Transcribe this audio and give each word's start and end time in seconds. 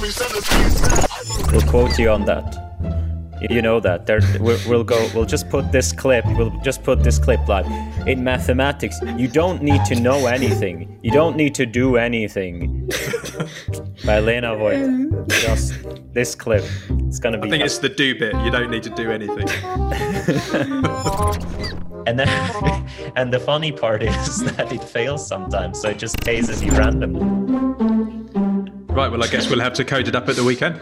We'll 0.00 1.60
quote 1.68 1.98
you 1.98 2.08
on 2.08 2.24
that. 2.24 2.56
You 3.50 3.60
know 3.60 3.80
that. 3.80 4.06
There, 4.06 4.20
we'll, 4.38 4.58
we'll 4.66 4.84
go. 4.84 5.10
We'll 5.14 5.26
just 5.26 5.50
put 5.50 5.72
this 5.72 5.92
clip. 5.92 6.24
We'll 6.38 6.58
just 6.62 6.82
put 6.82 7.02
this 7.02 7.18
clip 7.18 7.46
live. 7.46 7.66
In 8.06 8.24
mathematics, 8.24 8.98
you 9.16 9.28
don't 9.28 9.62
need 9.62 9.84
to 9.86 10.00
know 10.00 10.26
anything. 10.26 10.98
You 11.02 11.10
don't 11.10 11.36
need 11.36 11.54
to 11.56 11.66
do 11.66 11.98
anything. 11.98 12.86
By 14.06 14.20
Lena 14.20 14.56
Voita. 14.56 15.28
Just 15.28 15.74
this 16.14 16.34
clip. 16.34 16.64
It's 17.06 17.18
gonna 17.18 17.38
be. 17.38 17.48
I 17.48 17.50
think 17.50 17.64
it's 17.64 17.78
the 17.78 17.90
do 17.90 18.18
bit. 18.18 18.34
You 18.36 18.50
don't 18.50 18.70
need 18.70 18.82
to 18.84 18.90
do 18.90 19.10
anything. 19.10 19.48
and 22.06 22.18
then, 22.18 22.28
and 23.16 23.32
the 23.32 23.40
funny 23.40 23.72
part 23.72 24.02
is 24.02 24.44
that 24.52 24.72
it 24.72 24.82
fails 24.82 25.26
sometimes, 25.26 25.80
so 25.80 25.90
it 25.90 25.98
just 25.98 26.16
tases 26.18 26.64
you 26.64 26.72
randomly. 26.72 27.69
Right. 29.00 29.10
Well, 29.10 29.24
I 29.24 29.28
guess 29.28 29.48
we'll 29.48 29.60
have 29.60 29.72
to 29.74 29.84
code 29.86 30.08
it 30.08 30.14
up 30.14 30.28
at 30.28 30.36
the 30.36 30.44
weekend. 30.44 30.78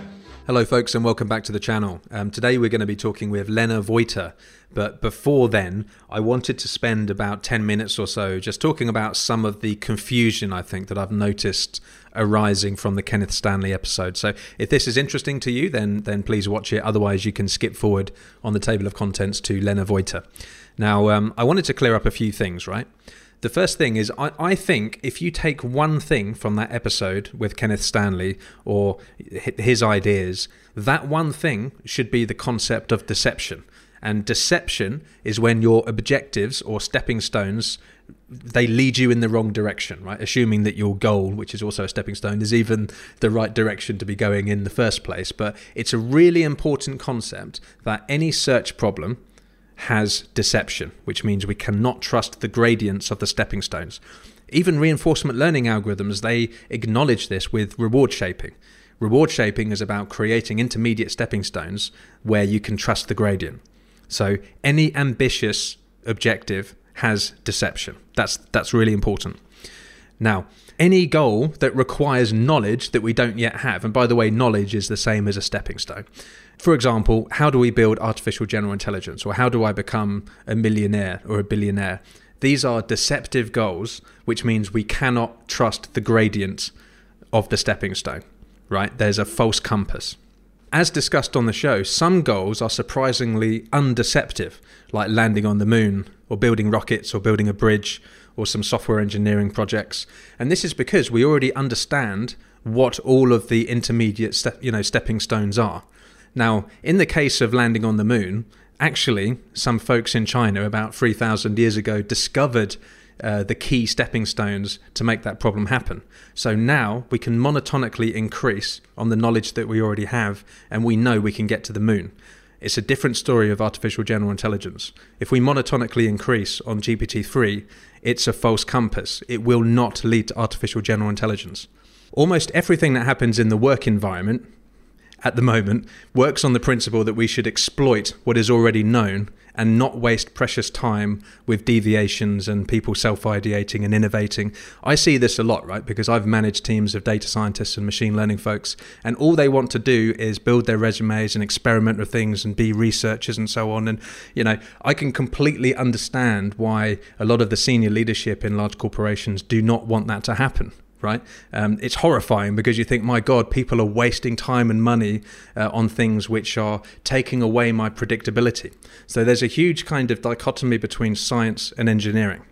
Hello, 0.48 0.64
folks, 0.64 0.92
and 0.96 1.04
welcome 1.04 1.28
back 1.28 1.44
to 1.44 1.52
the 1.52 1.60
channel. 1.60 2.00
Um, 2.10 2.32
today 2.32 2.58
we're 2.58 2.68
going 2.68 2.80
to 2.80 2.86
be 2.86 2.96
talking 2.96 3.30
with 3.30 3.48
Lena 3.48 3.80
Voita, 3.80 4.32
but 4.74 5.00
before 5.00 5.48
then, 5.48 5.86
I 6.10 6.18
wanted 6.18 6.58
to 6.58 6.66
spend 6.66 7.10
about 7.10 7.44
10 7.44 7.64
minutes 7.64 7.96
or 7.96 8.08
so 8.08 8.40
just 8.40 8.60
talking 8.60 8.88
about 8.88 9.16
some 9.16 9.44
of 9.44 9.60
the 9.60 9.76
confusion 9.76 10.52
I 10.52 10.62
think 10.62 10.88
that 10.88 10.98
I've 10.98 11.12
noticed 11.12 11.80
arising 12.16 12.74
from 12.74 12.96
the 12.96 13.04
Kenneth 13.04 13.30
Stanley 13.30 13.72
episode. 13.72 14.16
So 14.16 14.34
if 14.58 14.68
this 14.68 14.88
is 14.88 14.96
interesting 14.96 15.38
to 15.38 15.52
you, 15.52 15.70
then, 15.70 15.98
then 15.98 16.24
please 16.24 16.48
watch 16.48 16.72
it. 16.72 16.82
Otherwise, 16.82 17.24
you 17.24 17.30
can 17.32 17.46
skip 17.46 17.76
forward 17.76 18.10
on 18.42 18.52
the 18.52 18.58
table 18.58 18.88
of 18.88 18.94
contents 18.94 19.40
to 19.42 19.60
Lena 19.60 19.84
Voita. 19.86 20.24
Now, 20.76 21.08
um, 21.10 21.34
I 21.38 21.44
wanted 21.44 21.66
to 21.66 21.72
clear 21.72 21.94
up 21.94 22.04
a 22.04 22.10
few 22.10 22.32
things, 22.32 22.66
right? 22.66 22.88
The 23.40 23.48
first 23.48 23.78
thing 23.78 23.96
is, 23.96 24.10
I, 24.18 24.32
I 24.38 24.54
think 24.54 24.98
if 25.02 25.22
you 25.22 25.30
take 25.30 25.62
one 25.62 26.00
thing 26.00 26.34
from 26.34 26.56
that 26.56 26.72
episode 26.72 27.30
with 27.36 27.56
Kenneth 27.56 27.82
Stanley 27.82 28.38
or 28.64 28.98
his 29.18 29.82
ideas, 29.82 30.48
that 30.74 31.06
one 31.06 31.32
thing 31.32 31.72
should 31.84 32.10
be 32.10 32.24
the 32.24 32.34
concept 32.34 32.90
of 32.90 33.06
deception. 33.06 33.64
And 34.02 34.24
deception 34.24 35.02
is 35.24 35.40
when 35.40 35.62
your 35.62 35.84
objectives 35.86 36.62
or 36.62 36.80
stepping 36.80 37.20
stones 37.20 37.78
they 38.30 38.66
lead 38.66 38.98
you 38.98 39.10
in 39.10 39.20
the 39.20 39.28
wrong 39.28 39.52
direction, 39.52 40.02
right? 40.02 40.20
Assuming 40.20 40.62
that 40.62 40.76
your 40.76 40.96
goal, 40.96 41.30
which 41.30 41.54
is 41.54 41.62
also 41.62 41.84
a 41.84 41.88
stepping 41.88 42.14
stone, 42.14 42.42
is 42.42 42.52
even 42.52 42.90
the 43.20 43.30
right 43.30 43.54
direction 43.54 43.98
to 43.98 44.04
be 44.04 44.14
going 44.14 44.48
in 44.48 44.64
the 44.64 44.70
first 44.70 45.02
place. 45.02 45.32
But 45.32 45.56
it's 45.74 45.92
a 45.92 45.98
really 45.98 46.42
important 46.42 47.00
concept 47.00 47.60
that 47.84 48.04
any 48.08 48.30
search 48.30 48.76
problem 48.76 49.18
has 49.82 50.22
deception, 50.34 50.90
which 51.04 51.22
means 51.22 51.46
we 51.46 51.54
cannot 51.54 52.02
trust 52.02 52.40
the 52.40 52.48
gradients 52.48 53.10
of 53.10 53.20
the 53.20 53.26
stepping 53.26 53.62
stones. 53.62 54.00
Even 54.50 54.80
reinforcement 54.80 55.38
learning 55.38 55.64
algorithms, 55.64 56.20
they 56.20 56.50
acknowledge 56.68 57.28
this 57.28 57.52
with 57.52 57.78
reward 57.78 58.12
shaping. 58.12 58.52
Reward 58.98 59.30
shaping 59.30 59.70
is 59.70 59.80
about 59.80 60.08
creating 60.08 60.58
intermediate 60.58 61.12
stepping 61.12 61.44
stones 61.44 61.92
where 62.24 62.42
you 62.42 62.58
can 62.58 62.76
trust 62.76 63.06
the 63.06 63.14
gradient. 63.14 63.60
So 64.08 64.38
any 64.64 64.94
ambitious 64.96 65.76
objective 66.04 66.74
has 66.94 67.30
deception. 67.44 67.96
That's 68.16 68.38
that's 68.50 68.74
really 68.74 68.92
important. 68.92 69.36
Now, 70.18 70.46
any 70.78 71.06
goal 71.06 71.48
that 71.60 71.76
requires 71.76 72.32
knowledge 72.32 72.90
that 72.90 73.02
we 73.02 73.12
don't 73.12 73.38
yet 73.38 73.58
have, 73.58 73.84
and 73.84 73.94
by 73.94 74.08
the 74.08 74.16
way, 74.16 74.30
knowledge 74.30 74.74
is 74.74 74.88
the 74.88 74.96
same 74.96 75.28
as 75.28 75.36
a 75.36 75.42
stepping 75.42 75.78
stone. 75.78 76.06
For 76.58 76.74
example, 76.74 77.28
how 77.32 77.50
do 77.50 77.58
we 77.58 77.70
build 77.70 77.98
artificial 78.00 78.44
general 78.44 78.72
intelligence? 78.72 79.24
Or 79.24 79.34
how 79.34 79.48
do 79.48 79.64
I 79.64 79.72
become 79.72 80.24
a 80.46 80.56
millionaire 80.56 81.22
or 81.26 81.38
a 81.38 81.44
billionaire? 81.44 82.00
These 82.40 82.64
are 82.64 82.82
deceptive 82.82 83.52
goals, 83.52 84.00
which 84.24 84.44
means 84.44 84.72
we 84.72 84.84
cannot 84.84 85.48
trust 85.48 85.94
the 85.94 86.00
gradient 86.00 86.70
of 87.32 87.48
the 87.48 87.56
stepping 87.56 87.94
stone, 87.94 88.22
right? 88.68 88.96
There's 88.96 89.18
a 89.18 89.24
false 89.24 89.60
compass. 89.60 90.16
As 90.72 90.90
discussed 90.90 91.36
on 91.36 91.46
the 91.46 91.52
show, 91.52 91.82
some 91.82 92.22
goals 92.22 92.60
are 92.60 92.70
surprisingly 92.70 93.60
undeceptive, 93.72 94.54
like 94.92 95.08
landing 95.08 95.46
on 95.46 95.58
the 95.58 95.66
moon, 95.66 96.08
or 96.28 96.36
building 96.36 96.70
rockets, 96.70 97.14
or 97.14 97.20
building 97.20 97.48
a 97.48 97.54
bridge, 97.54 98.02
or 98.36 98.46
some 98.46 98.62
software 98.62 99.00
engineering 99.00 99.50
projects. 99.50 100.06
And 100.38 100.50
this 100.50 100.64
is 100.64 100.74
because 100.74 101.10
we 101.10 101.24
already 101.24 101.54
understand 101.54 102.34
what 102.64 102.98
all 103.00 103.32
of 103.32 103.48
the 103.48 103.68
intermediate 103.68 104.34
step, 104.34 104.62
you 104.62 104.70
know, 104.70 104.82
stepping 104.82 105.20
stones 105.20 105.58
are. 105.58 105.84
Now, 106.34 106.66
in 106.82 106.98
the 106.98 107.06
case 107.06 107.40
of 107.40 107.54
landing 107.54 107.84
on 107.84 107.96
the 107.96 108.04
moon, 108.04 108.44
actually, 108.80 109.38
some 109.54 109.78
folks 109.78 110.14
in 110.14 110.26
China 110.26 110.64
about 110.64 110.94
3,000 110.94 111.58
years 111.58 111.76
ago 111.76 112.02
discovered 112.02 112.76
uh, 113.22 113.42
the 113.42 113.54
key 113.54 113.84
stepping 113.86 114.24
stones 114.24 114.78
to 114.94 115.02
make 115.02 115.22
that 115.22 115.40
problem 115.40 115.66
happen. 115.66 116.02
So 116.34 116.54
now 116.54 117.04
we 117.10 117.18
can 117.18 117.38
monotonically 117.38 118.12
increase 118.12 118.80
on 118.96 119.08
the 119.08 119.16
knowledge 119.16 119.54
that 119.54 119.66
we 119.68 119.82
already 119.82 120.04
have, 120.04 120.44
and 120.70 120.84
we 120.84 120.96
know 120.96 121.18
we 121.18 121.32
can 121.32 121.46
get 121.46 121.64
to 121.64 121.72
the 121.72 121.80
moon. 121.80 122.12
It's 122.60 122.78
a 122.78 122.82
different 122.82 123.16
story 123.16 123.50
of 123.50 123.60
artificial 123.60 124.04
general 124.04 124.30
intelligence. 124.30 124.92
If 125.20 125.30
we 125.30 125.40
monotonically 125.40 126.08
increase 126.08 126.60
on 126.62 126.80
GPT 126.80 127.24
3, 127.24 127.64
it's 128.02 128.26
a 128.26 128.32
false 128.32 128.64
compass. 128.64 129.22
It 129.28 129.42
will 129.42 129.62
not 129.62 130.02
lead 130.02 130.28
to 130.28 130.38
artificial 130.38 130.80
general 130.80 131.10
intelligence. 131.10 131.68
Almost 132.12 132.50
everything 132.52 132.94
that 132.94 133.04
happens 133.04 133.38
in 133.38 133.48
the 133.48 133.56
work 133.56 133.86
environment 133.86 134.46
at 135.24 135.36
the 135.36 135.42
moment 135.42 135.86
works 136.14 136.44
on 136.44 136.52
the 136.52 136.60
principle 136.60 137.04
that 137.04 137.14
we 137.14 137.26
should 137.26 137.46
exploit 137.46 138.14
what 138.24 138.38
is 138.38 138.50
already 138.50 138.82
known 138.82 139.28
and 139.58 139.76
not 139.76 139.98
waste 139.98 140.34
precious 140.34 140.70
time 140.70 141.20
with 141.44 141.64
deviations 141.64 142.46
and 142.46 142.68
people 142.68 142.94
self 142.94 143.24
ideating 143.24 143.84
and 143.84 143.92
innovating. 143.92 144.54
I 144.84 144.94
see 144.94 145.18
this 145.18 145.38
a 145.38 145.42
lot, 145.42 145.66
right? 145.66 145.84
Because 145.84 146.08
I've 146.08 146.26
managed 146.26 146.64
teams 146.64 146.94
of 146.94 147.02
data 147.02 147.26
scientists 147.26 147.76
and 147.76 147.84
machine 147.84 148.16
learning 148.16 148.38
folks, 148.38 148.76
and 149.02 149.16
all 149.16 149.34
they 149.34 149.48
want 149.48 149.72
to 149.72 149.80
do 149.80 150.14
is 150.16 150.38
build 150.38 150.66
their 150.66 150.78
resumes 150.78 151.34
and 151.34 151.42
experiment 151.42 151.98
with 151.98 152.12
things 152.12 152.44
and 152.44 152.54
be 152.54 152.72
researchers 152.72 153.36
and 153.36 153.50
so 153.50 153.72
on. 153.72 153.88
And, 153.88 154.00
you 154.32 154.44
know, 154.44 154.58
I 154.82 154.94
can 154.94 155.10
completely 155.10 155.74
understand 155.74 156.54
why 156.54 156.98
a 157.18 157.24
lot 157.24 157.42
of 157.42 157.50
the 157.50 157.56
senior 157.56 157.90
leadership 157.90 158.44
in 158.44 158.56
large 158.56 158.78
corporations 158.78 159.42
do 159.42 159.60
not 159.60 159.86
want 159.86 160.06
that 160.06 160.22
to 160.24 160.36
happen 160.36 160.72
right? 161.00 161.22
Um, 161.52 161.78
it's 161.80 161.96
horrifying 161.96 162.56
because 162.56 162.78
you 162.78 162.84
think, 162.84 163.04
my 163.04 163.20
God, 163.20 163.50
people 163.50 163.80
are 163.80 163.86
wasting 163.86 164.36
time 164.36 164.70
and 164.70 164.82
money 164.82 165.22
uh, 165.56 165.70
on 165.72 165.88
things 165.88 166.28
which 166.28 166.58
are 166.58 166.82
taking 167.04 167.42
away 167.42 167.72
my 167.72 167.90
predictability. 167.90 168.74
So 169.06 169.24
there's 169.24 169.42
a 169.42 169.46
huge 169.46 169.86
kind 169.86 170.10
of 170.10 170.22
dichotomy 170.22 170.78
between 170.78 171.14
science 171.14 171.72
and 171.78 171.88
engineering. 171.88 172.42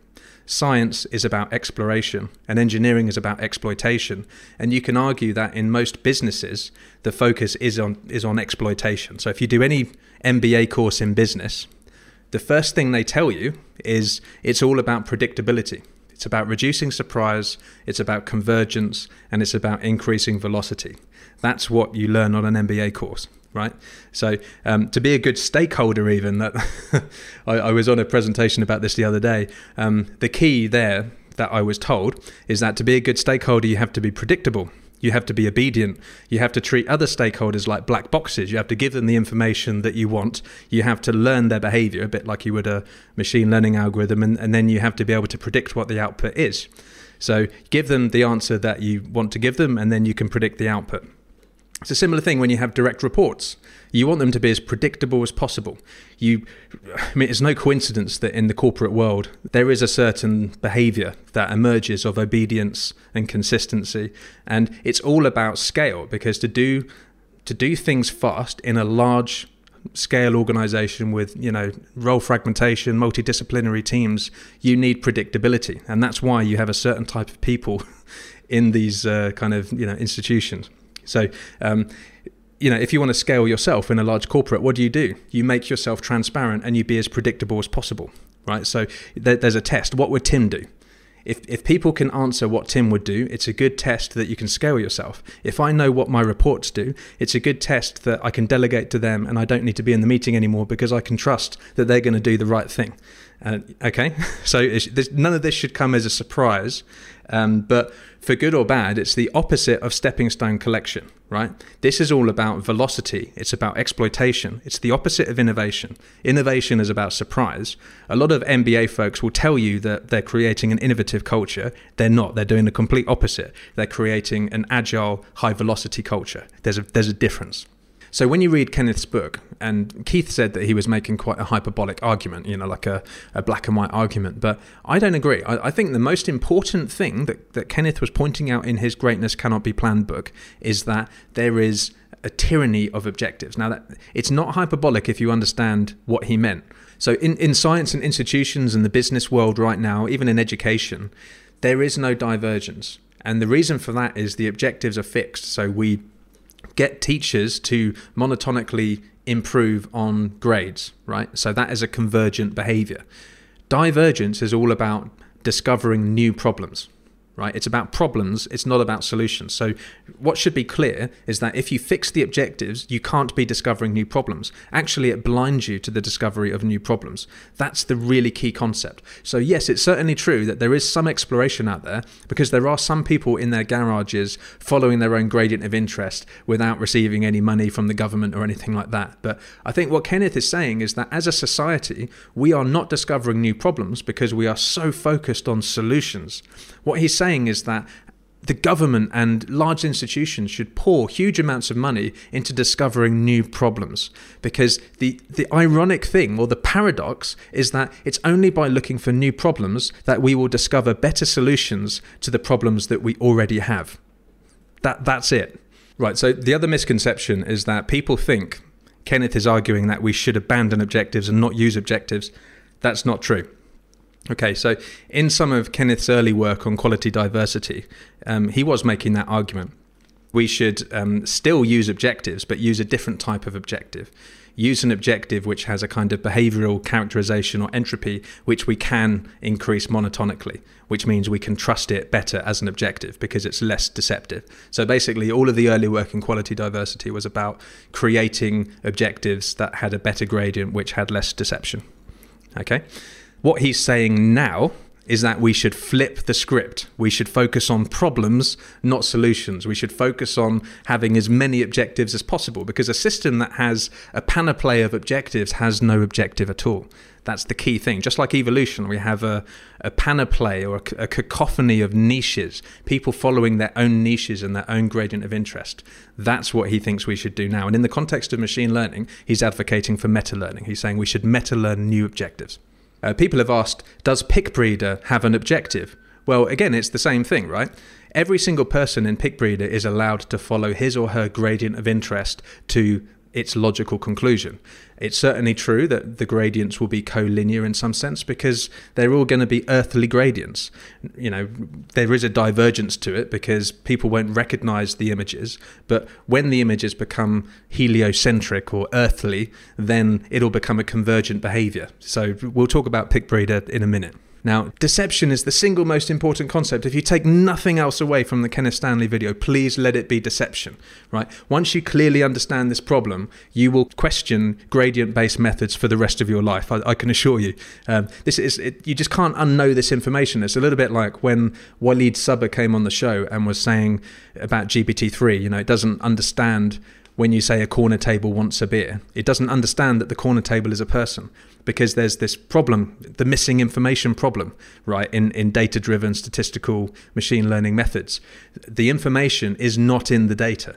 Science 0.49 1.07
is 1.07 1.25
about 1.25 1.53
exploration 1.53 2.29
and 2.47 2.59
engineering 2.59 3.09
is 3.09 3.17
about 3.17 3.41
exploitation. 3.41 4.25
And 4.61 4.73
you 4.73 4.81
can 4.81 4.97
argue 4.97 5.33
that 5.33 5.55
in 5.55 5.73
most 5.73 6.05
businesses, 6.05 6.71
the 7.03 7.11
focus 7.11 7.57
is 7.57 7.81
on, 7.81 7.99
is 8.09 8.25
on 8.25 8.39
exploitation. 8.39 9.19
So 9.19 9.29
if 9.29 9.41
you 9.41 9.49
do 9.49 9.63
any 9.63 9.91
MBA 10.25 10.71
course 10.71 11.01
in 11.01 11.15
business, 11.15 11.67
the 12.31 12.39
first 12.39 12.77
thing 12.77 12.93
they 12.93 13.03
tell 13.03 13.31
you 13.31 13.55
is 13.85 14.21
it's 14.45 14.63
all 14.63 14.79
about 14.79 15.05
predictability 15.05 15.83
it's 16.17 16.25
about 16.25 16.49
reducing 16.49 16.91
surprise, 16.91 17.59
it's 17.85 18.01
about 18.01 18.25
convergence, 18.25 19.07
and 19.31 19.43
it's 19.43 19.53
about 19.53 19.83
increasing 19.83 20.41
velocity. 20.41 20.97
That's 21.43 21.69
what 21.69 21.95
you 21.95 22.09
learn 22.09 22.35
on 22.35 22.47
an 22.47 22.67
MBA 22.67 22.95
course 22.95 23.29
right? 23.53 23.73
So 24.13 24.37
um, 24.67 24.91
to 24.91 25.01
be 25.01 25.15
a 25.15 25.19
good 25.19 25.39
stakeholder, 25.39 26.11
even 26.11 26.37
that 26.39 26.55
I, 27.47 27.55
I, 27.55 27.73
was 27.73 27.89
on 27.89 27.99
a 27.99 28.05
presentation 28.05 28.63
about 28.63 28.83
this 28.83 28.97
the 28.97 29.05
other 29.05 29.19
day. 29.19 29.49
Um, 29.79 30.15
the 30.21 30.29
key 30.29 30.67
there 30.67 31.11
that 31.37 31.51
I 31.51 31.63
was 31.63 31.79
told 31.79 32.23
is 32.49 32.61
that 32.61 32.77
to 32.77 32.85
be 32.85 32.97
a 32.97 33.01
good 33.01 33.19
stakeholder, 33.19 33.67
you 33.67 33.79
have 33.79 33.95
to 33.95 34.01
be 34.03 34.11
predictable. 34.11 34.71
You 35.01 35.13
have 35.13 35.27
to 35.27 35.35
be 35.35 35.47
obedient. 35.47 35.99
You 36.29 36.39
have 36.39 36.53
to 36.53 36.61
treat 36.61 36.89
other 36.89 37.07
stakeholders 37.07 37.67
like 37.67 37.87
black 37.87 38.11
boxes. 38.11 38.51
You 38.51 38.57
have 38.57 38.69
to 38.69 38.75
give 38.75 38.93
them 38.93 39.07
the 39.07 39.17
information 39.17 39.83
that 39.83 39.95
you 39.95 40.09
want. 40.09 40.43
You 40.71 40.83
have 40.83 41.01
to 41.03 41.13
learn 41.13 41.49
their 41.49 41.61
behavior, 41.61 42.05
a 42.05 42.09
bit 42.09 42.27
like 42.27 42.47
you 42.47 42.55
would 42.55 42.67
a 42.67 42.85
machine 43.17 43.51
learning 43.51 43.77
algorithm, 43.77 44.23
and, 44.23 44.39
and 44.39 44.55
then 44.55 44.69
you 44.69 44.81
have 44.81 44.97
to 44.97 45.05
be 45.05 45.13
able 45.13 45.27
to 45.27 45.39
predict 45.39 45.77
what 45.77 45.89
the 45.89 46.01
output 46.01 46.37
is. 46.37 46.69
So 47.19 47.47
give 47.71 47.89
them 47.89 48.11
the 48.11 48.23
answer 48.23 48.59
that 48.59 48.83
you 48.83 49.03
want 49.13 49.33
to 49.33 49.39
give 49.39 49.57
them, 49.57 49.79
and 49.79 49.91
then 49.91 50.05
you 50.05 50.15
can 50.15 50.29
predict 50.29 50.59
the 50.59 50.69
output. 50.69 51.07
It's 51.83 51.91
a 51.91 51.95
similar 51.95 52.23
thing 52.23 52.41
when 52.41 52.49
you 52.49 52.57
have 52.57 52.73
direct 52.73 53.03
reports. 53.03 53.57
You 53.93 54.07
want 54.07 54.19
them 54.19 54.33
to 54.33 54.41
be 54.41 54.51
as 54.51 54.61
predictable 54.61 55.23
as 55.23 55.31
possible. 55.31 55.77
You, 56.19 56.47
I 56.95 57.15
mean, 57.15 57.29
it's 57.29 57.41
no 57.41 57.55
coincidence 57.55 58.19
that 58.19 58.35
in 58.35 58.47
the 58.47 58.55
corporate 58.55 58.93
world 58.93 59.31
there 59.53 59.71
is 59.71 59.83
a 59.83 59.89
certain 59.89 60.49
behaviour 60.63 61.15
that 61.35 61.51
emerges 61.51 62.05
of 62.05 62.19
obedience 62.19 62.95
and 63.15 63.29
consistency, 63.29 64.13
and 64.47 64.81
it's 64.85 65.01
all 65.01 65.27
about 65.27 65.59
scale 65.59 66.07
because 66.07 66.39
to 66.39 66.49
do 66.49 66.89
to 67.45 67.55
do 67.55 67.77
things 67.77 68.11
fast 68.11 68.61
in 68.61 68.77
a 68.77 68.85
large 68.85 69.47
scale 69.95 70.35
organization 70.35 71.13
with 71.13 71.37
you 71.37 71.53
know 71.53 71.71
role 71.95 72.19
fragmentation 72.19 72.99
multidisciplinary 72.99 73.85
teams 73.85 74.33
you 74.61 74.77
need 74.77 75.01
predictability 75.01 75.81
and 75.87 76.03
that's 76.03 76.21
why 76.21 76.43
you 76.43 76.57
have 76.57 76.69
a 76.69 76.75
certain 76.75 77.05
type 77.05 77.31
of 77.31 77.41
people 77.41 77.81
in 78.49 78.73
these 78.73 79.07
uh, 79.07 79.31
kind 79.37 79.55
of 79.55 79.73
you 79.73 79.87
know 79.87 79.95
institutions 79.95 80.69
so, 81.07 81.29
um, 81.61 81.89
you 82.61 82.71
know, 82.71 82.77
if 82.77 82.93
you 82.93 83.01
want 83.01 83.11
to 83.11 83.15
scale 83.15 83.49
yourself 83.49 83.91
in 83.91 83.99
a 83.99 84.05
large 84.05 84.29
corporate, 84.29 84.63
what 84.63 84.77
do 84.77 84.83
you 84.83 84.91
do? 84.91 85.15
You 85.31 85.45
make 85.45 85.71
yourself 85.71 86.01
transparent 86.01 86.65
and 86.65 86.77
you 86.77 86.85
be 86.85 86.99
as 86.99 87.09
predictable 87.09 87.59
as 87.59 87.69
possible, 87.69 88.11
right? 88.47 88.67
So 88.67 88.87
there's 89.15 89.55
a 89.55 89.61
test. 89.61 89.95
What 89.95 90.11
would 90.11 90.25
Tim 90.25 90.49
do? 90.49 90.67
if, 91.27 91.41
if 91.49 91.65
people 91.65 91.93
can 91.93 92.11
answer 92.13 92.49
what 92.49 92.69
Tim 92.69 92.89
would 92.91 93.03
do, 93.03 93.27
it's 93.31 93.49
a 93.49 93.53
good 93.53 93.77
test 93.77 94.15
that 94.15 94.29
you 94.29 94.37
can 94.37 94.47
scale 94.47 94.79
yourself. 94.79 95.25
If 95.43 95.59
I 95.59 95.73
know 95.73 95.91
what 95.91 96.09
my 96.09 96.21
reports 96.21 96.71
do, 96.71 96.95
it's 97.19 97.35
a 97.35 97.41
good 97.41 97.61
test 97.61 98.05
that 98.05 98.25
I 98.25 98.31
can 98.31 98.47
delegate 98.47 98.91
to 98.91 98.99
them 98.99 99.27
and 99.27 99.37
I 99.37 99.45
don't 99.45 99.65
need 99.65 99.77
to 99.77 99.83
be 99.83 99.93
in 99.93 100.01
the 100.01 100.07
meeting 100.07 100.37
anymore 100.37 100.65
because 100.65 100.93
I 100.93 101.01
can 101.01 101.17
trust 101.17 101.59
that 101.75 101.87
they're 101.87 102.01
going 102.01 102.15
to 102.15 102.21
do 102.21 102.39
the 102.39 102.47
right 102.47 102.71
thing. 102.71 102.95
Uh, 103.45 103.59
okay, 103.83 104.15
so 104.45 104.79
none 105.13 105.35
of 105.35 105.43
this 105.43 105.55
should 105.55 105.75
come 105.75 105.97
as 105.97 106.07
a 106.07 106.11
surprise, 106.11 106.85
um, 107.29 107.63
but 107.63 107.93
for 108.27 108.35
good 108.35 108.55
or 108.55 108.65
bad, 108.65 108.99
it's 108.99 109.15
the 109.15 109.31
opposite 109.37 109.81
of 109.83 109.95
stepping 109.95 110.31
stone 110.31 110.59
collection, 110.59 111.09
right? 111.31 111.53
This 111.81 112.01
is 112.01 112.11
all 112.11 112.29
about 112.29 112.59
velocity, 112.59 113.33
it's 113.37 113.53
about 113.53 113.79
exploitation, 113.79 114.63
it's 114.65 114.81
the 114.81 114.91
opposite 114.91 115.29
of 115.29 115.39
innovation. 115.39 115.97
Innovation 116.25 116.81
is 116.81 116.91
about 116.91 117.13
surprise. 117.13 117.77
A 118.09 118.17
lot 118.17 118.33
of 118.33 118.43
MBA 118.43 118.91
folks 118.91 119.23
will 119.23 119.31
tell 119.31 119.57
you 119.57 119.79
that 119.79 120.09
they're 120.09 120.23
creating 120.23 120.73
an 120.73 120.79
innovative 120.79 121.23
culture. 121.23 121.73
They're 121.99 122.09
not, 122.09 122.35
they're 122.35 122.45
doing 122.45 122.65
the 122.65 122.73
complete 122.73 123.07
opposite. 123.07 123.55
They're 123.77 123.87
creating 123.87 124.53
an 124.53 124.67
agile, 124.71 125.25
high 125.35 125.53
velocity 125.53 126.03
culture. 126.03 126.49
There's 126.65 126.79
a, 126.79 126.83
there's 126.83 127.09
a 127.09 127.15
difference. 127.15 127.67
So 128.11 128.29
when 128.29 128.41
you 128.41 128.51
read 128.51 128.73
Kenneth's 128.73 129.05
book, 129.05 129.41
and 129.61 130.05
Keith 130.07 130.31
said 130.31 130.53
that 130.55 130.65
he 130.65 130.75
was 130.75 130.87
making 130.87 131.17
quite 131.17 131.39
a 131.39 131.45
hyperbolic 131.45 131.99
argument, 132.03 132.47
you 132.47 132.57
know, 132.57 132.67
like 132.67 132.87
a, 132.87 133.03
a 133.35 133.43
black 133.43 133.69
and 133.69 133.77
white 133.77 133.93
argument, 133.93 134.41
but 134.41 134.61
I 134.85 134.99
don't 134.99 135.15
agree. 135.15 135.43
I, 135.45 135.69
I, 135.69 135.71
think 135.71 135.93
the 135.93 135.99
most 135.99 136.29
important 136.29 136.91
thing 136.91 137.27
that, 137.27 137.55
that 137.55 137.69
Kenneth 137.69 138.01
was 138.01 138.11
pointing 138.11 138.51
out 138.51 138.67
in 138.67 138.79
his 138.79 138.95
Greatness 138.95 139.35
Cannot 139.35 139.65
Be 139.65 139.73
Planned 139.73 140.07
book 140.07 140.33
is 140.61 140.85
that 140.85 141.11
there 141.35 141.59
is 141.59 141.93
a 142.23 142.31
tyranny 142.31 142.91
of 142.91 143.07
objectives. 143.07 143.57
Now, 143.57 143.69
that 143.71 143.85
it's 144.15 144.31
not 144.31 144.55
hyperbolic 144.55 145.09
if 145.09 145.21
you 145.21 145.31
understand 145.31 145.95
what 146.07 146.25
he 146.25 146.37
meant. 146.37 146.65
So 146.99 147.13
in, 147.15 147.37
in 147.37 147.55
science 147.55 147.95
and 147.95 148.03
institutions 148.03 148.75
and 148.75 148.85
the 148.85 148.91
business 148.91 149.31
world 149.31 149.59
right 149.59 149.79
now, 149.79 150.09
even 150.09 150.29
in 150.29 150.39
education, 150.39 151.11
there 151.61 151.83
is 151.83 151.97
no 151.97 152.15
divergence. 152.15 152.99
And 153.23 153.43
the 153.43 153.47
reason 153.47 153.79
for 153.79 153.93
that 153.93 154.17
is 154.17 154.37
the 154.37 154.49
objectives 154.49 154.97
are 154.97 155.03
fixed. 155.03 155.45
So 155.45 155.71
we 155.71 156.01
get 156.77 157.01
teachers 157.01 157.59
to 157.61 157.93
monotonically 158.17 159.03
improve 159.27 159.89
on 159.93 160.29
grades, 160.39 160.93
right? 161.05 161.37
So 161.37 161.53
that 161.53 161.71
is 161.71 161.83
a 161.83 161.89
convergent 161.89 162.55
behavior. 162.55 163.05
Divergence 163.69 164.43
is 164.43 164.55
all 164.55 164.71
about 164.71 165.11
discovering 165.43 166.15
new 166.15 166.33
problems 166.33 166.89
right? 167.37 167.55
It's 167.55 167.67
about 167.67 167.93
problems, 167.93 168.49
it's 168.51 168.67
not 168.67 168.81
about 168.81 169.05
solutions. 169.05 169.55
So, 169.55 169.75
what 170.19 170.39
should 170.39 170.55
be 170.55 170.65
clear 170.65 171.11
is 171.27 171.41
that 171.41 171.55
if 171.55 171.71
you 171.71 171.79
fix 171.79 172.11
the 172.11 172.23
objectives, 172.23 172.87
you 172.89 172.99
can't 172.99 173.35
be 173.37 173.45
discovering 173.45 173.93
new 173.93 174.07
problems. 174.07 174.53
Actually, 174.73 175.11
it 175.11 175.23
blinds 175.23 175.69
you 175.69 175.79
to 175.81 175.91
the 175.91 176.01
discovery 176.01 176.51
of 176.51 176.65
new 176.65 176.81
problems. 176.81 177.27
That's 177.57 177.85
the 177.85 177.97
really 177.97 178.31
key 178.31 178.53
concept. 178.53 179.03
So, 179.23 179.37
yes, 179.37 179.69
it's 179.69 179.83
certainly 179.83 180.15
true 180.15 180.47
that 180.47 180.59
there 180.59 180.75
is 180.75 180.91
some 180.91 181.07
exploration 181.07 181.69
out 181.69 181.85
there 181.85 182.03
because 182.29 182.51
there 182.51 182.67
are 182.67 182.79
some 182.79 183.05
people 183.05 183.37
in 183.37 183.51
their 183.51 183.65
garages 183.65 184.39
following 184.59 184.99
their 184.99 185.15
own 185.15 185.29
gradient 185.29 185.65
of 185.65 185.75
interest 185.75 186.27
without 186.47 186.81
receiving 186.81 187.25
any 187.25 187.41
money 187.41 187.69
from 187.69 187.89
the 187.89 187.95
government 187.95 188.35
or 188.35 188.43
anything 188.43 188.75
like 188.75 188.91
that. 188.91 189.19
But 189.23 189.39
I 189.65 189.73
think 189.73 189.91
what 189.91 190.05
Kenneth 190.05 190.37
is 190.37 190.49
saying 190.49 190.81
is 190.81 190.95
that 190.95 191.09
as 191.13 191.27
a 191.27 191.33
society, 191.33 192.09
we 192.35 192.53
are 192.53 192.65
not 192.65 192.89
discovering 192.89 193.41
new 193.41 193.55
problems 193.55 194.03
because 194.03 194.33
we 194.33 194.47
are 194.47 194.57
so 194.57 194.91
focused 194.91 195.49
on 195.49 195.63
solutions. 195.63 196.43
What 196.87 197.01
he's 197.01 197.17
saying 197.17 197.49
is 197.49 197.65
that 197.65 197.85
the 198.43 198.55
government 198.55 199.11
and 199.13 199.51
large 199.51 199.85
institutions 199.85 200.53
should 200.53 200.77
pour 200.77 201.09
huge 201.09 201.41
amounts 201.41 201.69
of 201.69 201.77
money 201.77 202.13
into 202.31 202.53
discovering 202.53 203.25
new 203.25 203.43
problems. 203.43 204.11
Because 204.41 204.79
the 204.99 205.21
the 205.29 205.53
ironic 205.53 206.05
thing 206.05 206.39
or 206.39 206.47
the 206.47 206.55
paradox 206.55 207.35
is 207.51 207.73
that 207.73 207.93
it's 208.05 208.21
only 208.23 208.51
by 208.51 208.69
looking 208.69 208.99
for 208.99 209.11
new 209.11 209.33
problems 209.33 209.93
that 210.05 210.23
we 210.23 210.37
will 210.37 210.47
discover 210.47 210.95
better 210.95 211.25
solutions 211.25 212.03
to 212.21 212.31
the 212.31 212.39
problems 212.39 212.87
that 212.87 213.03
we 213.03 213.17
already 213.17 213.59
have. 213.59 213.99
That 214.83 215.05
that's 215.05 215.33
it. 215.33 215.61
Right 215.99 216.17
so 216.17 216.33
the 216.33 216.55
other 216.55 216.69
misconception 216.69 217.43
is 217.43 217.65
that 217.65 217.89
people 217.89 218.17
think 218.17 218.61
Kenneth 219.05 219.35
is 219.35 219.45
arguing 219.45 219.89
that 219.89 220.03
we 220.03 220.13
should 220.13 220.37
abandon 220.37 220.81
objectives 220.81 221.29
and 221.29 221.41
not 221.41 221.57
use 221.57 221.75
objectives. 221.75 222.31
That's 222.81 223.05
not 223.05 223.23
true 223.23 223.49
Okay, 224.31 224.55
so 224.55 224.77
in 225.09 225.31
some 225.31 225.53
of 225.53 225.73
Kenneth's 225.73 226.09
early 226.09 226.33
work 226.33 226.67
on 226.67 226.77
quality 226.77 227.11
diversity, 227.11 227.87
um, 228.27 228.49
he 228.49 228.65
was 228.65 228.85
making 228.85 229.13
that 229.13 229.29
argument. 229.29 229.73
We 230.33 230.47
should 230.47 230.93
um, 230.93 231.25
still 231.27 231.65
use 231.65 231.89
objectives, 231.89 232.45
but 232.45 232.59
use 232.59 232.81
a 232.81 232.85
different 232.85 233.21
type 233.21 233.47
of 233.47 233.55
objective. 233.55 234.11
Use 234.57 234.83
an 234.83 234.91
objective 234.91 235.47
which 235.47 235.65
has 235.65 235.83
a 235.83 235.89
kind 235.89 236.13
of 236.13 236.23
behavioral 236.23 236.85
characterization 236.85 237.63
or 237.63 237.69
entropy, 237.73 238.23
which 238.47 238.67
we 238.67 238.75
can 238.75 239.31
increase 239.43 239.87
monotonically, 239.87 240.61
which 240.89 241.07
means 241.07 241.29
we 241.29 241.39
can 241.39 241.55
trust 241.55 241.91
it 241.91 242.11
better 242.11 242.39
as 242.39 242.63
an 242.63 242.67
objective 242.67 243.21
because 243.21 243.47
it's 243.47 243.63
less 243.63 243.89
deceptive. 243.89 244.45
So 244.71 244.85
basically, 244.85 245.31
all 245.31 245.49
of 245.49 245.57
the 245.57 245.69
early 245.69 245.89
work 245.89 246.15
in 246.15 246.21
quality 246.21 246.55
diversity 246.55 247.11
was 247.11 247.27
about 247.27 247.61
creating 247.93 248.73
objectives 248.83 249.55
that 249.55 249.77
had 249.77 249.95
a 249.95 249.99
better 249.99 250.25
gradient, 250.25 250.73
which 250.73 250.93
had 250.93 251.11
less 251.11 251.33
deception. 251.33 251.83
Okay. 252.59 252.83
What 253.47 253.63
he's 253.63 253.79
saying 253.79 254.35
now 254.35 254.73
is 255.07 255.21
that 255.21 255.41
we 255.41 255.53
should 255.53 255.73
flip 255.73 256.25
the 256.25 256.35
script. 256.35 256.89
We 256.99 257.11
should 257.11 257.29
focus 257.29 257.71
on 257.71 257.87
problems, 257.87 258.57
not 258.83 259.05
solutions. 259.05 259.69
We 259.69 259.75
should 259.77 259.93
focus 259.93 260.37
on 260.37 260.63
having 260.87 261.17
as 261.17 261.31
many 261.31 261.63
objectives 261.63 262.13
as 262.13 262.23
possible 262.23 262.65
because 262.65 262.89
a 262.89 262.93
system 262.93 263.39
that 263.39 263.53
has 263.53 263.89
a 264.13 264.21
panoply 264.21 264.83
of 264.83 264.93
objectives 264.93 265.53
has 265.53 265.81
no 265.81 266.03
objective 266.03 266.51
at 266.51 266.67
all. 266.67 266.89
That's 267.23 267.45
the 267.45 267.55
key 267.55 267.79
thing. 267.79 268.01
Just 268.01 268.19
like 268.19 268.35
evolution, 268.35 268.89
we 268.89 268.99
have 268.99 269.23
a, 269.23 269.45
a 269.81 269.93
panoply 269.93 270.65
or 270.65 270.79
a, 270.79 271.05
a 271.05 271.07
cacophony 271.07 271.81
of 271.81 271.95
niches, 271.95 272.65
people 272.85 273.13
following 273.13 273.59
their 273.59 273.73
own 273.77 274.03
niches 274.03 274.43
and 274.43 274.57
their 274.57 274.69
own 274.69 274.89
gradient 274.89 275.25
of 275.25 275.33
interest. 275.33 275.85
That's 276.19 276.53
what 276.53 276.71
he 276.71 276.81
thinks 276.81 277.07
we 277.07 277.15
should 277.15 277.37
do 277.37 277.49
now. 277.49 277.69
And 277.69 277.77
in 277.77 277.83
the 277.83 277.89
context 277.89 278.33
of 278.33 278.41
machine 278.41 278.75
learning, 278.75 279.07
he's 279.25 279.41
advocating 279.41 279.97
for 279.97 280.09
meta 280.09 280.35
learning. 280.35 280.65
He's 280.65 280.81
saying 280.81 280.97
we 280.97 281.07
should 281.07 281.25
meta 281.25 281.55
learn 281.55 281.89
new 281.89 282.05
objectives. 282.05 282.59
Uh, 283.03 283.13
people 283.13 283.39
have 283.39 283.51
asked, 283.51 283.83
does 284.05 284.23
Picbreeder 284.23 285.03
have 285.05 285.25
an 285.25 285.35
objective? 285.35 285.97
Well, 286.25 286.47
again, 286.47 286.75
it's 286.75 286.89
the 286.89 286.99
same 286.99 287.25
thing, 287.25 287.49
right? 287.49 287.71
Every 288.15 288.39
single 288.39 288.65
person 288.65 289.07
in 289.07 289.17
Picbreeder 289.17 289.61
is 289.61 289.85
allowed 289.85 290.21
to 290.21 290.39
follow 290.39 290.73
his 290.73 290.97
or 290.97 291.11
her 291.11 291.29
gradient 291.29 291.79
of 291.79 291.87
interest 291.87 292.43
to 292.69 293.07
its 293.33 293.55
logical 293.55 293.99
conclusion. 293.99 294.59
It's 294.99 295.19
certainly 295.19 295.55
true 295.55 295.87
that 295.89 296.19
the 296.19 296.27
gradients 296.27 296.81
will 296.81 296.89
be 296.89 297.03
collinear 297.03 297.65
in 297.65 297.75
some 297.75 297.93
sense 297.93 298.23
because 298.23 298.71
they're 298.95 299.13
all 299.13 299.25
going 299.25 299.41
to 299.41 299.47
be 299.47 299.69
earthly 299.69 300.07
gradients. 300.07 300.71
You 301.17 301.31
know, 301.31 301.49
there 301.95 302.13
is 302.15 302.25
a 302.25 302.29
divergence 302.29 302.97
to 302.99 303.15
it 303.15 303.31
because 303.31 303.73
people 303.73 304.11
won't 304.11 304.35
recognize 304.35 304.95
the 304.95 305.11
images, 305.11 305.59
but 305.87 306.09
when 306.27 306.51
the 306.51 306.61
images 306.61 306.95
become 306.95 307.51
heliocentric 307.69 308.73
or 308.73 308.89
earthly, 308.93 309.53
then 309.77 310.27
it'll 310.31 310.51
become 310.51 310.79
a 310.79 310.85
convergent 310.85 311.43
behavior. 311.43 311.89
So 311.99 312.37
we'll 312.43 312.67
talk 312.67 312.87
about 312.87 313.11
Picbreeder 313.11 313.69
in 313.69 313.83
a 313.83 313.87
minute. 313.87 314.15
Now, 314.47 314.73
deception 314.79 315.33
is 315.33 315.43
the 315.43 315.51
single 315.51 315.85
most 315.85 316.09
important 316.09 316.49
concept. 316.49 316.87
If 316.87 316.95
you 316.95 317.01
take 317.01 317.27
nothing 317.27 317.81
else 317.81 318.01
away 318.01 318.23
from 318.23 318.43
the 318.43 318.49
Kenneth 318.49 318.75
Stanley 318.75 319.09
video, 319.09 319.35
please 319.35 319.77
let 319.77 319.97
it 319.97 320.09
be 320.09 320.21
deception, 320.21 320.77
right? 321.11 321.27
Once 321.49 321.75
you 321.75 321.83
clearly 321.83 322.23
understand 322.23 322.71
this 322.71 322.79
problem, 322.79 323.29
you 323.53 323.73
will 323.73 323.87
question 323.97 324.57
gradient-based 324.71 325.41
methods 325.41 325.75
for 325.75 325.89
the 325.89 325.97
rest 325.97 326.21
of 326.21 326.31
your 326.31 326.45
life. 326.45 326.71
I, 326.71 326.81
I 326.87 326.95
can 326.95 327.11
assure 327.11 327.41
you. 327.41 327.55
Um, 327.89 328.07
this 328.23 328.39
is 328.39 328.61
it, 328.61 328.87
you 328.87 328.95
just 328.95 329.11
can't 329.11 329.35
unknow 329.35 329.75
this 329.75 329.91
information. 329.91 330.45
It's 330.45 330.55
a 330.55 330.61
little 330.61 330.77
bit 330.77 330.93
like 330.93 331.25
when 331.25 331.53
Walid 331.81 332.17
Saba 332.17 332.49
came 332.49 332.73
on 332.77 332.85
the 332.85 332.91
show 332.91 333.27
and 333.33 333.49
was 333.49 333.61
saying 333.61 334.01
about 334.37 334.69
GPT-3. 334.69 335.43
You 335.43 335.49
know, 335.49 335.59
it 335.59 335.67
doesn't 335.67 336.01
understand 336.03 336.79
when 337.17 337.33
you 337.33 337.41
say 337.41 337.63
a 337.63 337.67
corner 337.67 337.97
table 337.97 338.33
wants 338.33 338.63
a 338.63 338.67
beer. 338.67 339.01
It 339.15 339.27
doesn't 339.27 339.51
understand 339.51 340.01
that 340.01 340.09
the 340.09 340.15
corner 340.15 340.43
table 340.43 340.73
is 340.73 340.81
a 340.81 340.87
person 340.87 341.31
because 341.65 341.95
there's 341.95 342.19
this 342.19 342.37
problem, 342.37 342.97
the 343.01 343.25
missing 343.25 343.61
information 343.61 344.15
problem, 344.15 344.55
right, 344.85 345.13
in, 345.13 345.33
in 345.33 345.51
data 345.51 345.81
driven 345.81 346.15
statistical 346.15 346.95
machine 347.15 347.51
learning 347.51 347.75
methods. 347.75 348.21
The 348.69 348.89
information 348.89 349.57
is 349.57 349.77
not 349.77 350.11
in 350.11 350.29
the 350.29 350.37
data. 350.37 350.77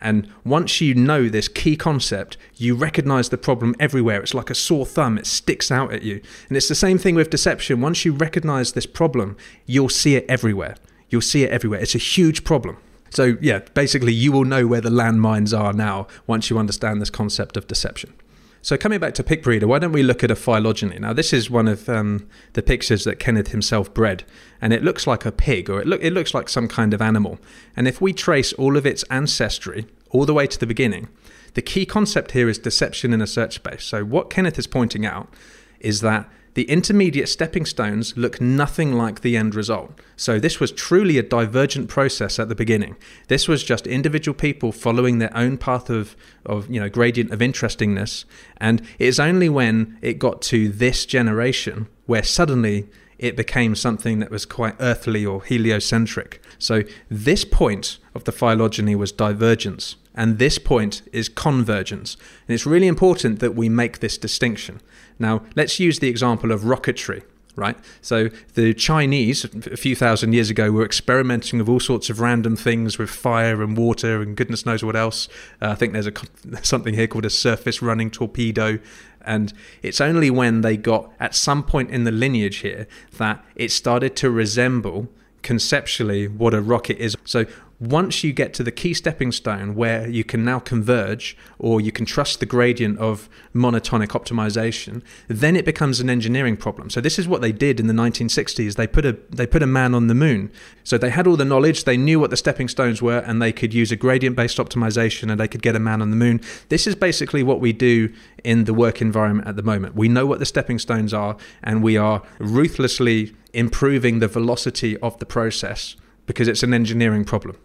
And 0.00 0.32
once 0.44 0.80
you 0.80 0.94
know 0.94 1.28
this 1.28 1.48
key 1.48 1.76
concept, 1.76 2.38
you 2.56 2.74
recognize 2.74 3.28
the 3.28 3.36
problem 3.36 3.74
everywhere. 3.78 4.22
It's 4.22 4.32
like 4.32 4.48
a 4.48 4.54
sore 4.54 4.86
thumb, 4.86 5.18
it 5.18 5.26
sticks 5.26 5.70
out 5.70 5.92
at 5.92 6.02
you. 6.02 6.22
And 6.48 6.56
it's 6.56 6.68
the 6.68 6.74
same 6.74 6.96
thing 6.96 7.16
with 7.16 7.28
deception. 7.28 7.80
Once 7.80 8.04
you 8.04 8.12
recognize 8.12 8.72
this 8.72 8.86
problem, 8.86 9.36
you'll 9.66 9.90
see 9.90 10.16
it 10.16 10.24
everywhere. 10.28 10.76
You'll 11.10 11.20
see 11.20 11.42
it 11.42 11.50
everywhere. 11.50 11.80
It's 11.80 11.94
a 11.94 11.98
huge 11.98 12.44
problem. 12.44 12.78
So, 13.10 13.36
yeah, 13.40 13.60
basically, 13.74 14.12
you 14.12 14.32
will 14.32 14.44
know 14.44 14.66
where 14.66 14.80
the 14.80 14.90
landmines 14.90 15.58
are 15.58 15.72
now 15.72 16.06
once 16.26 16.48
you 16.48 16.58
understand 16.58 17.00
this 17.00 17.10
concept 17.10 17.56
of 17.56 17.66
deception. 17.66 18.14
So, 18.62 18.76
coming 18.76 19.00
back 19.00 19.14
to 19.14 19.24
Picbreeder, 19.24 19.64
why 19.64 19.78
don't 19.78 19.92
we 19.92 20.02
look 20.02 20.22
at 20.22 20.30
a 20.30 20.36
phylogeny? 20.36 20.98
Now, 20.98 21.12
this 21.14 21.32
is 21.32 21.50
one 21.50 21.66
of 21.66 21.88
um, 21.88 22.28
the 22.52 22.62
pictures 22.62 23.04
that 23.04 23.18
Kenneth 23.18 23.48
himself 23.48 23.92
bred, 23.94 24.24
and 24.60 24.72
it 24.72 24.84
looks 24.84 25.06
like 25.06 25.24
a 25.24 25.32
pig, 25.32 25.70
or 25.70 25.80
it, 25.80 25.88
it 26.02 26.12
looks 26.12 26.34
like 26.34 26.48
some 26.48 26.68
kind 26.68 26.92
of 26.92 27.00
animal. 27.00 27.38
And 27.74 27.88
if 27.88 28.00
we 28.00 28.12
trace 28.12 28.52
all 28.52 28.76
of 28.76 28.84
its 28.84 29.02
ancestry 29.04 29.86
all 30.10 30.26
the 30.26 30.34
way 30.34 30.46
to 30.46 30.58
the 30.58 30.66
beginning, 30.66 31.08
the 31.54 31.62
key 31.62 31.86
concept 31.86 32.32
here 32.32 32.48
is 32.48 32.58
deception 32.58 33.14
in 33.14 33.22
a 33.22 33.26
search 33.26 33.54
space. 33.54 33.84
So, 33.84 34.04
what 34.04 34.28
Kenneth 34.28 34.58
is 34.58 34.66
pointing 34.66 35.06
out 35.06 35.32
is 35.80 36.02
that 36.02 36.28
the 36.54 36.64
intermediate 36.64 37.28
stepping 37.28 37.64
stones 37.64 38.16
look 38.16 38.40
nothing 38.40 38.92
like 38.92 39.20
the 39.20 39.36
end 39.36 39.54
result. 39.54 39.92
So 40.16 40.38
this 40.38 40.58
was 40.58 40.72
truly 40.72 41.16
a 41.18 41.22
divergent 41.22 41.88
process 41.88 42.38
at 42.38 42.48
the 42.48 42.54
beginning. 42.54 42.96
This 43.28 43.46
was 43.46 43.62
just 43.62 43.86
individual 43.86 44.34
people 44.34 44.72
following 44.72 45.18
their 45.18 45.36
own 45.36 45.58
path 45.58 45.90
of, 45.90 46.16
of 46.44 46.68
you 46.70 46.80
know 46.80 46.88
gradient 46.88 47.32
of 47.32 47.40
interestingness, 47.40 48.24
and 48.56 48.82
it's 48.98 49.18
only 49.18 49.48
when 49.48 49.98
it 50.02 50.18
got 50.18 50.42
to 50.42 50.68
this 50.68 51.06
generation 51.06 51.88
where 52.06 52.24
suddenly 52.24 52.88
it 53.20 53.36
became 53.36 53.74
something 53.74 54.18
that 54.18 54.30
was 54.30 54.46
quite 54.46 54.74
earthly 54.80 55.26
or 55.26 55.44
heliocentric. 55.44 56.42
So 56.58 56.82
this 57.10 57.44
point 57.44 57.98
of 58.14 58.24
the 58.24 58.32
phylogeny 58.32 58.94
was 58.94 59.12
divergence, 59.12 59.96
and 60.14 60.38
this 60.38 60.58
point 60.58 61.02
is 61.12 61.28
convergence. 61.28 62.16
And 62.46 62.54
it's 62.54 62.66
really 62.66 62.86
important 62.86 63.40
that 63.40 63.54
we 63.54 63.68
make 63.68 64.00
this 64.00 64.18
distinction. 64.18 64.80
Now, 65.18 65.42
let's 65.54 65.78
use 65.78 65.98
the 65.98 66.08
example 66.08 66.52
of 66.52 66.62
rocketry 66.62 67.22
right? 67.56 67.76
So 68.00 68.28
the 68.54 68.72
Chinese, 68.72 69.44
a 69.44 69.76
few 69.76 69.94
thousand 69.94 70.32
years 70.32 70.50
ago, 70.50 70.70
were 70.70 70.84
experimenting 70.84 71.58
with 71.58 71.68
all 71.68 71.80
sorts 71.80 72.08
of 72.08 72.20
random 72.20 72.56
things 72.56 72.98
with 72.98 73.10
fire 73.10 73.62
and 73.62 73.76
water 73.76 74.22
and 74.22 74.36
goodness 74.36 74.64
knows 74.64 74.82
what 74.82 74.96
else. 74.96 75.28
Uh, 75.60 75.68
I 75.68 75.74
think 75.74 75.92
there's 75.92 76.06
a 76.06 76.12
something 76.62 76.94
here 76.94 77.06
called 77.06 77.26
a 77.26 77.30
surface 77.30 77.82
running 77.82 78.10
torpedo. 78.10 78.78
And 79.22 79.52
it's 79.82 80.00
only 80.00 80.30
when 80.30 80.62
they 80.62 80.76
got 80.76 81.12
at 81.20 81.34
some 81.34 81.62
point 81.62 81.90
in 81.90 82.04
the 82.04 82.12
lineage 82.12 82.58
here 82.58 82.86
that 83.18 83.44
it 83.54 83.70
started 83.70 84.16
to 84.16 84.30
resemble 84.30 85.08
conceptually 85.42 86.28
what 86.28 86.54
a 86.54 86.60
rocket 86.62 86.98
is. 86.98 87.16
So 87.24 87.44
once 87.80 88.22
you 88.22 88.30
get 88.30 88.52
to 88.52 88.62
the 88.62 88.70
key 88.70 88.92
stepping 88.92 89.32
stone 89.32 89.74
where 89.74 90.06
you 90.06 90.22
can 90.22 90.44
now 90.44 90.58
converge 90.58 91.34
or 91.58 91.80
you 91.80 91.90
can 91.90 92.04
trust 92.04 92.38
the 92.38 92.44
gradient 92.44 92.98
of 92.98 93.26
monotonic 93.54 94.08
optimization 94.08 95.02
then 95.28 95.56
it 95.56 95.64
becomes 95.64 95.98
an 95.98 96.10
engineering 96.10 96.58
problem. 96.58 96.90
So 96.90 97.00
this 97.00 97.18
is 97.18 97.26
what 97.26 97.40
they 97.40 97.52
did 97.52 97.80
in 97.80 97.86
the 97.86 97.94
1960s 97.94 98.76
they 98.76 98.86
put 98.86 99.06
a 99.06 99.18
they 99.30 99.46
put 99.46 99.62
a 99.62 99.66
man 99.66 99.94
on 99.94 100.08
the 100.08 100.14
moon. 100.14 100.52
So 100.84 100.98
they 100.98 101.08
had 101.08 101.26
all 101.26 101.36
the 101.36 101.44
knowledge 101.44 101.84
they 101.84 101.96
knew 101.96 102.20
what 102.20 102.28
the 102.28 102.36
stepping 102.36 102.68
stones 102.68 103.00
were 103.00 103.20
and 103.20 103.40
they 103.40 103.52
could 103.52 103.72
use 103.72 103.90
a 103.90 103.96
gradient 103.96 104.36
based 104.36 104.58
optimization 104.58 105.30
and 105.30 105.40
they 105.40 105.48
could 105.48 105.62
get 105.62 105.74
a 105.74 105.80
man 105.80 106.02
on 106.02 106.10
the 106.10 106.16
moon. 106.16 106.42
This 106.68 106.86
is 106.86 106.94
basically 106.94 107.42
what 107.42 107.60
we 107.60 107.72
do 107.72 108.12
in 108.44 108.64
the 108.64 108.74
work 108.74 109.00
environment 109.00 109.48
at 109.48 109.56
the 109.56 109.62
moment. 109.62 109.96
We 109.96 110.08
know 110.08 110.26
what 110.26 110.38
the 110.38 110.46
stepping 110.46 110.78
stones 110.78 111.14
are 111.14 111.38
and 111.62 111.82
we 111.82 111.96
are 111.96 112.22
ruthlessly 112.38 113.34
improving 113.54 114.18
the 114.18 114.28
velocity 114.28 114.98
of 114.98 115.18
the 115.18 115.26
process 115.26 115.96
because 116.26 116.46
it's 116.46 116.62
an 116.62 116.74
engineering 116.74 117.24
problem 117.24 117.56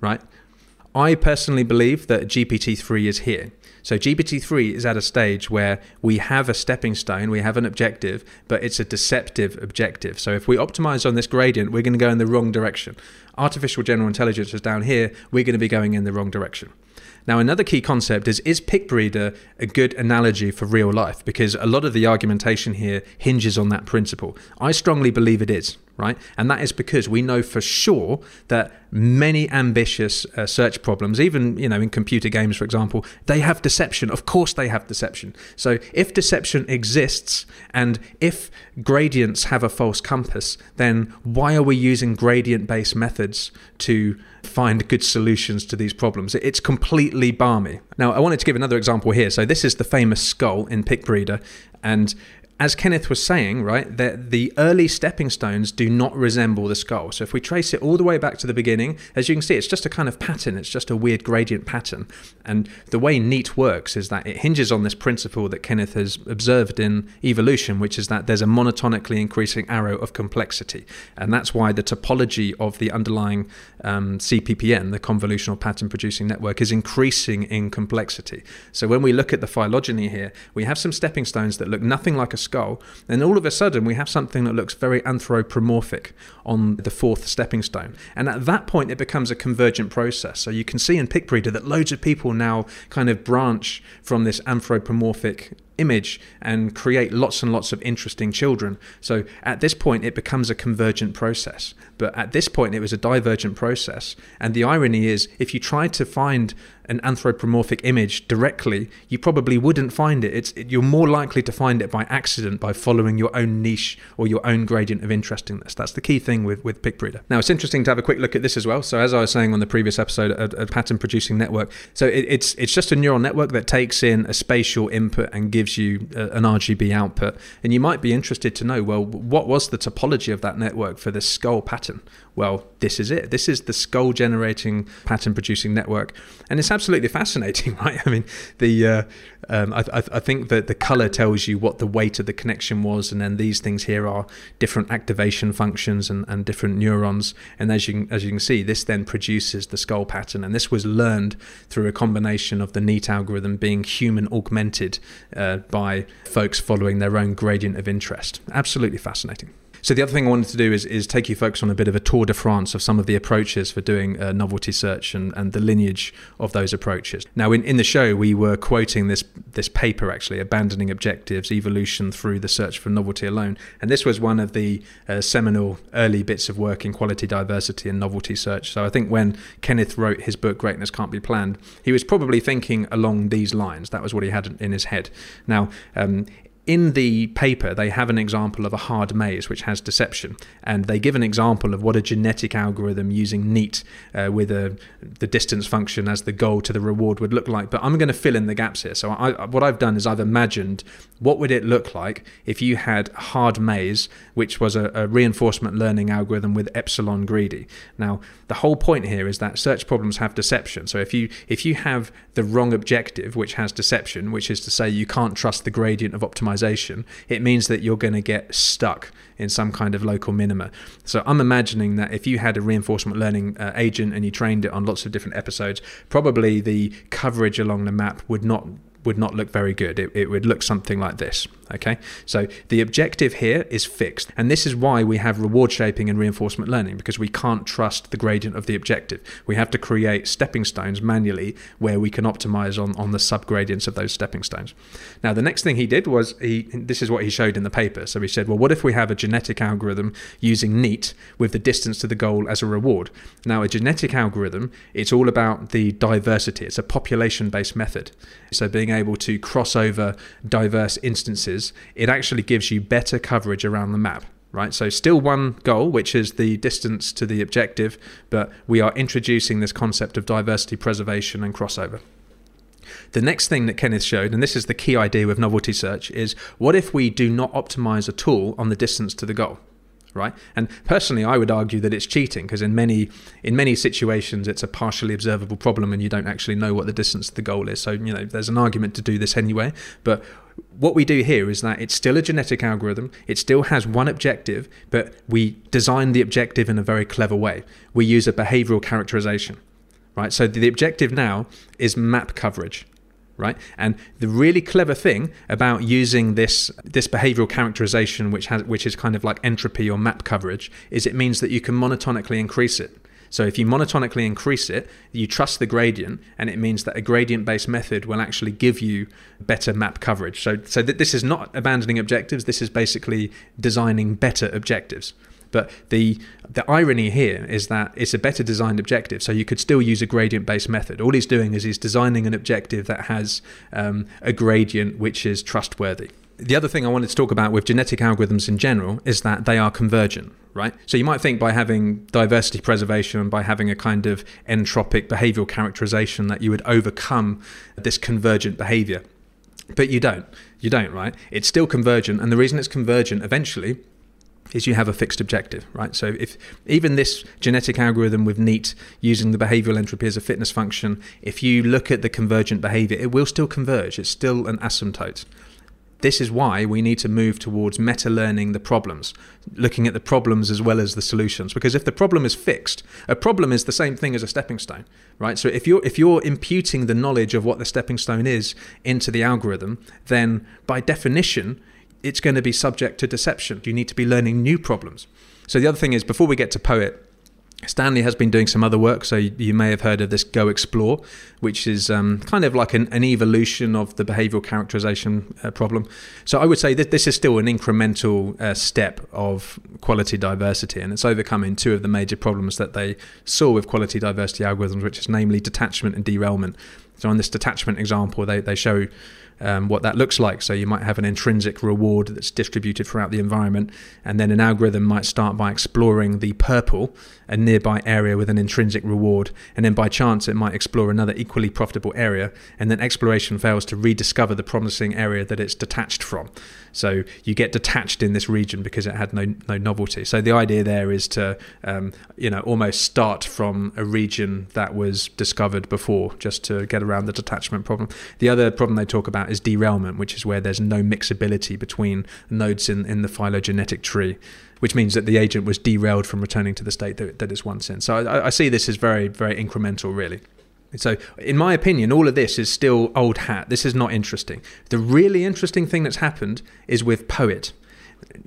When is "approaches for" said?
163.14-163.80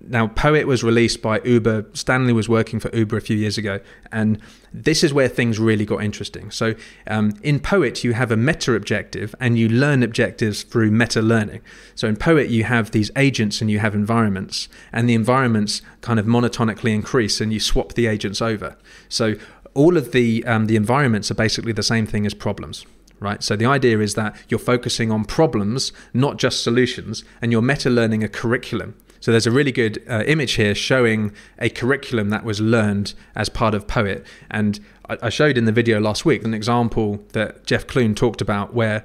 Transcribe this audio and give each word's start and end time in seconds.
Now, 0.07 0.27
Poet 0.27 0.67
was 0.67 0.83
released 0.83 1.21
by 1.21 1.41
Uber. 1.41 1.85
Stanley 1.93 2.33
was 2.33 2.49
working 2.49 2.79
for 2.79 2.95
Uber 2.95 3.17
a 3.17 3.21
few 3.21 3.35
years 3.35 3.57
ago, 3.57 3.79
and 4.11 4.39
this 4.73 5.03
is 5.03 5.13
where 5.13 5.27
things 5.27 5.59
really 5.59 5.85
got 5.85 6.03
interesting. 6.03 6.51
So, 6.51 6.75
um, 7.07 7.33
in 7.43 7.59
Poet, 7.59 8.03
you 8.03 8.13
have 8.13 8.31
a 8.31 8.37
meta 8.37 8.73
objective, 8.73 9.35
and 9.39 9.57
you 9.57 9.69
learn 9.69 10.03
objectives 10.03 10.63
through 10.63 10.91
meta 10.91 11.21
learning. 11.21 11.61
So, 11.95 12.07
in 12.07 12.15
Poet, 12.15 12.49
you 12.49 12.63
have 12.63 12.91
these 12.91 13.11
agents 13.15 13.61
and 13.61 13.69
you 13.69 13.79
have 13.79 13.93
environments, 13.93 14.69
and 14.91 15.07
the 15.07 15.13
environments 15.13 15.81
kind 16.01 16.19
of 16.19 16.25
monotonically 16.25 16.93
increase, 16.93 17.39
and 17.39 17.53
you 17.53 17.59
swap 17.59 17.93
the 17.93 18.07
agents 18.07 18.41
over. 18.41 18.75
So, 19.07 19.35
all 19.73 19.97
of 19.97 20.11
the 20.11 20.43
um, 20.45 20.67
the 20.67 20.75
environments 20.75 21.29
are 21.31 21.35
basically 21.35 21.71
the 21.71 21.83
same 21.83 22.05
thing 22.05 22.25
as 22.25 22.33
problems 22.33 22.85
right? 23.19 23.43
So 23.43 23.55
the 23.55 23.65
idea 23.65 23.99
is 23.99 24.15
that 24.15 24.35
you're 24.47 24.59
focusing 24.59 25.11
on 25.11 25.25
problems 25.25 25.91
not 26.13 26.37
just 26.37 26.63
solutions 26.63 27.23
and 27.41 27.51
you're 27.51 27.61
meta 27.61 27.89
learning 27.89 28.23
a 28.23 28.29
curriculum. 28.29 28.95
So 29.19 29.31
there's 29.31 29.47
a 29.47 29.51
really 29.51 29.71
good 29.71 30.01
uh, 30.09 30.23
image 30.25 30.53
here 30.53 30.73
showing 30.73 31.33
a 31.57 31.69
curriculum 31.69 32.29
that 32.29 32.45
was 32.45 32.61
learned 32.61 33.13
as 33.35 33.49
part 33.49 33.73
of 33.73 33.87
poet. 33.87 34.25
And 34.49 34.79
I, 35.09 35.17
I 35.23 35.29
showed 35.29 35.57
in 35.57 35.65
the 35.65 35.71
video 35.71 35.99
last 35.99 36.25
week 36.25 36.43
an 36.43 36.53
example 36.53 37.23
that 37.33 37.65
jeff 37.65 37.85
clune 37.85 38.15
talked 38.15 38.41
about 38.41 38.73
where 38.73 39.03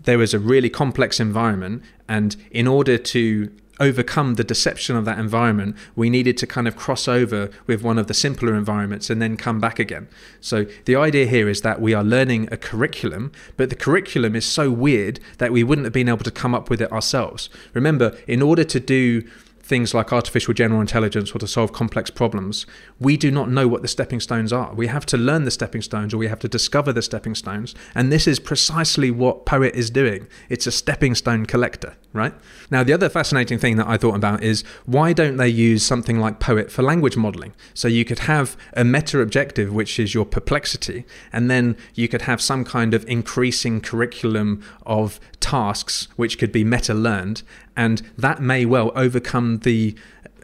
there 0.00 0.18
was 0.18 0.34
a 0.34 0.38
really 0.38 0.70
complex 0.70 1.20
environment 1.20 1.82
and 2.08 2.36
in 2.50 2.66
order 2.66 2.96
to 2.98 3.52
overcome 3.80 4.34
the 4.34 4.44
deception 4.44 4.96
of 4.96 5.04
that 5.04 5.18
environment, 5.18 5.76
we 5.94 6.10
needed 6.10 6.36
to 6.38 6.46
kind 6.46 6.66
of 6.66 6.76
cross 6.76 7.08
over 7.08 7.50
with 7.66 7.82
one 7.82 7.98
of 7.98 8.06
the 8.06 8.14
simpler 8.14 8.54
environments 8.54 9.10
and 9.10 9.20
then 9.22 9.36
come 9.36 9.60
back 9.60 9.78
again. 9.78 10.08
So 10.40 10.66
the 10.84 10.96
idea 10.96 11.26
here 11.26 11.48
is 11.48 11.62
that 11.62 11.80
we 11.80 11.94
are 11.94 12.04
learning 12.04 12.48
a 12.50 12.56
curriculum, 12.56 13.32
but 13.56 13.70
the 13.70 13.76
curriculum 13.76 14.34
is 14.34 14.44
so 14.44 14.70
weird 14.70 15.20
that 15.38 15.52
we 15.52 15.64
wouldn't 15.64 15.84
have 15.84 15.92
been 15.92 16.08
able 16.08 16.24
to 16.24 16.30
come 16.30 16.54
up 16.54 16.70
with 16.70 16.80
it 16.80 16.92
ourselves. 16.92 17.48
Remember, 17.74 18.16
in 18.26 18.42
order 18.42 18.64
to 18.64 18.80
do 18.80 19.22
things 19.68 19.92
like 19.92 20.12
artificial 20.12 20.54
general 20.54 20.80
intelligence 20.80 21.32
or 21.32 21.38
to 21.38 21.46
solve 21.46 21.72
complex 21.72 22.10
problems, 22.10 22.64
we 22.98 23.16
do 23.16 23.30
not 23.30 23.50
know 23.50 23.68
what 23.68 23.82
the 23.82 23.88
stepping 23.88 24.18
stones 24.18 24.52
are. 24.52 24.72
We 24.74 24.86
have 24.86 25.04
to 25.06 25.18
learn 25.18 25.44
the 25.44 25.50
stepping 25.50 25.82
stones 25.82 26.14
or 26.14 26.16
we 26.16 26.26
have 26.28 26.38
to 26.40 26.48
discover 26.48 26.90
the 26.92 27.02
stepping 27.02 27.34
stones. 27.34 27.74
And 27.94 28.10
this 28.10 28.26
is 28.26 28.40
precisely 28.40 29.10
what 29.10 29.44
Poet 29.44 29.74
is 29.74 29.90
doing. 29.90 30.26
It's 30.48 30.66
a 30.66 30.72
stepping 30.72 31.14
stone 31.14 31.44
collector, 31.44 31.96
right? 32.14 32.32
Now, 32.70 32.82
the 32.82 32.94
other 32.94 33.10
fascinating 33.10 33.58
thing 33.58 33.76
that 33.76 33.86
I 33.86 33.98
thought 33.98 34.16
about 34.16 34.42
is 34.42 34.64
why 34.86 35.12
don't 35.12 35.36
they 35.36 35.48
use 35.48 35.84
something 35.84 36.18
like 36.18 36.40
Poet 36.40 36.72
for 36.72 36.82
language 36.82 37.16
modeling? 37.16 37.52
So 37.74 37.88
you 37.88 38.06
could 38.06 38.20
have 38.20 38.56
a 38.72 38.84
meta 38.84 39.20
objective, 39.20 39.72
which 39.72 40.00
is 40.00 40.14
your 40.14 40.24
perplexity, 40.24 41.04
and 41.30 41.50
then 41.50 41.76
you 41.94 42.08
could 42.08 42.22
have 42.22 42.40
some 42.40 42.64
kind 42.64 42.94
of 42.94 43.06
increasing 43.06 43.82
curriculum 43.82 44.62
of 44.86 45.20
tasks, 45.40 46.08
which 46.16 46.38
could 46.38 46.52
be 46.52 46.64
meta 46.64 46.94
learned 46.94 47.42
and 47.78 48.02
that 48.18 48.42
may 48.42 48.66
well 48.66 48.90
overcome 48.96 49.58
the 49.58 49.94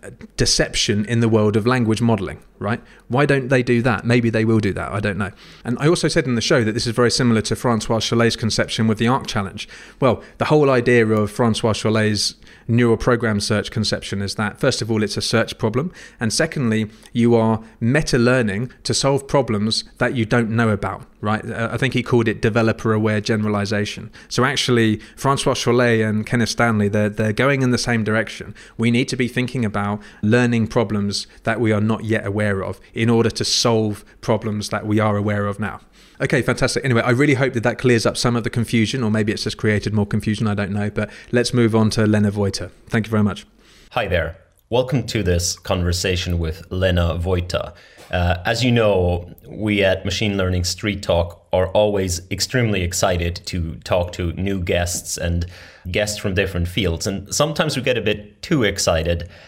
uh, 0.04 0.10
deception 0.36 1.04
in 1.06 1.18
the 1.18 1.28
world 1.28 1.56
of 1.56 1.66
language 1.66 2.00
modeling, 2.00 2.38
right? 2.60 2.80
Why 3.08 3.26
don't 3.26 3.48
they 3.48 3.62
do 3.62 3.82
that? 3.82 4.04
Maybe 4.04 4.30
they 4.30 4.44
will 4.44 4.60
do 4.60 4.72
that. 4.72 4.92
I 4.92 5.00
don't 5.00 5.18
know. 5.18 5.32
And 5.64 5.76
I 5.80 5.88
also 5.88 6.06
said 6.06 6.26
in 6.26 6.36
the 6.36 6.40
show 6.40 6.62
that 6.62 6.72
this 6.72 6.86
is 6.86 6.94
very 6.94 7.10
similar 7.10 7.42
to 7.42 7.56
Francois 7.56 7.98
Chollet's 7.98 8.36
conception 8.36 8.86
with 8.86 8.98
the 8.98 9.08
ARC 9.08 9.26
challenge. 9.26 9.68
Well, 10.00 10.22
the 10.38 10.44
whole 10.44 10.70
idea 10.70 11.06
of 11.08 11.30
Francois 11.30 11.72
Chollet's 11.72 12.36
neural 12.66 12.96
program 12.96 13.40
search 13.40 13.70
conception 13.70 14.22
is 14.22 14.34
that 14.36 14.58
first 14.58 14.82
of 14.82 14.90
all 14.90 15.02
it's 15.02 15.16
a 15.16 15.22
search 15.22 15.56
problem 15.58 15.92
and 16.20 16.32
secondly 16.32 16.90
you 17.12 17.34
are 17.34 17.62
meta 17.80 18.18
learning 18.18 18.70
to 18.82 18.94
solve 18.94 19.26
problems 19.26 19.84
that 19.98 20.14
you 20.14 20.24
don't 20.24 20.50
know 20.50 20.68
about 20.68 21.06
right? 21.20 21.44
Uh, 21.50 21.68
i 21.72 21.76
think 21.76 21.94
he 21.94 22.02
called 22.02 22.28
it 22.28 22.40
developer 22.40 22.92
aware 22.92 23.20
generalization. 23.20 24.10
So 24.28 24.44
actually 24.44 24.96
francois 25.16 25.54
chollet 25.54 26.06
and 26.08 26.26
kenneth 26.26 26.50
stanley 26.50 26.88
they're, 26.88 27.08
they're 27.08 27.32
going 27.32 27.62
in 27.62 27.70
the 27.70 27.78
same 27.78 28.04
direction. 28.04 28.54
We 28.76 28.90
need 28.90 29.08
to 29.08 29.16
be 29.16 29.28
thinking 29.28 29.64
about 29.64 30.02
learning 30.22 30.68
problems 30.68 31.26
that 31.44 31.60
we 31.60 31.72
are 31.72 31.80
not 31.80 32.04
yet 32.04 32.26
aware 32.26 32.62
of 32.62 32.80
in 32.92 33.08
order 33.10 33.30
to 33.30 33.44
solve 33.44 34.04
problems 34.20 34.68
that 34.68 34.86
we 34.86 35.00
are 35.00 35.16
aware 35.16 35.46
of 35.46 35.58
now 35.58 35.80
Okay, 36.20 36.42
fantastic. 36.42 36.84
Anyway, 36.84 37.02
I 37.02 37.10
really 37.10 37.34
hope 37.34 37.54
that 37.54 37.64
that 37.64 37.78
clears 37.78 38.06
up 38.06 38.16
some 38.16 38.36
of 38.36 38.44
the 38.44 38.50
confusion, 38.50 39.02
or 39.02 39.10
maybe 39.10 39.32
it's 39.32 39.42
just 39.44 39.56
created 39.56 39.92
more 39.92 40.06
confusion. 40.06 40.46
I 40.46 40.54
don't 40.54 40.70
know. 40.70 40.88
But 40.90 41.10
let's 41.32 41.52
move 41.52 41.74
on 41.74 41.90
to 41.90 42.06
Lena 42.06 42.30
Voita. 42.30 42.70
Thank 42.86 43.06
you 43.06 43.10
very 43.10 43.24
much. 43.24 43.46
Hi 43.90 44.06
there. 44.06 44.36
Welcome 44.70 45.06
to 45.08 45.22
this 45.22 45.58
conversation 45.58 46.38
with 46.38 46.70
Lena 46.70 47.18
Voita. 47.18 47.74
Uh, 48.12 48.36
as 48.44 48.62
you 48.62 48.70
know, 48.70 49.28
we 49.48 49.82
at 49.82 50.04
Machine 50.04 50.36
Learning 50.36 50.62
Street 50.62 51.02
Talk 51.02 51.46
are 51.52 51.68
always 51.68 52.20
extremely 52.30 52.82
excited 52.82 53.40
to 53.46 53.74
talk 53.84 54.12
to 54.12 54.32
new 54.34 54.60
guests 54.60 55.16
and 55.16 55.46
guests 55.90 56.18
from 56.18 56.34
different 56.34 56.68
fields. 56.68 57.08
And 57.08 57.34
sometimes 57.34 57.76
we 57.76 57.82
get 57.82 57.98
a 57.98 58.02
bit 58.02 58.40
too 58.42 58.62
excited. 58.62 59.28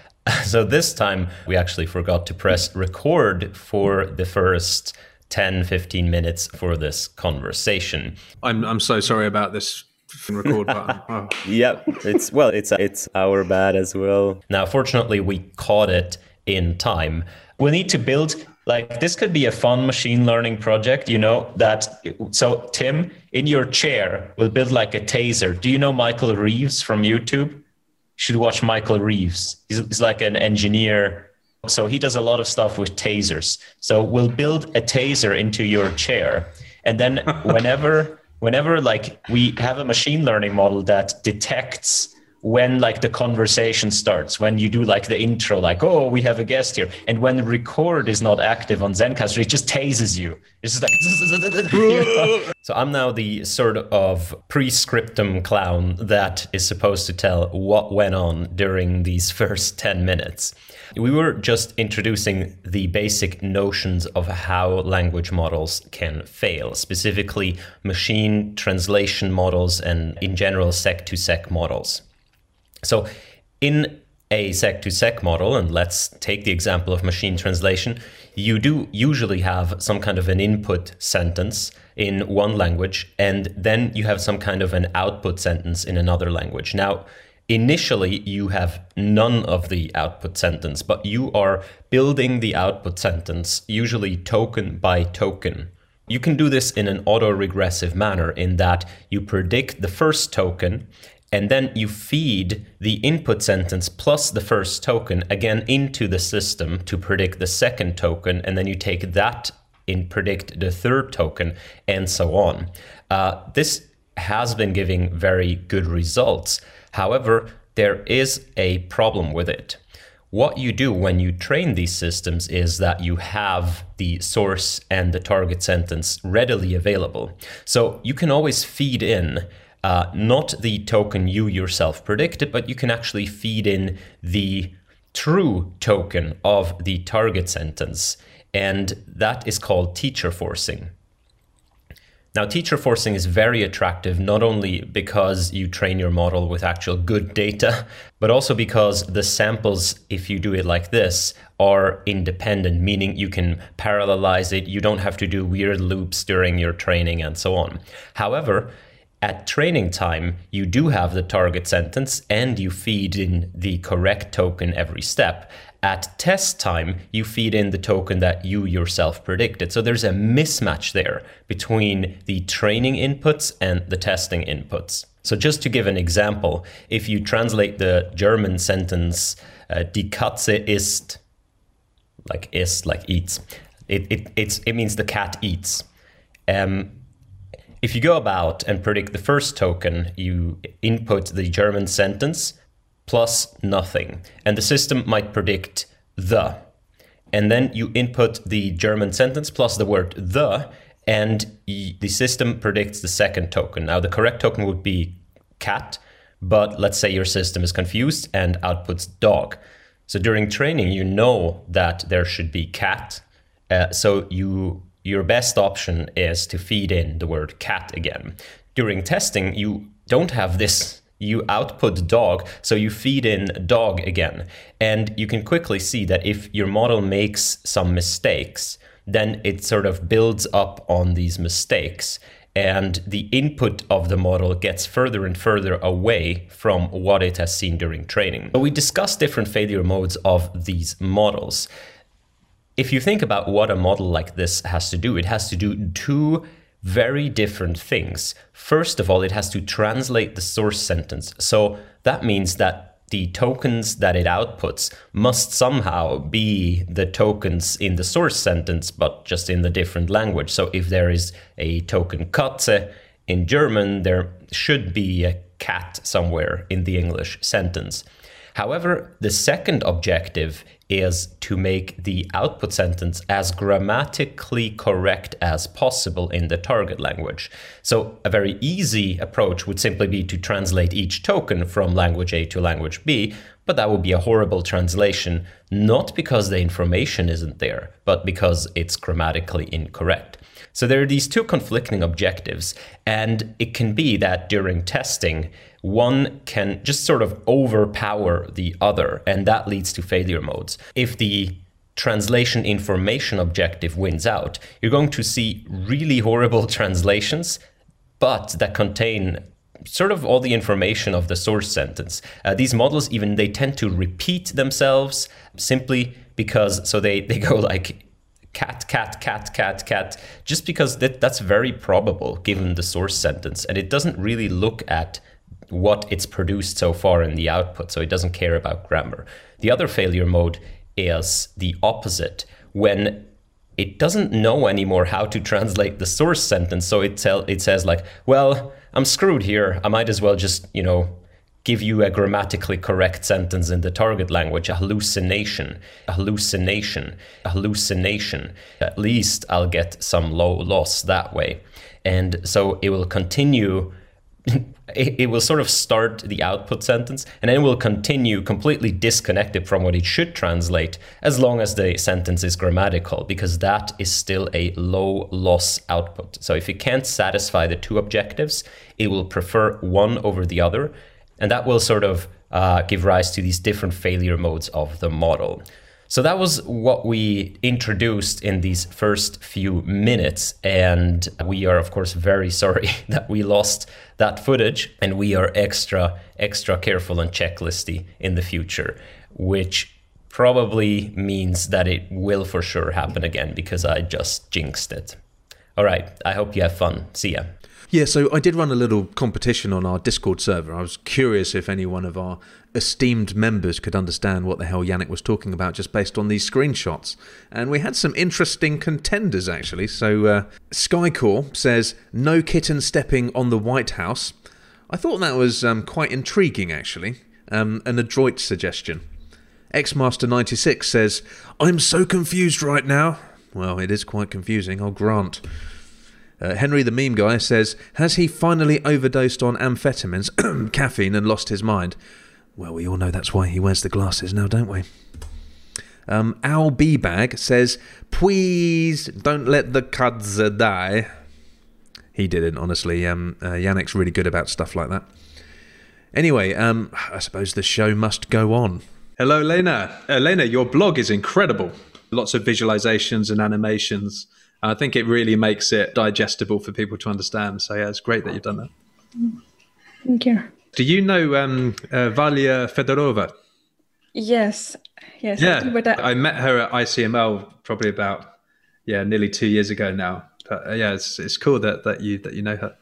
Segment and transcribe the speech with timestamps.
[0.44, 4.92] So this time we actually forgot to press record for the first
[5.30, 8.16] 10, 15 minutes for this conversation.
[8.42, 9.84] I'm, I'm so sorry about this
[10.28, 11.00] record button.
[11.08, 11.28] Oh.
[11.46, 14.40] yep, it's well, it's it's our bad as well.
[14.50, 17.24] Now, fortunately, we caught it in time.
[17.58, 21.08] We need to build like this could be a fun machine learning project.
[21.08, 21.86] You know that.
[22.32, 25.58] So, Tim, in your chair, we'll build like a taser.
[25.58, 27.52] Do you know Michael Reeves from YouTube?
[27.52, 27.62] You
[28.16, 29.56] should watch Michael Reeves.
[29.68, 31.25] He's, he's like an engineer
[31.70, 33.58] so he does a lot of stuff with tasers.
[33.80, 36.48] So we'll build a taser into your chair.
[36.84, 42.15] And then whenever whenever like we have a machine learning model that detects
[42.46, 46.38] when like the conversation starts when you do like the intro like oh we have
[46.38, 50.38] a guest here and when record is not active on zencastr it just tases you
[50.62, 57.12] it's just like so i'm now the sort of pre-scriptum clown that is supposed to
[57.12, 60.54] tell what went on during these first 10 minutes
[60.94, 68.54] we were just introducing the basic notions of how language models can fail, specifically machine
[68.54, 72.02] translation models and, in general, seq to seq models.
[72.86, 73.06] So,
[73.60, 78.00] in a seq to seq model, and let's take the example of machine translation,
[78.34, 83.92] you do usually have some kind of an input sentence in one language, and then
[83.94, 86.74] you have some kind of an output sentence in another language.
[86.74, 87.06] Now,
[87.48, 93.62] initially you have none of the output sentence, but you are building the output sentence,
[93.68, 95.70] usually token by token.
[96.08, 100.32] You can do this in an auto regressive manner in that you predict the first
[100.32, 100.86] token
[101.32, 106.78] and then you feed the input sentence plus the first token again into the system
[106.84, 109.50] to predict the second token, and then you take that
[109.88, 111.54] and predict the third token,
[111.86, 112.70] and so on.
[113.10, 113.86] Uh, this
[114.16, 116.60] has been giving very good results.
[116.92, 119.76] However, there is a problem with it.
[120.30, 125.12] What you do when you train these systems is that you have the source and
[125.12, 127.38] the target sentence readily available.
[127.64, 129.46] So you can always feed in
[129.84, 134.72] uh, not the token you yourself predicted, but you can actually feed in the
[135.12, 138.16] true token of the target sentence.
[138.52, 140.90] And that is called teacher forcing.
[142.36, 146.98] Now, teacher forcing is very attractive, not only because you train your model with actual
[146.98, 147.86] good data,
[148.20, 153.30] but also because the samples, if you do it like this, are independent, meaning you
[153.30, 157.54] can parallelize it, you don't have to do weird loops during your training, and so
[157.54, 157.80] on.
[158.12, 158.70] However,
[159.26, 164.32] at training time, you do have the target sentence and you feed in the correct
[164.32, 165.50] token every step.
[165.82, 169.72] At test time, you feed in the token that you yourself predicted.
[169.72, 175.04] So there's a mismatch there between the training inputs and the testing inputs.
[175.24, 179.34] So just to give an example, if you translate the German sentence
[179.68, 181.18] uh, "die Katze isst,"
[182.32, 183.40] like "ist," like eats,
[183.88, 185.82] it it it means the cat eats.
[186.46, 186.92] Um,
[187.86, 192.54] if you go about and predict the first token, you input the German sentence
[193.06, 194.22] plus nothing.
[194.44, 196.58] And the system might predict the.
[197.32, 200.68] And then you input the German sentence plus the word the,
[201.06, 203.86] and the system predicts the second token.
[203.86, 205.14] Now, the correct token would be
[205.60, 206.00] cat,
[206.42, 209.58] but let's say your system is confused and outputs dog.
[210.08, 213.20] So during training, you know that there should be cat.
[213.70, 218.34] Uh, so you your best option is to feed in the word cat again.
[218.74, 221.00] During testing, you don't have this.
[221.18, 224.48] You output dog, so you feed in dog again.
[224.78, 229.86] And you can quickly see that if your model makes some mistakes, then it sort
[229.86, 232.18] of builds up on these mistakes
[232.56, 237.54] and the input of the model gets further and further away from what it has
[237.54, 238.50] seen during training.
[238.54, 241.68] So we discussed different failure modes of these models.
[242.76, 245.56] If you think about what a model like this has to do, it has to
[245.56, 246.44] do two
[246.82, 248.34] very different things.
[248.52, 251.34] First of all, it has to translate the source sentence.
[251.38, 257.96] So that means that the tokens that it outputs must somehow be the tokens in
[257.96, 260.50] the source sentence, but just in the different language.
[260.50, 262.92] So if there is a token Katze
[263.26, 268.04] in German, there should be a cat somewhere in the English sentence.
[268.56, 276.30] However, the second objective is to make the output sentence as grammatically correct as possible
[276.30, 277.50] in the target language.
[277.82, 282.46] So, a very easy approach would simply be to translate each token from language A
[282.46, 283.34] to language B,
[283.66, 288.68] but that would be a horrible translation, not because the information isn't there, but because
[288.74, 290.35] it's grammatically incorrect.
[290.76, 292.74] So there are these two conflicting objectives,
[293.06, 295.48] and it can be that during testing,
[295.80, 300.76] one can just sort of overpower the other, and that leads to failure modes.
[300.94, 301.56] If the
[301.94, 307.58] translation information objective wins out, you're going to see really horrible translations,
[308.18, 309.38] but that contain
[309.86, 312.20] sort of all the information of the source sentence.
[312.44, 317.54] Uh, these models even they tend to repeat themselves simply because so they they go
[317.54, 318.05] like
[318.58, 320.08] cat cat cat cat cat
[320.44, 324.82] just because that that's very probable given the source sentence and it doesn't really look
[324.88, 325.20] at
[325.70, 329.26] what it's produced so far in the output, so it doesn't care about grammar.
[329.60, 330.58] The other failure mode
[330.96, 333.26] is the opposite, when
[333.76, 337.84] it doesn't know anymore how to translate the source sentence, so it tell it says
[337.84, 339.80] like, well, I'm screwed here.
[339.84, 341.08] I might as well just, you know,
[341.66, 345.76] give you a grammatically correct sentence in the target language, a hallucination,
[346.06, 348.52] a hallucination, a hallucination.
[348.80, 351.60] At least I'll get some low loss that way.
[352.04, 353.92] And so it will continue
[354.94, 359.66] it, will sort of start the output sentence and then it will continue completely disconnected
[359.66, 364.14] from what it should translate as long as the sentence is grammatical because that is
[364.14, 366.38] still a low loss output.
[366.40, 368.62] So if it can't satisfy the two objectives,
[368.98, 370.94] it will prefer one over the other
[371.38, 375.10] and that will sort of uh, give rise to these different failure modes of the
[375.10, 375.62] model.
[376.08, 380.54] So that was what we introduced in these first few minutes.
[380.62, 384.94] And we are, of course, very sorry that we lost that footage.
[385.00, 388.98] And we are extra, extra careful and checklisty in the future,
[389.34, 389.92] which
[390.28, 395.16] probably means that it will for sure happen again because I just jinxed it.
[395.76, 396.10] All right.
[396.24, 397.06] I hope you have fun.
[397.14, 397.44] See ya.
[397.88, 400.74] Yeah, so I did run a little competition on our Discord server.
[400.74, 402.38] I was curious if any one of our
[402.74, 406.48] esteemed members could understand what the hell Yannic was talking about just based on these
[406.48, 407.16] screenshots.
[407.50, 409.86] And we had some interesting contenders, actually.
[409.86, 414.32] So uh, Skycore says, No kitten stepping on the White House.
[414.90, 417.20] I thought that was um, quite intriguing, actually.
[417.52, 419.00] Um, an adroit suggestion.
[419.72, 421.22] Xmaster96 says,
[421.60, 423.18] I'm so confused right now.
[423.54, 425.40] Well, it is quite confusing, I'll grant.
[426.40, 431.48] Uh, Henry the meme guy says, Has he finally overdosed on amphetamines, caffeine, and lost
[431.48, 431.96] his mind?
[432.56, 434.84] Well, we all know that's why he wears the glasses now, don't we?
[436.08, 437.78] Um, Al B Bag says,
[438.10, 441.08] Please don't let the Kudza die.
[442.12, 443.06] He didn't, honestly.
[443.06, 445.04] Um, uh, Yannic's really good about stuff like that.
[446.14, 448.80] Anyway, um, I suppose the show must go on.
[449.18, 449.98] Hello, Lena.
[450.08, 451.72] Uh, Lena, your blog is incredible.
[452.10, 454.26] Lots of visualizations and animations.
[454.62, 457.62] I think it really makes it digestible for people to understand.
[457.62, 458.70] So yeah, it's great that you've done that.
[460.04, 460.42] Thank you.
[460.74, 463.32] Do you know um, uh, Valia Fedorova?
[464.12, 464.76] Yes,
[465.20, 465.40] yes.
[465.40, 468.34] Yeah, I, but I, I, met her at ICML probably about
[468.84, 470.24] yeah nearly two years ago now.
[470.48, 472.76] But uh, yeah, it's it's cool that that you that you know her.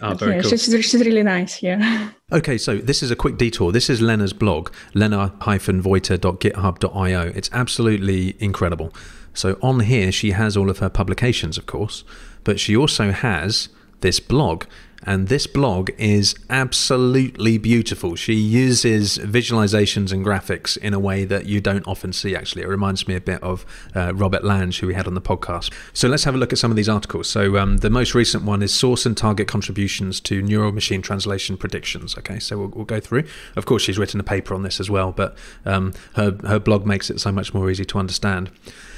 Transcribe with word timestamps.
Oh, 0.00 0.14
very 0.14 0.36
yeah, 0.36 0.42
cool. 0.42 0.50
she's, 0.50 0.64
she's 0.64 1.04
really 1.04 1.22
nice. 1.22 1.62
Yeah. 1.62 2.10
Okay, 2.32 2.56
so 2.58 2.78
this 2.78 3.02
is 3.02 3.12
a 3.12 3.16
quick 3.16 3.36
detour. 3.36 3.70
This 3.70 3.88
is 3.88 4.00
Lena's 4.00 4.32
blog, 4.32 4.72
lena-voita.github.io. 4.94 7.32
It's 7.36 7.50
absolutely 7.52 8.34
incredible. 8.42 8.92
So 9.34 9.58
on 9.60 9.80
here, 9.80 10.10
she 10.10 10.30
has 10.30 10.56
all 10.56 10.70
of 10.70 10.78
her 10.78 10.88
publications, 10.88 11.58
of 11.58 11.66
course, 11.66 12.04
but 12.44 12.58
she 12.58 12.76
also 12.76 13.10
has 13.10 13.68
this 14.00 14.20
blog. 14.20 14.64
And 15.06 15.28
this 15.28 15.46
blog 15.46 15.90
is 15.98 16.34
absolutely 16.48 17.58
beautiful. 17.58 18.14
She 18.14 18.32
uses 18.32 19.18
visualizations 19.18 20.12
and 20.12 20.24
graphics 20.24 20.78
in 20.78 20.94
a 20.94 20.98
way 20.98 21.26
that 21.26 21.44
you 21.44 21.60
don't 21.60 21.86
often 21.86 22.14
see, 22.14 22.34
actually. 22.34 22.62
It 22.62 22.68
reminds 22.68 23.06
me 23.06 23.14
a 23.14 23.20
bit 23.20 23.42
of 23.42 23.66
uh, 23.94 24.14
Robert 24.14 24.44
Lange, 24.44 24.72
who 24.72 24.86
we 24.86 24.94
had 24.94 25.06
on 25.06 25.12
the 25.12 25.20
podcast. 25.20 25.70
So 25.92 26.08
let's 26.08 26.24
have 26.24 26.34
a 26.34 26.38
look 26.38 26.54
at 26.54 26.58
some 26.58 26.70
of 26.70 26.76
these 26.76 26.88
articles. 26.88 27.28
So 27.28 27.58
um, 27.58 27.78
the 27.78 27.90
most 27.90 28.14
recent 28.14 28.44
one 28.44 28.62
is 28.62 28.72
Source 28.72 29.04
and 29.04 29.14
Target 29.14 29.46
Contributions 29.46 30.20
to 30.20 30.40
Neural 30.40 30.72
Machine 30.72 31.02
Translation 31.02 31.58
Predictions. 31.58 32.16
Okay, 32.16 32.38
so 32.38 32.56
we'll, 32.56 32.68
we'll 32.68 32.84
go 32.86 33.00
through. 33.00 33.24
Of 33.56 33.66
course, 33.66 33.82
she's 33.82 33.98
written 33.98 34.20
a 34.20 34.24
paper 34.24 34.54
on 34.54 34.62
this 34.62 34.80
as 34.80 34.88
well, 34.88 35.12
but 35.12 35.36
um, 35.66 35.92
her, 36.14 36.38
her 36.46 36.58
blog 36.58 36.86
makes 36.86 37.10
it 37.10 37.20
so 37.20 37.30
much 37.30 37.52
more 37.52 37.70
easy 37.70 37.84
to 37.84 37.98
understand. 37.98 38.50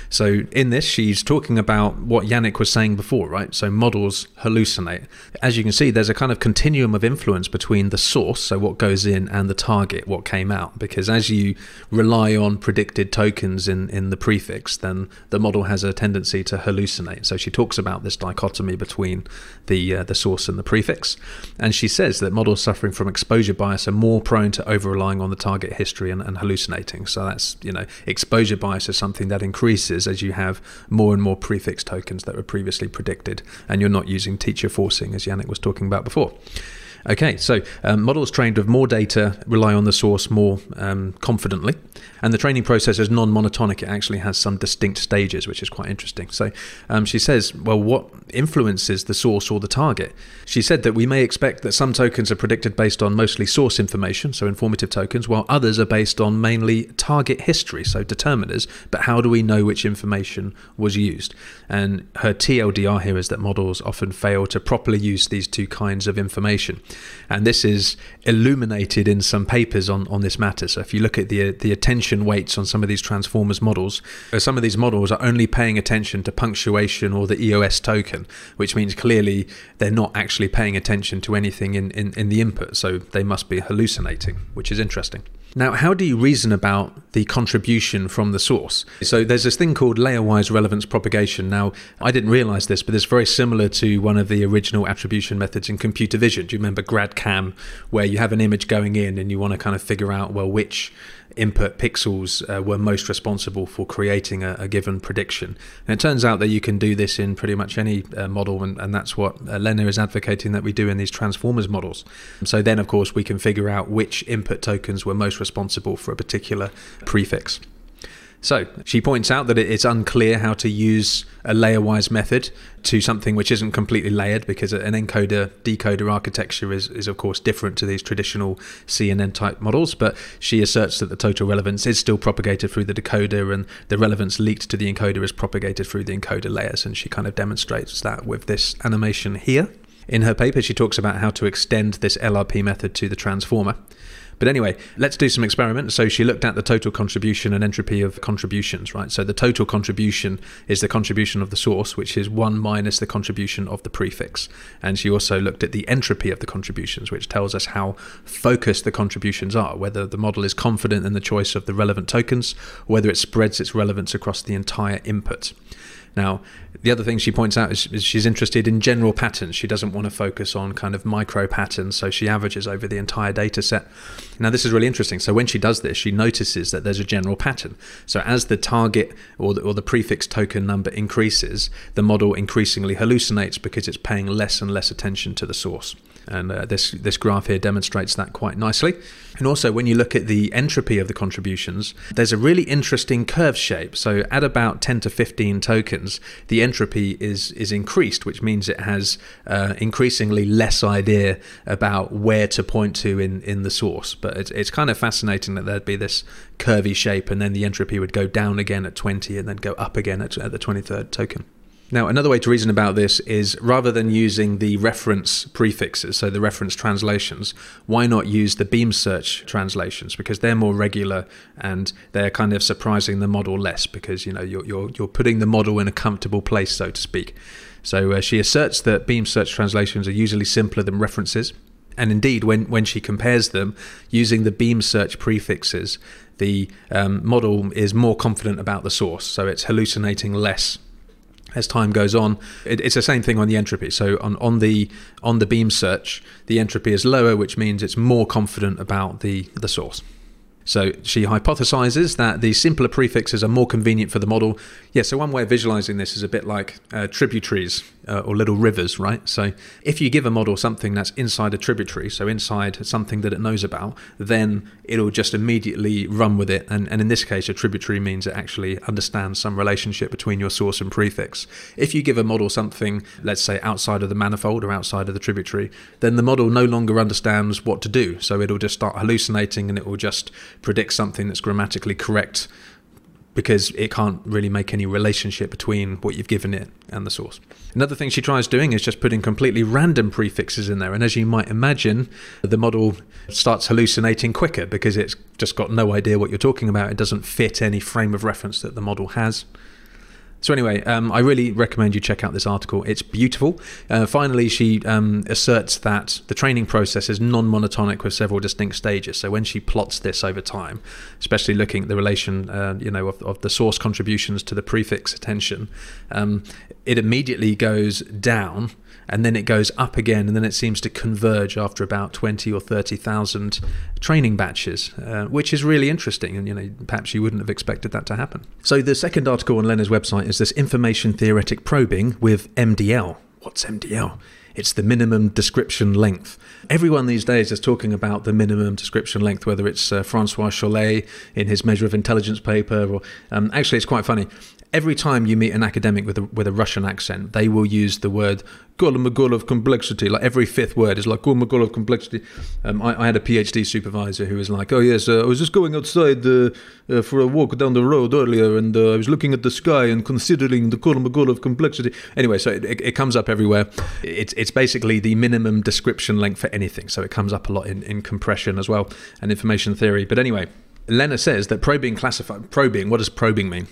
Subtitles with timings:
[0.08, 3.54] So in this, she's talking about what Yannic was saying before, right?
[3.54, 5.06] So models hallucinate.
[5.42, 8.58] As you can see, there's a kind of continuum of influence between the source, so
[8.58, 10.78] what goes in, and the target, what came out.
[10.78, 11.54] Because as you
[11.90, 16.58] rely on predicted tokens in, in the prefix, then the model has a tendency to
[16.58, 17.26] hallucinate.
[17.26, 19.24] So she talks about this dichotomy between
[19.66, 21.16] the uh, the source and the prefix,
[21.58, 25.20] and she says that models suffering from exposure bias are more prone to over relying
[25.20, 27.06] on the target history and, and hallucinating.
[27.06, 31.22] So that's you know exposure bias is something that increases as you have more and
[31.22, 35.46] more prefix tokens that were previously predicted, and you're not using teacher forcing, as Yannic
[35.46, 36.32] was talking about before.
[37.08, 41.74] Okay, so um, models trained with more data rely on the source more um, confidently,
[42.22, 43.82] and the training process is non monotonic.
[43.82, 46.30] It actually has some distinct stages, which is quite interesting.
[46.30, 46.50] So
[46.88, 50.14] um, she says, well, what influences the source or the target?
[50.44, 53.78] She said that we may expect that some tokens are predicted based on mostly source
[53.78, 58.66] information, so informative tokens, while others are based on mainly target history, so determiners.
[58.90, 61.34] But how do we know which information was used?
[61.68, 66.06] And her TLDR here is that models often fail to properly use these two kinds
[66.06, 66.80] of information
[67.28, 70.68] and this is illuminated in some papers on, on this matter.
[70.68, 74.02] So if you look at the the attention weights on some of these transformers models,
[74.32, 78.26] uh, some of these models are only paying attention to punctuation or the EOS token,
[78.56, 82.76] which means clearly they're not actually paying attention to anything in, in, in the input.
[82.76, 85.22] So they must be hallucinating, which is interesting.
[85.58, 88.84] Now, how do you reason about the contribution from the source?
[89.00, 91.48] So there's this thing called layer-wise relevance propagation.
[91.48, 95.38] Now, I didn't realize this, but it's very similar to one of the original attribution
[95.38, 96.44] methods in computer vision.
[96.44, 97.54] Do you remember GradCam,
[97.88, 100.34] where you have an image going in and you want to kind of figure out,
[100.34, 100.92] well, which
[101.36, 105.56] input pixels uh, were most responsible for creating a, a, given prediction.
[105.86, 108.62] And it turns out that you can do this in pretty much any uh, model,
[108.64, 112.04] and, and, that's what uh, Lena is advocating that we do in these transformers models.
[112.44, 116.12] So then, of course, we can figure out which input tokens were most responsible for
[116.12, 116.70] a particular
[117.04, 117.60] prefix.
[118.40, 122.50] So she points out that it's unclear how to use a layer wise method
[122.84, 127.40] to something which isn't completely layered because an encoder decoder architecture is, is, of course,
[127.40, 129.94] different to these traditional CNN type models.
[129.94, 133.98] But she asserts that the total relevance is still propagated through the decoder and the
[133.98, 136.86] relevance leaked to the encoder is propagated through the encoder layers.
[136.86, 139.68] And she kind of demonstrates that with this animation here.
[140.08, 143.74] In her paper, she talks about how to extend this LRP method to the transformer.
[144.38, 145.94] But anyway, let's do some experiments.
[145.94, 149.10] So she looked at the total contribution and entropy of contributions, right?
[149.10, 153.06] So the total contribution is the contribution of the source, which is 1 minus the
[153.06, 154.48] contribution of the prefix.
[154.82, 157.92] And she also looked at the entropy of the contributions, which tells us how
[158.24, 162.08] focused the contributions are, whether the model is confident in the choice of the relevant
[162.08, 162.52] tokens,
[162.86, 165.52] whether it spreads its relevance across the entire input.
[166.16, 166.40] Now,
[166.80, 169.54] the other thing she points out is, is, she's interested in general patterns.
[169.54, 172.96] She doesn't want to focus on kind of micro patterns, so she averages over the
[172.96, 173.86] entire data set.
[174.38, 175.18] Now, this is really interesting.
[175.18, 177.76] So, when she does this, she notices that there's a general pattern.
[178.06, 182.96] So, as the target or the, or the prefix token number increases, the model increasingly
[182.96, 185.96] hallucinates because it's paying less and less attention to the source.
[186.28, 188.94] And uh, this this graph here demonstrates that quite nicely.
[189.38, 193.26] And also, when you look at the entropy of the contributions, there's a really interesting
[193.26, 193.96] curve shape.
[193.96, 198.80] So, at about 10 to 15 tokens, the entropy is is increased, which means it
[198.80, 204.14] has uh, increasingly less idea about where to point to in in the source.
[204.14, 206.24] But it's it's kind of fascinating that there'd be this
[206.58, 209.72] curvy shape, and then the entropy would go down again at 20, and then go
[209.72, 211.44] up again at, at the 23rd token.
[211.92, 216.30] Now, another way to reason about this is rather than using the reference prefixes, so
[216.30, 217.54] the reference translations,
[217.86, 220.16] why not use the beam search translations?
[220.16, 224.42] Because they're more regular and they're kind of surprising the model less because you know
[224.42, 227.36] you're you're, you're putting the model in a comfortable place, so to speak.
[227.84, 231.52] So uh, she asserts that beam search translations are usually simpler than references.
[231.96, 233.74] And indeed, when, when she compares them
[234.10, 235.98] using the beam search prefixes,
[236.38, 240.78] the um, model is more confident about the source, so it's hallucinating less
[241.56, 242.38] as time goes on.
[242.64, 243.90] It, it's the same thing on the entropy.
[243.90, 244.88] So on, on the
[245.22, 249.42] on the beam search, the entropy is lower, which means it's more confident about the
[249.54, 250.02] the source.
[250.66, 254.58] So she hypothesizes that the simpler prefixes are more convenient for the model.
[254.92, 258.36] Yeah, so one way of visualizing this is a bit like uh, tributaries uh, or
[258.36, 259.26] little rivers, right?
[259.28, 259.52] So
[259.82, 263.40] if you give a model something that's inside a tributary, so inside something that it
[263.40, 266.66] knows about, then it'll just immediately run with it.
[266.70, 270.50] And, and in this case, a tributary means it actually understands some relationship between your
[270.50, 271.46] source and prefix.
[271.76, 275.14] If you give a model something, let's say outside of the manifold or outside of
[275.14, 278.20] the tributary, then the model no longer understands what to do.
[278.20, 280.30] So it'll just start hallucinating and it will just
[280.62, 282.48] predict something that's grammatically correct
[283.36, 287.38] because it can't really make any relationship between what you've given it and the source.
[287.74, 290.94] Another thing she tries doing is just putting completely random prefixes in there.
[290.94, 292.08] And as you might imagine,
[292.42, 292.96] the model
[293.28, 296.90] starts hallucinating quicker because it's just got no idea what you're talking about.
[296.90, 299.44] It doesn't fit any frame of reference that the model has.
[300.46, 302.84] So anyway, um, I really recommend you check out this article.
[302.84, 303.58] It's beautiful.
[303.90, 309.16] Uh, finally, she um, asserts that the training process is non-monotonic with several distinct stages.
[309.16, 310.80] So when she plots this over time,
[311.18, 314.62] especially looking at the relation, uh, you know, of, of, the source contributions to the
[314.62, 315.66] prefix attention,
[316.12, 316.44] um,
[316.84, 318.70] it immediately goes down
[319.08, 322.52] and then it goes up again, and then it seems to converge after about twenty
[322.52, 323.60] or thirty thousand
[324.00, 326.36] training batches, uh, which is really interesting.
[326.36, 328.44] And you know, perhaps you wouldn't have expected that to happen.
[328.62, 333.16] So the second article on Lena's website is this information theoretic probing with MDL.
[333.40, 334.18] What's MDL?
[334.56, 336.38] It's the minimum description length.
[336.70, 341.06] Everyone these days is talking about the minimum description length, whether it's uh, Francois Chollet
[341.34, 344.26] in his Measure of Intelligence paper, or um, actually, it's quite funny
[344.72, 347.98] every time you meet an academic with a, with a Russian accent, they will use
[348.00, 348.42] the word
[348.78, 352.22] "Kolmogorov complexity." Like every fifth word is like "Kolmogorov complexity."
[352.64, 355.38] Um, I, I, had a PhD supervisor who was like, "Oh yes, uh, I was
[355.38, 356.50] just going outside uh,
[356.88, 359.50] uh, for a walk down the road earlier, and uh, I was looking at the
[359.50, 363.68] sky and considering the Kolmogorov complexity." Anyway, so it, it, it, comes up everywhere.
[364.02, 366.88] It's it's basically the minimum description length for anything.
[366.88, 368.88] So it comes up a lot in, in compression as well
[369.20, 370.04] and information theory.
[370.04, 370.46] But anyway.
[370.88, 372.90] Lena says that probing classify probing.
[372.90, 373.66] What does probing mean?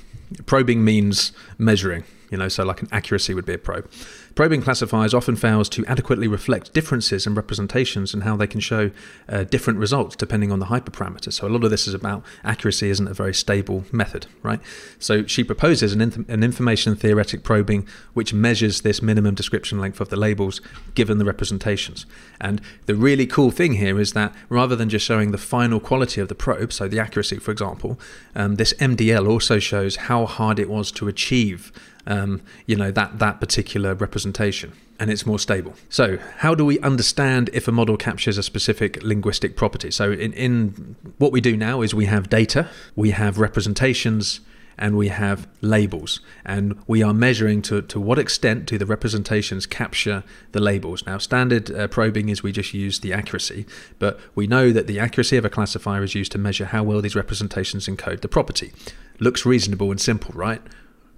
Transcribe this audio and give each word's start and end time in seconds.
Probing 0.46 0.84
means 0.84 1.32
measuring, 1.58 2.04
you 2.30 2.38
know, 2.38 2.48
so 2.48 2.64
like 2.64 2.82
an 2.82 2.88
accuracy 2.92 3.34
would 3.34 3.46
be 3.46 3.54
a 3.54 3.58
probe. 3.58 3.90
Probing 4.34 4.62
classifiers 4.62 5.14
often 5.14 5.36
fails 5.36 5.68
to 5.70 5.86
adequately 5.86 6.26
reflect 6.26 6.72
differences 6.72 7.26
in 7.26 7.34
representations 7.34 8.12
and 8.12 8.24
how 8.24 8.36
they 8.36 8.48
can 8.48 8.60
show 8.60 8.90
uh, 9.28 9.44
different 9.44 9.78
results 9.78 10.16
depending 10.16 10.50
on 10.50 10.58
the 10.58 10.66
hyperparameter. 10.66 11.32
So 11.32 11.46
a 11.46 11.50
lot 11.50 11.62
of 11.62 11.70
this 11.70 11.86
is 11.86 11.94
about 11.94 12.24
accuracy 12.42 12.90
isn't 12.90 13.06
a 13.06 13.14
very 13.14 13.32
stable 13.32 13.84
method, 13.92 14.26
right? 14.42 14.60
So 14.98 15.24
she 15.26 15.44
proposes 15.44 15.92
an, 15.92 16.26
an 16.28 16.42
information 16.42 16.96
theoretic 16.96 17.44
probing 17.44 17.86
which 18.12 18.34
measures 18.34 18.80
this 18.80 19.00
minimum 19.00 19.36
description 19.36 19.78
length 19.78 20.00
of 20.00 20.08
the 20.08 20.16
labels 20.16 20.60
given 20.94 21.18
the 21.18 21.24
representations. 21.24 22.04
And 22.40 22.60
the 22.86 22.96
really 22.96 23.26
cool 23.26 23.52
thing 23.52 23.74
here 23.74 24.00
is 24.00 24.14
that 24.14 24.34
rather 24.48 24.74
than 24.74 24.88
just 24.88 25.06
showing 25.06 25.30
the 25.30 25.38
final 25.38 25.78
quality 25.78 26.20
of 26.20 26.28
the 26.28 26.34
probe, 26.34 26.72
so 26.72 26.88
the 26.88 26.98
accuracy, 26.98 27.38
for 27.38 27.52
example, 27.52 28.00
um, 28.34 28.56
this 28.56 28.72
MDL 28.74 29.28
also 29.28 29.60
shows 29.60 29.96
how 29.96 30.26
hard 30.26 30.58
it 30.58 30.68
was 30.68 30.90
to 30.92 31.06
achieve 31.06 31.70
um, 32.06 32.42
you 32.66 32.76
know 32.76 32.90
that 32.90 33.18
that 33.18 33.40
particular 33.40 33.94
representation 33.94 34.72
and 35.00 35.10
it's 35.10 35.26
more 35.26 35.38
stable. 35.38 35.74
So, 35.88 36.18
how 36.38 36.54
do 36.54 36.64
we 36.64 36.78
understand 36.80 37.50
if 37.52 37.66
a 37.66 37.72
model 37.72 37.96
captures 37.96 38.38
a 38.38 38.42
specific 38.42 39.02
linguistic 39.02 39.56
property? 39.56 39.90
So, 39.90 40.12
in, 40.12 40.32
in 40.34 40.96
what 41.18 41.32
we 41.32 41.40
do 41.40 41.56
now 41.56 41.82
is 41.82 41.94
we 41.94 42.06
have 42.06 42.28
data, 42.28 42.68
we 42.94 43.10
have 43.10 43.38
representations, 43.38 44.40
and 44.78 44.96
we 44.96 45.08
have 45.08 45.46
labels. 45.60 46.20
And 46.44 46.78
we 46.86 47.02
are 47.02 47.14
measuring 47.14 47.62
to, 47.62 47.82
to 47.82 48.00
what 48.00 48.18
extent 48.18 48.66
do 48.66 48.78
the 48.78 48.86
representations 48.86 49.66
capture 49.66 50.24
the 50.52 50.60
labels. 50.60 51.06
Now, 51.06 51.18
standard 51.18 51.70
uh, 51.70 51.88
probing 51.88 52.28
is 52.28 52.42
we 52.42 52.52
just 52.52 52.74
use 52.74 53.00
the 53.00 53.12
accuracy, 53.12 53.66
but 53.98 54.18
we 54.34 54.46
know 54.46 54.72
that 54.72 54.86
the 54.86 54.98
accuracy 54.98 55.36
of 55.36 55.44
a 55.44 55.50
classifier 55.50 56.02
is 56.02 56.14
used 56.14 56.32
to 56.32 56.38
measure 56.38 56.66
how 56.66 56.82
well 56.82 57.00
these 57.00 57.16
representations 57.16 57.86
encode 57.86 58.20
the 58.20 58.28
property. 58.28 58.72
Looks 59.20 59.46
reasonable 59.46 59.90
and 59.90 60.00
simple, 60.00 60.32
right? 60.34 60.60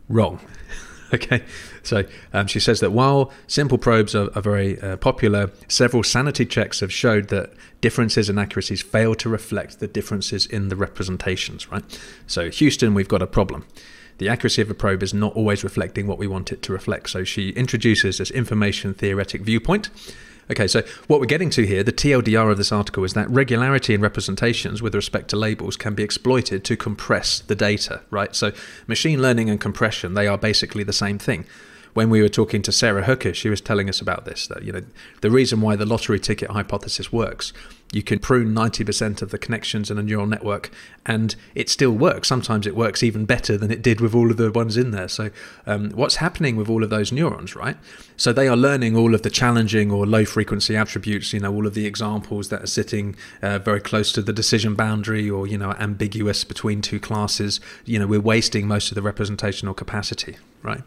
Wrong. 0.09 0.41
okay, 1.15 1.45
so 1.83 2.05
um, 2.33 2.47
she 2.47 2.61
says 2.61 2.81
that 2.81 2.91
while 2.91 3.33
simple 3.47 3.79
probes 3.79 4.15
are, 4.15 4.29
are 4.35 4.43
very 4.43 4.81
uh, 4.81 4.97
popular, 4.97 5.51
several 5.69 6.03
sanity 6.03 6.45
checks 6.45 6.81
have 6.81 6.93
showed 6.93 7.29
that 7.29 7.53
differences 7.81 8.29
in 8.29 8.39
accuracies 8.39 8.83
fail 8.83 9.15
to 9.17 9.29
reflect 9.29 9.79
the 9.79 9.87
differences 9.87 10.47
in 10.47 10.69
the 10.69 10.77
representations, 10.77 11.71
right? 11.71 11.85
So, 12.27 12.51
Houston, 12.51 12.95
we've 12.95 13.09
got 13.09 13.23
a 13.23 13.27
problem. 13.27 13.67
The 14.19 14.29
accuracy 14.29 14.63
of 14.63 14.71
a 14.71 14.75
probe 14.75 15.03
is 15.03 15.13
not 15.13 15.35
always 15.37 15.63
reflecting 15.63 16.07
what 16.07 16.19
we 16.19 16.27
want 16.27 16.51
it 16.51 16.63
to 16.63 16.73
reflect. 16.73 17.11
So, 17.11 17.23
she 17.23 17.51
introduces 17.51 18.19
this 18.19 18.31
information 18.31 18.95
theoretic 18.95 19.43
viewpoint 19.43 19.91
Okay, 20.51 20.69
so 20.69 20.83
what 21.09 21.19
we're 21.19 21.27
getting 21.27 21.51
to 21.51 21.67
here, 21.67 21.83
the 21.83 21.93
TLDR 21.93 22.53
of 22.53 22.57
this 22.57 22.71
article, 22.71 23.03
is 23.03 23.15
that 23.15 23.29
regularity 23.29 23.95
in 23.95 24.01
representations 24.01 24.81
with 24.81 24.95
respect 24.95 25.29
to 25.31 25.37
labels 25.37 25.77
can 25.77 25.95
be 25.95 26.05
exploited 26.05 26.65
to 26.65 26.77
compress 26.77 27.41
the 27.41 27.57
data, 27.57 28.03
right? 28.11 28.35
So 28.35 28.53
machine 28.87 29.21
learning 29.21 29.51
and 29.51 29.61
compression, 29.61 30.15
they 30.15 30.29
are 30.29 30.39
basically 30.39 30.85
the 30.85 30.93
same 30.93 31.19
thing 31.19 31.47
when 31.97 32.11
we 32.11 32.21
were 32.21 32.29
talking 32.29 32.61
to 32.61 32.71
Sarah 32.71 33.05
Hooker, 33.05 33.33
she 33.33 33.49
was 33.49 33.63
telling 33.63 33.89
us 33.89 34.03
about 34.03 34.27
this. 34.27 34.47
That 34.49 34.63
you 34.63 34.71
know, 34.71 34.83
the 35.23 35.31
reason 35.31 35.63
why 35.63 35.77
the 35.77 35.87
lottery 35.87 36.21
ticket 36.21 36.51
hypothesis 36.51 37.11
works, 37.11 37.55
you 37.93 38.03
can 38.03 38.19
prune 38.19 38.53
ninety 38.53 38.85
percent 38.85 39.23
of 39.23 39.31
the 39.31 39.39
connections 39.39 39.91
in 39.91 39.99
a 39.99 40.03
neural 40.03 40.27
network, 40.27 40.71
and 41.05 41.37
it 41.55 41.71
still 41.71 41.93
works. 41.93 42.29
Sometimes 42.29 42.67
it 42.67 42.75
works 42.75 43.03
even 43.03 43.25
better 43.25 43.57
than 43.57 43.71
it 43.71 43.81
did 43.83 44.01
with 44.01 44.15
all 44.15 44.31
of 44.31 44.37
the 44.37 44.51
ones 44.51 44.77
in 44.77 44.91
there. 44.91 45.09
So, 45.09 45.31
um, 45.67 45.91
what's 45.91 46.17
happening 46.17 46.57
with 46.57 46.69
all 46.69 46.83
of 46.83 46.91
those 46.91 47.13
neurons, 47.13 47.55
right? 47.55 47.77
So 48.17 48.33
they 48.33 48.49
are 48.49 48.57
learning 48.57 48.97
all 48.97 49.15
of 49.15 49.23
the 49.23 49.31
challenging 49.31 49.91
or 49.91 50.07
low 50.07 50.25
frequency 50.25 50.77
attributes. 50.77 51.33
You 51.33 51.41
know, 51.41 51.55
all 51.55 51.67
of 51.67 51.75
the 51.75 51.87
examples 51.87 52.49
that 52.49 52.63
are 52.63 52.67
sitting 52.67 53.15
uh, 53.41 53.59
very 53.61 53.81
close 53.81 54.11
to 54.13 54.23
the 54.23 54.33
decision 54.33 54.75
boundary, 54.75 55.31
or 55.31 55.47
you 55.47 55.57
know, 55.57 55.73
ambiguous 55.79 56.45
between 56.45 56.83
two 56.83 56.99
classes. 56.99 57.61
You 57.85 57.99
know, 57.99 58.07
we're 58.07 58.21
wasting 58.21 58.67
most 58.67 58.91
of 58.91 58.97
the 58.97 59.03
representational 59.03 59.75
capacity, 59.75 60.37
right? 60.63 60.83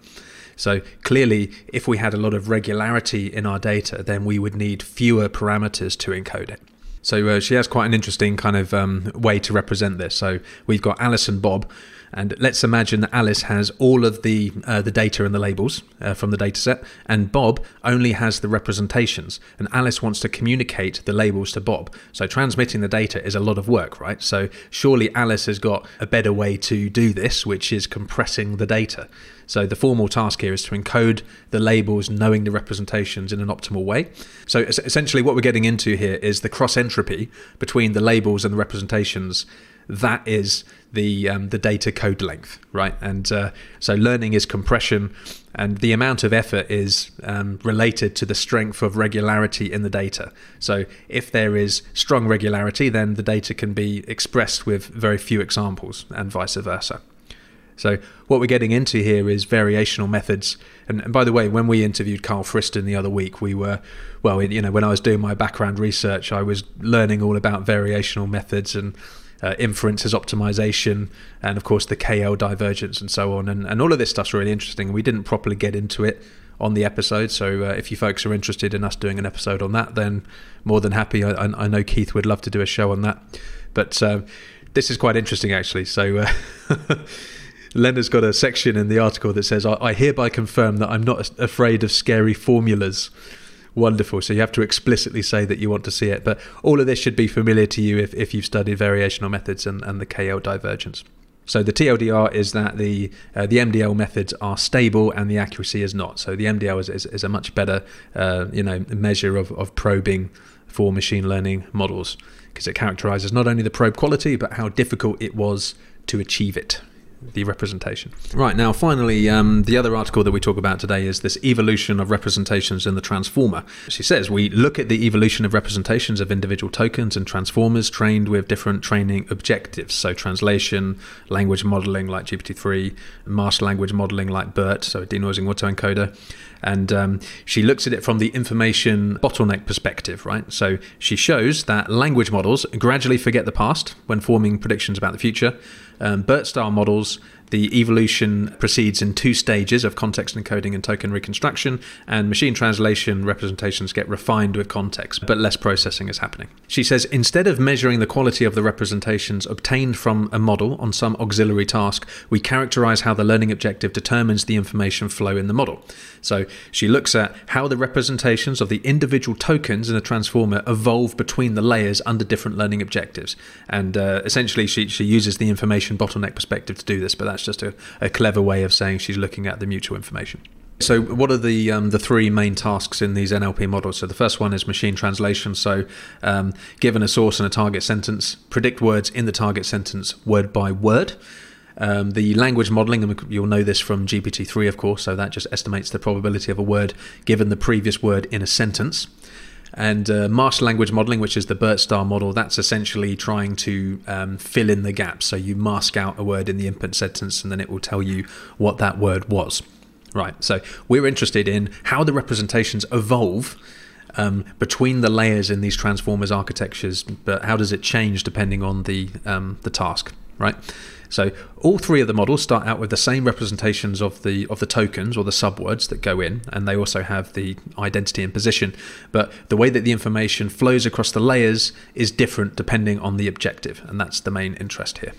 So 0.57 0.81
clearly, 1.03 1.51
if 1.69 1.87
we 1.87 1.97
had 1.97 2.13
a 2.13 2.17
lot 2.17 2.33
of 2.33 2.49
regularity 2.49 3.27
in 3.27 3.45
our 3.45 3.59
data, 3.59 4.03
then 4.03 4.25
we 4.25 4.37
would 4.37 4.55
need 4.55 4.83
fewer 4.83 5.29
parameters 5.29 5.97
to 5.99 6.11
encode 6.11 6.49
it. 6.49 6.61
So 7.09 7.27
uh, 7.27 7.39
she 7.39 7.55
has 7.55 7.67
quite 7.67 7.87
an 7.87 7.95
interesting 7.95 8.37
kind 8.37 8.55
of 8.55 8.71
um, 8.71 9.11
way 9.15 9.39
to 9.39 9.51
represent 9.51 9.97
this. 9.97 10.13
So 10.13 10.39
we've 10.67 10.81
got 10.81 11.01
Alice 11.01 11.27
and 11.27 11.41
Bob, 11.41 11.69
and 12.13 12.33
let's 12.39 12.63
imagine 12.63 13.01
that 13.01 13.13
Alice 13.13 13.43
has 13.43 13.69
all 13.71 14.05
of 14.05 14.23
the 14.23 14.51
uh, 14.65 14.81
the 14.81 14.91
data 14.91 15.25
and 15.25 15.33
the 15.33 15.39
labels 15.39 15.83
uh, 16.01 16.13
from 16.13 16.31
the 16.31 16.37
data 16.37 16.59
set, 16.59 16.83
and 17.05 17.31
Bob 17.31 17.63
only 17.83 18.13
has 18.13 18.39
the 18.39 18.47
representations. 18.47 19.39
And 19.57 19.67
Alice 19.71 20.01
wants 20.01 20.19
to 20.21 20.29
communicate 20.29 21.01
the 21.05 21.13
labels 21.13 21.51
to 21.53 21.61
Bob. 21.61 21.93
So 22.11 22.27
transmitting 22.27 22.81
the 22.81 22.87
data 22.87 23.23
is 23.25 23.35
a 23.35 23.39
lot 23.39 23.57
of 23.57 23.67
work, 23.67 23.99
right? 23.99 24.21
So 24.21 24.49
surely 24.69 25.13
Alice 25.15 25.45
has 25.45 25.59
got 25.59 25.87
a 25.99 26.07
better 26.07 26.33
way 26.33 26.57
to 26.57 26.89
do 26.89 27.13
this, 27.13 27.45
which 27.45 27.71
is 27.71 27.87
compressing 27.87 28.57
the 28.57 28.65
data. 28.65 29.07
So 29.45 29.65
the 29.65 29.75
formal 29.75 30.07
task 30.07 30.41
here 30.41 30.53
is 30.53 30.63
to 30.65 30.75
encode 30.75 31.23
the 31.49 31.59
labels, 31.59 32.09
knowing 32.09 32.43
the 32.43 32.51
representations 32.51 33.33
in 33.33 33.41
an 33.41 33.47
optimal 33.47 33.83
way. 33.83 34.09
So 34.45 34.59
essentially, 34.59 35.23
what 35.23 35.33
we're 35.33 35.41
getting 35.41 35.65
into 35.65 35.95
here 35.95 36.15
is 36.15 36.41
the 36.41 36.49
cross 36.49 36.77
entropy 36.77 37.29
between 37.57 37.93
the 37.93 38.01
labels 38.01 38.45
and 38.45 38.53
the 38.53 38.57
representations 38.57 39.47
that 39.89 40.25
is 40.27 40.63
the 40.93 41.27
um, 41.27 41.49
the 41.49 41.57
data 41.57 41.91
code 41.91 42.21
length, 42.21 42.59
right? 42.71 42.95
And 43.01 43.29
uh, 43.31 43.51
so 43.79 43.95
learning 43.95 44.33
is 44.33 44.45
compression, 44.45 45.13
and 45.55 45.79
the 45.79 45.91
amount 45.91 46.23
of 46.23 46.31
effort 46.31 46.69
is 46.69 47.11
um, 47.23 47.59
related 47.63 48.15
to 48.17 48.25
the 48.25 48.35
strength 48.35 48.81
of 48.81 48.97
regularity 48.97 49.71
in 49.71 49.81
the 49.81 49.89
data. 49.89 50.31
So 50.59 50.85
if 51.07 51.31
there 51.31 51.55
is 51.55 51.81
strong 51.93 52.27
regularity, 52.27 52.89
then 52.89 53.15
the 53.15 53.23
data 53.23 53.53
can 53.53 53.73
be 53.73 54.03
expressed 54.07 54.65
with 54.65 54.85
very 54.85 55.17
few 55.17 55.41
examples, 55.41 56.05
and 56.11 56.31
vice 56.31 56.55
versa. 56.55 57.01
So 57.75 57.97
what 58.27 58.41
we're 58.41 58.45
getting 58.47 58.71
into 58.71 58.97
here 58.97 59.29
is 59.29 59.45
variational 59.45 60.09
methods. 60.09 60.57
And, 60.89 60.99
and, 61.01 61.13
by 61.13 61.23
the 61.23 61.31
way, 61.31 61.47
when 61.47 61.65
we 61.65 61.85
interviewed 61.85 62.23
Carl 62.23 62.43
Friston 62.43 62.83
the 62.83 62.95
other 62.95 63.09
week, 63.09 63.39
we 63.39 63.53
were, 63.53 63.79
well, 64.21 64.43
you 64.43 64.61
know, 64.61 64.69
when 64.69 64.83
I 64.83 64.89
was 64.89 64.99
doing 64.99 65.21
my 65.21 65.33
background 65.33 65.79
research, 65.79 66.33
I 66.33 66.41
was 66.41 66.65
learning 66.81 67.23
all 67.23 67.37
about 67.37 67.65
variational 67.65 68.29
methods 68.29 68.75
and 68.75 68.97
uh, 69.41 69.55
inferences 69.59 70.13
optimization, 70.13 71.09
and 71.41 71.57
of 71.57 71.63
course 71.63 71.85
the 71.85 71.95
KL 71.95 72.37
divergence 72.37 73.01
and 73.01 73.09
so 73.09 73.37
on. 73.37 73.47
And, 73.47 73.65
and 73.65 73.81
all 73.81 73.93
of 73.93 73.99
this 73.99 74.09
stuff's 74.09 74.33
really 74.33 74.51
interesting. 74.51 74.91
We 74.91 75.01
didn't 75.01 75.23
properly 75.23 75.55
get 75.55 75.75
into 75.75 76.03
it 76.03 76.21
on 76.59 76.73
the 76.73 76.83
episode. 76.83 77.31
So 77.31 77.63
uh, 77.63 77.69
if 77.69 77.91
you 77.91 77.97
folks 77.97 78.25
are 78.25 78.33
interested 78.33 78.73
in 78.73 78.83
us 78.83 78.95
doing 78.95 79.17
an 79.17 79.25
episode 79.25 79.61
on 79.61 79.71
that, 79.73 79.95
then 79.95 80.25
more 80.63 80.81
than 80.81 80.91
happy. 80.91 81.23
I, 81.23 81.45
I 81.45 81.67
know 81.67 81.83
Keith 81.83 82.13
would 82.13 82.25
love 82.25 82.41
to 82.41 82.49
do 82.49 82.61
a 82.61 82.65
show 82.65 82.91
on 82.91 83.01
that. 83.01 83.21
But 83.73 84.01
uh, 84.03 84.21
this 84.73 84.91
is 84.91 84.97
quite 84.97 85.15
interesting, 85.15 85.51
actually. 85.51 85.85
So. 85.85 86.25
Uh, 86.69 86.95
Lena's 87.75 88.09
got 88.09 88.23
a 88.23 88.33
section 88.33 88.75
in 88.75 88.87
the 88.87 88.97
article 88.97 89.31
that 89.31 89.43
says, 89.43 89.63
I, 89.63 89.77
I 89.79 89.93
hereby 89.93 90.29
confirm 90.29 90.77
that 90.77 90.89
I'm 90.89 91.03
not 91.03 91.37
afraid 91.39 91.83
of 91.83 91.91
scary 91.91 92.33
formulas 92.33 93.11
wonderful. 93.75 94.21
So 94.21 94.33
you 94.33 94.39
have 94.41 94.51
to 94.53 94.61
explicitly 94.61 95.21
say 95.21 95.45
that 95.45 95.59
you 95.59 95.69
want 95.69 95.83
to 95.85 95.91
see 95.91 96.09
it. 96.09 96.23
But 96.23 96.39
all 96.63 96.79
of 96.79 96.85
this 96.87 96.99
should 96.99 97.15
be 97.15 97.27
familiar 97.27 97.65
to 97.67 97.81
you 97.81 97.97
if, 97.97 98.13
if 98.13 98.33
you've 98.33 98.45
studied 98.45 98.77
variational 98.77 99.29
methods 99.29 99.65
and, 99.65 99.81
and 99.83 99.99
the 100.01 100.05
KL 100.05 100.41
divergence. 100.41 101.03
So 101.45 101.63
the 101.63 101.73
TLDR 101.73 102.31
is 102.31 102.51
that 102.51 102.77
the 102.77 103.11
uh, 103.35 103.47
the 103.47 103.57
MDL 103.57 103.95
methods 103.95 104.33
are 104.39 104.55
stable 104.55 105.11
and 105.11 105.31
the 105.31 105.39
accuracy 105.39 105.81
is 105.81 105.95
not. 105.95 106.19
So 106.19 106.35
the 106.35 106.45
MDL 106.45 106.79
is, 106.79 106.89
is, 106.89 107.05
is 107.07 107.23
a 107.23 107.29
much 107.29 107.55
better 107.55 107.83
uh, 108.13 108.45
you 108.53 108.61
know 108.61 108.85
measure 108.89 109.35
of, 109.35 109.51
of 109.53 109.73
probing 109.73 110.29
for 110.67 110.93
machine 110.93 111.27
learning 111.27 111.65
models 111.73 112.17
because 112.53 112.67
it 112.67 112.73
characterizes 112.73 113.33
not 113.33 113.47
only 113.47 113.63
the 113.63 113.71
probe 113.71 113.97
quality 113.97 114.35
but 114.35 114.53
how 114.53 114.69
difficult 114.69 115.19
it 115.19 115.35
was 115.35 115.73
to 116.05 116.19
achieve 116.19 116.55
it 116.55 116.81
the 117.21 117.43
representation. 117.43 118.13
Right, 118.33 118.55
now 118.55 118.71
finally, 118.71 119.29
um, 119.29 119.63
the 119.63 119.77
other 119.77 119.95
article 119.95 120.23
that 120.23 120.31
we 120.31 120.39
talk 120.39 120.57
about 120.57 120.79
today 120.79 121.05
is 121.05 121.19
this 121.19 121.37
evolution 121.43 121.99
of 121.99 122.11
representations 122.11 122.87
in 122.87 122.95
the 122.95 123.01
transformer. 123.01 123.63
She 123.89 124.03
says 124.03 124.29
we 124.29 124.49
look 124.49 124.79
at 124.79 124.89
the 124.89 125.05
evolution 125.05 125.45
of 125.45 125.53
representations 125.53 126.21
of 126.21 126.31
individual 126.31 126.71
tokens 126.71 127.17
and 127.17 127.27
transformers 127.27 127.89
trained 127.89 128.29
with 128.29 128.47
different 128.47 128.83
training 128.83 129.27
objectives. 129.29 129.93
So, 129.93 130.13
translation, 130.13 130.99
language 131.27 131.63
modeling 131.63 132.07
like 132.07 132.25
GPT-3, 132.25 132.95
masked 133.25 133.61
language 133.61 133.93
modeling 133.93 134.29
like 134.29 134.53
BERT, 134.53 134.83
so 134.83 135.05
denoising 135.05 135.43
autoencoder. 135.43 136.15
And 136.61 136.91
um, 136.91 137.19
she 137.45 137.61
looks 137.61 137.87
at 137.87 137.93
it 137.93 138.03
from 138.03 138.17
the 138.17 138.29
information 138.29 139.17
bottleneck 139.19 139.65
perspective, 139.65 140.25
right? 140.25 140.51
So 140.51 140.77
she 140.97 141.15
shows 141.15 141.65
that 141.65 141.89
language 141.89 142.31
models 142.31 142.65
gradually 142.77 143.17
forget 143.17 143.45
the 143.45 143.51
past 143.51 143.95
when 144.07 144.19
forming 144.19 144.59
predictions 144.59 144.97
about 144.97 145.13
the 145.13 145.19
future 145.19 145.57
um, 145.99 146.21
BERT 146.21 146.47
style 146.47 146.71
models 146.71 147.19
the 147.49 147.79
evolution 147.79 148.55
proceeds 148.59 149.01
in 149.01 149.13
two 149.13 149.33
stages 149.33 149.83
of 149.83 149.95
context 149.95 150.35
encoding 150.35 150.75
and 150.75 150.83
token 150.83 151.11
reconstruction, 151.11 151.79
and 152.07 152.29
machine 152.29 152.53
translation 152.53 153.25
representations 153.25 153.93
get 153.93 154.07
refined 154.07 154.55
with 154.55 154.67
context, 154.67 155.25
but 155.25 155.37
less 155.37 155.55
processing 155.55 156.09
is 156.09 156.19
happening. 156.19 156.47
She 156.67 156.83
says 156.83 157.05
instead 157.05 157.47
of 157.47 157.59
measuring 157.59 157.99
the 157.99 158.07
quality 158.07 158.45
of 158.45 158.55
the 158.55 158.63
representations 158.63 159.45
obtained 159.45 159.97
from 159.97 160.29
a 160.31 160.39
model 160.39 160.75
on 160.75 160.93
some 160.93 161.15
auxiliary 161.19 161.65
task, 161.65 162.07
we 162.29 162.39
characterize 162.39 163.01
how 163.01 163.13
the 163.13 163.23
learning 163.23 163.51
objective 163.51 163.93
determines 163.93 164.45
the 164.45 164.55
information 164.55 165.09
flow 165.09 165.35
in 165.35 165.47
the 165.47 165.53
model. 165.53 165.83
So 166.21 166.45
she 166.71 166.87
looks 166.87 167.15
at 167.15 167.35
how 167.47 167.67
the 167.67 167.77
representations 167.77 168.61
of 168.61 168.69
the 168.69 168.81
individual 168.83 169.35
tokens 169.35 169.89
in 169.89 169.95
a 169.95 170.01
transformer 170.01 170.61
evolve 170.67 171.17
between 171.17 171.55
the 171.55 171.61
layers 171.61 172.01
under 172.05 172.23
different 172.23 172.57
learning 172.57 172.81
objectives. 172.81 173.35
And 173.69 173.97
uh, 173.97 174.21
essentially, 174.25 174.67
she, 174.67 174.87
she 174.87 175.03
uses 175.03 175.37
the 175.37 175.49
information 175.49 175.88
bottleneck 175.97 176.35
perspective 176.35 176.77
to 176.77 176.85
do 176.85 176.99
this, 176.99 177.15
but 177.15 177.25
that's 177.25 177.43
just 177.43 177.63
a, 177.63 177.73
a 178.01 178.09
clever 178.09 178.41
way 178.41 178.63
of 178.63 178.73
saying 178.73 178.99
she's 178.99 179.17
looking 179.17 179.47
at 179.47 179.59
the 179.59 179.65
mutual 179.65 179.95
information. 179.95 180.41
So, 180.81 181.01
what 181.01 181.29
are 181.29 181.37
the 181.37 181.71
um, 181.71 181.89
the 181.89 181.99
three 181.99 182.29
main 182.29 182.55
tasks 182.55 183.01
in 183.01 183.13
these 183.13 183.33
NLP 183.33 183.67
models? 183.67 183.97
So, 183.97 184.07
the 184.07 184.13
first 184.13 184.39
one 184.39 184.53
is 184.53 184.65
machine 184.65 184.95
translation. 184.95 185.53
So, 185.53 185.85
um, 186.23 186.53
given 186.79 187.03
a 187.03 187.07
source 187.07 187.39
and 187.39 187.47
a 187.47 187.49
target 187.49 187.83
sentence, 187.83 188.35
predict 188.35 188.79
words 188.79 189.09
in 189.09 189.25
the 189.25 189.33
target 189.33 189.65
sentence 189.65 190.25
word 190.25 190.53
by 190.53 190.71
word. 190.71 191.13
Um, 191.77 192.11
the 192.11 192.33
language 192.33 192.69
modeling, 192.69 193.03
and 193.03 193.25
you'll 193.29 193.45
know 193.45 193.63
this 193.63 193.79
from 193.79 194.05
GPT 194.05 194.45
3, 194.45 194.67
of 194.67 194.75
course, 194.75 195.03
so 195.03 195.15
that 195.15 195.31
just 195.31 195.47
estimates 195.49 195.89
the 195.89 195.99
probability 195.99 196.51
of 196.51 196.59
a 196.59 196.63
word 196.63 196.93
given 197.23 197.47
the 197.47 197.55
previous 197.55 198.03
word 198.03 198.25
in 198.25 198.41
a 198.41 198.47
sentence. 198.47 199.07
And 199.79 200.09
uh, 200.09 200.27
masked 200.27 200.61
language 200.61 200.91
modeling, 200.91 201.21
which 201.21 201.37
is 201.37 201.45
the 201.45 201.55
BERT 201.55 201.79
style 201.79 202.03
model, 202.03 202.33
that's 202.33 202.57
essentially 202.57 203.15
trying 203.15 203.55
to 203.55 204.01
um, 204.07 204.37
fill 204.37 204.69
in 204.69 204.83
the 204.83 204.91
gaps. 204.91 205.25
So 205.27 205.37
you 205.37 205.55
mask 205.55 205.95
out 205.95 206.19
a 206.19 206.23
word 206.23 206.49
in 206.49 206.57
the 206.57 206.67
input 206.67 206.93
sentence 206.95 207.43
and 207.43 207.51
then 207.51 207.61
it 207.61 207.69
will 207.69 207.79
tell 207.79 208.03
you 208.03 208.25
what 208.57 208.77
that 208.79 208.97
word 208.97 209.29
was. 209.29 209.63
Right. 210.13 210.35
So 210.43 210.59
we're 210.89 211.07
interested 211.07 211.47
in 211.47 211.69
how 211.83 212.03
the 212.03 212.11
representations 212.11 212.85
evolve 212.91 213.55
um, 214.17 214.43
between 214.59 214.99
the 214.99 215.09
layers 215.09 215.49
in 215.49 215.61
these 215.61 215.77
transformers 215.77 216.29
architectures, 216.29 217.03
but 217.03 217.45
how 217.45 217.55
does 217.55 217.71
it 217.71 217.81
change 217.81 218.25
depending 218.25 218.61
on 218.61 218.83
the 218.83 219.09
um, 219.25 219.59
the 219.61 219.69
task, 219.69 220.13
right? 220.37 220.55
So 221.09 221.31
all 221.57 221.77
three 221.77 222.01
of 222.01 222.07
the 222.07 222.13
models 222.13 222.41
start 222.41 222.67
out 222.67 222.79
with 222.79 222.89
the 222.89 222.97
same 222.97 223.25
representations 223.25 224.01
of 224.01 224.23
the 224.23 224.47
of 224.47 224.59
the 224.59 224.65
tokens 224.65 225.17
or 225.17 225.23
the 225.23 225.31
subwords 225.31 225.89
that 225.89 226.01
go 226.01 226.21
in, 226.21 226.41
and 226.49 226.67
they 226.67 226.75
also 226.75 227.03
have 227.03 227.33
the 227.33 227.57
identity 227.77 228.23
and 228.23 228.33
position. 228.33 228.75
But 229.11 229.31
the 229.49 229.57
way 229.57 229.69
that 229.69 229.81
the 229.81 229.91
information 229.91 230.49
flows 230.49 230.85
across 230.85 231.11
the 231.11 231.19
layers 231.19 231.73
is 231.95 232.11
different 232.11 232.55
depending 232.55 232.99
on 232.99 233.17
the 233.17 233.27
objective, 233.27 233.83
and 233.87 233.99
that's 233.99 234.19
the 234.19 234.31
main 234.31 234.53
interest 234.55 234.99
here. 234.99 235.13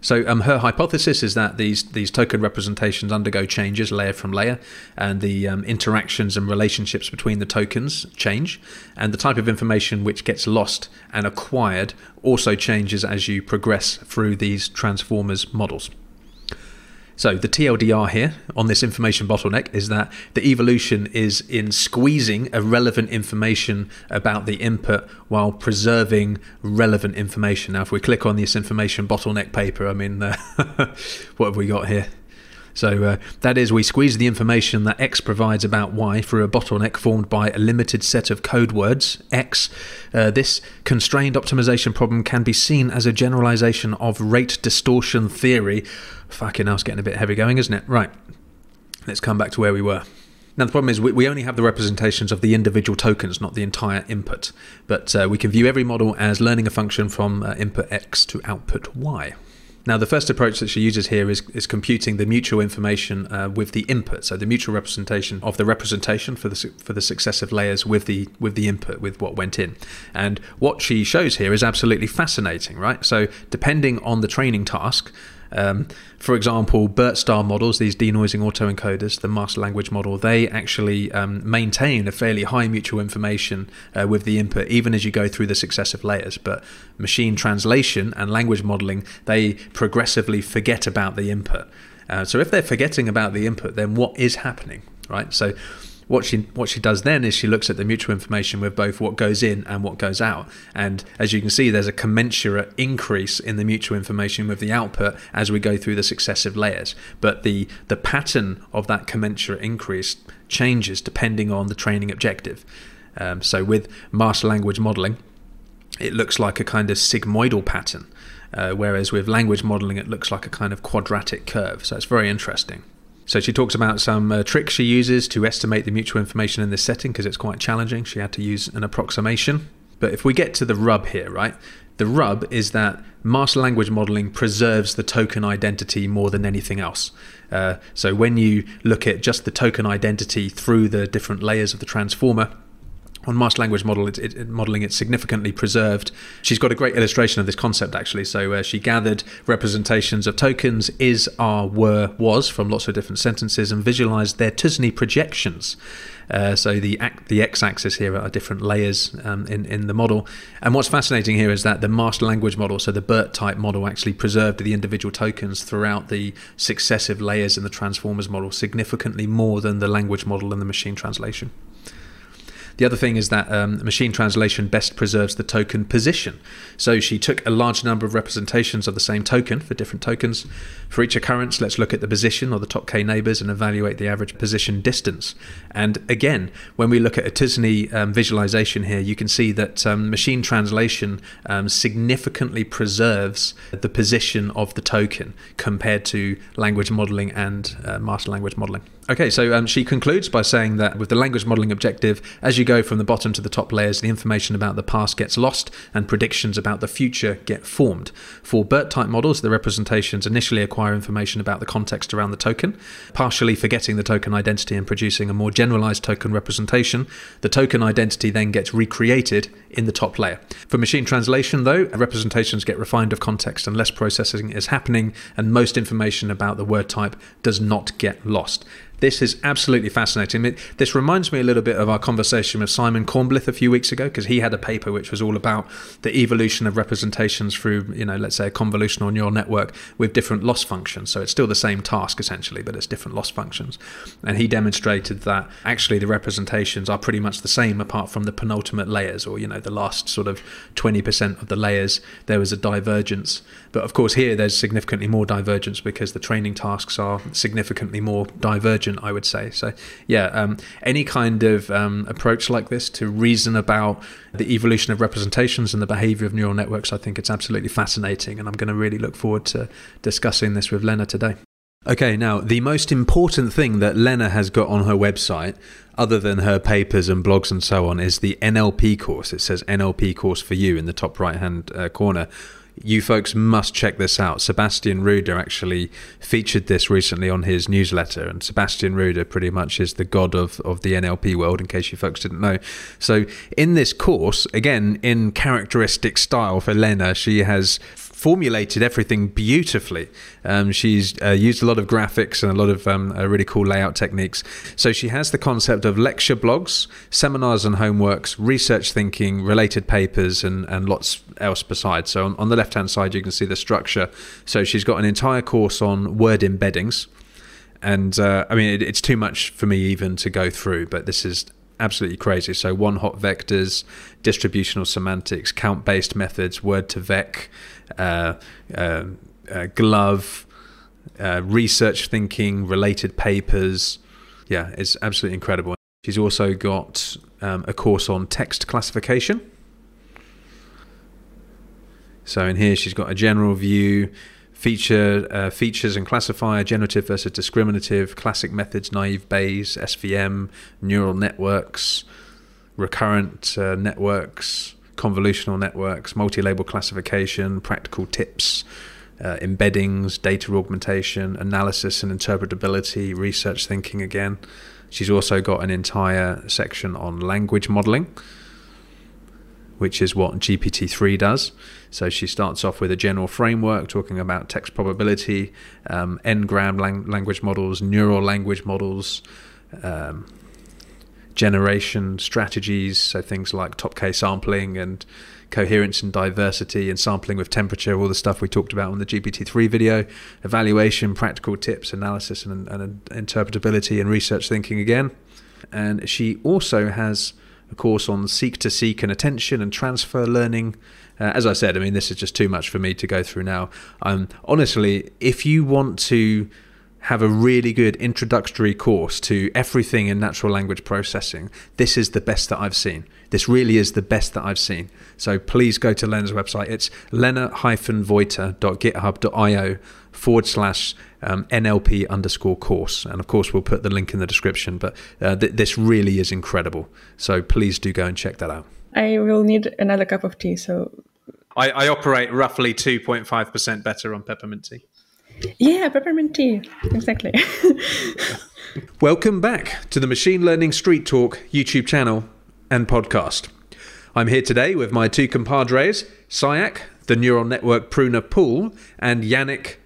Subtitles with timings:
[0.00, 4.60] So um, her hypothesis is that these these token representations undergo changes layer from layer,
[4.96, 8.60] and the um, interactions and relationships between the tokens change,
[8.96, 13.96] and the type of information which gets lost and acquired also changes as you progress
[13.96, 15.90] through these transformers models.
[17.18, 22.48] So the TLDR here on this information bottleneck is that the evolution is in squeezing
[22.52, 27.72] irrelevant information about the input while preserving relevant information.
[27.72, 30.36] Now, if we click on this information bottleneck paper, I mean, uh,
[31.38, 32.06] what have we got here?
[32.78, 36.48] So uh, that is, we squeeze the information that X provides about Y through a
[36.48, 39.68] bottleneck formed by a limited set of code words, X.
[40.14, 45.80] Uh, this constrained optimization problem can be seen as a generalization of rate distortion theory.
[46.28, 47.82] Fucking hell, it's getting a bit heavy going, isn't it?
[47.88, 48.10] Right,
[49.08, 50.04] let's come back to where we were.
[50.56, 53.54] Now, the problem is we, we only have the representations of the individual tokens, not
[53.54, 54.52] the entire input.
[54.86, 58.24] But uh, we can view every model as learning a function from uh, input X
[58.26, 59.34] to output Y.
[59.88, 63.48] Now, the first approach that she uses here is, is computing the mutual information uh,
[63.48, 67.52] with the input, so the mutual representation of the representation for the for the successive
[67.52, 69.76] layers with the with the input with what went in.
[70.12, 73.02] And what she shows here is absolutely fascinating, right?
[73.02, 75.10] So, depending on the training task,
[75.52, 75.88] um,
[76.18, 81.48] for example, BERT style models, these denoising autoencoders, the masked language model, they actually um,
[81.48, 85.46] maintain a fairly high mutual information uh, with the input, even as you go through
[85.46, 86.38] the successive layers.
[86.38, 86.62] But
[86.98, 91.68] machine translation and language modeling, they progressively forget about the input.
[92.08, 95.32] Uh, so if they're forgetting about the input, then what is happening, right?
[95.32, 95.52] So
[96.08, 99.00] what she what she does then is she looks at the mutual information with both
[99.00, 100.48] what goes in and what goes out.
[100.74, 104.72] And as you can see there's a commensurate increase in the mutual information with the
[104.72, 106.94] output as we go through the successive layers.
[107.20, 110.16] But the the pattern of that commensurate increase
[110.48, 112.64] changes depending on the training objective.
[113.16, 115.18] Um, so with masked language modeling
[116.00, 118.06] it looks like a kind of sigmoidal pattern
[118.54, 121.84] uh, whereas with language modeling it looks like a kind of quadratic curve.
[121.84, 122.82] So it's very interesting
[123.28, 126.70] so she talks about some uh, tricks she uses to estimate the mutual information in
[126.70, 128.02] this setting because it's quite challenging.
[128.04, 129.68] She had to use an approximation.
[130.00, 131.54] But if we get to the rub here, right?
[131.98, 137.10] The rub is that masked language modeling preserves the token identity more than anything else.
[137.52, 141.80] Uh, so when you look at just the token identity through the different layers of
[141.80, 142.50] the transformer,
[143.28, 146.10] on masked language model, it, it, modeling, it's significantly preserved.
[146.40, 148.24] She's got a great illustration of this concept actually.
[148.24, 153.18] So uh, she gathered representations of tokens is, are, were, was from lots of different
[153.18, 155.76] sentences and visualized their t-SNE projections.
[156.30, 160.26] Uh, so the the x-axis here are different layers um, in in the model.
[160.60, 163.86] And what's fascinating here is that the masked language model, so the BERT type model,
[163.86, 169.62] actually preserved the individual tokens throughout the successive layers in the transformers model significantly more
[169.62, 171.50] than the language model and the machine translation.
[172.78, 176.38] The other thing is that um, machine translation best preserves the token position.
[176.76, 180.46] So she took a large number of representations of the same token for different tokens.
[180.88, 183.98] For each occurrence, let's look at the position or the top k neighbors and evaluate
[183.98, 185.34] the average position distance.
[185.72, 189.84] And again, when we look at a t-SNE um, visualization here, you can see that
[189.84, 197.32] um, machine translation um, significantly preserves the position of the token compared to language modeling
[197.32, 198.82] and uh, masked language modeling.
[199.10, 202.64] Okay, so um, she concludes by saying that with the language modeling objective, as you
[202.66, 205.70] go from the bottom to the top layers, the information about the past gets lost
[205.94, 208.10] and predictions about the future get formed.
[208.42, 212.78] For BERT type models, the representations initially acquire information about the context around the token,
[213.14, 217.06] partially forgetting the token identity and producing a more generalized token representation.
[217.40, 220.40] The token identity then gets recreated in the top layer.
[220.68, 225.52] For machine translation, though, representations get refined of context and less processing is happening, and
[225.52, 228.64] most information about the word type does not get lost.
[229.00, 230.56] This is absolutely fascinating.
[230.76, 233.92] This reminds me a little bit of our conversation with Simon Kornblith a few weeks
[233.92, 235.68] ago because he had a paper which was all about
[236.02, 240.42] the evolution of representations through, you know, let's say a convolutional neural network with different
[240.42, 241.10] loss functions.
[241.10, 243.78] So it's still the same task essentially, but it's different loss functions.
[244.24, 248.32] And he demonstrated that actually the representations are pretty much the same apart from the
[248.32, 250.42] penultimate layers or, you know, the last sort of
[250.74, 253.42] 20% of the layers, there was a divergence.
[253.72, 258.26] But of course, here there's significantly more divergence because the training tasks are significantly more
[258.40, 259.50] divergent I would say.
[259.50, 259.72] So,
[260.06, 264.02] yeah, um, any kind of um, approach like this to reason about
[264.32, 268.38] the evolution of representations and the behavior of neural networks, I think it's absolutely fascinating.
[268.38, 269.68] And I'm going to really look forward to
[270.02, 271.36] discussing this with Lena today.
[271.88, 275.56] Okay, now the most important thing that Lena has got on her website,
[275.96, 279.32] other than her papers and blogs and so on, is the NLP course.
[279.32, 282.28] It says NLP course for you in the top right hand uh, corner
[282.84, 284.40] you folks must check this out.
[284.40, 289.94] Sebastian Ruder actually featured this recently on his newsletter, and Sebastian Ruder pretty much is
[289.94, 292.58] the god of, of the NLP world, in case you folks didn't know.
[292.98, 293.24] So,
[293.56, 297.78] in this course, again, in characteristic style for Lena, she has
[298.18, 300.08] formulated everything beautifully.
[300.44, 303.44] Um, she's uh, used a lot of graphics and a lot of um, uh, really
[303.44, 304.42] cool layout techniques.
[304.74, 310.42] So she has the concept of lecture blogs, seminars and homeworks, research thinking, related papers,
[310.42, 312.10] and, and lots else besides.
[312.10, 314.10] So on, on the left hand side, you can see the structure.
[314.44, 317.06] So she's got an entire course on word embeddings.
[317.82, 321.06] And uh, I mean, it, it's too much for me even to go through, but
[321.06, 321.46] this is
[321.80, 322.54] absolutely crazy.
[322.54, 323.84] So one hot vectors,
[324.22, 327.48] distributional semantics, count based methods, word to vec,
[329.74, 330.46] glove,
[331.18, 333.98] uh, research thinking, related papers.
[334.48, 335.74] Yeah, it's absolutely incredible.
[336.04, 339.50] She's also got um, a course on text classification.
[342.24, 344.12] So in here, she's got a general view,
[344.52, 350.50] feature uh, features and classifier, generative versus discriminative, classic methods, naive Bayes, SVM,
[350.82, 352.04] neural networks,
[352.76, 358.64] recurrent uh, networks, convolutional networks, multi-label classification, practical tips,
[359.20, 364.38] uh, embeddings, data augmentation, analysis and interpretability, research thinking again.
[364.90, 368.14] She's also got an entire section on language modeling
[369.78, 371.52] which is what GPT-3 does.
[371.90, 375.52] So she starts off with a general framework talking about text probability,
[375.88, 379.22] um, n-gram lang- language models, neural language models,
[379.82, 380.26] um,
[381.38, 385.06] generation strategies, so things like top K sampling and
[385.50, 389.06] coherence and diversity and sampling with temperature, all the stuff we talked about on the
[389.06, 390.04] GPT-3 video,
[390.42, 395.10] evaluation, practical tips, analysis and, and interpretability and research thinking again.
[395.72, 397.32] and she also has
[397.70, 400.74] a course on seq to seq and attention and transfer learning.
[401.20, 403.22] Uh, as I said, I mean, this is just too much for me to go
[403.22, 403.70] through now.
[404.02, 406.48] Um, honestly, if you want to
[407.00, 412.20] have a really good introductory course to everything in natural language processing, this is the
[412.20, 413.04] best that I've seen.
[413.30, 414.90] This really is the best that I've seen.
[415.16, 416.68] So please go to Lena's website.
[416.68, 419.78] It's lena-voita.github.io
[420.12, 423.04] forward slash um, NLP underscore course.
[423.04, 424.78] And of course, we'll put the link in the description.
[424.78, 426.88] But uh, th- this really is incredible.
[427.16, 428.66] So please do go and check that out.
[428.94, 430.56] I will need another cup of tea.
[430.56, 430.90] So
[431.56, 434.84] I, I operate roughly 2.5% better on peppermint tea.
[435.58, 436.62] Yeah, peppermint tea.
[436.84, 437.32] Exactly.
[439.00, 442.24] Welcome back to the Machine Learning Street Talk YouTube channel
[442.70, 443.48] and podcast.
[444.16, 449.76] I'm here today with my two compadres, Sayak, the neural network pruner Paul, and Yannic,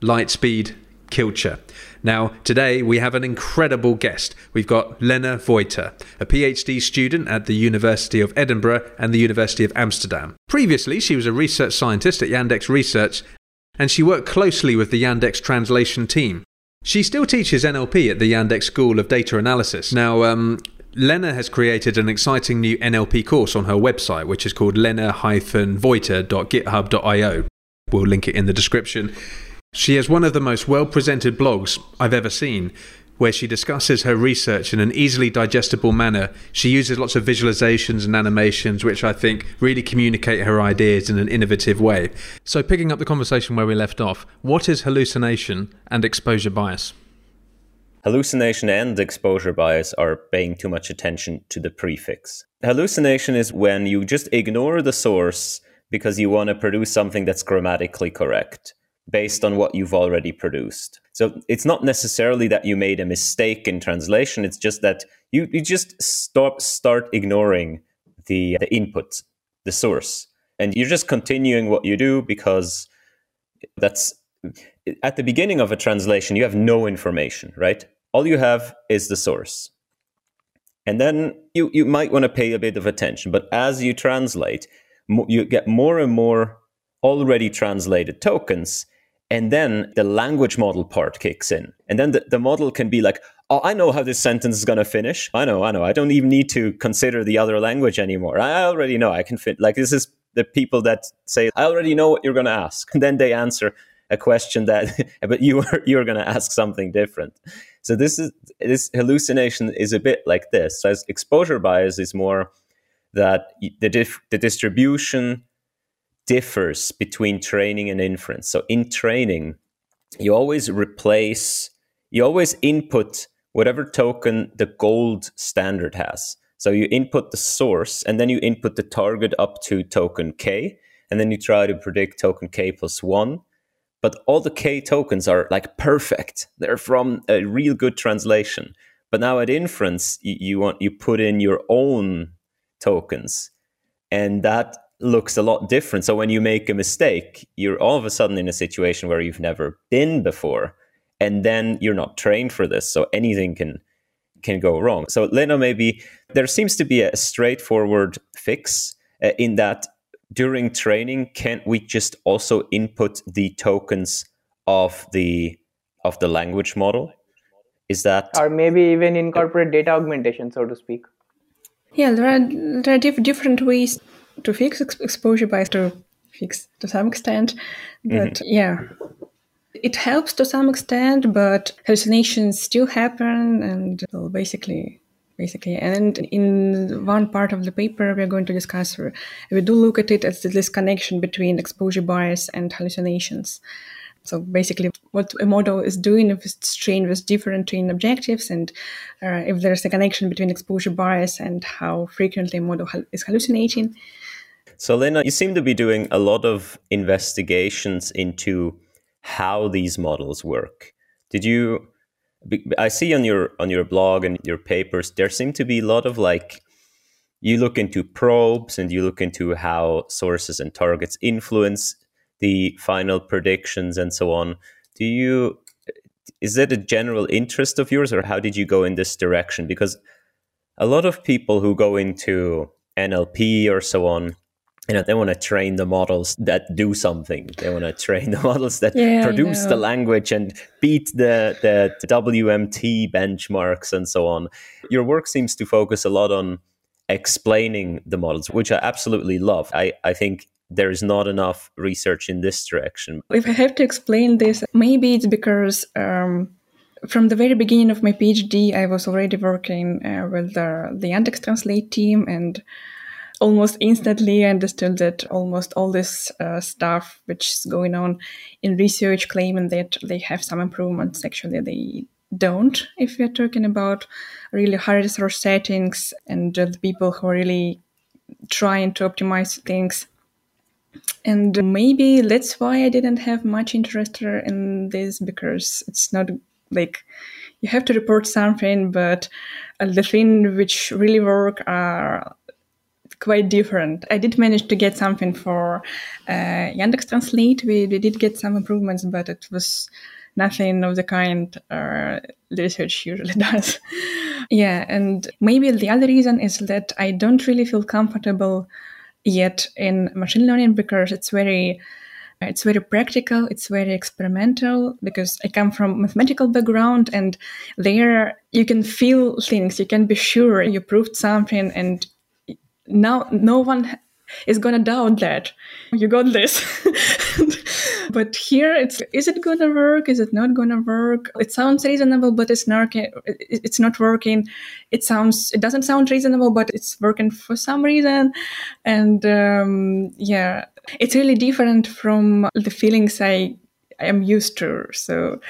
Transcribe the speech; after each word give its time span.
Lightspeed 0.00 0.74
Kilcher. 1.10 1.58
Now, 2.02 2.28
today 2.42 2.82
we 2.82 2.98
have 2.98 3.14
an 3.14 3.22
incredible 3.22 3.94
guest. 3.94 4.34
We've 4.54 4.66
got 4.66 5.00
Lena 5.02 5.36
Voita, 5.36 5.92
a 6.20 6.26
PhD 6.26 6.80
student 6.80 7.28
at 7.28 7.46
the 7.46 7.54
University 7.54 8.20
of 8.20 8.32
Edinburgh 8.34 8.90
and 8.98 9.12
the 9.12 9.18
University 9.18 9.62
of 9.62 9.72
Amsterdam. 9.76 10.36
Previously, 10.48 11.00
she 11.00 11.16
was 11.16 11.26
a 11.26 11.32
research 11.32 11.74
scientist 11.74 12.22
at 12.22 12.30
Yandex 12.30 12.68
Research 12.68 13.22
and 13.78 13.90
she 13.90 14.02
worked 14.02 14.28
closely 14.28 14.76
with 14.76 14.90
the 14.90 15.02
Yandex 15.02 15.42
translation 15.42 16.06
team. 16.06 16.44
She 16.84 17.02
still 17.02 17.26
teaches 17.26 17.64
NLP 17.64 18.10
at 18.10 18.18
the 18.18 18.32
Yandex 18.32 18.64
School 18.64 18.98
of 18.98 19.08
Data 19.08 19.38
Analysis. 19.38 19.92
Now, 19.92 20.24
um, 20.24 20.58
Lena 20.94 21.32
has 21.32 21.48
created 21.48 21.96
an 21.96 22.08
exciting 22.08 22.60
new 22.60 22.76
NLP 22.78 23.24
course 23.24 23.54
on 23.56 23.64
her 23.64 23.74
website, 23.74 24.26
which 24.26 24.44
is 24.44 24.52
called 24.52 24.76
lena-voita.github.io. 24.76 27.44
We'll 27.90 28.06
link 28.06 28.28
it 28.28 28.34
in 28.34 28.44
the 28.46 28.52
description. 28.52 29.14
She 29.74 29.96
has 29.96 30.08
one 30.08 30.24
of 30.24 30.34
the 30.34 30.40
most 30.40 30.68
well 30.68 30.84
presented 30.84 31.38
blogs 31.38 31.78
I've 31.98 32.12
ever 32.12 32.30
seen, 32.30 32.72
where 33.18 33.32
she 33.32 33.46
discusses 33.46 34.02
her 34.02 34.16
research 34.16 34.72
in 34.72 34.80
an 34.80 34.92
easily 34.92 35.30
digestible 35.30 35.92
manner. 35.92 36.30
She 36.52 36.68
uses 36.68 36.98
lots 36.98 37.16
of 37.16 37.24
visualizations 37.24 38.04
and 38.04 38.16
animations, 38.16 38.84
which 38.84 39.04
I 39.04 39.12
think 39.12 39.46
really 39.60 39.82
communicate 39.82 40.44
her 40.46 40.60
ideas 40.60 41.08
in 41.10 41.18
an 41.18 41.28
innovative 41.28 41.80
way. 41.80 42.10
So, 42.44 42.62
picking 42.62 42.90
up 42.90 42.98
the 42.98 43.04
conversation 43.04 43.56
where 43.56 43.66
we 43.66 43.74
left 43.74 44.00
off, 44.00 44.26
what 44.42 44.68
is 44.68 44.82
hallucination 44.82 45.72
and 45.88 46.04
exposure 46.04 46.50
bias? 46.50 46.92
Hallucination 48.04 48.68
and 48.68 48.98
exposure 48.98 49.52
bias 49.52 49.94
are 49.94 50.16
paying 50.16 50.56
too 50.56 50.68
much 50.68 50.90
attention 50.90 51.44
to 51.50 51.60
the 51.60 51.70
prefix. 51.70 52.44
Hallucination 52.64 53.36
is 53.36 53.52
when 53.52 53.86
you 53.86 54.04
just 54.04 54.28
ignore 54.32 54.82
the 54.82 54.92
source 54.92 55.60
because 55.88 56.18
you 56.18 56.28
want 56.28 56.48
to 56.48 56.54
produce 56.54 56.90
something 56.90 57.24
that's 57.24 57.44
grammatically 57.44 58.10
correct 58.10 58.74
based 59.10 59.44
on 59.44 59.56
what 59.56 59.74
you've 59.74 59.94
already 59.94 60.32
produced. 60.32 61.00
So 61.12 61.40
it's 61.48 61.64
not 61.64 61.84
necessarily 61.84 62.48
that 62.48 62.64
you 62.64 62.76
made 62.76 63.00
a 63.00 63.06
mistake 63.06 63.66
in 63.66 63.80
translation, 63.80 64.44
it's 64.44 64.58
just 64.58 64.82
that 64.82 65.04
you, 65.32 65.48
you 65.52 65.60
just 65.60 66.00
stop 66.00 66.60
start 66.60 67.08
ignoring 67.12 67.82
the 68.26 68.56
the 68.60 68.74
input, 68.74 69.22
the 69.64 69.72
source. 69.72 70.28
And 70.58 70.74
you're 70.74 70.88
just 70.88 71.08
continuing 71.08 71.68
what 71.70 71.84
you 71.84 71.96
do 71.96 72.22
because 72.22 72.88
that's 73.76 74.14
at 75.02 75.16
the 75.16 75.22
beginning 75.22 75.60
of 75.60 75.72
a 75.72 75.76
translation, 75.76 76.36
you 76.36 76.42
have 76.42 76.54
no 76.54 76.86
information, 76.86 77.52
right? 77.56 77.84
All 78.12 78.26
you 78.26 78.38
have 78.38 78.74
is 78.88 79.08
the 79.08 79.16
source. 79.16 79.70
And 80.84 81.00
then 81.00 81.34
you, 81.54 81.70
you 81.72 81.84
might 81.84 82.10
want 82.10 82.24
to 82.24 82.28
pay 82.28 82.52
a 82.52 82.58
bit 82.58 82.76
of 82.76 82.86
attention. 82.86 83.30
But 83.30 83.48
as 83.52 83.82
you 83.82 83.94
translate, 83.94 84.66
you 85.28 85.44
get 85.44 85.68
more 85.68 85.98
and 85.98 86.12
more 86.12 86.58
already 87.02 87.50
translated 87.50 88.20
tokens. 88.20 88.86
And 89.32 89.50
then 89.50 89.90
the 89.96 90.04
language 90.04 90.58
model 90.58 90.84
part 90.84 91.18
kicks 91.18 91.50
in. 91.50 91.72
And 91.88 91.98
then 91.98 92.10
the, 92.10 92.22
the 92.28 92.38
model 92.38 92.70
can 92.70 92.90
be 92.90 93.00
like, 93.00 93.18
oh, 93.48 93.62
I 93.64 93.72
know 93.72 93.90
how 93.90 94.02
this 94.02 94.18
sentence 94.18 94.58
is 94.58 94.66
going 94.66 94.76
to 94.76 94.84
finish. 94.84 95.30
I 95.32 95.46
know, 95.46 95.62
I 95.62 95.70
know. 95.70 95.82
I 95.82 95.94
don't 95.94 96.10
even 96.10 96.28
need 96.28 96.50
to 96.50 96.74
consider 96.74 97.24
the 97.24 97.38
other 97.38 97.58
language 97.58 97.98
anymore. 97.98 98.38
I 98.38 98.64
already 98.64 98.98
know 98.98 99.10
I 99.10 99.22
can 99.22 99.38
fit. 99.38 99.58
Like, 99.58 99.76
this 99.76 99.90
is 99.90 100.08
the 100.34 100.44
people 100.44 100.82
that 100.82 101.06
say, 101.24 101.48
I 101.56 101.64
already 101.64 101.94
know 101.94 102.10
what 102.10 102.22
you're 102.22 102.34
going 102.34 102.44
to 102.44 102.52
ask. 102.52 102.92
And 102.92 103.02
then 103.02 103.16
they 103.16 103.32
answer, 103.32 103.74
a 104.10 104.16
question 104.18 104.66
that 104.66 104.90
but 105.22 105.40
you 105.40 105.60
are 105.60 105.80
you're 105.86 106.04
going 106.04 106.18
to 106.18 106.28
ask 106.28 106.52
something 106.52 106.92
different 106.92 107.32
so 107.80 107.96
this 107.96 108.18
is 108.18 108.30
this 108.60 108.90
hallucination 108.92 109.72
is 109.74 109.94
a 109.94 109.98
bit 109.98 110.20
like 110.26 110.50
this 110.52 110.84
as 110.84 111.02
exposure 111.08 111.58
bias 111.58 111.98
is 111.98 112.12
more 112.12 112.50
that 113.14 113.54
the 113.80 113.88
dif- 113.88 114.20
the 114.30 114.36
distribution 114.36 115.42
differs 116.32 116.92
between 116.92 117.40
training 117.40 117.90
and 117.90 118.00
inference 118.00 118.48
so 118.48 118.62
in 118.68 118.88
training 118.88 119.54
you 120.18 120.34
always 120.34 120.70
replace 120.70 121.70
you 122.10 122.24
always 122.24 122.56
input 122.62 123.26
whatever 123.52 123.84
token 123.84 124.50
the 124.56 124.70
gold 124.84 125.30
standard 125.36 125.94
has 125.94 126.36
so 126.58 126.70
you 126.70 126.86
input 126.90 127.30
the 127.30 127.36
source 127.36 128.02
and 128.04 128.18
then 128.18 128.28
you 128.28 128.38
input 128.42 128.76
the 128.76 128.82
target 128.82 129.34
up 129.38 129.60
to 129.62 129.82
token 129.82 130.32
k 130.32 130.78
and 131.10 131.20
then 131.20 131.30
you 131.30 131.36
try 131.36 131.66
to 131.66 131.74
predict 131.74 132.20
token 132.20 132.48
k 132.48 132.72
plus 132.72 133.02
1 133.02 133.38
but 134.02 134.16
all 134.26 134.40
the 134.40 134.50
K 134.50 134.80
tokens 134.80 135.28
are 135.28 135.46
like 135.50 135.78
perfect. 135.78 136.48
They're 136.58 136.76
from 136.76 137.22
a 137.28 137.44
real 137.44 137.74
good 137.74 137.96
translation. 137.96 138.74
But 139.10 139.20
now 139.20 139.38
at 139.38 139.48
inference, 139.48 140.18
you, 140.22 140.36
you 140.40 140.58
want 140.58 140.82
you 140.82 140.90
put 140.90 141.20
in 141.20 141.38
your 141.40 141.62
own 141.68 142.32
tokens, 142.80 143.50
and 144.10 144.42
that 144.42 144.76
looks 145.02 145.36
a 145.36 145.42
lot 145.42 145.68
different. 145.68 146.04
So 146.04 146.14
when 146.14 146.30
you 146.30 146.40
make 146.40 146.68
a 146.68 146.74
mistake, 146.74 147.48
you're 147.56 147.80
all 147.80 147.96
of 147.96 148.04
a 148.04 148.10
sudden 148.10 148.38
in 148.38 148.48
a 148.48 148.52
situation 148.52 149.08
where 149.08 149.20
you've 149.20 149.40
never 149.40 149.78
been 149.90 150.22
before, 150.22 150.74
and 151.20 151.44
then 151.44 151.78
you're 151.80 151.94
not 151.94 152.16
trained 152.16 152.52
for 152.52 152.66
this. 152.66 152.92
So 152.92 153.06
anything 153.12 153.54
can 153.54 153.78
can 154.42 154.60
go 154.60 154.78
wrong. 154.78 155.06
So 155.08 155.24
Lena, 155.24 155.56
maybe 155.56 156.02
there 156.34 156.46
seems 156.46 156.74
to 156.76 156.84
be 156.84 157.02
a 157.02 157.16
straightforward 157.16 158.18
fix 158.36 158.96
uh, 159.22 159.30
in 159.38 159.56
that 159.56 159.86
during 160.32 160.70
training, 160.70 161.30
can't 161.34 161.64
we 161.66 161.78
just 161.78 162.16
also 162.24 162.66
input 162.72 163.22
the 163.26 163.54
tokens 163.54 164.24
of 164.66 165.06
the 165.12 165.58
of 166.04 166.18
the 166.18 166.28
language 166.28 166.74
model? 166.76 167.12
Is 167.88 168.02
that 168.04 168.30
or 168.38 168.48
maybe 168.48 168.80
even 168.80 169.16
incorporate 169.16 169.70
data 169.70 169.90
augmentation, 169.90 170.50
so 170.50 170.64
to 170.64 170.74
speak? 170.74 171.04
Yeah, 171.94 172.12
there 172.12 172.28
are 172.28 172.82
there 172.82 172.94
are 172.94 172.98
diff- 172.98 173.22
different 173.22 173.60
ways 173.60 174.00
to 174.44 174.54
fix 174.54 174.80
ex- 174.80 175.00
exposure 175.00 175.46
bias 175.46 175.68
to 175.70 175.92
fix 176.32 176.68
to 176.80 176.88
some 176.88 177.06
extent, 177.06 177.54
but 178.04 178.34
mm-hmm. 178.34 178.44
yeah, 178.44 178.78
it 179.74 179.96
helps 179.96 180.32
to 180.34 180.44
some 180.44 180.68
extent. 180.68 181.32
But 181.32 181.72
hallucinations 181.86 182.60
still 182.60 182.86
happen, 182.86 183.62
and 183.62 184.04
well, 184.12 184.28
basically 184.28 185.02
basically. 185.38 185.76
And 185.76 186.18
in 186.18 187.04
one 187.04 187.28
part 187.28 187.52
of 187.52 187.64
the 187.64 187.72
paper 187.72 188.14
we're 188.14 188.26
going 188.26 188.46
to 188.46 188.52
discuss, 188.52 188.98
we 189.50 189.60
do 189.60 189.74
look 189.74 189.98
at 189.98 190.10
it 190.10 190.24
as 190.24 190.42
this 190.42 190.68
connection 190.68 191.20
between 191.20 191.58
exposure 191.58 192.02
bias 192.02 192.48
and 192.50 192.72
hallucinations. 192.72 193.60
So 194.24 194.40
basically, 194.40 194.90
what 195.10 195.32
a 195.40 195.46
model 195.46 195.80
is 195.80 195.96
doing 195.96 196.30
if 196.30 196.44
it's 196.44 196.74
trained 196.74 197.08
with 197.08 197.26
different 197.26 197.68
training 197.68 197.90
objectives, 197.90 198.50
and 198.50 198.72
uh, 199.22 199.42
if 199.46 199.62
there's 199.62 199.84
a 199.84 199.90
connection 199.90 200.28
between 200.28 200.50
exposure 200.50 200.90
bias 200.90 201.40
and 201.40 201.64
how 201.64 202.06
frequently 202.06 202.58
a 202.58 202.62
model 202.62 202.88
is 203.12 203.22
hallucinating. 203.24 203.94
So, 204.76 204.96
Lena, 204.96 205.22
you 205.24 205.30
seem 205.30 205.54
to 205.54 205.62
be 205.62 205.74
doing 205.74 206.08
a 206.10 206.18
lot 206.18 206.44
of 206.44 206.78
investigations 206.90 208.10
into 208.12 208.78
how 209.22 209.68
these 209.68 209.98
models 209.98 210.44
work. 210.44 210.92
Did 211.30 211.44
you 211.44 211.88
I 212.78 212.88
see 212.88 213.14
on 213.14 213.24
your 213.24 213.52
on 213.58 213.70
your 213.70 213.84
blog 213.84 214.24
and 214.24 214.38
your 214.44 214.58
papers 214.58 215.12
there 215.12 215.28
seem 215.28 215.52
to 215.54 215.64
be 215.64 215.78
a 215.78 215.84
lot 215.84 216.06
of 216.06 216.18
like 216.18 216.62
you 217.40 217.58
look 217.58 217.78
into 217.78 218.04
probes 218.04 218.78
and 218.78 218.90
you 218.90 219.02
look 219.02 219.20
into 219.20 219.54
how 219.54 220.04
sources 220.08 220.60
and 220.60 220.74
targets 220.74 221.16
influence 221.20 221.96
the 222.42 222.76
final 222.78 223.20
predictions 223.20 223.96
and 223.96 224.12
so 224.12 224.32
on. 224.32 224.56
Do 224.96 225.06
you 225.06 225.58
is 226.40 226.58
it 226.58 226.72
a 226.72 226.76
general 226.76 227.26
interest 227.30 227.78
of 227.78 227.90
yours 227.90 228.12
or 228.12 228.22
how 228.22 228.38
did 228.38 228.56
you 228.56 228.66
go 228.66 228.84
in 228.84 228.96
this 228.96 229.16
direction? 229.16 229.66
Because 229.66 229.96
a 230.76 230.86
lot 230.86 231.04
of 231.04 231.22
people 231.24 231.60
who 231.60 231.74
go 231.74 231.96
into 231.96 232.68
NLP 232.98 233.70
or 233.70 233.80
so 233.80 234.06
on, 234.06 234.36
you 234.88 234.94
know 234.94 235.02
they 235.06 235.14
want 235.14 235.30
to 235.30 235.36
train 235.36 235.76
the 235.76 235.86
models 235.86 236.34
that 236.40 236.62
do 236.74 236.92
something 236.92 237.48
they 237.58 237.70
want 237.70 237.84
to 237.84 237.92
train 237.92 238.32
the 238.32 238.42
models 238.50 238.80
that 238.80 238.92
Yeah, 238.96 239.24
produce 239.24 239.64
the 239.66 239.76
language 239.76 240.32
and 240.32 240.52
beat 240.80 241.08
the 241.14 241.56
the 241.62 241.94
wmt 242.08 243.12
benchmarks 243.12 243.92
and 243.92 244.08
so 244.08 244.26
on 244.26 244.48
your 244.90 245.04
work 245.04 245.28
seems 245.28 245.54
to 245.54 245.64
focus 245.64 246.04
a 246.04 246.10
lot 246.10 246.32
on 246.32 246.58
explaining 247.08 248.02
the 248.04 248.18
models 248.18 248.50
which 248.50 248.72
i 248.72 248.78
absolutely 248.82 249.38
love 249.38 249.70
i 249.72 249.92
i 250.02 250.12
think 250.12 250.48
there 250.76 250.90
is 250.90 251.02
not 251.02 251.28
enough 251.28 251.70
research 251.76 252.28
in 252.28 252.40
this 252.40 252.66
direction 252.66 253.22
If 253.30 253.46
I 253.46 253.52
have 253.52 253.74
to 253.76 253.82
explain 253.82 254.38
this, 254.38 254.64
maybe 254.72 255.14
it's 255.14 255.26
because 255.26 255.86
um, 255.96 256.50
from 257.08 257.28
the 257.28 257.36
very 257.36 257.54
beginning 257.54 257.90
of 257.90 258.02
my 258.02 258.12
PhD, 258.12 258.74
I 258.74 258.86
was 258.86 259.08
already 259.08 259.36
working 259.36 260.04
uh, 260.04 260.28
with 260.30 260.54
the, 260.54 260.90
the 260.92 261.08
Yandex 261.08 261.42
Translate 261.42 261.90
team, 261.90 262.26
and 262.28 262.62
almost 263.40 263.76
instantly 263.80 264.44
I 264.44 264.50
understood 264.50 264.98
that 264.98 265.24
almost 265.30 265.72
all 265.74 265.90
this 265.90 266.30
uh, 266.38 266.60
stuff 266.60 267.20
which 267.26 267.52
is 267.52 267.66
going 267.68 267.94
on 267.94 268.18
in 268.62 268.76
research 268.76 269.28
claiming 269.28 269.68
that 269.68 269.96
they 270.02 270.18
have 270.18 270.44
some 270.44 270.60
improvements, 270.60 271.24
actually 271.24 271.60
they 271.60 272.06
don't. 272.36 272.86
If 272.98 273.18
we're 273.18 273.28
talking 273.28 273.64
about 273.64 274.06
really 274.52 274.76
high 274.76 274.96
resource 274.96 275.38
settings 275.38 276.14
and 276.26 276.56
uh, 276.58 276.66
the 276.66 276.78
people 276.78 277.10
who 277.12 277.26
are 277.26 277.32
really 277.32 277.80
trying 278.48 278.94
to 278.94 279.08
optimize 279.08 279.60
things 279.62 280.06
and 281.24 281.72
maybe 281.72 282.20
that's 282.20 282.58
why 282.58 282.84
I 282.84 282.88
didn't 282.88 283.18
have 283.18 283.44
much 283.44 283.74
interest 283.74 284.20
in 284.22 284.88
this 284.88 285.18
because 285.18 285.82
it's 285.86 286.12
not 286.12 286.30
like 286.70 287.04
you 287.60 287.68
have 287.68 287.84
to 287.86 287.94
report 287.94 288.26
something, 288.26 288.90
but 288.90 289.28
uh, 289.80 289.86
the 289.86 290.02
thing 290.02 290.56
which 290.56 290.90
really 290.90 291.20
work 291.20 291.62
are 291.66 292.34
quite 293.20 293.48
different. 293.48 294.04
I 294.10 294.18
did 294.18 294.36
manage 294.36 294.66
to 294.68 294.76
get 294.76 294.96
something 294.96 295.32
for 295.32 295.82
uh, 296.28 296.72
Yandex 296.74 297.08
Translate. 297.08 297.62
We, 297.64 297.86
we 297.86 297.98
did 297.98 298.18
get 298.18 298.36
some 298.36 298.56
improvements, 298.56 299.04
but 299.04 299.28
it 299.28 299.46
was 299.52 299.88
nothing 300.34 300.82
of 300.82 300.96
the 300.96 301.04
kind 301.04 301.56
uh, 301.70 302.18
research 302.50 303.06
usually 303.06 303.34
does. 303.38 303.78
yeah, 304.50 304.84
and 304.88 305.30
maybe 305.40 305.70
the 305.70 305.88
other 305.88 306.06
reason 306.08 306.40
is 306.40 306.58
that 306.58 306.92
I 306.98 307.12
don't 307.12 307.46
really 307.46 307.64
feel 307.64 307.84
comfortable 307.84 308.66
yet 309.24 309.66
in 309.76 310.10
machine 310.14 310.46
learning 310.46 310.74
because 310.74 311.12
it's 311.12 311.30
very 311.30 311.80
it's 312.40 312.64
very 312.64 312.80
practical 312.80 313.46
it's 313.46 313.68
very 313.68 313.92
experimental 313.92 314.96
because 315.02 315.38
i 315.44 315.48
come 315.48 315.70
from 315.70 316.00
mathematical 316.00 316.48
background 316.48 317.08
and 317.12 317.38
there 317.76 318.36
you 318.50 318.64
can 318.64 318.82
feel 318.82 319.40
things 319.40 319.78
you 319.78 319.86
can 319.86 320.06
be 320.06 320.14
sure 320.14 320.62
you 320.62 320.80
proved 320.80 321.14
something 321.16 321.70
and 321.72 322.06
now 322.86 323.28
no 323.30 323.58
one 323.58 323.98
is 324.46 324.58
gonna 324.58 324.78
doubt 324.78 325.20
that 325.20 325.52
you 325.92 326.08
got 326.08 326.32
this 326.32 326.64
but 328.12 328.36
here 328.36 328.74
it's 328.74 329.02
is 329.12 329.28
it 329.28 329.40
gonna 329.40 329.68
work 329.68 330.08
is 330.08 330.20
it 330.20 330.32
not 330.32 330.54
gonna 330.54 330.80
work 330.82 331.30
it 331.38 331.52
sounds 331.52 331.84
reasonable 331.84 332.32
but 332.32 332.50
it's 332.50 332.66
not 332.68 332.88
it's 332.94 333.80
not 333.80 333.98
working 333.98 334.46
it 334.90 335.02
sounds 335.02 335.50
it 335.52 335.60
doesn't 335.60 335.82
sound 335.82 336.10
reasonable 336.10 336.50
but 336.50 336.70
it's 336.74 337.00
working 337.00 337.30
for 337.30 337.56
some 337.56 337.82
reason 337.82 338.32
and 338.84 339.24
um, 339.26 340.10
yeah 340.16 340.64
it's 341.00 341.14
really 341.14 341.34
different 341.34 341.86
from 341.86 342.48
the 342.54 342.70
feelings 342.70 343.20
i 343.20 343.54
I 344.00 344.06
am 344.06 344.22
used 344.22 344.58
to. 344.58 344.86
So 344.92 345.40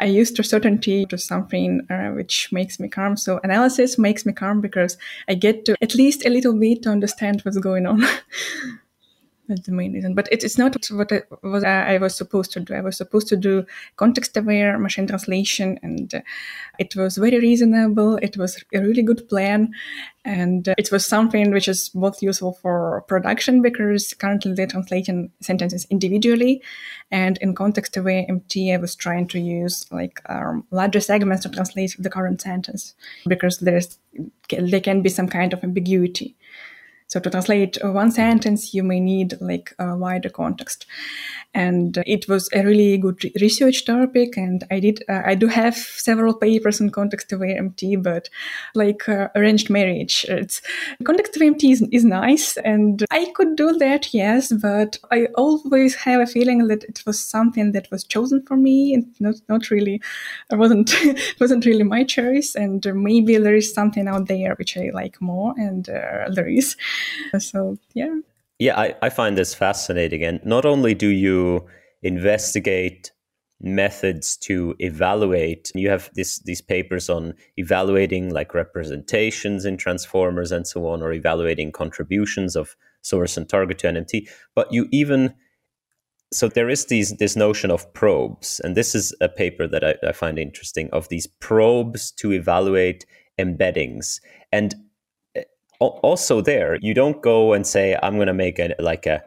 I 0.00 0.04
used 0.04 0.36
to 0.36 0.42
certainty 0.42 1.06
to 1.06 1.16
something 1.16 1.86
uh, 1.90 2.10
which 2.10 2.52
makes 2.52 2.78
me 2.78 2.88
calm. 2.88 3.16
So 3.16 3.40
analysis 3.42 3.98
makes 3.98 4.26
me 4.26 4.32
calm 4.32 4.60
because 4.60 4.98
I 5.28 5.34
get 5.34 5.64
to 5.64 5.76
at 5.80 5.94
least 5.94 6.26
a 6.26 6.30
little 6.30 6.52
bit 6.52 6.82
to 6.82 6.90
understand 6.90 7.40
what's 7.40 7.58
going 7.58 7.86
on. 7.86 8.04
That's 9.48 9.66
the 9.66 9.72
main 9.72 9.92
reason. 9.92 10.14
But 10.14 10.28
it, 10.32 10.42
it's 10.42 10.58
not 10.58 10.74
what 10.90 11.12
I 11.12 11.22
was, 11.42 11.62
I 11.62 11.98
was 11.98 12.16
supposed 12.16 12.52
to 12.52 12.60
do. 12.60 12.74
I 12.74 12.80
was 12.80 12.96
supposed 12.96 13.28
to 13.28 13.36
do 13.36 13.64
context 13.96 14.36
aware 14.36 14.78
machine 14.78 15.06
translation, 15.06 15.78
and 15.82 16.12
uh, 16.14 16.20
it 16.78 16.96
was 16.96 17.16
very 17.16 17.38
reasonable. 17.38 18.16
It 18.16 18.36
was 18.36 18.62
a 18.74 18.80
really 18.80 19.02
good 19.02 19.28
plan. 19.28 19.72
And 20.24 20.68
uh, 20.68 20.74
it 20.76 20.90
was 20.90 21.06
something 21.06 21.52
which 21.52 21.68
is 21.68 21.90
both 21.90 22.20
useful 22.20 22.54
for 22.54 23.04
production 23.06 23.62
because 23.62 24.12
currently 24.14 24.54
they're 24.54 24.66
translating 24.66 25.30
sentences 25.40 25.86
individually. 25.90 26.60
And 27.12 27.38
in 27.38 27.54
context 27.54 27.96
aware 27.96 28.26
MT, 28.28 28.72
I 28.72 28.78
was 28.78 28.96
trying 28.96 29.28
to 29.28 29.38
use 29.38 29.86
like 29.92 30.20
um, 30.28 30.66
larger 30.72 31.00
segments 31.00 31.44
to 31.44 31.50
translate 31.50 31.94
the 32.00 32.10
current 32.10 32.40
sentence 32.40 32.96
because 33.28 33.58
there's 33.58 33.98
there 34.50 34.80
can 34.80 35.02
be 35.02 35.08
some 35.08 35.28
kind 35.28 35.52
of 35.52 35.62
ambiguity. 35.62 36.36
So 37.08 37.20
to 37.20 37.30
translate 37.30 37.78
one 37.82 38.10
sentence, 38.10 38.74
you 38.74 38.82
may 38.82 38.98
need 38.98 39.34
like 39.40 39.72
a 39.78 39.96
wider 39.96 40.28
context. 40.28 40.86
And 41.54 42.02
it 42.04 42.28
was 42.28 42.50
a 42.52 42.64
really 42.64 42.98
good 42.98 43.18
research 43.40 43.86
topic. 43.86 44.36
And 44.36 44.64
I 44.70 44.80
did, 44.80 45.02
uh, 45.08 45.22
I 45.24 45.36
do 45.36 45.46
have 45.46 45.74
several 45.74 46.34
papers 46.34 46.80
on 46.80 46.90
context 46.90 47.32
aware 47.32 47.56
MT, 47.56 47.96
but 47.96 48.28
like 48.74 49.08
uh, 49.08 49.28
arranged 49.34 49.70
marriage, 49.70 50.26
it's 50.28 50.60
context 51.04 51.36
aware 51.36 51.46
MT 51.48 51.72
is, 51.72 51.82
is 51.92 52.04
nice. 52.04 52.56
And 52.58 53.04
I 53.10 53.32
could 53.34 53.56
do 53.56 53.78
that, 53.78 54.12
yes, 54.12 54.52
but 54.52 54.98
I 55.10 55.28
always 55.36 55.94
have 55.94 56.20
a 56.20 56.26
feeling 56.26 56.66
that 56.66 56.84
it 56.84 57.02
was 57.06 57.20
something 57.20 57.72
that 57.72 57.88
was 57.90 58.04
chosen 58.04 58.42
for 58.42 58.56
me 58.56 58.92
and 58.92 59.06
not, 59.20 59.36
not 59.48 59.70
really, 59.70 60.02
it 60.50 60.58
wasn't, 60.58 60.92
it 61.04 61.40
wasn't 61.40 61.64
really 61.64 61.84
my 61.84 62.02
choice. 62.04 62.54
And 62.56 62.84
maybe 62.94 63.38
there 63.38 63.54
is 63.54 63.72
something 63.72 64.08
out 64.08 64.26
there 64.26 64.56
which 64.56 64.76
I 64.76 64.90
like 64.92 65.22
more 65.22 65.54
and 65.56 65.88
uh, 65.88 66.28
there 66.34 66.48
is. 66.48 66.76
So, 67.38 67.76
yeah. 67.94 68.20
Yeah, 68.58 68.78
I, 68.78 68.94
I 69.02 69.08
find 69.10 69.36
this 69.36 69.54
fascinating. 69.54 70.22
And 70.24 70.40
not 70.44 70.64
only 70.64 70.94
do 70.94 71.08
you 71.08 71.66
investigate 72.02 73.12
methods 73.60 74.36
to 74.38 74.74
evaluate, 74.78 75.70
you 75.74 75.90
have 75.90 76.10
this, 76.14 76.38
these 76.40 76.62
papers 76.62 77.10
on 77.10 77.34
evaluating 77.56 78.32
like 78.32 78.54
representations 78.54 79.64
in 79.64 79.76
transformers 79.76 80.52
and 80.52 80.66
so 80.66 80.86
on, 80.88 81.02
or 81.02 81.12
evaluating 81.12 81.72
contributions 81.72 82.56
of 82.56 82.76
source 83.02 83.36
and 83.36 83.48
target 83.48 83.78
to 83.78 83.88
NMT, 83.88 84.28
but 84.54 84.72
you 84.72 84.88
even 84.92 85.34
so 86.32 86.48
there 86.48 86.68
is 86.68 86.86
these 86.86 87.16
this 87.16 87.36
notion 87.36 87.70
of 87.70 87.92
probes, 87.94 88.60
and 88.60 88.76
this 88.76 88.94
is 88.94 89.14
a 89.20 89.28
paper 89.28 89.66
that 89.68 89.84
I, 89.84 89.94
I 90.08 90.12
find 90.12 90.38
interesting 90.38 90.90
of 90.92 91.08
these 91.08 91.26
probes 91.26 92.10
to 92.12 92.32
evaluate 92.32 93.06
embeddings. 93.38 94.20
And 94.52 94.74
also 95.80 96.40
there 96.40 96.78
you 96.80 96.94
don't 96.94 97.22
go 97.22 97.52
and 97.52 97.66
say 97.66 97.98
i'm 98.02 98.16
going 98.16 98.26
to 98.26 98.34
make 98.34 98.58
a 98.58 98.74
like 98.78 99.06
a, 99.06 99.22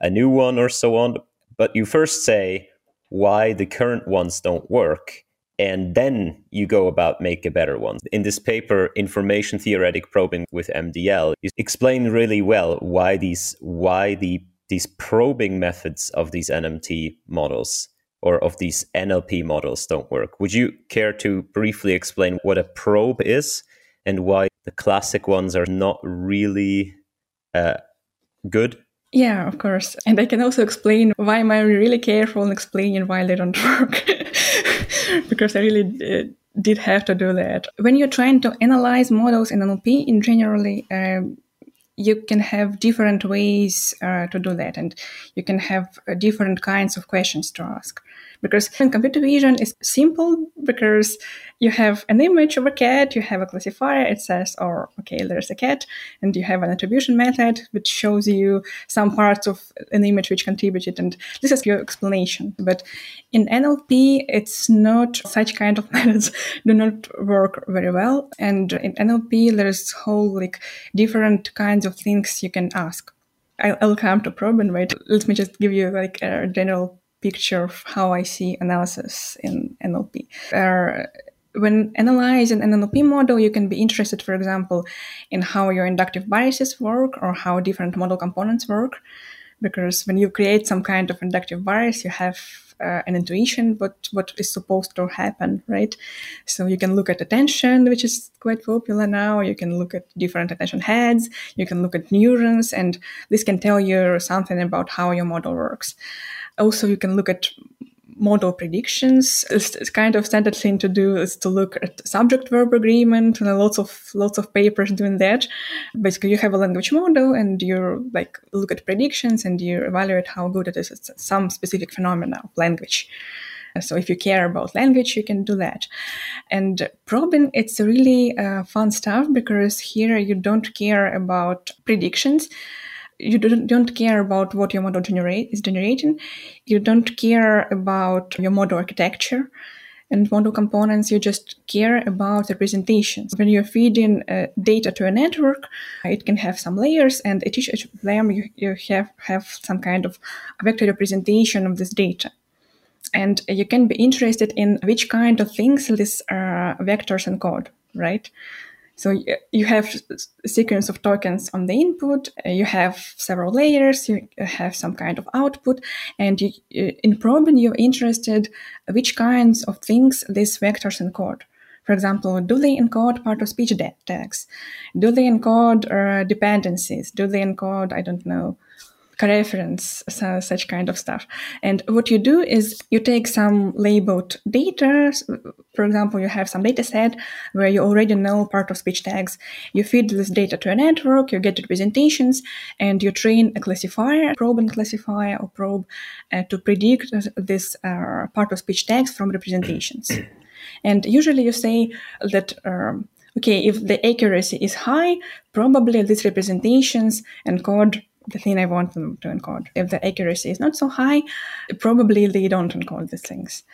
a 0.00 0.10
new 0.10 0.28
one 0.28 0.58
or 0.58 0.68
so 0.68 0.96
on 0.96 1.16
but 1.56 1.74
you 1.74 1.84
first 1.84 2.24
say 2.24 2.68
why 3.10 3.52
the 3.52 3.66
current 3.66 4.06
ones 4.08 4.40
don't 4.40 4.70
work 4.70 5.24
and 5.58 5.94
then 5.94 6.42
you 6.50 6.66
go 6.66 6.88
about 6.88 7.20
make 7.20 7.46
a 7.46 7.50
better 7.50 7.78
one. 7.78 7.98
In 8.10 8.22
this 8.22 8.38
paper 8.38 8.90
information 8.96 9.58
theoretic 9.58 10.10
probing 10.10 10.46
with 10.52 10.70
mdl 10.74 11.34
you 11.42 11.50
explain 11.56 12.10
really 12.10 12.42
well 12.42 12.76
why 12.80 13.16
these 13.16 13.56
why 13.60 14.14
the 14.14 14.44
these 14.68 14.86
probing 14.86 15.60
methods 15.60 16.10
of 16.10 16.30
these 16.30 16.50
nmt 16.50 17.16
models 17.28 17.88
or 18.22 18.42
of 18.42 18.56
these 18.58 18.86
nlp 18.96 19.44
models 19.44 19.86
don't 19.86 20.10
work. 20.10 20.40
Would 20.40 20.52
you 20.52 20.72
care 20.88 21.12
to 21.12 21.42
briefly 21.42 21.92
explain 21.92 22.38
what 22.42 22.58
a 22.58 22.64
probe 22.64 23.20
is 23.20 23.62
and 24.06 24.20
why 24.24 24.48
the 24.64 24.70
classic 24.70 25.28
ones 25.28 25.54
are 25.54 25.66
not 25.66 25.98
really 26.02 26.94
uh, 27.54 27.74
good. 28.48 28.78
Yeah, 29.12 29.46
of 29.46 29.58
course. 29.58 29.96
And 30.06 30.18
I 30.18 30.26
can 30.26 30.42
also 30.42 30.62
explain 30.62 31.12
why 31.16 31.38
am 31.38 31.52
I 31.52 31.60
really 31.60 31.98
careful 31.98 32.42
in 32.42 32.50
explaining 32.50 33.06
why 33.06 33.24
they 33.24 33.36
don't 33.36 33.56
work. 33.80 34.04
because 35.28 35.54
I 35.54 35.60
really 35.60 35.82
uh, 36.02 36.24
did 36.60 36.78
have 36.78 37.04
to 37.04 37.14
do 37.14 37.32
that. 37.32 37.68
When 37.78 37.96
you're 37.96 38.08
trying 38.08 38.40
to 38.40 38.56
analyze 38.60 39.10
models 39.10 39.50
in 39.50 39.60
NLP 39.60 40.06
in 40.06 40.20
generally, 40.20 40.86
um, 40.90 41.38
you 41.96 42.16
can 42.16 42.40
have 42.40 42.80
different 42.80 43.24
ways 43.24 43.94
uh, 44.02 44.26
to 44.28 44.38
do 44.38 44.54
that 44.54 44.76
and 44.76 44.94
you 45.36 45.44
can 45.44 45.58
have 45.58 45.98
uh, 46.08 46.14
different 46.14 46.60
kinds 46.62 46.96
of 46.96 47.06
questions 47.06 47.50
to 47.52 47.62
ask 47.62 48.02
because 48.44 48.68
in 48.78 48.90
computer 48.90 49.20
vision 49.20 49.54
is 49.54 49.74
simple 49.82 50.46
because 50.64 51.16
you 51.60 51.70
have 51.70 52.04
an 52.10 52.20
image 52.20 52.58
of 52.58 52.66
a 52.66 52.70
cat 52.70 53.16
you 53.16 53.22
have 53.22 53.40
a 53.40 53.46
classifier 53.46 54.02
it 54.02 54.20
says 54.20 54.54
oh 54.58 54.84
okay 55.00 55.20
there's 55.24 55.50
a 55.50 55.54
cat 55.54 55.86
and 56.20 56.36
you 56.36 56.44
have 56.44 56.62
an 56.62 56.70
attribution 56.70 57.16
method 57.16 57.62
which 57.70 57.88
shows 57.88 58.28
you 58.28 58.62
some 58.86 59.16
parts 59.16 59.46
of 59.46 59.62
an 59.92 60.04
image 60.04 60.28
which 60.28 60.44
contributed 60.44 60.98
and 60.98 61.16
this 61.40 61.52
is 61.52 61.64
your 61.64 61.80
explanation. 61.80 62.54
But 62.58 62.82
in 63.32 63.46
nlp 63.46 64.26
it's 64.28 64.68
not 64.68 65.16
such 65.16 65.56
kind 65.56 65.78
of 65.78 65.90
methods 65.96 66.30
do 66.66 66.74
not 66.74 67.08
work 67.24 67.64
very 67.66 67.90
well 67.90 68.28
and 68.38 68.74
in 68.74 68.92
nlp 68.94 69.56
there's 69.56 69.90
whole 69.92 70.34
like 70.34 70.60
different 70.94 71.54
kinds 71.54 71.86
of 71.86 71.96
things 71.96 72.42
you 72.42 72.50
can 72.50 72.68
ask. 72.74 73.10
I'll, 73.60 73.96
come 73.96 74.20
to 74.22 74.32
probe 74.32 74.58
and 74.60 74.74
wait 74.74 74.92
let 75.08 75.28
me 75.28 75.34
just 75.34 75.58
give 75.60 75.72
you 75.72 75.90
like 75.90 76.20
a 76.20 76.48
general 76.48 77.00
picture 77.24 77.62
of 77.64 77.82
how 77.94 78.12
I 78.12 78.22
see 78.22 78.50
analysis 78.60 79.36
in 79.42 79.76
NLP. 79.82 80.28
There 80.50 81.10
when 81.54 81.92
analyzing 81.94 82.60
an 82.62 82.72
NLP 82.72 83.04
model, 83.04 83.38
you 83.38 83.50
can 83.50 83.68
be 83.68 83.80
interested, 83.80 84.20
for 84.20 84.34
example, 84.34 84.84
in 85.30 85.40
how 85.40 85.70
your 85.70 85.86
inductive 85.86 86.28
biases 86.28 86.80
work 86.80 87.12
or 87.22 87.32
how 87.32 87.60
different 87.60 87.96
model 87.96 88.16
components 88.16 88.68
work. 88.68 88.94
Because 89.62 90.04
when 90.06 90.18
you 90.18 90.28
create 90.28 90.66
some 90.66 90.82
kind 90.82 91.10
of 91.10 91.22
inductive 91.22 91.64
bias, 91.64 92.04
you 92.04 92.10
have 92.10 92.38
uh, 92.80 93.02
an 93.06 93.14
intuition 93.14 93.76
what 93.78 94.08
what 94.12 94.32
is 94.36 94.52
supposed 94.52 94.96
to 94.96 95.06
happen, 95.06 95.62
right? 95.68 95.96
So 96.44 96.66
you 96.66 96.76
can 96.76 96.96
look 96.96 97.08
at 97.08 97.20
attention, 97.20 97.84
which 97.84 98.04
is 98.04 98.30
quite 98.40 98.64
popular 98.64 99.06
now. 99.06 99.40
You 99.40 99.54
can 99.54 99.78
look 99.78 99.94
at 99.94 100.06
different 100.18 100.50
attention 100.50 100.80
heads. 100.80 101.30
You 101.56 101.66
can 101.66 101.82
look 101.82 101.94
at 101.94 102.10
neurons, 102.10 102.72
and 102.72 102.98
this 103.30 103.44
can 103.44 103.58
tell 103.58 103.80
you 103.80 104.18
something 104.18 104.60
about 104.60 104.90
how 104.90 105.12
your 105.12 105.24
model 105.24 105.54
works. 105.54 105.94
Also, 106.58 106.86
you 106.86 106.96
can 106.96 107.16
look 107.16 107.28
at 107.28 107.50
model 108.16 108.52
predictions. 108.52 109.44
It's, 109.50 109.90
kind 109.90 110.16
of 110.16 110.26
standard 110.26 110.54
thing 110.54 110.78
to 110.78 110.88
do 110.88 111.16
is 111.16 111.36
to 111.38 111.48
look 111.48 111.76
at 111.82 112.06
subject 112.06 112.48
verb 112.48 112.72
agreement 112.72 113.40
and 113.40 113.58
lots 113.58 113.78
of 113.78 114.10
lots 114.14 114.38
of 114.38 114.52
papers 114.52 114.90
doing 114.92 115.18
that. 115.18 115.46
Basically, 116.00 116.30
you 116.30 116.38
have 116.38 116.54
a 116.54 116.58
language 116.58 116.92
model 116.92 117.34
and 117.34 117.60
you 117.62 118.10
like 118.12 118.38
look 118.52 118.72
at 118.72 118.84
predictions 118.86 119.44
and 119.44 119.60
you 119.60 119.82
evaluate 119.82 120.26
how 120.26 120.48
good 120.48 120.68
it 120.68 120.76
is 120.76 120.90
at 120.90 121.20
some 121.20 121.50
specific 121.50 121.92
phenomena 121.92 122.40
of 122.44 122.50
language. 122.56 123.08
So 123.80 123.96
if 123.96 124.08
you 124.08 124.16
care 124.16 124.44
about 124.44 124.74
language, 124.74 125.16
you 125.16 125.24
can 125.24 125.42
do 125.42 125.56
that. 125.56 125.88
And 126.50 126.88
probing, 127.06 127.50
it's 127.54 127.80
really 127.80 128.36
uh, 128.38 128.62
fun 128.62 128.92
stuff 128.92 129.26
because 129.32 129.80
here 129.80 130.16
you 130.16 130.36
don't 130.36 130.72
care 130.74 131.12
about 131.12 131.72
predictions 131.84 132.48
you 133.18 133.38
don't, 133.38 133.66
don't 133.66 133.94
care 133.94 134.20
about 134.20 134.54
what 134.54 134.74
your 134.74 134.82
model 134.82 135.00
generate 135.00 135.50
is 135.52 135.60
generating. 135.60 136.18
You 136.66 136.78
don't 136.78 137.16
care 137.16 137.68
about 137.70 138.38
your 138.38 138.50
model 138.50 138.78
architecture 138.78 139.50
and 140.10 140.30
model 140.30 140.52
components. 140.52 141.10
You 141.10 141.18
just 141.18 141.56
care 141.66 142.02
about 142.06 142.48
the 142.48 142.54
representations. 142.54 143.34
When 143.36 143.48
you're 143.48 143.64
feeding 143.64 144.22
uh, 144.28 144.46
data 144.62 144.92
to 144.92 145.06
a 145.06 145.10
network, 145.10 145.68
it 146.04 146.26
can 146.26 146.36
have 146.36 146.58
some 146.58 146.76
layers, 146.76 147.20
and 147.20 147.42
at 147.44 147.58
each 147.58 147.68
of 147.68 148.00
them 148.02 148.30
you, 148.30 148.44
you 148.56 148.76
have 148.88 149.10
have 149.16 149.46
some 149.62 149.80
kind 149.80 150.04
of 150.04 150.18
vector 150.62 150.86
representation 150.86 151.66
of 151.66 151.78
this 151.78 151.90
data. 151.90 152.30
And 153.12 153.40
you 153.48 153.64
can 153.64 153.86
be 153.86 153.94
interested 153.94 154.52
in 154.56 154.78
which 154.82 155.08
kind 155.08 155.40
of 155.40 155.50
things 155.50 155.86
these 155.86 156.20
uh, 156.28 156.74
vectors 156.80 157.28
encode, 157.28 157.68
right? 157.94 158.28
So 158.96 159.22
you 159.50 159.64
have 159.64 159.94
a 160.44 160.48
sequence 160.48 160.88
of 160.88 161.02
tokens 161.02 161.50
on 161.52 161.66
the 161.66 161.80
input, 161.80 162.28
uh, 162.46 162.50
you 162.50 162.64
have 162.64 162.96
several 163.16 163.52
layers, 163.52 164.08
you 164.08 164.28
have 164.38 164.76
some 164.76 164.94
kind 164.94 165.18
of 165.18 165.28
output, 165.34 165.80
and 166.18 166.40
you, 166.40 166.52
in 166.70 167.16
probing 167.16 167.58
you're 167.58 167.74
interested 167.76 168.50
which 168.88 169.16
kinds 169.16 169.64
of 169.64 169.78
things 169.78 170.22
these 170.28 170.58
vectors 170.58 171.00
encode. 171.02 171.42
For 171.84 171.92
example, 171.92 172.40
do 172.40 172.58
they 172.58 172.76
encode 172.76 173.22
part 173.24 173.42
of 173.42 173.48
speech 173.48 173.72
tags? 174.06 174.46
Do 174.98 175.10
they 175.10 175.24
encode 175.24 175.90
uh, 175.90 176.24
dependencies? 176.24 177.10
Do 177.10 177.26
they 177.26 177.42
encode, 177.42 177.92
I 177.92 178.00
don't 178.00 178.24
know, 178.24 178.56
reference, 179.22 180.02
so 180.08 180.40
such 180.40 180.68
kind 180.68 180.88
of 180.88 180.98
stuff. 180.98 181.26
And 181.62 181.82
what 181.88 182.10
you 182.10 182.18
do 182.18 182.40
is 182.40 182.80
you 182.90 183.00
take 183.00 183.26
some 183.26 183.72
labeled 183.76 184.40
data. 184.48 185.12
For 185.74 185.84
example, 185.84 186.20
you 186.20 186.28
have 186.28 186.48
some 186.48 186.62
data 186.62 186.84
set 186.84 187.16
where 187.52 187.68
you 187.68 187.80
already 187.80 188.14
know 188.14 188.46
part 188.46 188.70
of 188.70 188.76
speech 188.76 189.02
tags. 189.02 189.38
You 189.72 189.84
feed 189.84 190.10
this 190.10 190.30
data 190.30 190.56
to 190.56 190.70
a 190.70 190.74
network, 190.74 191.32
you 191.32 191.40
get 191.40 191.58
representations, 191.58 192.42
and 192.78 193.02
you 193.02 193.10
train 193.10 193.52
a 193.56 193.60
classifier, 193.60 194.34
probe 194.36 194.58
and 194.58 194.72
classifier, 194.72 195.36
or 195.40 195.48
probe 195.48 195.86
uh, 196.32 196.42
to 196.44 196.58
predict 196.58 197.12
this 197.36 197.76
uh, 197.84 198.26
part 198.34 198.52
of 198.52 198.58
speech 198.58 198.86
tags 198.86 199.14
from 199.14 199.30
representations. 199.30 200.10
and 200.84 201.04
usually 201.06 201.44
you 201.44 201.52
say 201.52 201.90
that 202.20 202.54
um, 202.64 203.08
okay, 203.38 203.66
if 203.66 203.86
the 203.86 204.04
accuracy 204.06 204.56
is 204.56 204.74
high, 204.74 205.16
probably 205.52 206.02
these 206.02 206.24
representations 206.24 207.22
encode 207.48 208.02
the 208.28 208.38
thing 208.38 208.58
I 208.58 208.66
want 208.66 208.94
them 208.94 209.18
to 209.18 209.28
encode. 209.28 209.66
If 209.74 209.90
the 209.90 210.04
accuracy 210.04 210.50
is 210.50 210.60
not 210.60 210.76
so 210.76 210.88
high, 210.88 211.22
probably 211.78 212.26
they 212.26 212.48
don't 212.48 212.72
encode 212.72 213.10
these 213.10 213.22
things. 213.22 213.64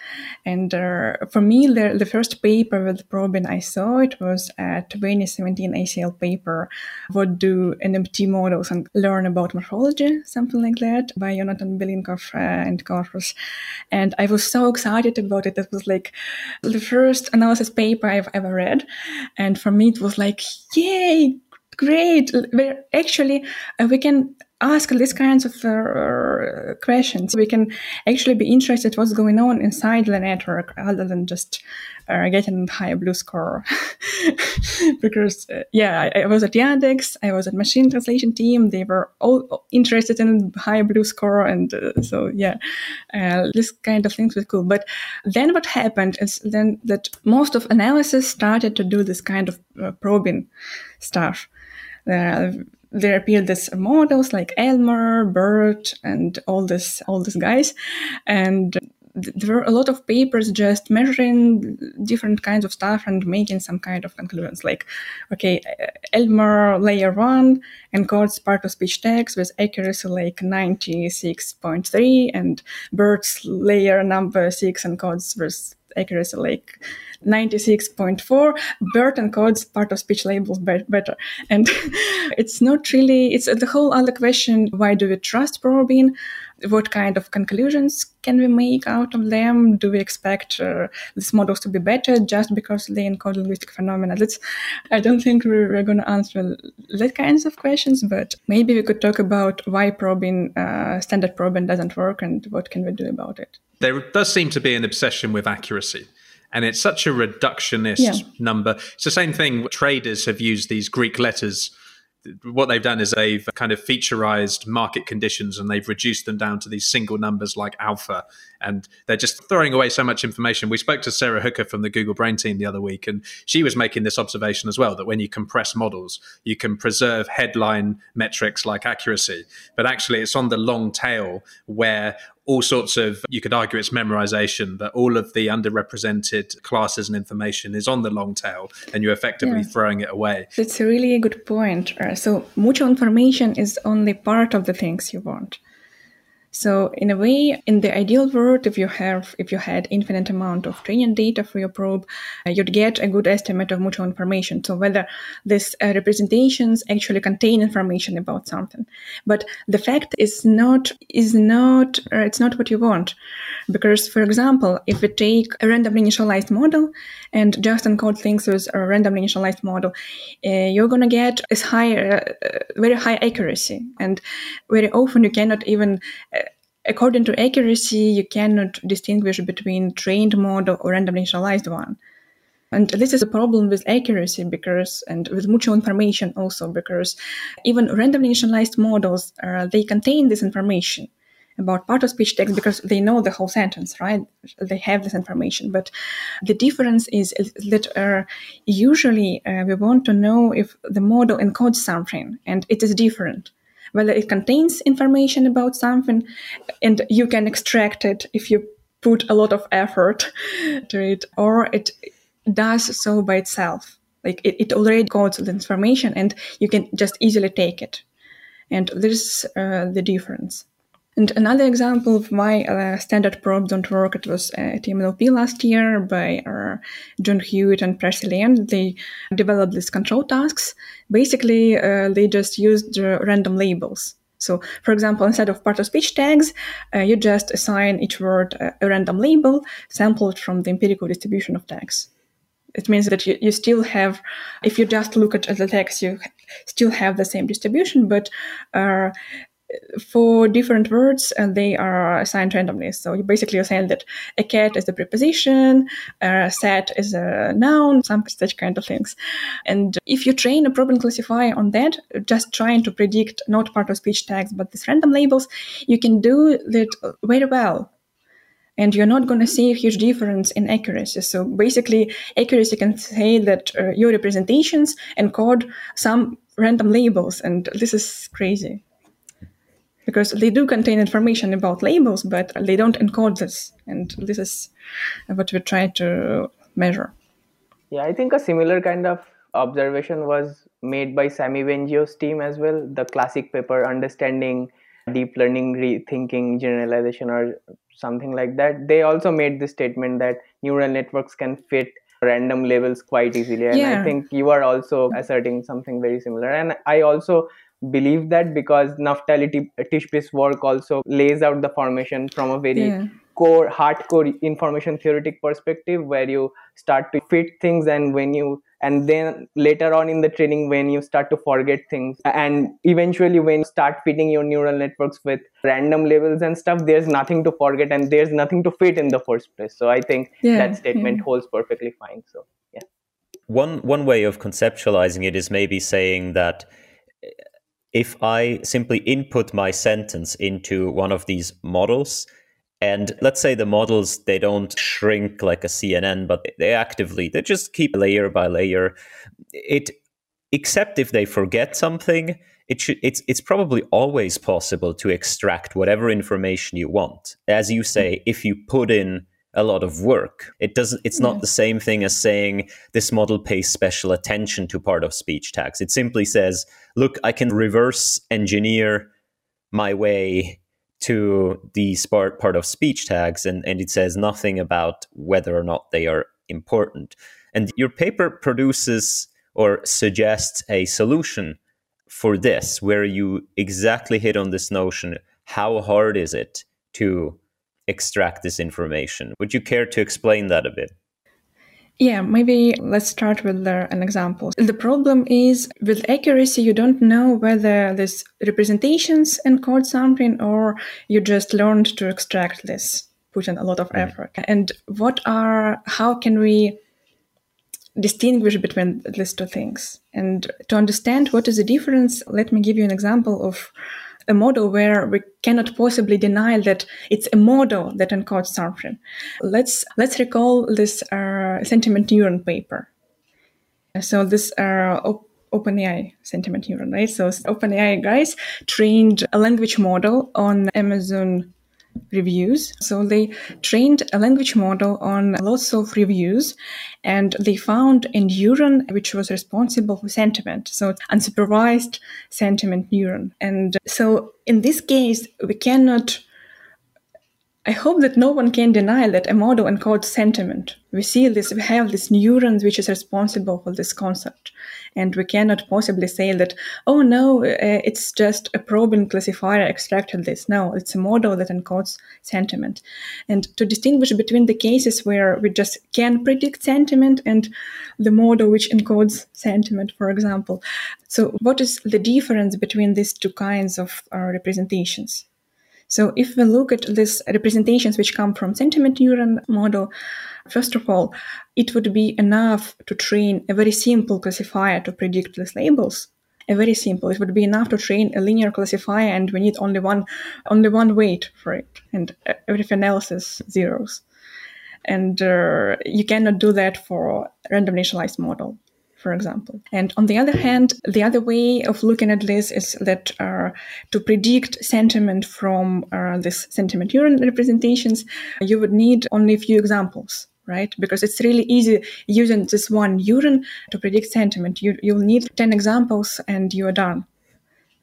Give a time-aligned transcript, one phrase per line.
[0.45, 4.85] And uh, for me, the, the first paper with probing I saw it was a
[4.89, 6.69] 2017 ACL paper,
[7.13, 12.39] What do NMT models and learn about morphology, something like that, by Yonatan Belinkov uh,
[12.39, 13.35] and Corpus.
[13.93, 15.59] And I was so excited about it.
[15.59, 16.13] It was like
[16.63, 18.87] the first analysis paper I've ever read.
[19.37, 20.41] And for me, it was like,
[20.75, 21.39] yay,
[21.81, 22.31] great.
[22.53, 23.45] Where actually
[23.79, 27.35] uh, we can ask these kinds of uh, questions.
[27.35, 27.73] We can
[28.07, 31.63] actually be interested what's going on inside the network other than just
[32.09, 33.65] uh, getting a high BLEU score.
[35.01, 38.69] because uh, yeah, I, I, was at Yandex, I was at machine translation team.
[38.69, 42.57] They were all interested in high BLEU score, and uh, so yeah,
[43.15, 44.65] uh, this kind of things was cool.
[44.65, 44.87] But
[45.25, 49.59] then what happened is then that most of analysis started to do this kind of
[49.83, 50.49] uh, probing
[50.99, 51.49] stuff
[52.11, 52.53] uh,
[52.93, 57.75] there appeared these models like ELMo, BERT, and all this all these guys,
[58.27, 58.77] and
[59.15, 63.79] there were a lot of papers just measuring different kinds of stuff and making some
[63.79, 64.87] kind of conclusions like
[65.33, 65.61] okay
[66.13, 67.61] ELMo layer 1
[67.95, 75.39] encodes part of speech tags with accuracy like 96.3 and BERT's layer number 6 encodes
[75.39, 76.83] with accuracy like
[77.27, 78.59] 96.4
[78.95, 81.17] BERT encodes part of speech labels better.
[81.51, 81.69] And
[82.39, 86.17] it's not really it's the whole other question why do we trust probing
[86.69, 91.33] what kind of conclusions can we make out of them do we expect uh, these
[91.33, 94.39] models to be better just because they encode linguistic phenomena that's
[94.91, 96.57] i don't think we're, we're going to answer
[96.99, 101.67] that kinds of questions but maybe we could talk about why probing uh, standard probing
[101.67, 104.85] doesn't work and what can we do about it there does seem to be an
[104.85, 106.07] obsession with accuracy
[106.53, 108.13] and it's such a reductionist yeah.
[108.39, 108.73] number.
[108.95, 109.69] It's the same thing.
[109.71, 111.71] Traders have used these Greek letters.
[112.43, 116.59] What they've done is they've kind of featureized market conditions and they've reduced them down
[116.61, 118.25] to these single numbers like alpha.
[118.61, 120.69] And they're just throwing away so much information.
[120.69, 123.63] We spoke to Sara Hooker from the Google Brain team the other week, and she
[123.63, 127.99] was making this observation as well that when you compress models, you can preserve headline
[128.15, 129.45] metrics like accuracy.
[129.75, 132.19] But actually, it's on the long tail where
[132.51, 137.15] all sorts of, you could argue it's memorization, that all of the underrepresented classes and
[137.15, 139.73] information is on the long tail and you're effectively yeah.
[139.73, 140.49] throwing it away.
[140.57, 141.97] It's a really a good point.
[142.01, 145.61] Uh, so, much information is only part of the things you want.
[146.53, 150.31] So in a way, in the ideal world, if you have, if you had infinite
[150.31, 152.07] amount of training data for your probe,
[152.45, 154.65] uh, you'd get a good estimate of mutual information.
[154.65, 155.07] So whether
[155.47, 158.85] these uh, representations actually contain information about something,
[159.27, 163.15] but the fact is not is not uh, it's not what you want,
[163.71, 166.91] because for example, if we take a randomly initialized model
[167.33, 169.93] and just encode things with a randomly initialized model,
[170.45, 172.21] uh, you're gonna get as high, uh,
[172.77, 174.21] very high accuracy, and
[174.69, 176.01] very often you cannot even
[176.87, 181.97] according to accuracy, you cannot distinguish between trained model or randomly initialized one.
[182.73, 187.17] And this is a problem with accuracy because, and with mutual information also, because
[187.65, 191.09] even randomly initialized models, uh, they contain this information
[191.59, 194.23] about part of speech text because they know the whole sentence, right?
[194.61, 195.73] They have this information.
[195.73, 195.91] But
[196.43, 197.35] the difference is
[197.69, 198.23] that uh,
[198.67, 203.51] usually uh, we want to know if the model encodes something and it is different
[203.93, 206.27] whether it contains information about something
[206.83, 208.67] and you can extract it if you
[209.01, 210.31] put a lot of effort
[210.89, 211.91] to it or it
[212.53, 213.99] does so by itself.
[214.25, 218.03] Like it, it already codes the information and you can just easily take it.
[218.71, 219.13] And this
[219.45, 220.67] is uh, the difference
[221.17, 225.31] and another example of why uh, standard probe don't work, it was uh, at EMNLP
[225.31, 226.77] last year by uh,
[227.21, 228.67] John Hewitt and Percy Liang.
[228.67, 228.95] They
[229.35, 230.75] developed these control tasks.
[231.11, 234.15] Basically, uh, they just used random labels.
[234.39, 236.55] So, for example, instead of part of speech tags,
[236.95, 241.67] uh, you just assign each word a random label sampled from the empirical distribution of
[241.67, 242.09] tags.
[242.75, 244.23] It means that you, you still have,
[244.63, 246.19] if you just look at the text, you
[246.67, 248.31] still have the same distribution, but
[248.75, 249.11] uh,
[250.01, 252.93] for different words and they are assigned randomly.
[252.93, 254.05] So you basically assign that
[254.39, 255.89] a cat is a preposition,
[256.21, 259.17] a set is a noun, some such kind of things.
[259.67, 263.91] And if you train a problem classifier on that, just trying to predict not part
[263.91, 265.49] of speech tags but these random labels,
[265.87, 266.89] you can do that
[267.25, 267.93] very well.
[268.79, 271.21] And you're not going to see a huge difference in accuracy.
[271.21, 277.93] So basically, accuracy can say that uh, your representations encode some random labels, and this
[277.93, 278.83] is crazy
[280.11, 283.73] because they do contain information about labels, but they don't encode this.
[283.87, 284.71] And this is
[285.27, 287.13] what we try to measure.
[287.91, 289.21] Yeah, I think a similar kind of
[289.55, 292.89] observation was made by Samy Bengio's team as well.
[292.93, 294.73] The classic paper, Understanding
[295.13, 297.61] Deep Learning Rethinking Generalization, or
[297.95, 298.89] something like that.
[298.89, 301.93] They also made the statement that neural networks can fit
[302.23, 303.67] random labels quite easily.
[303.67, 304.01] And yeah.
[304.01, 306.51] I think you are also asserting something very similar.
[306.51, 307.49] And I also
[307.91, 313.07] believe that because Naftali Tishby's work also lays out the formation from a very yeah.
[313.35, 319.09] core, hardcore information theoretic perspective where you start to fit things and when you and
[319.09, 323.61] then later on in the training when you start to forget things and eventually when
[323.61, 327.93] you start fitting your neural networks with random labels and stuff there's nothing to forget
[327.93, 331.19] and there's nothing to fit in the first place so i think yeah, that statement
[331.19, 331.25] yeah.
[331.25, 332.81] holds perfectly fine so yeah
[333.47, 336.65] one one way of conceptualizing it is maybe saying that
[337.93, 342.27] if I simply input my sentence into one of these models,
[342.81, 347.43] and let's say the models they don't shrink like a CNN, but they actively they
[347.43, 348.95] just keep layer by layer.
[349.53, 349.91] It
[350.53, 352.39] except if they forget something,
[352.69, 357.37] it should it's it's probably always possible to extract whatever information you want.
[357.49, 360.53] As you say, if you put in a lot of work.
[360.61, 364.81] It doesn't it's not the same thing as saying this model pays special attention to
[364.81, 365.81] part of speech tags.
[365.81, 369.11] It simply says, look, I can reverse engineer
[369.73, 370.61] my way
[371.01, 375.65] to these part, part of speech tags and, and it says nothing about whether or
[375.65, 377.17] not they are important.
[377.55, 381.59] And your paper produces or suggests a solution
[382.09, 387.40] for this where you exactly hit on this notion how hard is it to
[387.91, 389.35] extract this information.
[389.39, 390.93] Would you care to explain that a bit?
[392.01, 394.53] Yeah, maybe let's start with an example.
[394.57, 400.77] The problem is with accuracy, you don't know whether this representations encode something or
[401.09, 403.99] you just learned to extract this, put in a lot of mm.
[403.99, 404.31] effort.
[404.45, 406.79] And what are, how can we
[407.99, 410.01] distinguish between these two things?
[410.15, 413.71] And to understand what is the difference, let me give you an example of
[414.31, 418.99] a model where we cannot possibly deny that it's a model that encodes something.
[419.43, 422.89] Let's let's recall this uh, sentiment neuron paper.
[424.01, 425.01] So this uh,
[425.53, 427.11] OpenAI sentiment neuron, right?
[427.11, 431.53] So OpenAI guys trained a language model on Amazon
[432.13, 432.73] reviews.
[432.81, 433.29] So they
[433.63, 436.57] trained a language model on lots of reviews
[437.05, 440.69] and they found a neuron which was responsible for sentiment.
[440.69, 443.33] So unsupervised sentiment neuron.
[443.41, 446.21] And so in this case, we cannot
[447.67, 450.77] I hope that no one can deny that a model encodes sentiment.
[450.93, 454.51] We see this, we have this neuron which is responsible for this concept.
[454.97, 456.55] And we cannot possibly say that,
[456.87, 460.49] oh no, uh, it's just a probing classifier extracted this.
[460.49, 462.83] No, it's a model that encodes sentiment.
[463.29, 467.49] And to distinguish between the cases where we just can predict sentiment and
[467.99, 470.63] the model which encodes sentiment, for example.
[471.09, 475.27] So what is the difference between these two kinds of uh, representations?
[475.89, 479.91] So if we look at these representations which come from sentiment neuron model,
[480.49, 481.15] first of all,
[481.57, 486.09] it would be enough to train a very simple classifier to predict these labels.
[486.49, 487.11] A very simple.
[487.11, 490.05] It would be enough to train a linear classifier, and we need only one,
[490.51, 492.15] only one weight for it, and
[492.49, 494.03] everything else is zeros.
[494.85, 498.59] And uh, you cannot do that for random initialized model
[499.01, 499.61] for example.
[499.73, 503.51] And on the other hand, the other way of looking at this is that uh,
[503.93, 508.05] to predict sentiment from uh, this sentiment neuron representations,
[508.41, 510.27] you would need only a few examples.
[510.51, 514.61] Right, because it's really easy using this one neuron to predict sentiment.
[514.61, 517.05] You you'll need ten examples and you are done,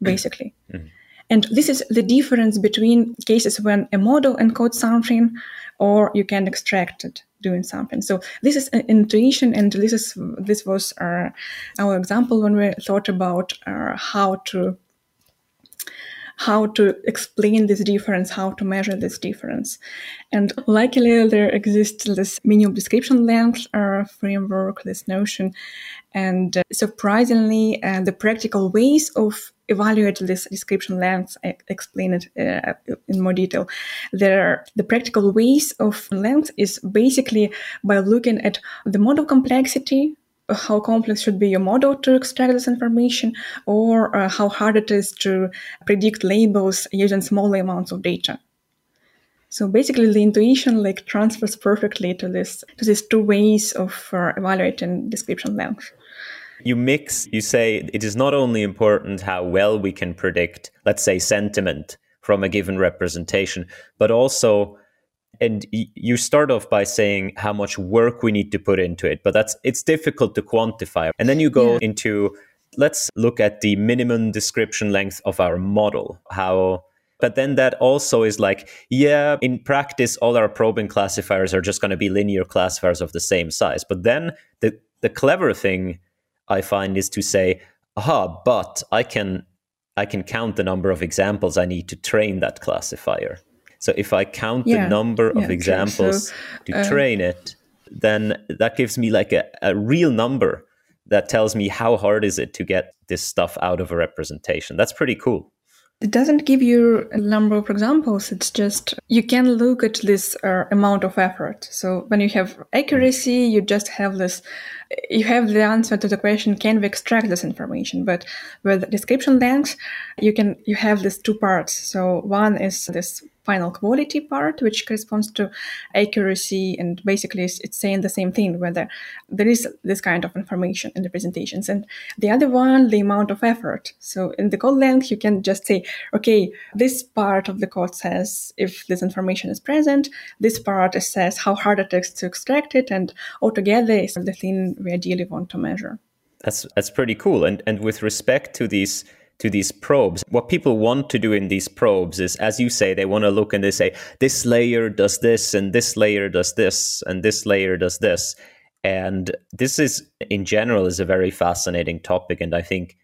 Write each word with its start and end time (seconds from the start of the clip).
basically. 0.01 0.53
Mm-hmm. 0.73 0.87
And 1.29 1.47
this 1.49 1.69
is 1.69 1.81
the 1.89 2.03
difference 2.03 2.59
between 2.59 3.15
cases 3.25 3.61
when 3.61 3.87
a 3.93 3.97
model 3.97 4.35
encodes 4.35 4.75
something 4.75 5.31
or 5.79 6.11
you 6.13 6.25
can 6.25 6.47
extract 6.47 7.05
it 7.05 7.23
doing 7.41 7.63
something. 7.63 8.01
So 8.01 8.19
this 8.41 8.55
is 8.55 8.69
intuition, 8.69 9.53
and 9.53 9.71
this 9.71 9.93
is 9.93 10.17
this 10.47 10.65
was 10.65 10.93
our, 10.97 11.33
our 11.79 11.95
example 11.95 12.41
when 12.41 12.57
we 12.57 12.73
thought 12.85 13.07
about 13.09 13.53
uh, 13.65 13.95
how 13.95 14.41
to 14.51 14.77
how 16.37 16.67
to 16.67 16.95
explain 17.05 17.65
this 17.65 17.83
difference, 17.83 18.29
how 18.29 18.51
to 18.51 18.63
measure 18.63 18.95
this 18.95 19.17
difference. 19.17 19.79
And 20.31 20.53
luckily, 20.67 21.27
there 21.27 21.49
exists 21.49 22.05
this 22.05 22.39
minimum 22.43 22.75
description 22.75 23.25
length 23.25 23.67
uh, 23.73 24.05
framework, 24.05 24.83
this 24.83 25.07
notion. 25.07 25.53
And 26.13 26.57
uh, 26.57 26.63
surprisingly, 26.71 27.81
uh, 27.83 28.01
the 28.01 28.13
practical 28.13 28.69
ways 28.69 29.09
of 29.15 29.51
evaluate 29.67 30.19
this 30.19 30.47
description 30.49 30.99
length, 30.99 31.37
I 31.43 31.57
explain 31.67 32.13
it 32.13 32.27
uh, 32.39 32.73
in 33.07 33.21
more 33.21 33.33
detail. 33.33 33.67
There, 34.13 34.63
the 34.75 34.83
practical 34.83 35.31
ways 35.31 35.73
of 35.79 36.07
length 36.11 36.51
is 36.55 36.79
basically 36.79 37.51
by 37.83 37.99
looking 37.99 38.39
at 38.41 38.59
the 38.85 38.99
model 38.99 39.25
complexity, 39.25 40.15
how 40.49 40.79
complex 40.79 41.21
should 41.21 41.39
be 41.39 41.49
your 41.49 41.59
model 41.59 41.95
to 41.95 42.15
extract 42.15 42.53
this 42.53 42.67
information, 42.67 43.33
or 43.65 44.15
uh, 44.15 44.29
how 44.29 44.49
hard 44.49 44.77
it 44.77 44.91
is 44.91 45.11
to 45.11 45.49
predict 45.85 46.23
labels 46.23 46.87
using 46.91 47.21
small 47.21 47.53
amounts 47.53 47.91
of 47.91 48.01
data. 48.01 48.39
So 49.49 49.67
basically, 49.67 50.11
the 50.11 50.23
intuition 50.23 50.83
like 50.83 51.05
transfers 51.05 51.55
perfectly 51.55 52.13
to 52.15 52.27
this 52.27 52.63
to 52.77 52.85
these 52.85 53.05
two 53.05 53.21
ways 53.21 53.71
of 53.71 54.09
uh, 54.11 54.33
evaluating 54.37 55.09
description 55.09 55.55
length. 55.55 55.91
You 56.63 56.75
mix, 56.75 57.27
you 57.31 57.41
say 57.41 57.89
it 57.93 58.03
is 58.03 58.15
not 58.15 58.33
only 58.33 58.61
important 58.61 59.21
how 59.21 59.43
well 59.43 59.79
we 59.79 59.91
can 59.91 60.13
predict, 60.13 60.71
let's 60.85 61.03
say, 61.03 61.19
sentiment 61.19 61.97
from 62.21 62.43
a 62.43 62.49
given 62.49 62.77
representation, 62.77 63.67
but 63.97 64.11
also 64.11 64.77
and 65.41 65.65
you 65.71 66.17
start 66.17 66.51
off 66.51 66.69
by 66.69 66.83
saying 66.83 67.33
how 67.37 67.53
much 67.53 67.77
work 67.77 68.23
we 68.23 68.31
need 68.31 68.51
to 68.51 68.59
put 68.59 68.79
into 68.79 69.09
it 69.09 69.21
but 69.23 69.33
that's 69.33 69.55
it's 69.63 69.83
difficult 69.83 70.35
to 70.35 70.41
quantify 70.41 71.11
and 71.19 71.27
then 71.29 71.39
you 71.39 71.49
go 71.49 71.73
yeah. 71.73 71.79
into 71.81 72.35
let's 72.77 73.09
look 73.15 73.39
at 73.39 73.61
the 73.61 73.75
minimum 73.75 74.31
description 74.31 74.91
length 74.91 75.21
of 75.25 75.39
our 75.39 75.57
model 75.57 76.19
how 76.31 76.83
but 77.19 77.35
then 77.35 77.55
that 77.55 77.73
also 77.75 78.23
is 78.23 78.39
like 78.39 78.69
yeah 78.89 79.37
in 79.41 79.59
practice 79.59 80.17
all 80.17 80.37
our 80.37 80.49
probing 80.49 80.87
classifiers 80.87 81.53
are 81.53 81.61
just 81.61 81.81
going 81.81 81.91
to 81.91 81.97
be 81.97 82.09
linear 82.09 82.43
classifiers 82.43 83.01
of 83.01 83.11
the 83.11 83.19
same 83.19 83.49
size 83.51 83.83
but 83.87 84.03
then 84.03 84.31
the 84.61 84.77
the 85.01 85.09
clever 85.09 85.53
thing 85.53 85.99
I 86.47 86.61
find 86.61 86.97
is 86.97 87.09
to 87.09 87.21
say, 87.21 87.61
aha, 87.95 88.41
but 88.43 88.83
I 88.91 89.03
can 89.03 89.45
I 89.95 90.05
can 90.05 90.23
count 90.23 90.57
the 90.57 90.63
number 90.63 90.91
of 90.91 91.01
examples 91.01 91.57
I 91.57 91.65
need 91.65 91.89
to 91.89 91.95
train 91.95 92.39
that 92.39 92.61
classifier. 92.61 93.39
So 93.79 93.93
if 93.95 94.13
I 94.13 94.25
count 94.25 94.67
yeah, 94.67 94.83
the 94.83 94.89
number 94.89 95.31
yeah, 95.35 95.43
of 95.43 95.51
examples 95.51 96.29
so, 96.29 96.33
to 96.65 96.79
uh, 96.79 96.89
train 96.89 97.21
it, 97.21 97.55
then 97.91 98.43
that 98.49 98.75
gives 98.77 98.97
me 98.97 99.09
like 99.11 99.31
a, 99.33 99.45
a 99.61 99.75
real 99.75 100.11
number 100.11 100.65
that 101.05 101.29
tells 101.29 101.55
me 101.55 101.67
how 101.67 101.97
hard 101.97 102.25
is 102.25 102.37
it 102.37 102.53
to 102.55 102.63
get 102.63 102.93
this 103.07 103.21
stuff 103.21 103.57
out 103.61 103.79
of 103.79 103.91
a 103.91 103.95
representation. 103.95 104.75
That's 104.77 104.93
pretty 104.93 105.15
cool. 105.15 105.51
It 105.99 106.11
doesn't 106.11 106.45
give 106.45 106.61
you 106.61 107.09
a 107.11 107.17
number 107.17 107.55
of 107.55 107.71
examples. 107.71 108.31
It's 108.31 108.51
just 108.51 108.93
you 109.07 109.23
can 109.23 109.53
look 109.53 109.83
at 109.83 109.95
this 110.03 110.35
uh, 110.43 110.65
amount 110.69 111.03
of 111.03 111.17
effort. 111.17 111.67
So 111.71 112.05
when 112.09 112.21
you 112.21 112.29
have 112.29 112.63
accuracy, 112.71 113.47
you 113.47 113.61
just 113.61 113.87
have 113.87 114.19
this, 114.19 114.43
you 115.09 115.23
have 115.23 115.47
the 115.47 115.63
answer 115.63 115.97
to 115.97 116.07
the 116.07 116.17
question, 116.17 116.55
can 116.55 116.81
we 116.81 116.85
extract 116.85 117.29
this 117.29 117.43
information? 117.43 118.05
But 118.05 118.25
with 118.63 118.91
description 118.91 119.39
length, 119.39 119.75
you 120.21 120.33
can, 120.33 120.55
you 120.67 120.75
have 120.75 121.01
these 121.01 121.17
two 121.17 121.33
parts. 121.33 121.73
So 121.73 122.21
one 122.21 122.61
is 122.61 122.85
this 122.85 123.23
final 123.47 123.71
quality 123.71 124.19
part, 124.19 124.61
which 124.61 124.85
corresponds 124.85 125.31
to 125.31 125.49
accuracy. 125.95 126.75
And 126.77 127.01
basically, 127.03 127.43
it's 127.43 127.79
saying 127.83 128.01
the 128.01 128.17
same 128.19 128.31
thing, 128.31 128.59
whether 128.59 128.87
there 129.29 129.47
is 129.47 129.67
this 129.83 130.01
kind 130.01 130.23
of 130.25 130.35
information 130.35 130.91
in 130.95 131.03
the 131.03 131.09
presentations. 131.09 131.69
And 131.69 131.87
the 132.17 132.29
other 132.29 132.49
one, 132.49 132.89
the 132.89 132.99
amount 132.99 133.31
of 133.31 133.43
effort. 133.43 133.93
So 133.99 134.31
in 134.37 134.49
the 134.49 134.57
code 134.57 134.77
length, 134.77 135.09
you 135.09 135.17
can 135.17 135.41
just 135.41 135.65
say, 135.65 135.83
okay, 136.13 136.51
this 136.75 137.01
part 137.01 137.49
of 137.49 137.59
the 137.61 137.67
code 137.67 137.95
says 137.95 138.53
if 138.57 138.85
this 138.87 139.01
information 139.01 139.49
is 139.49 139.59
present, 139.59 140.09
this 140.39 140.59
part 140.59 141.01
says 141.01 141.37
how 141.37 141.55
hard 141.55 141.79
it 141.79 141.93
is 141.93 142.13
to 142.15 142.25
extract 142.25 142.75
it, 142.75 142.91
and 142.91 143.13
altogether 143.41 143.93
is 143.93 144.13
the 144.13 144.33
thing 144.33 144.75
we 144.83 144.91
ideally 144.91 145.25
want 145.25 145.49
to 145.49 145.57
measure. 145.57 145.99
That's 146.43 146.65
that's 146.75 146.89
pretty 146.89 147.15
cool. 147.15 147.45
And 147.45 147.63
and 147.65 147.79
with 147.79 148.03
respect 148.03 148.55
to 148.57 148.67
these 148.67 149.05
to 149.39 149.49
these 149.49 149.71
probes. 149.71 150.23
What 150.29 150.49
people 150.49 150.77
want 150.77 151.09
to 151.11 151.19
do 151.19 151.31
in 151.31 151.47
these 151.47 151.67
probes 151.67 152.19
is, 152.19 152.35
as 152.37 152.59
you 152.59 152.69
say, 152.69 152.93
they 152.93 153.05
want 153.05 153.23
to 153.23 153.29
look 153.29 153.53
and 153.53 153.63
they 153.63 153.71
say, 153.71 153.95
this 154.19 154.45
layer 154.45 154.89
does 154.89 155.19
this, 155.19 155.53
and 155.53 155.73
this 155.73 155.95
layer 155.95 156.27
does 156.29 156.55
this, 156.55 157.03
and 157.05 157.23
this 157.23 157.45
layer 157.45 157.77
does 157.77 157.99
this. 157.99 158.35
And 158.83 159.35
this 159.51 159.79
is, 159.79 160.09
in 160.29 160.45
general, 160.45 160.85
is 160.85 160.99
a 160.99 161.05
very 161.05 161.31
fascinating 161.31 161.99
topic. 161.99 162.41
And 162.41 162.55
I 162.55 162.61
think 162.61 162.97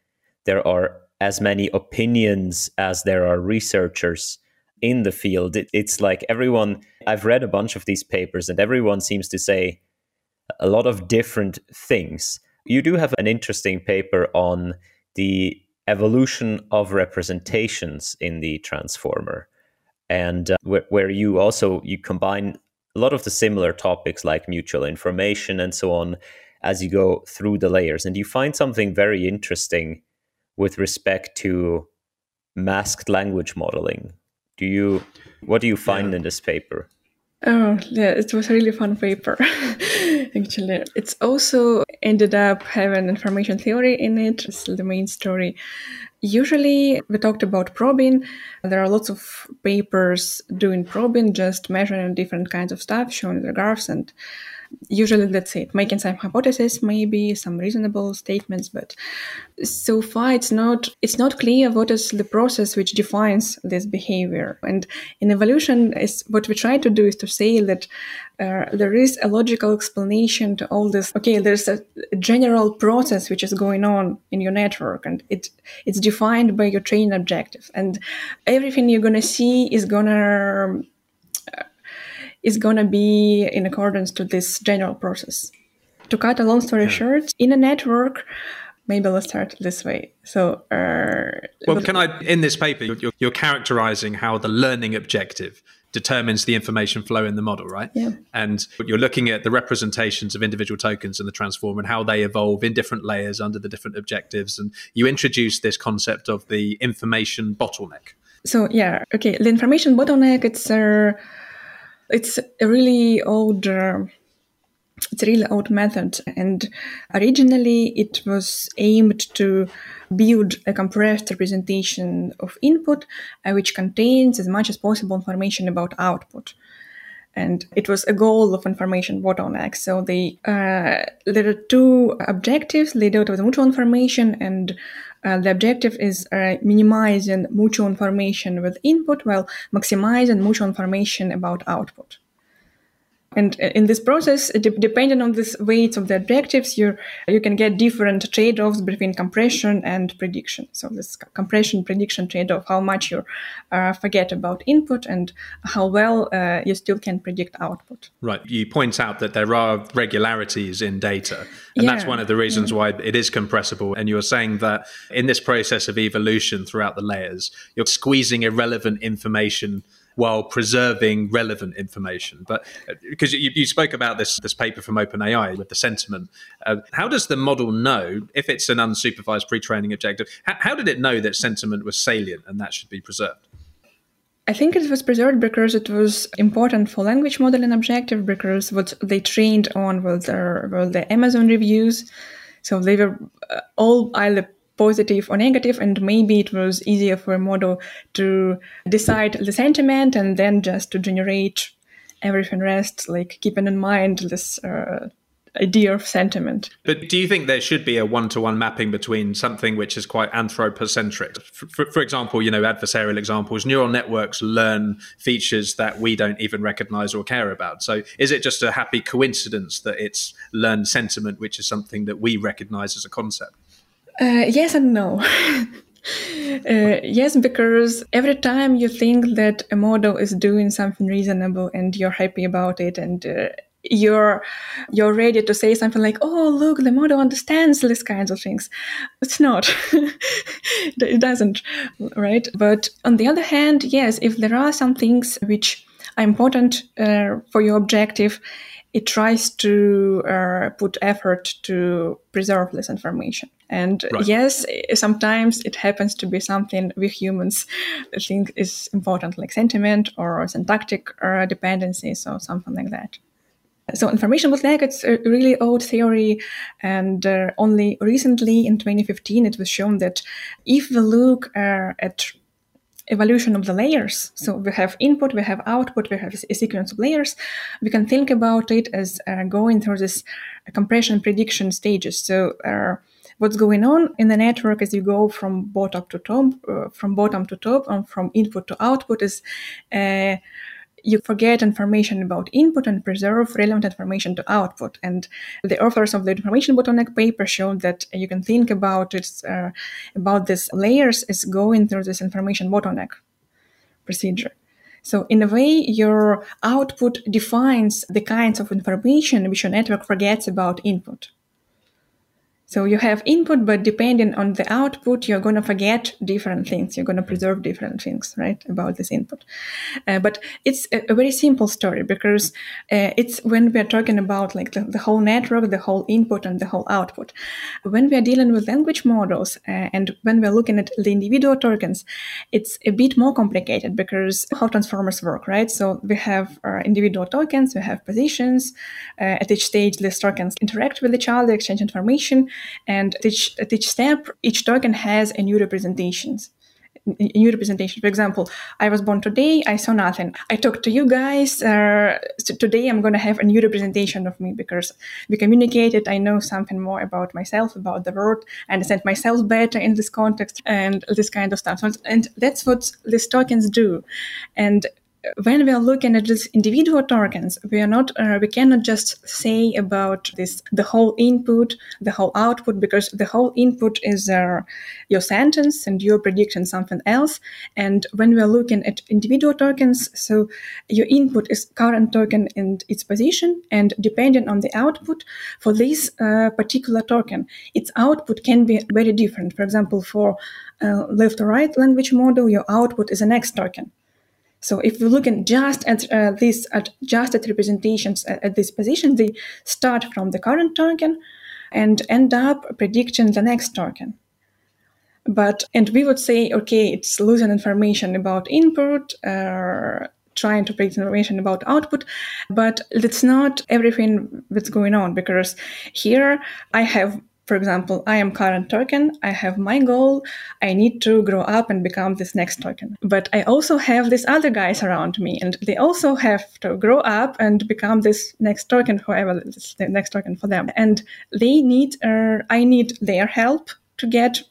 there 0.46 0.66
are 0.68 0.98
as 1.22 1.40
many 1.40 1.70
opinions 1.74 2.70
as 2.78 3.04
there 3.04 3.28
are 3.28 3.40
researchers 3.40 4.40
in 4.82 5.04
the 5.04 5.12
field. 5.12 5.56
It, 5.56 5.70
it's 5.72 6.02
like 6.02 6.26
everyone, 6.28 6.82
I've 7.08 7.26
read 7.26 7.44
a 7.44 7.48
bunch 7.48 7.76
of 7.76 7.86
these 7.86 8.04
papers, 8.04 8.50
and 8.50 8.60
everyone 8.60 9.02
seems 9.02 9.28
to 9.30 9.40
say 9.40 9.82
a 10.60 10.68
lot 10.68 10.88
of 10.88 11.08
different 11.08 11.60
things. 11.74 12.40
You 12.66 12.82
do 12.82 12.96
have 12.96 13.14
an 13.18 13.28
interesting 13.28 13.80
paper 13.80 14.30
on 14.34 14.74
the 15.16 15.58
evolution 15.88 16.60
of 16.72 16.94
representations 16.94 18.16
in 18.20 18.40
the 18.40 18.60
transformer 18.60 19.48
and 20.10 20.52
uh, 20.52 20.58
where, 20.64 20.86
where 20.90 21.10
you 21.10 21.40
also 21.40 21.82
you 21.84 21.98
combine 21.98 22.58
a 22.96 23.00
lot 23.00 23.14
of 23.14 23.24
the 23.24 23.30
similar 23.30 23.74
topics 23.74 24.24
like 24.24 24.48
mutual 24.48 24.84
information 24.86 25.60
and 25.60 25.74
so 25.74 25.92
on 25.92 26.16
as 26.62 26.82
you 26.82 26.90
go 26.90 27.24
through 27.28 27.58
the 27.58 27.70
layers 27.70 28.06
and 28.06 28.16
you 28.16 28.24
find 28.24 28.56
something 28.56 28.94
very 28.94 29.28
interesting 29.28 30.02
with 30.56 30.78
respect 30.78 31.36
to 31.36 31.88
masked 32.56 33.10
language 33.10 33.56
modeling 33.56 34.14
do 34.58 34.66
you 34.66 35.04
what 35.42 35.60
do 35.60 35.68
you 35.68 35.76
find 35.76 36.12
yeah. 36.12 36.18
in 36.18 36.22
this 36.22 36.40
paper 36.40 36.88
Oh, 37.46 37.78
yeah, 37.90 38.12
it 38.12 38.34
was 38.34 38.50
a 38.50 38.54
really 38.54 38.72
fun 38.72 38.96
paper. 38.96 39.38
Actually, 40.36 40.84
it's 40.96 41.16
also 41.22 41.84
ended 42.02 42.34
up 42.34 42.64
having 42.64 43.08
information 43.08 43.60
theory 43.60 43.94
in 44.00 44.18
it. 44.18 44.46
It's 44.46 44.64
the 44.64 44.84
main 44.84 45.06
story. 45.06 45.56
Usually, 46.22 47.02
we 47.08 47.18
talked 47.20 47.44
about 47.44 47.76
probing. 47.76 48.24
There 48.64 48.82
are 48.82 48.90
lots 48.90 49.10
of 49.10 49.48
papers 49.64 50.42
doing 50.58 50.86
probing, 50.86 51.34
just 51.34 51.70
measuring 51.70 52.16
different 52.16 52.50
kinds 52.50 52.72
of 52.72 52.82
stuff, 52.82 53.14
showing 53.14 53.42
the 53.44 53.54
graphs 53.54 53.90
and 53.90 54.12
usually 54.90 55.28
let's 55.28 55.52
say 55.52 55.70
making 55.74 56.00
some 56.00 56.16
hypotheses 56.16 56.84
maybe 56.84 57.36
some 57.36 57.58
reasonable 57.58 58.14
statements 58.14 58.70
but 58.70 58.96
so 59.64 60.02
far 60.02 60.34
it's 60.34 60.52
not 60.52 60.90
it's 61.02 61.18
not 61.18 61.40
clear 61.40 61.70
what 61.72 61.92
is 61.92 62.10
the 62.10 62.24
process 62.24 62.76
which 62.76 62.94
defines 62.94 63.60
this 63.64 63.86
behavior. 63.86 64.60
And 64.64 64.88
in 65.22 65.32
evolution 65.32 65.94
is 65.94 66.24
what 66.28 66.48
we 66.48 66.56
try 66.56 66.78
to 66.78 66.90
do 66.90 67.06
is 67.06 67.16
to 67.18 67.28
say 67.28 67.60
that 67.60 67.88
uh, 68.40 68.66
there 68.74 68.94
is 68.94 69.20
a 69.22 69.28
logical 69.28 69.74
explanation 69.74 70.56
to 70.58 70.66
all 70.68 70.90
this. 70.90 71.16
Okay 71.16 71.40
there's 71.40 71.68
a 71.68 71.82
general 72.20 72.74
process 72.74 73.30
which 73.30 73.44
is 73.44 73.54
going 73.54 73.84
on 73.84 74.18
in 74.32 74.42
your 74.42 74.52
network 74.52 75.06
and 75.06 75.24
it 75.30 75.50
it's 75.86 76.00
defined 76.00 76.58
by 76.58 76.66
your 76.66 76.82
training 76.82 77.14
objectives. 77.14 77.70
And 77.74 78.00
everything 78.48 78.90
you're 78.90 79.02
going 79.02 79.14
to 79.14 79.22
see 79.22 79.68
is 79.74 79.86
going 79.86 80.08
to 80.08 80.84
is 82.44 82.58
going 82.58 82.76
to 82.76 82.84
be 82.84 83.50
in 83.52 83.66
accordance 83.66 84.12
to 84.12 84.24
this 84.24 84.60
general 84.60 84.96
process. 84.96 85.52
To 86.10 86.18
cut 86.18 86.40
a 86.40 86.44
long 86.44 86.62
story 86.62 86.84
yeah. 86.84 86.90
short, 86.90 87.34
in 87.40 87.52
a 87.52 87.58
network, 87.58 88.26
maybe 88.88 89.10
let's 89.10 89.28
start 89.28 89.56
this 89.60 89.84
way. 89.86 90.12
So, 90.24 90.62
uh, 90.70 91.48
well, 91.68 91.82
can 91.82 91.96
I, 91.96 92.20
in 92.20 92.42
this 92.42 92.56
paper, 92.56 92.84
you're, 92.84 93.12
you're, 93.20 93.32
characterizing 93.32 94.14
how 94.14 94.38
the 94.38 94.50
learning 94.50 94.96
objective 94.96 95.64
determines 95.92 96.46
the 96.46 96.56
information 96.56 97.04
flow 97.04 97.26
in 97.26 97.36
the 97.36 97.42
model, 97.42 97.68
right? 97.68 97.92
Yeah. 97.94 98.12
And 98.34 98.66
you're 98.86 98.98
looking 98.98 99.30
at 99.30 99.44
the 99.44 99.52
representations 99.52 100.36
of 100.36 100.44
individual 100.44 100.78
tokens 100.78 101.20
in 101.20 101.26
the 101.26 101.32
transform 101.32 101.78
and 101.78 101.88
how 101.88 102.04
they 102.04 102.24
evolve 102.24 102.64
in 102.64 102.74
different 102.74 103.06
layers 103.06 103.40
under 103.40 103.60
the 103.60 103.70
different 103.70 103.96
objectives. 103.96 104.58
And 104.60 104.74
you 104.96 105.08
introduce 105.08 105.60
this 105.60 105.78
concept 105.78 106.30
of 106.30 106.48
the 106.48 106.74
information 106.82 107.56
bottleneck. 107.56 108.14
So, 108.46 108.68
yeah, 108.72 109.04
okay. 109.14 109.38
The 109.38 109.48
information 109.48 109.96
bottleneck, 109.96 110.44
it's 110.44 110.70
uh, 110.70 111.14
it's 112.10 112.40
a 112.62 112.68
really 112.68 113.22
old. 113.22 113.68
Uh, 113.68 114.06
it's 115.12 115.24
a 115.24 115.26
really 115.26 115.46
old 115.48 115.70
method, 115.70 116.20
and 116.38 116.70
originally 117.14 117.88
it 118.00 118.22
was 118.26 118.70
aimed 118.78 119.34
to 119.36 119.68
build 120.16 120.56
a 120.68 120.74
compressed 120.74 121.30
representation 121.30 122.32
of 122.40 122.58
input, 122.62 123.06
uh, 123.44 123.52
which 123.52 123.74
contains 123.74 124.40
as 124.40 124.48
much 124.48 124.70
as 124.70 124.78
possible 124.78 125.16
information 125.16 125.68
about 125.68 125.94
output 125.98 126.54
and 127.36 127.66
it 127.76 127.90
was 127.90 128.04
a 128.06 128.14
goal 128.14 128.54
of 128.54 128.66
information 128.66 129.22
bottleneck. 129.22 129.76
So 129.76 130.02
they 130.02 130.38
uh, 130.46 131.04
there 131.26 131.48
are 131.48 131.54
two 131.54 132.16
objectives 132.28 132.96
laid 132.96 133.16
out 133.16 133.30
with 133.30 133.42
mutual 133.42 133.66
information, 133.66 134.38
and 134.40 134.76
uh, 135.26 135.38
the 135.38 135.52
objective 135.52 135.96
is 136.00 136.28
uh, 136.32 136.56
minimizing 136.62 137.48
mutual 137.50 137.88
information 137.88 138.62
with 138.62 138.78
input 138.84 139.26
while 139.26 139.48
maximizing 139.74 140.40
mutual 140.40 140.68
information 140.68 141.32
about 141.32 141.64
output. 141.68 142.18
And 143.36 143.56
in 143.60 143.88
this 143.88 144.00
process, 144.00 144.52
depending 144.52 145.22
on 145.22 145.34
this 145.34 145.56
weights 145.60 145.98
of 145.98 146.08
the 146.08 146.16
objectives, 146.16 146.78
you 146.78 146.98
you 147.28 147.42
can 147.42 147.56
get 147.56 147.78
different 147.78 148.32
trade-offs 148.32 148.82
between 148.82 149.14
compression 149.14 149.82
and 149.84 150.18
prediction. 150.20 150.68
So 150.72 150.90
this 150.90 151.16
compression 151.16 151.84
prediction 151.84 152.28
trade-off, 152.28 152.66
how 152.68 152.82
much 152.82 153.12
you 153.12 153.26
uh, 153.72 153.94
forget 153.94 154.32
about 154.32 154.64
input 154.66 155.06
and 155.06 155.32
how 155.64 155.88
well 155.88 156.30
uh, 156.32 156.62
you 156.66 156.76
still 156.76 157.00
can 157.00 157.20
predict 157.20 157.56
output. 157.60 158.10
Right. 158.22 158.42
You 158.46 158.66
point 158.66 159.00
out 159.00 159.20
that 159.20 159.34
there 159.34 159.54
are 159.56 159.86
regularities 159.94 160.82
in 160.82 161.00
data, 161.00 161.48
and 161.76 161.86
yeah. 161.86 161.92
that's 161.92 162.06
one 162.06 162.20
of 162.20 162.28
the 162.28 162.36
reasons 162.36 162.72
yeah. 162.72 162.78
why 162.78 162.90
it 162.90 163.16
is 163.16 163.30
compressible. 163.30 163.94
And 163.96 164.08
you're 164.10 164.22
saying 164.22 164.60
that 164.60 164.88
in 165.12 165.26
this 165.26 165.40
process 165.40 165.88
of 165.88 165.98
evolution 165.98 166.66
throughout 166.66 166.96
the 166.96 167.02
layers, 167.02 167.52
you're 167.76 167.86
squeezing 167.86 168.44
irrelevant 168.44 169.02
information 169.02 169.84
while 170.16 170.44
preserving 170.44 171.32
relevant 171.32 171.76
information. 171.76 172.46
But 172.48 172.66
because 173.10 173.34
uh, 173.34 173.38
you, 173.38 173.52
you, 173.54 173.66
spoke 173.66 173.94
about 173.94 174.18
this 174.18 174.38
this 174.38 174.54
paper 174.54 174.82
from 174.82 174.96
OpenAI 174.96 175.58
with 175.58 175.70
the 175.70 175.76
sentiment, 175.76 176.30
uh, 176.66 176.78
how 176.92 177.08
does 177.08 177.28
the 177.28 177.36
model 177.36 177.72
know 177.72 178.28
if 178.34 178.50
it's 178.50 178.70
an 178.70 178.78
unsupervised 178.78 179.48
pre-training 179.48 179.94
objective? 179.94 180.28
How, 180.44 180.56
how 180.60 180.76
did 180.76 180.88
it 180.88 181.00
know 181.00 181.20
that 181.20 181.36
sentiment 181.36 181.86
was 181.86 181.98
salient 181.98 182.44
and 182.48 182.60
that 182.60 182.74
should 182.74 182.90
be 182.90 183.02
preserved? 183.02 183.48
I 184.46 184.54
think 184.54 184.76
it 184.76 184.90
was 184.90 185.02
preserved 185.02 185.40
because 185.40 185.74
it 185.74 185.90
was 185.90 186.28
important 186.38 186.90
for 186.90 187.06
language 187.06 187.40
modeling 187.40 187.72
objective 187.72 188.26
because 188.26 188.74
what 188.74 188.94
they 189.02 189.22
trained 189.22 189.70
on 189.74 190.04
was 190.04 190.26
their, 190.26 190.68
were 190.70 190.86
the 190.86 191.12
Amazon 191.12 191.48
reviews. 191.48 192.12
So 192.62 192.80
they 192.80 192.98
were 192.98 193.18
uh, 193.50 193.62
all 193.78 194.12
either 194.16 194.50
positive 194.78 195.30
or 195.30 195.38
negative, 195.38 195.80
and 195.80 196.02
maybe 196.02 196.40
it 196.40 196.54
was 196.54 196.86
easier 196.88 197.18
for 197.18 197.34
a 197.34 197.40
model 197.40 197.82
to 198.14 198.58
decide 198.88 199.34
the 199.34 199.52
sentiment 199.52 200.16
and 200.16 200.38
then 200.38 200.62
just 200.62 200.92
to 200.92 201.00
generate 201.00 201.72
everything 202.22 202.60
rest, 202.60 203.10
like 203.10 203.38
keeping 203.42 203.68
in 203.68 203.78
mind 203.78 204.20
this 204.20 204.64
uh, 204.64 205.10
idea 205.62 205.94
of 205.94 206.06
sentiment. 206.06 206.70
But 206.84 207.10
do 207.10 207.18
you 207.18 207.28
think 207.28 207.46
there 207.48 207.62
should 207.62 207.86
be 207.86 207.98
a 207.98 208.06
one-to-one 208.06 208.58
mapping 208.58 208.90
between 208.90 209.36
something 209.36 209.76
which 209.76 209.98
is 209.98 210.06
quite 210.06 210.34
anthropocentric? 210.34 211.40
For, 211.42 211.68
for, 211.68 211.92
for, 211.92 212.02
example, 212.02 212.42
you 212.42 212.50
know, 212.50 212.64
adversarial 212.64 213.18
examples, 213.18 213.66
neural 213.66 213.88
networks 213.88 214.42
learn 214.42 214.98
features 215.20 215.76
that 215.76 216.00
we 216.00 216.16
don't 216.16 216.40
even 216.40 216.62
recognize 216.62 217.14
or 217.14 217.24
care 217.24 217.52
about. 217.52 217.84
So 217.84 218.02
is 218.18 218.32
it 218.32 218.42
just 218.42 218.64
a 218.64 218.72
happy 218.72 219.02
coincidence 219.02 219.82
that 219.82 220.00
it's 220.00 220.34
learned 220.54 220.88
sentiment, 220.88 221.40
which 221.40 221.60
is 221.60 221.68
something 221.68 222.06
that 222.06 222.20
we 222.20 222.38
recognize 222.38 222.98
as 222.98 223.06
a 223.06 223.10
concept? 223.10 223.56
Uh, 224.22 224.46
yes 224.48 224.76
and 224.76 224.94
no. 224.94 225.24
Uh, 226.70 227.00
yes, 227.02 227.38
because 227.38 228.04
every 228.12 228.36
time 228.36 228.76
you 228.76 228.90
think 228.90 229.36
that 229.36 229.64
a 229.72 229.76
model 229.76 230.18
is 230.18 230.32
doing 230.32 230.70
something 230.70 231.08
reasonable 231.08 231.72
and 231.74 231.96
you're 231.96 232.10
happy 232.10 232.44
about 232.44 232.82
it 232.82 232.98
and 232.98 233.26
uh, 233.26 233.48
you're 233.84 234.44
you're 234.92 235.14
ready 235.14 235.42
to 235.42 235.54
say 235.54 235.74
something 235.74 236.02
like 236.02 236.18
oh 236.22 236.50
look 236.50 236.80
the 236.80 236.92
model 236.92 237.20
understands 237.20 237.80
these 237.80 238.04
kinds 238.04 238.32
of 238.32 238.42
things. 238.42 238.70
It's 239.22 239.40
not. 239.40 239.74
It 240.98 241.22
doesn't 241.22 241.62
right? 242.18 242.48
But 242.56 242.90
on 243.06 243.16
the 243.18 243.28
other 243.28 243.42
hand 243.44 243.86
yes 243.86 244.20
if 244.22 244.38
there 244.38 244.56
are 244.56 244.74
some 244.74 244.96
things 244.96 245.38
which 245.44 245.86
are 246.18 246.24
important 246.24 246.84
uh, 247.00 247.40
for 247.52 247.62
your 247.62 247.78
objective 247.78 248.42
it 248.94 249.08
tries 249.08 249.50
to 249.50 250.24
uh, 250.28 250.70
put 250.78 250.98
effort 251.02 251.56
to 251.64 252.20
preserve 252.32 252.72
this 252.72 252.90
information. 252.90 253.50
And 253.70 254.06
right. 254.14 254.26
yes, 254.26 254.66
sometimes 254.94 255.62
it 255.62 255.76
happens 255.76 256.14
to 256.16 256.28
be 256.28 256.40
something 256.40 256.92
we 256.96 257.08
humans 257.08 257.66
think 258.22 258.54
is 258.56 258.88
important, 258.94 259.38
like 259.38 259.52
sentiment 259.52 260.12
or 260.18 260.48
syntactic 260.48 261.10
uh, 261.24 261.48
dependencies 261.48 262.28
or 262.28 262.40
something 262.40 262.76
like 262.76 262.92
that. 262.92 263.18
So 263.96 264.10
information 264.10 264.52
bottleneck, 264.52 264.82
it's 264.82 265.04
a 265.04 265.18
really 265.26 265.60
old 265.60 265.84
theory, 265.84 266.40
and 266.82 267.26
uh, 267.26 267.52
only 267.58 267.98
recently 268.00 268.66
in 268.66 268.78
2015 268.78 269.46
it 269.46 269.58
was 269.58 269.68
shown 269.68 269.98
that 269.98 270.22
if 270.66 270.90
we 270.90 271.00
look 271.00 271.52
uh, 271.56 271.94
at 272.00 272.32
evolution 273.10 273.56
of 273.56 273.66
the 273.66 273.74
layers. 273.74 274.32
So 274.36 274.56
we 274.56 274.72
have 274.72 274.96
input, 275.00 275.34
we 275.34 275.44
have 275.44 275.62
output, 275.66 276.10
we 276.10 276.18
have 276.18 276.34
a 276.50 276.56
sequence 276.56 276.92
of 276.92 277.00
layers. 277.00 277.36
We 277.82 277.90
can 277.90 278.08
think 278.08 278.30
about 278.30 278.72
it 278.72 278.88
as 278.94 279.20
uh, 279.28 279.44
going 279.44 279.82
through 279.82 279.98
this 279.98 280.24
compression 280.74 281.20
prediction 281.20 281.72
stages. 281.72 282.20
So 282.20 282.54
uh, 282.64 282.96
what's 283.40 283.58
going 283.58 283.84
on 283.84 284.14
in 284.18 284.30
the 284.30 284.38
network 284.38 284.82
as 284.82 284.94
you 284.94 285.02
go 285.02 285.28
from 285.28 285.66
bottom 285.66 286.06
to 286.10 286.20
top, 286.20 286.54
uh, 286.68 286.90
from 286.90 287.16
bottom 287.16 287.46
to 287.48 287.58
top, 287.58 287.88
and 287.90 288.08
from 288.08 288.32
input 288.34 288.68
to 288.68 288.84
output 288.84 289.22
is 289.22 289.42
uh, 289.92 290.38
you 291.04 291.20
forget 291.24 291.62
information 291.62 292.24
about 292.24 292.50
input 292.54 292.88
and 292.88 293.04
preserve 293.04 293.56
relevant 293.56 293.86
information 293.86 294.36
to 294.36 294.52
output. 294.52 294.98
And 295.04 295.28
the 295.64 295.82
authors 295.84 296.14
of 296.14 296.26
the 296.26 296.32
information 296.32 296.76
bottleneck 296.76 297.16
paper 297.16 297.46
showed 297.46 297.82
that 297.82 298.06
you 298.14 298.28
can 298.28 298.42
think 298.42 298.72
about 298.72 299.14
it 299.14 299.30
uh, 299.48 299.70
about 300.16 300.48
these 300.48 300.70
layers 300.74 301.24
as 301.24 301.46
going 301.46 301.88
through 301.88 302.06
this 302.06 302.22
information 302.22 302.70
bottleneck 302.70 303.10
procedure. 304.06 304.52
So 305.02 305.26
in 305.30 305.44
a 305.44 305.48
way, 305.48 305.84
your 305.86 306.46
output 306.64 307.20
defines 307.30 308.06
the 308.08 308.22
kinds 308.22 308.62
of 308.62 308.72
information 308.72 309.50
which 309.50 309.64
your 309.64 309.72
network 309.72 310.06
forgets 310.06 310.48
about 310.48 310.80
input. 310.86 311.30
So 312.74 312.86
you 312.86 312.98
have 312.98 313.22
input, 313.28 313.68
but 313.68 313.84
depending 313.84 314.34
on 314.34 314.54
the 314.54 314.66
output, 314.74 315.28
you're 315.28 315.40
going 315.40 315.54
to 315.54 315.62
forget 315.62 316.16
different 316.26 316.68
things. 316.68 316.98
You're 316.98 317.06
going 317.06 317.18
to 317.18 317.30
preserve 317.32 317.62
different 317.62 318.02
things, 318.02 318.34
right, 318.36 318.60
about 318.68 318.98
this 318.98 319.12
input. 319.12 319.46
Uh, 320.08 320.18
but 320.18 320.40
it's 320.66 320.88
a, 320.92 321.12
a, 321.12 321.14
very 321.14 321.30
simple 321.32 321.68
story 321.68 322.02
because 322.02 322.52
uh, 322.92 323.12
it's 323.16 323.38
when 323.44 323.72
we're 323.72 323.84
talking 323.84 324.18
about 324.18 324.56
like 324.56 324.72
the, 324.72 324.82
the, 324.86 324.98
whole 324.98 325.20
network, 325.20 325.70
the 325.70 325.78
whole 325.78 326.04
input 326.10 326.48
and 326.48 326.60
the 326.60 326.66
whole 326.66 326.88
output. 326.90 327.32
When 327.84 328.10
we're 328.10 328.24
dealing 328.24 328.52
with 328.52 328.68
language 328.68 329.06
models 329.06 329.56
uh, 329.68 329.90
and 329.94 330.16
when 330.24 330.42
we're 330.42 330.50
looking 330.50 330.80
at 330.80 330.90
the 330.98 331.12
individual 331.12 331.56
tokens, 331.56 332.06
it's 332.52 332.80
a 332.88 332.90
bit 332.90 333.16
more 333.18 333.36
complicated 333.36 333.96
because 333.96 334.48
how 334.52 334.66
transformers 334.66 335.22
work, 335.22 335.48
right? 335.48 335.70
So 335.70 336.00
we 336.02 336.16
have 336.16 336.60
our 336.64 336.82
individual 336.82 337.28
tokens, 337.28 337.76
we 337.76 337.82
have 337.82 338.04
positions. 338.04 338.74
Uh, 339.22 339.38
at 339.42 339.52
each 339.52 339.64
stage, 339.64 339.98
these 339.98 340.18
tokens 340.18 340.56
interact 340.60 341.04
with 341.04 341.14
each 341.14 341.30
other, 341.30 341.54
exchange 341.54 341.80
information 341.80 342.50
and 342.88 343.16
each, 343.24 343.56
at 343.60 343.74
each 343.74 343.90
step, 343.90 344.28
each 344.42 344.66
token 344.66 344.94
has 344.94 345.32
a 345.32 345.42
new 345.42 345.58
representations. 345.60 346.52
new 347.20 347.52
representation. 347.52 348.02
For 348.02 348.08
example, 348.08 348.50
I 348.80 348.90
was 348.90 349.02
born 349.02 349.20
today, 349.22 349.62
I 349.68 349.76
saw 349.76 349.94
nothing. 349.94 350.36
I 350.50 350.56
talked 350.56 350.84
to 350.84 350.92
you 350.92 351.06
guys. 351.06 351.62
Uh, 351.62 352.20
so 352.40 352.56
today 352.56 352.88
I'm 352.88 353.02
going 353.02 353.14
to 353.14 353.20
have 353.20 353.40
a 353.40 353.44
new 353.44 353.62
representation 353.62 354.26
of 354.26 354.40
me 354.40 354.54
because 354.54 354.94
we 355.30 355.38
communicated. 355.38 356.08
I 356.08 356.18
know 356.18 356.40
something 356.40 356.80
more 356.80 357.02
about 357.02 357.34
myself, 357.34 357.76
about 357.76 358.06
the 358.06 358.12
world. 358.12 358.46
and 358.68 358.72
I 358.72 358.74
understand 358.76 359.02
myself 359.04 359.48
better 359.48 359.80
in 359.80 359.96
this 359.96 360.10
context 360.10 360.62
and 360.66 361.04
this 361.10 361.30
kind 361.30 361.52
of 361.52 361.60
stuff. 361.60 361.80
So, 361.80 361.92
and 362.06 362.30
that's 362.38 362.66
what 362.66 362.92
these 363.06 363.28
tokens 363.28 363.70
do. 363.70 364.04
And 364.56 364.86
when 365.44 365.66
we 365.66 365.72
are 365.72 365.80
looking 365.80 366.16
at 366.16 366.26
these 366.26 366.48
individual 366.48 367.02
tokens, 367.02 367.58
we 367.72 367.80
are 367.80 367.88
not, 367.88 368.12
uh, 368.18 368.38
we 368.42 368.48
cannot 368.48 368.84
just 368.84 369.28
say 369.28 369.74
about 369.74 370.32
this, 370.36 370.62
the 370.72 370.84
whole 370.84 371.16
input, 371.18 371.76
the 372.02 372.12
whole 372.12 372.32
output, 372.36 372.80
because 372.80 373.10
the 373.10 373.26
whole 373.26 373.54
input 373.56 374.00
is 374.04 374.30
uh, 374.30 374.62
your 375.08 375.22
sentence 375.22 375.88
and 375.88 376.02
you're 376.02 376.20
predicting 376.20 376.66
something 376.66 377.00
else. 377.06 377.40
And 377.78 378.06
when 378.14 378.36
we 378.36 378.42
are 378.42 378.48
looking 378.48 378.86
at 378.86 379.02
individual 379.10 379.54
tokens, 379.54 380.10
so 380.14 380.50
your 380.90 381.08
input 381.10 381.48
is 381.50 381.66
current 381.76 382.12
token 382.12 382.50
and 382.58 382.84
its 382.90 383.04
position, 383.04 383.62
and 383.72 383.94
depending 384.02 384.50
on 384.50 384.60
the 384.60 384.76
output 384.76 385.24
for 385.60 385.74
this 385.74 386.12
uh, 386.20 386.50
particular 386.50 387.02
token, 387.02 387.48
its 387.74 387.92
output 387.96 388.44
can 388.44 388.66
be 388.66 388.82
very 388.92 389.14
different. 389.14 389.56
For 389.56 389.64
example, 389.64 390.02
for 390.02 390.36
uh, 390.82 391.06
left 391.08 391.40
or 391.40 391.48
right 391.48 391.76
language 391.78 392.12
model, 392.12 392.50
your 392.50 392.66
output 392.68 393.10
is 393.10 393.22
an 393.22 393.32
X 393.32 393.52
token 393.52 393.92
so 394.64 394.80
if 394.80 395.02
we 395.02 395.08
look 395.08 395.28
at 395.28 395.46
just 395.46 395.86
at 395.86 396.10
uh, 396.10 396.32
these 396.32 396.66
at 396.72 396.90
just 397.04 397.36
at 397.36 397.48
representations 397.48 398.24
at, 398.26 398.42
at 398.42 398.56
this 398.56 398.72
position, 398.72 399.18
they 399.18 399.34
start 399.66 400.06
from 400.14 400.32
the 400.32 400.40
current 400.40 400.74
token 400.76 401.20
and 401.74 402.02
end 402.08 402.34
up 402.34 402.78
predicting 402.78 403.34
the 403.34 403.42
next 403.42 403.76
token. 403.76 404.14
But 405.26 405.66
and 405.74 405.90
we 405.90 406.06
would 406.06 406.18
say, 406.18 406.50
okay, 406.52 406.94
it's 406.94 407.20
losing 407.20 407.52
information 407.52 408.16
about 408.16 408.50
input, 408.50 409.14
uh, 409.26 410.08
trying 410.36 410.64
to 410.66 410.74
predict 410.74 410.98
information 410.98 411.40
about 411.40 411.64
output, 411.68 412.06
but 412.50 412.80
it's 412.90 413.22
not 413.22 413.62
everything 413.68 414.44
that's 414.50 414.70
going 414.70 414.94
on 414.94 415.14
because 415.14 415.58
here 415.92 416.42
I 416.74 416.84
have 416.84 417.20
for 417.46 417.56
example, 417.56 418.04
I 418.08 418.18
am 418.18 418.32
current 418.32 418.70
token. 418.70 419.12
I 419.22 419.32
have 419.32 419.58
my 419.58 419.80
goal. 419.80 420.24
I 420.62 420.74
need 420.74 421.02
to 421.02 421.24
grow 421.24 421.42
up 421.42 421.70
and 421.70 421.84
become 421.84 422.16
this 422.16 422.36
next 422.36 422.62
token. 422.62 422.96
But 423.02 423.30
I 423.34 423.44
also 423.44 423.78
have 423.78 424.10
these 424.10 424.26
other 424.26 424.50
guys 424.50 424.82
around 424.82 425.20
me, 425.20 425.40
and 425.42 425.58
they 425.62 425.76
also 425.76 426.16
have 426.16 426.60
to 426.62 426.78
grow 426.78 427.00
up 427.00 427.36
and 427.40 427.68
become 427.68 428.02
this 428.02 428.34
next 428.40 428.70
token, 428.70 428.98
whoever 428.98 429.42
is 429.46 429.76
the 429.78 429.90
next 429.90 430.12
token 430.12 430.38
for 430.38 430.48
them. 430.48 430.70
And 430.76 431.04
they 431.38 431.62
need, 431.62 431.96
uh, 432.04 432.40
I 432.50 432.64
need 432.64 432.98
their 433.02 433.26
help 433.26 433.70
to 433.98 434.08
get 434.08 434.42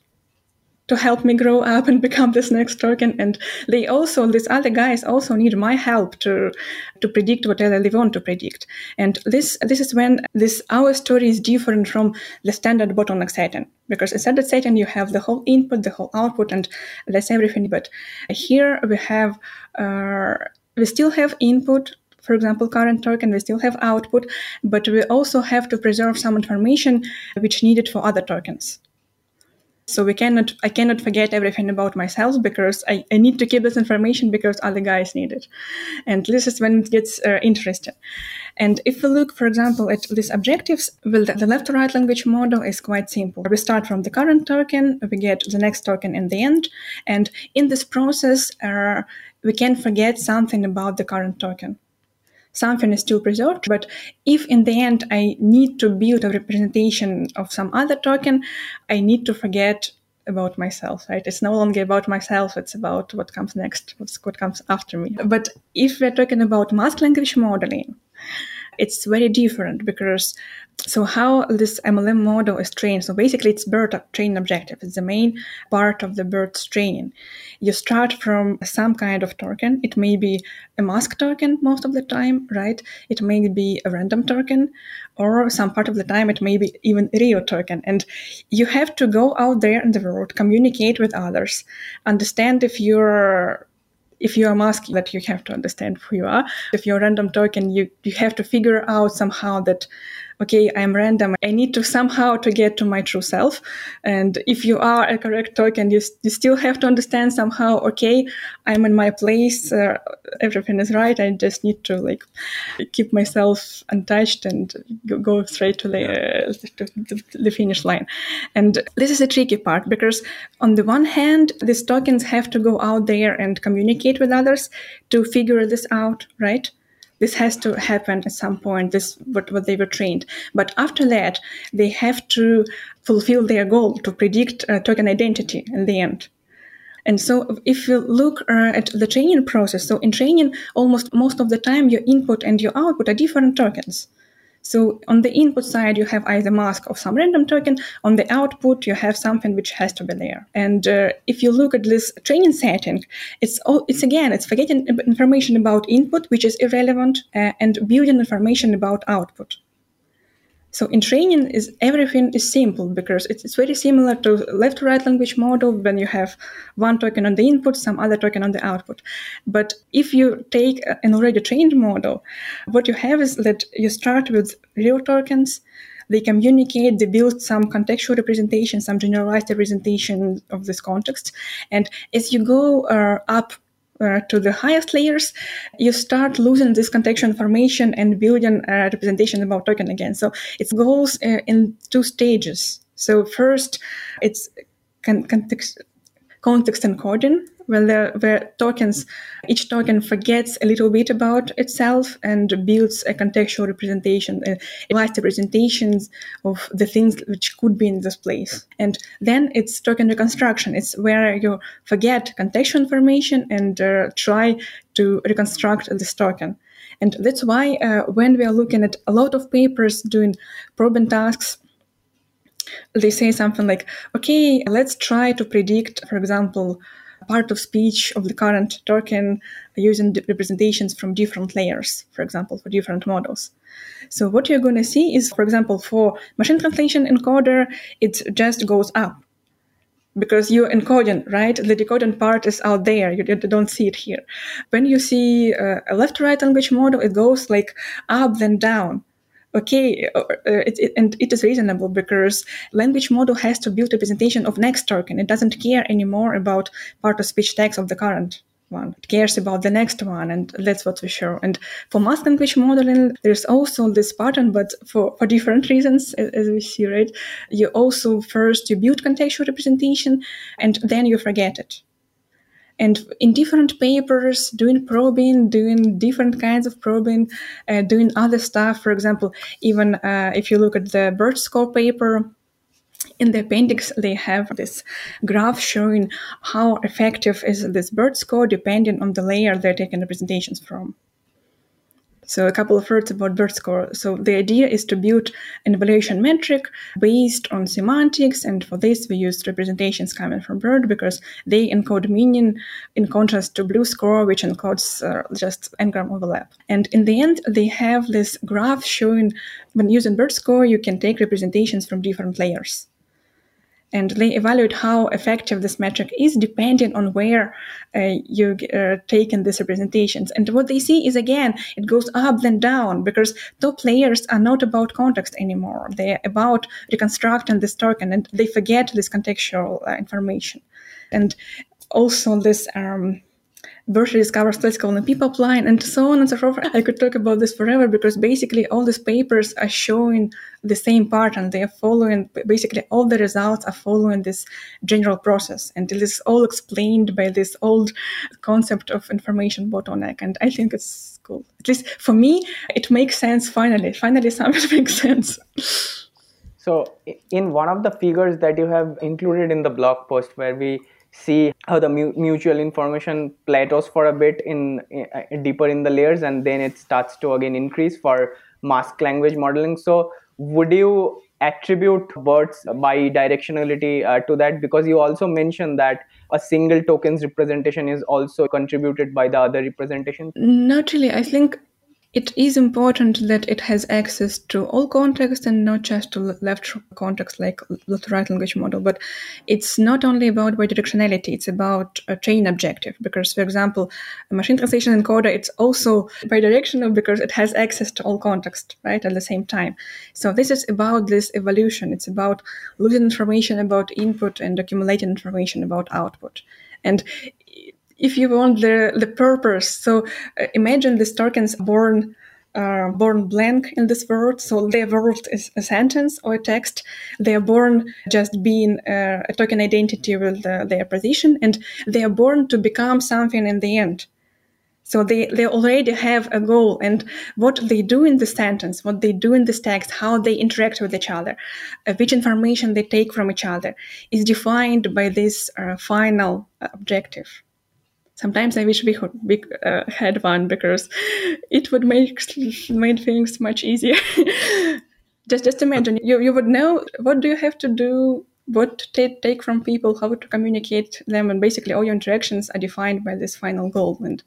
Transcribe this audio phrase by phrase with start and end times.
[0.89, 3.15] to help me grow up and become this next token.
[3.21, 3.39] And
[3.69, 6.53] they also, these other guys also need my help to
[7.01, 8.67] to predict whatever they want to predict.
[8.99, 12.15] And this this is when this our story is different from
[12.45, 13.67] the standard bottleneck setting.
[13.89, 16.69] Because in standard setting you have the whole input, the whole output, and
[17.07, 17.69] that's everything.
[17.69, 17.89] But
[18.31, 19.39] here we have
[19.79, 20.35] uh,
[20.77, 24.31] we still have input for example, current token, we still have output,
[24.63, 27.03] but we also have to preserve some information
[27.41, 28.79] which needed for other tokens.
[29.87, 33.63] So we cannot, I cannot forget everything about myself because I, I need to keep
[33.63, 35.49] this information because other guys need it.
[36.07, 37.95] And this is when it gets uh, interesting.
[38.57, 42.27] And if we look, for example, at these objectives, well, the left to right language
[42.27, 43.45] model is quite simple.
[43.49, 46.69] We start from the current token, we get the next token in the end.
[47.07, 49.03] And in this process, uh,
[49.43, 51.79] we can forget something about the current token
[52.53, 53.65] something is still preserved.
[53.69, 53.87] But
[54.27, 58.43] if in the end I need to build a representation of some other token,
[58.89, 59.91] I need to forget
[60.27, 61.27] about myself, right?
[61.27, 65.17] It's no longer about myself, it's about what comes next, what's, what comes after me.
[65.25, 67.97] But if we're talking about mask language modeling,
[68.79, 70.35] it's very different because
[70.87, 73.05] so how this MLM model is trained.
[73.05, 74.79] So basically, it's BERT training objective.
[74.83, 75.39] It's the main
[75.71, 77.13] part of the BERT training.
[77.61, 79.81] You start from some kind of token.
[79.85, 80.41] It may be
[80.79, 82.83] a mask token most of the time, right?
[83.09, 84.73] It may be a random token,
[85.17, 87.83] or some part of the time it may be even a real token.
[87.85, 88.05] And
[88.51, 91.65] you have to go out there in the world, communicate with others,
[92.07, 93.69] understand if you're
[94.23, 96.45] if you are masking that you have to understand who you are.
[96.73, 99.87] If you're a random token you you have to figure out somehow that
[100.43, 101.35] okay, I'm random.
[101.43, 103.61] I need to somehow to get to my true self.
[104.05, 108.27] And if you are a correct token, you, you still have to understand somehow, okay,
[108.67, 109.73] I'm in my place.
[109.73, 109.99] Uh,
[110.41, 111.19] everything is right.
[111.19, 112.25] I just need to like
[112.93, 114.75] keep myself untouched and
[115.07, 118.07] go, go straight to the, uh, to, to the finish line.
[118.55, 120.23] And this is a tricky part because
[120.61, 124.71] on the one hand, these tokens have to go out there and communicate with others
[125.11, 126.71] to figure this out, right?
[127.23, 130.27] This has to happen at some point this what, what they were trained.
[130.57, 131.39] But after that
[131.73, 132.65] they have to
[133.03, 136.27] fulfill their goal to predict uh, token identity in the end.
[137.07, 141.39] And so if you look uh, at the training process so in training almost most
[141.39, 144.09] of the time your input and your output are different tokens
[144.63, 147.77] so on the input side, you have either mask of some random token.
[148.05, 150.47] On the output, you have something which has to be there.
[150.55, 153.05] And uh, if you look at this training setting,
[153.41, 158.19] it's all, it's again, it's forgetting information about input, which is irrelevant, uh, and building
[158.19, 159.57] information about output.
[160.73, 164.87] So in training is everything is simple because it's, it's very similar to left to
[164.87, 166.37] right language model when you have
[166.77, 169.03] one token on the input, some other token on the output.
[169.47, 172.25] But if you take an already trained model,
[172.67, 175.61] what you have is that you start with real tokens,
[176.09, 181.33] they communicate, they build some contextual representation, some generalized representation of this context.
[181.71, 183.53] And as you go uh, up
[184.03, 185.33] uh, to the highest layers,
[185.79, 190.15] you start losing this contextual information and building a representation about token again.
[190.15, 192.81] So it goes uh, in two stages.
[192.97, 193.79] So first,
[194.21, 194.49] it's
[195.03, 195.81] con- context
[196.43, 199.07] context encoding, where, there, where tokens,
[199.49, 204.55] each token forgets a little bit about itself and builds a contextual representation, uh,
[204.93, 206.11] representations
[206.45, 208.67] of the things which could be in this place.
[208.79, 210.75] And then it's token reconstruction.
[210.75, 214.57] It's where you forget contextual information and uh, try
[214.95, 216.57] to reconstruct this token.
[217.01, 220.37] And that's why uh, when we are looking at a lot of papers doing
[220.77, 221.59] probing tasks,
[222.95, 226.81] they say something like, okay, let's try to predict, for example,
[227.29, 229.41] part of speech of the current token
[229.77, 233.51] using representations from different layers, for example, for different models.
[234.09, 237.67] So what you're going to see is, for example, for machine translation encoder,
[238.01, 239.23] it just goes up
[240.19, 241.57] because you're encoding, right?
[241.57, 243.13] The decoding part is out there.
[243.13, 244.21] You, don't see it here.
[244.71, 247.75] When you see uh, a left-right language model, it goes like
[248.09, 249.05] up then down.
[249.55, 253.93] Okay, uh, uh, it, it, and it is reasonable because language model has to build
[253.93, 255.19] representation of next token.
[255.19, 256.71] It doesn't care anymore about
[257.03, 258.95] part of speech tags of the current one.
[258.97, 261.39] It cares about the next one, and that's what we show.
[261.43, 261.59] And
[261.91, 266.61] for mask language modeling, there's also this pattern, but for, for different reasons, as we
[266.61, 267.11] see, right?
[267.51, 270.23] You also first you build contextual representation,
[270.59, 271.83] and then you forget it.
[272.79, 277.31] And in different papers, doing probing, doing different kinds of probing,
[277.69, 278.83] uh, doing other stuff.
[278.83, 282.31] For example, even uh, if you look at the BERT score paper,
[283.19, 284.85] in the appendix, they have this
[285.25, 290.07] graph showing how effective is this BERT score depending on the layer they're taking the
[290.07, 290.95] representations from.
[292.33, 293.91] So a couple of words about BERT score.
[293.93, 295.33] So the idea is to build
[295.67, 296.65] an evaluation metric
[296.99, 302.09] based on semantics, and for this we use representations coming from BERT because they encode
[302.09, 302.57] meaning
[302.97, 306.55] in contrast to BLEU score, which encodes uh, just n-gram overlap.
[306.71, 309.35] And in the end, they have this graph showing
[309.75, 312.87] when using BERT score, you can take representations from different layers
[313.93, 317.55] and they evaluate how effective this metric is depending on where
[317.95, 320.31] uh, you uh, taken these representations.
[320.33, 324.39] And what they see is again, it goes up then down because top layers are
[324.39, 325.89] not about context anymore.
[325.97, 330.63] They're about reconstructing this token and they forget this contextual uh, information.
[331.11, 331.35] And
[331.91, 333.21] also this um,
[333.89, 336.59] BERT rediscovers classical NLP pipeline, and so on and so forth.
[336.73, 340.33] I could talk about this forever because basically all these papers are showing
[340.63, 341.51] the same pattern.
[341.51, 344.45] They are following, basically all the results are following this
[344.85, 345.73] general process.
[345.75, 347.91] And it is all explained by this old
[348.41, 350.23] concept of information bottleneck.
[350.23, 351.45] And I think it's cool.
[351.59, 352.47] At least for me,
[352.77, 353.93] it makes sense finally.
[353.93, 355.41] Finally, something makes sense.
[356.57, 356.99] So,
[357.33, 360.79] in one of the figures that you have included in the blog post where we
[361.13, 365.83] see how the mu- mutual information plateaus for a bit in, in uh, deeper in
[365.83, 369.77] the layers and then it starts to again increase for mask language modeling.
[369.77, 374.61] So would you attribute BERT's bidirectionality uh, to that?
[374.61, 376.01] Because you also mentioned that
[376.33, 380.33] a single token's representation is also contributed by the other representation.
[380.37, 381.13] Not really.
[381.13, 381.59] I think
[382.15, 386.77] it is important that it has access to all context and not just to left
[386.95, 388.81] context like the right language model.
[388.81, 389.01] But
[389.47, 392.97] it's not only about bidirectionality, it's about a chain objective.
[393.01, 393.91] Because, for example,
[394.31, 399.03] a machine translation encoder, it's also bidirectional because it has access to all context, right,
[399.03, 399.75] at the same time.
[400.13, 401.95] So this is about this evolution.
[401.95, 402.43] It's about
[402.77, 406.43] losing information about input and accumulating information about output.
[406.85, 407.03] And
[408.03, 409.69] if you want the the purpose.
[409.71, 410.05] So
[410.39, 412.15] uh, imagine these tokens born
[412.55, 414.41] uh, born blank in this world.
[414.41, 416.83] So their world is a sentence or a text.
[417.19, 422.05] They are born just being uh, a token identity with uh, their position, and they
[422.05, 424.07] are born to become something in the end.
[424.85, 429.01] So they, they already have a goal and what they do in the sentence, what
[429.01, 431.37] they do in this text, how they interact with each other,
[431.87, 433.75] uh, which information they take from each other
[434.11, 437.43] is defined by this uh, final objective
[438.23, 440.89] sometimes I wish we we, uh, had one because
[441.51, 442.21] it would make
[442.71, 443.97] make things much easier.
[445.31, 449.11] just just imagine you you would know what do you have to do, what to
[449.23, 453.15] take, from people, how to communicate them, and basically all your interactions are defined by
[453.15, 453.99] this final goal.
[454.05, 454.23] And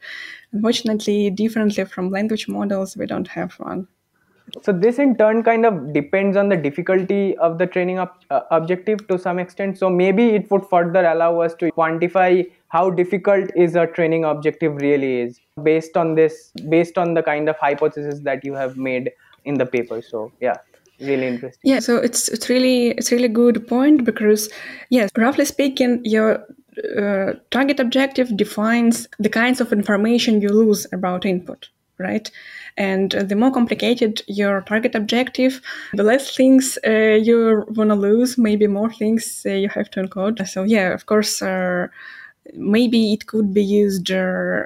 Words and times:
unfortunately, 0.52 1.20
differently 1.30 1.86
from 1.86 2.10
language 2.12 2.48
models, 2.48 2.98
we 2.98 3.06
don't 3.06 3.28
have 3.40 3.54
one. 3.54 3.88
So 4.62 4.72
this 4.72 5.00
in 5.00 5.16
turn 5.18 5.44
kind 5.44 5.66
of 5.66 5.94
depends 5.94 6.38
on 6.38 6.50
the 6.50 6.56
difficulty 6.56 7.36
of 7.38 7.58
the 7.58 7.66
training 7.66 8.00
ob- 8.00 8.24
uh, 8.30 8.42
objective 8.52 9.08
to 9.08 9.18
some 9.18 9.40
extent. 9.40 9.78
So 9.78 9.90
maybe 9.90 10.30
it 10.30 10.50
would 10.52 10.66
further 10.66 11.06
allow 11.06 11.40
us 11.42 11.56
to 11.56 11.72
quantify 11.72 12.46
how 12.76 12.90
difficult 13.00 13.52
is 13.56 13.76
a 13.82 13.88
training 13.98 14.26
objective 14.30 14.76
really 14.86 15.12
is 15.22 15.40
based 15.64 15.96
on 15.96 16.16
this, 16.16 16.52
based 16.70 16.98
on 16.98 17.14
the 17.14 17.24
kind 17.24 17.50
of 17.50 17.58
hypothesis 17.58 18.22
that 18.30 18.44
you 18.44 18.54
have 18.54 18.78
made 18.78 19.12
in 19.46 19.56
the 19.64 19.66
paper. 19.66 20.02
So 20.02 20.32
yeah 20.42 20.58
really 21.02 21.28
interesting 21.28 21.60
yeah 21.70 21.80
so 21.86 21.98
it's 21.98 22.30
it's 22.30 22.48
really 22.48 22.92
it's 22.92 23.12
really 23.12 23.28
good 23.28 23.68
point 23.68 24.06
because 24.06 24.50
yes 24.90 25.10
roughly 25.18 25.44
speaking 25.44 26.00
your 26.06 26.46
uh, 26.98 27.34
target 27.52 27.82
objective 27.82 28.38
defines 28.38 29.06
the 29.20 29.28
kinds 29.28 29.60
of 29.60 29.74
information 29.74 30.42
you 30.42 30.48
lose 30.48 30.88
about 30.94 31.26
input 31.26 31.68
right? 31.98 32.30
And 32.78 33.12
the 33.12 33.36
more 33.36 33.52
complicated 33.52 34.22
your 34.28 34.62
target 34.62 34.96
objective, 34.96 35.62
the 35.94 36.04
less 36.04 36.36
things 36.36 36.78
uh, 36.86 37.18
you 37.22 37.64
want 37.70 37.90
to 37.90 37.96
lose, 37.96 38.38
maybe 38.38 38.68
more 38.68 38.92
things 38.92 39.44
uh, 39.46 39.52
you 39.52 39.70
have 39.70 39.90
to 39.92 40.04
encode. 40.04 40.46
So, 40.48 40.64
yeah, 40.64 40.94
of 40.94 41.06
course, 41.06 41.42
uh, 41.42 41.88
maybe 42.54 43.14
it 43.14 43.28
could 43.28 43.54
be 43.54 43.64
used. 43.64 44.12
Uh, 44.12 44.64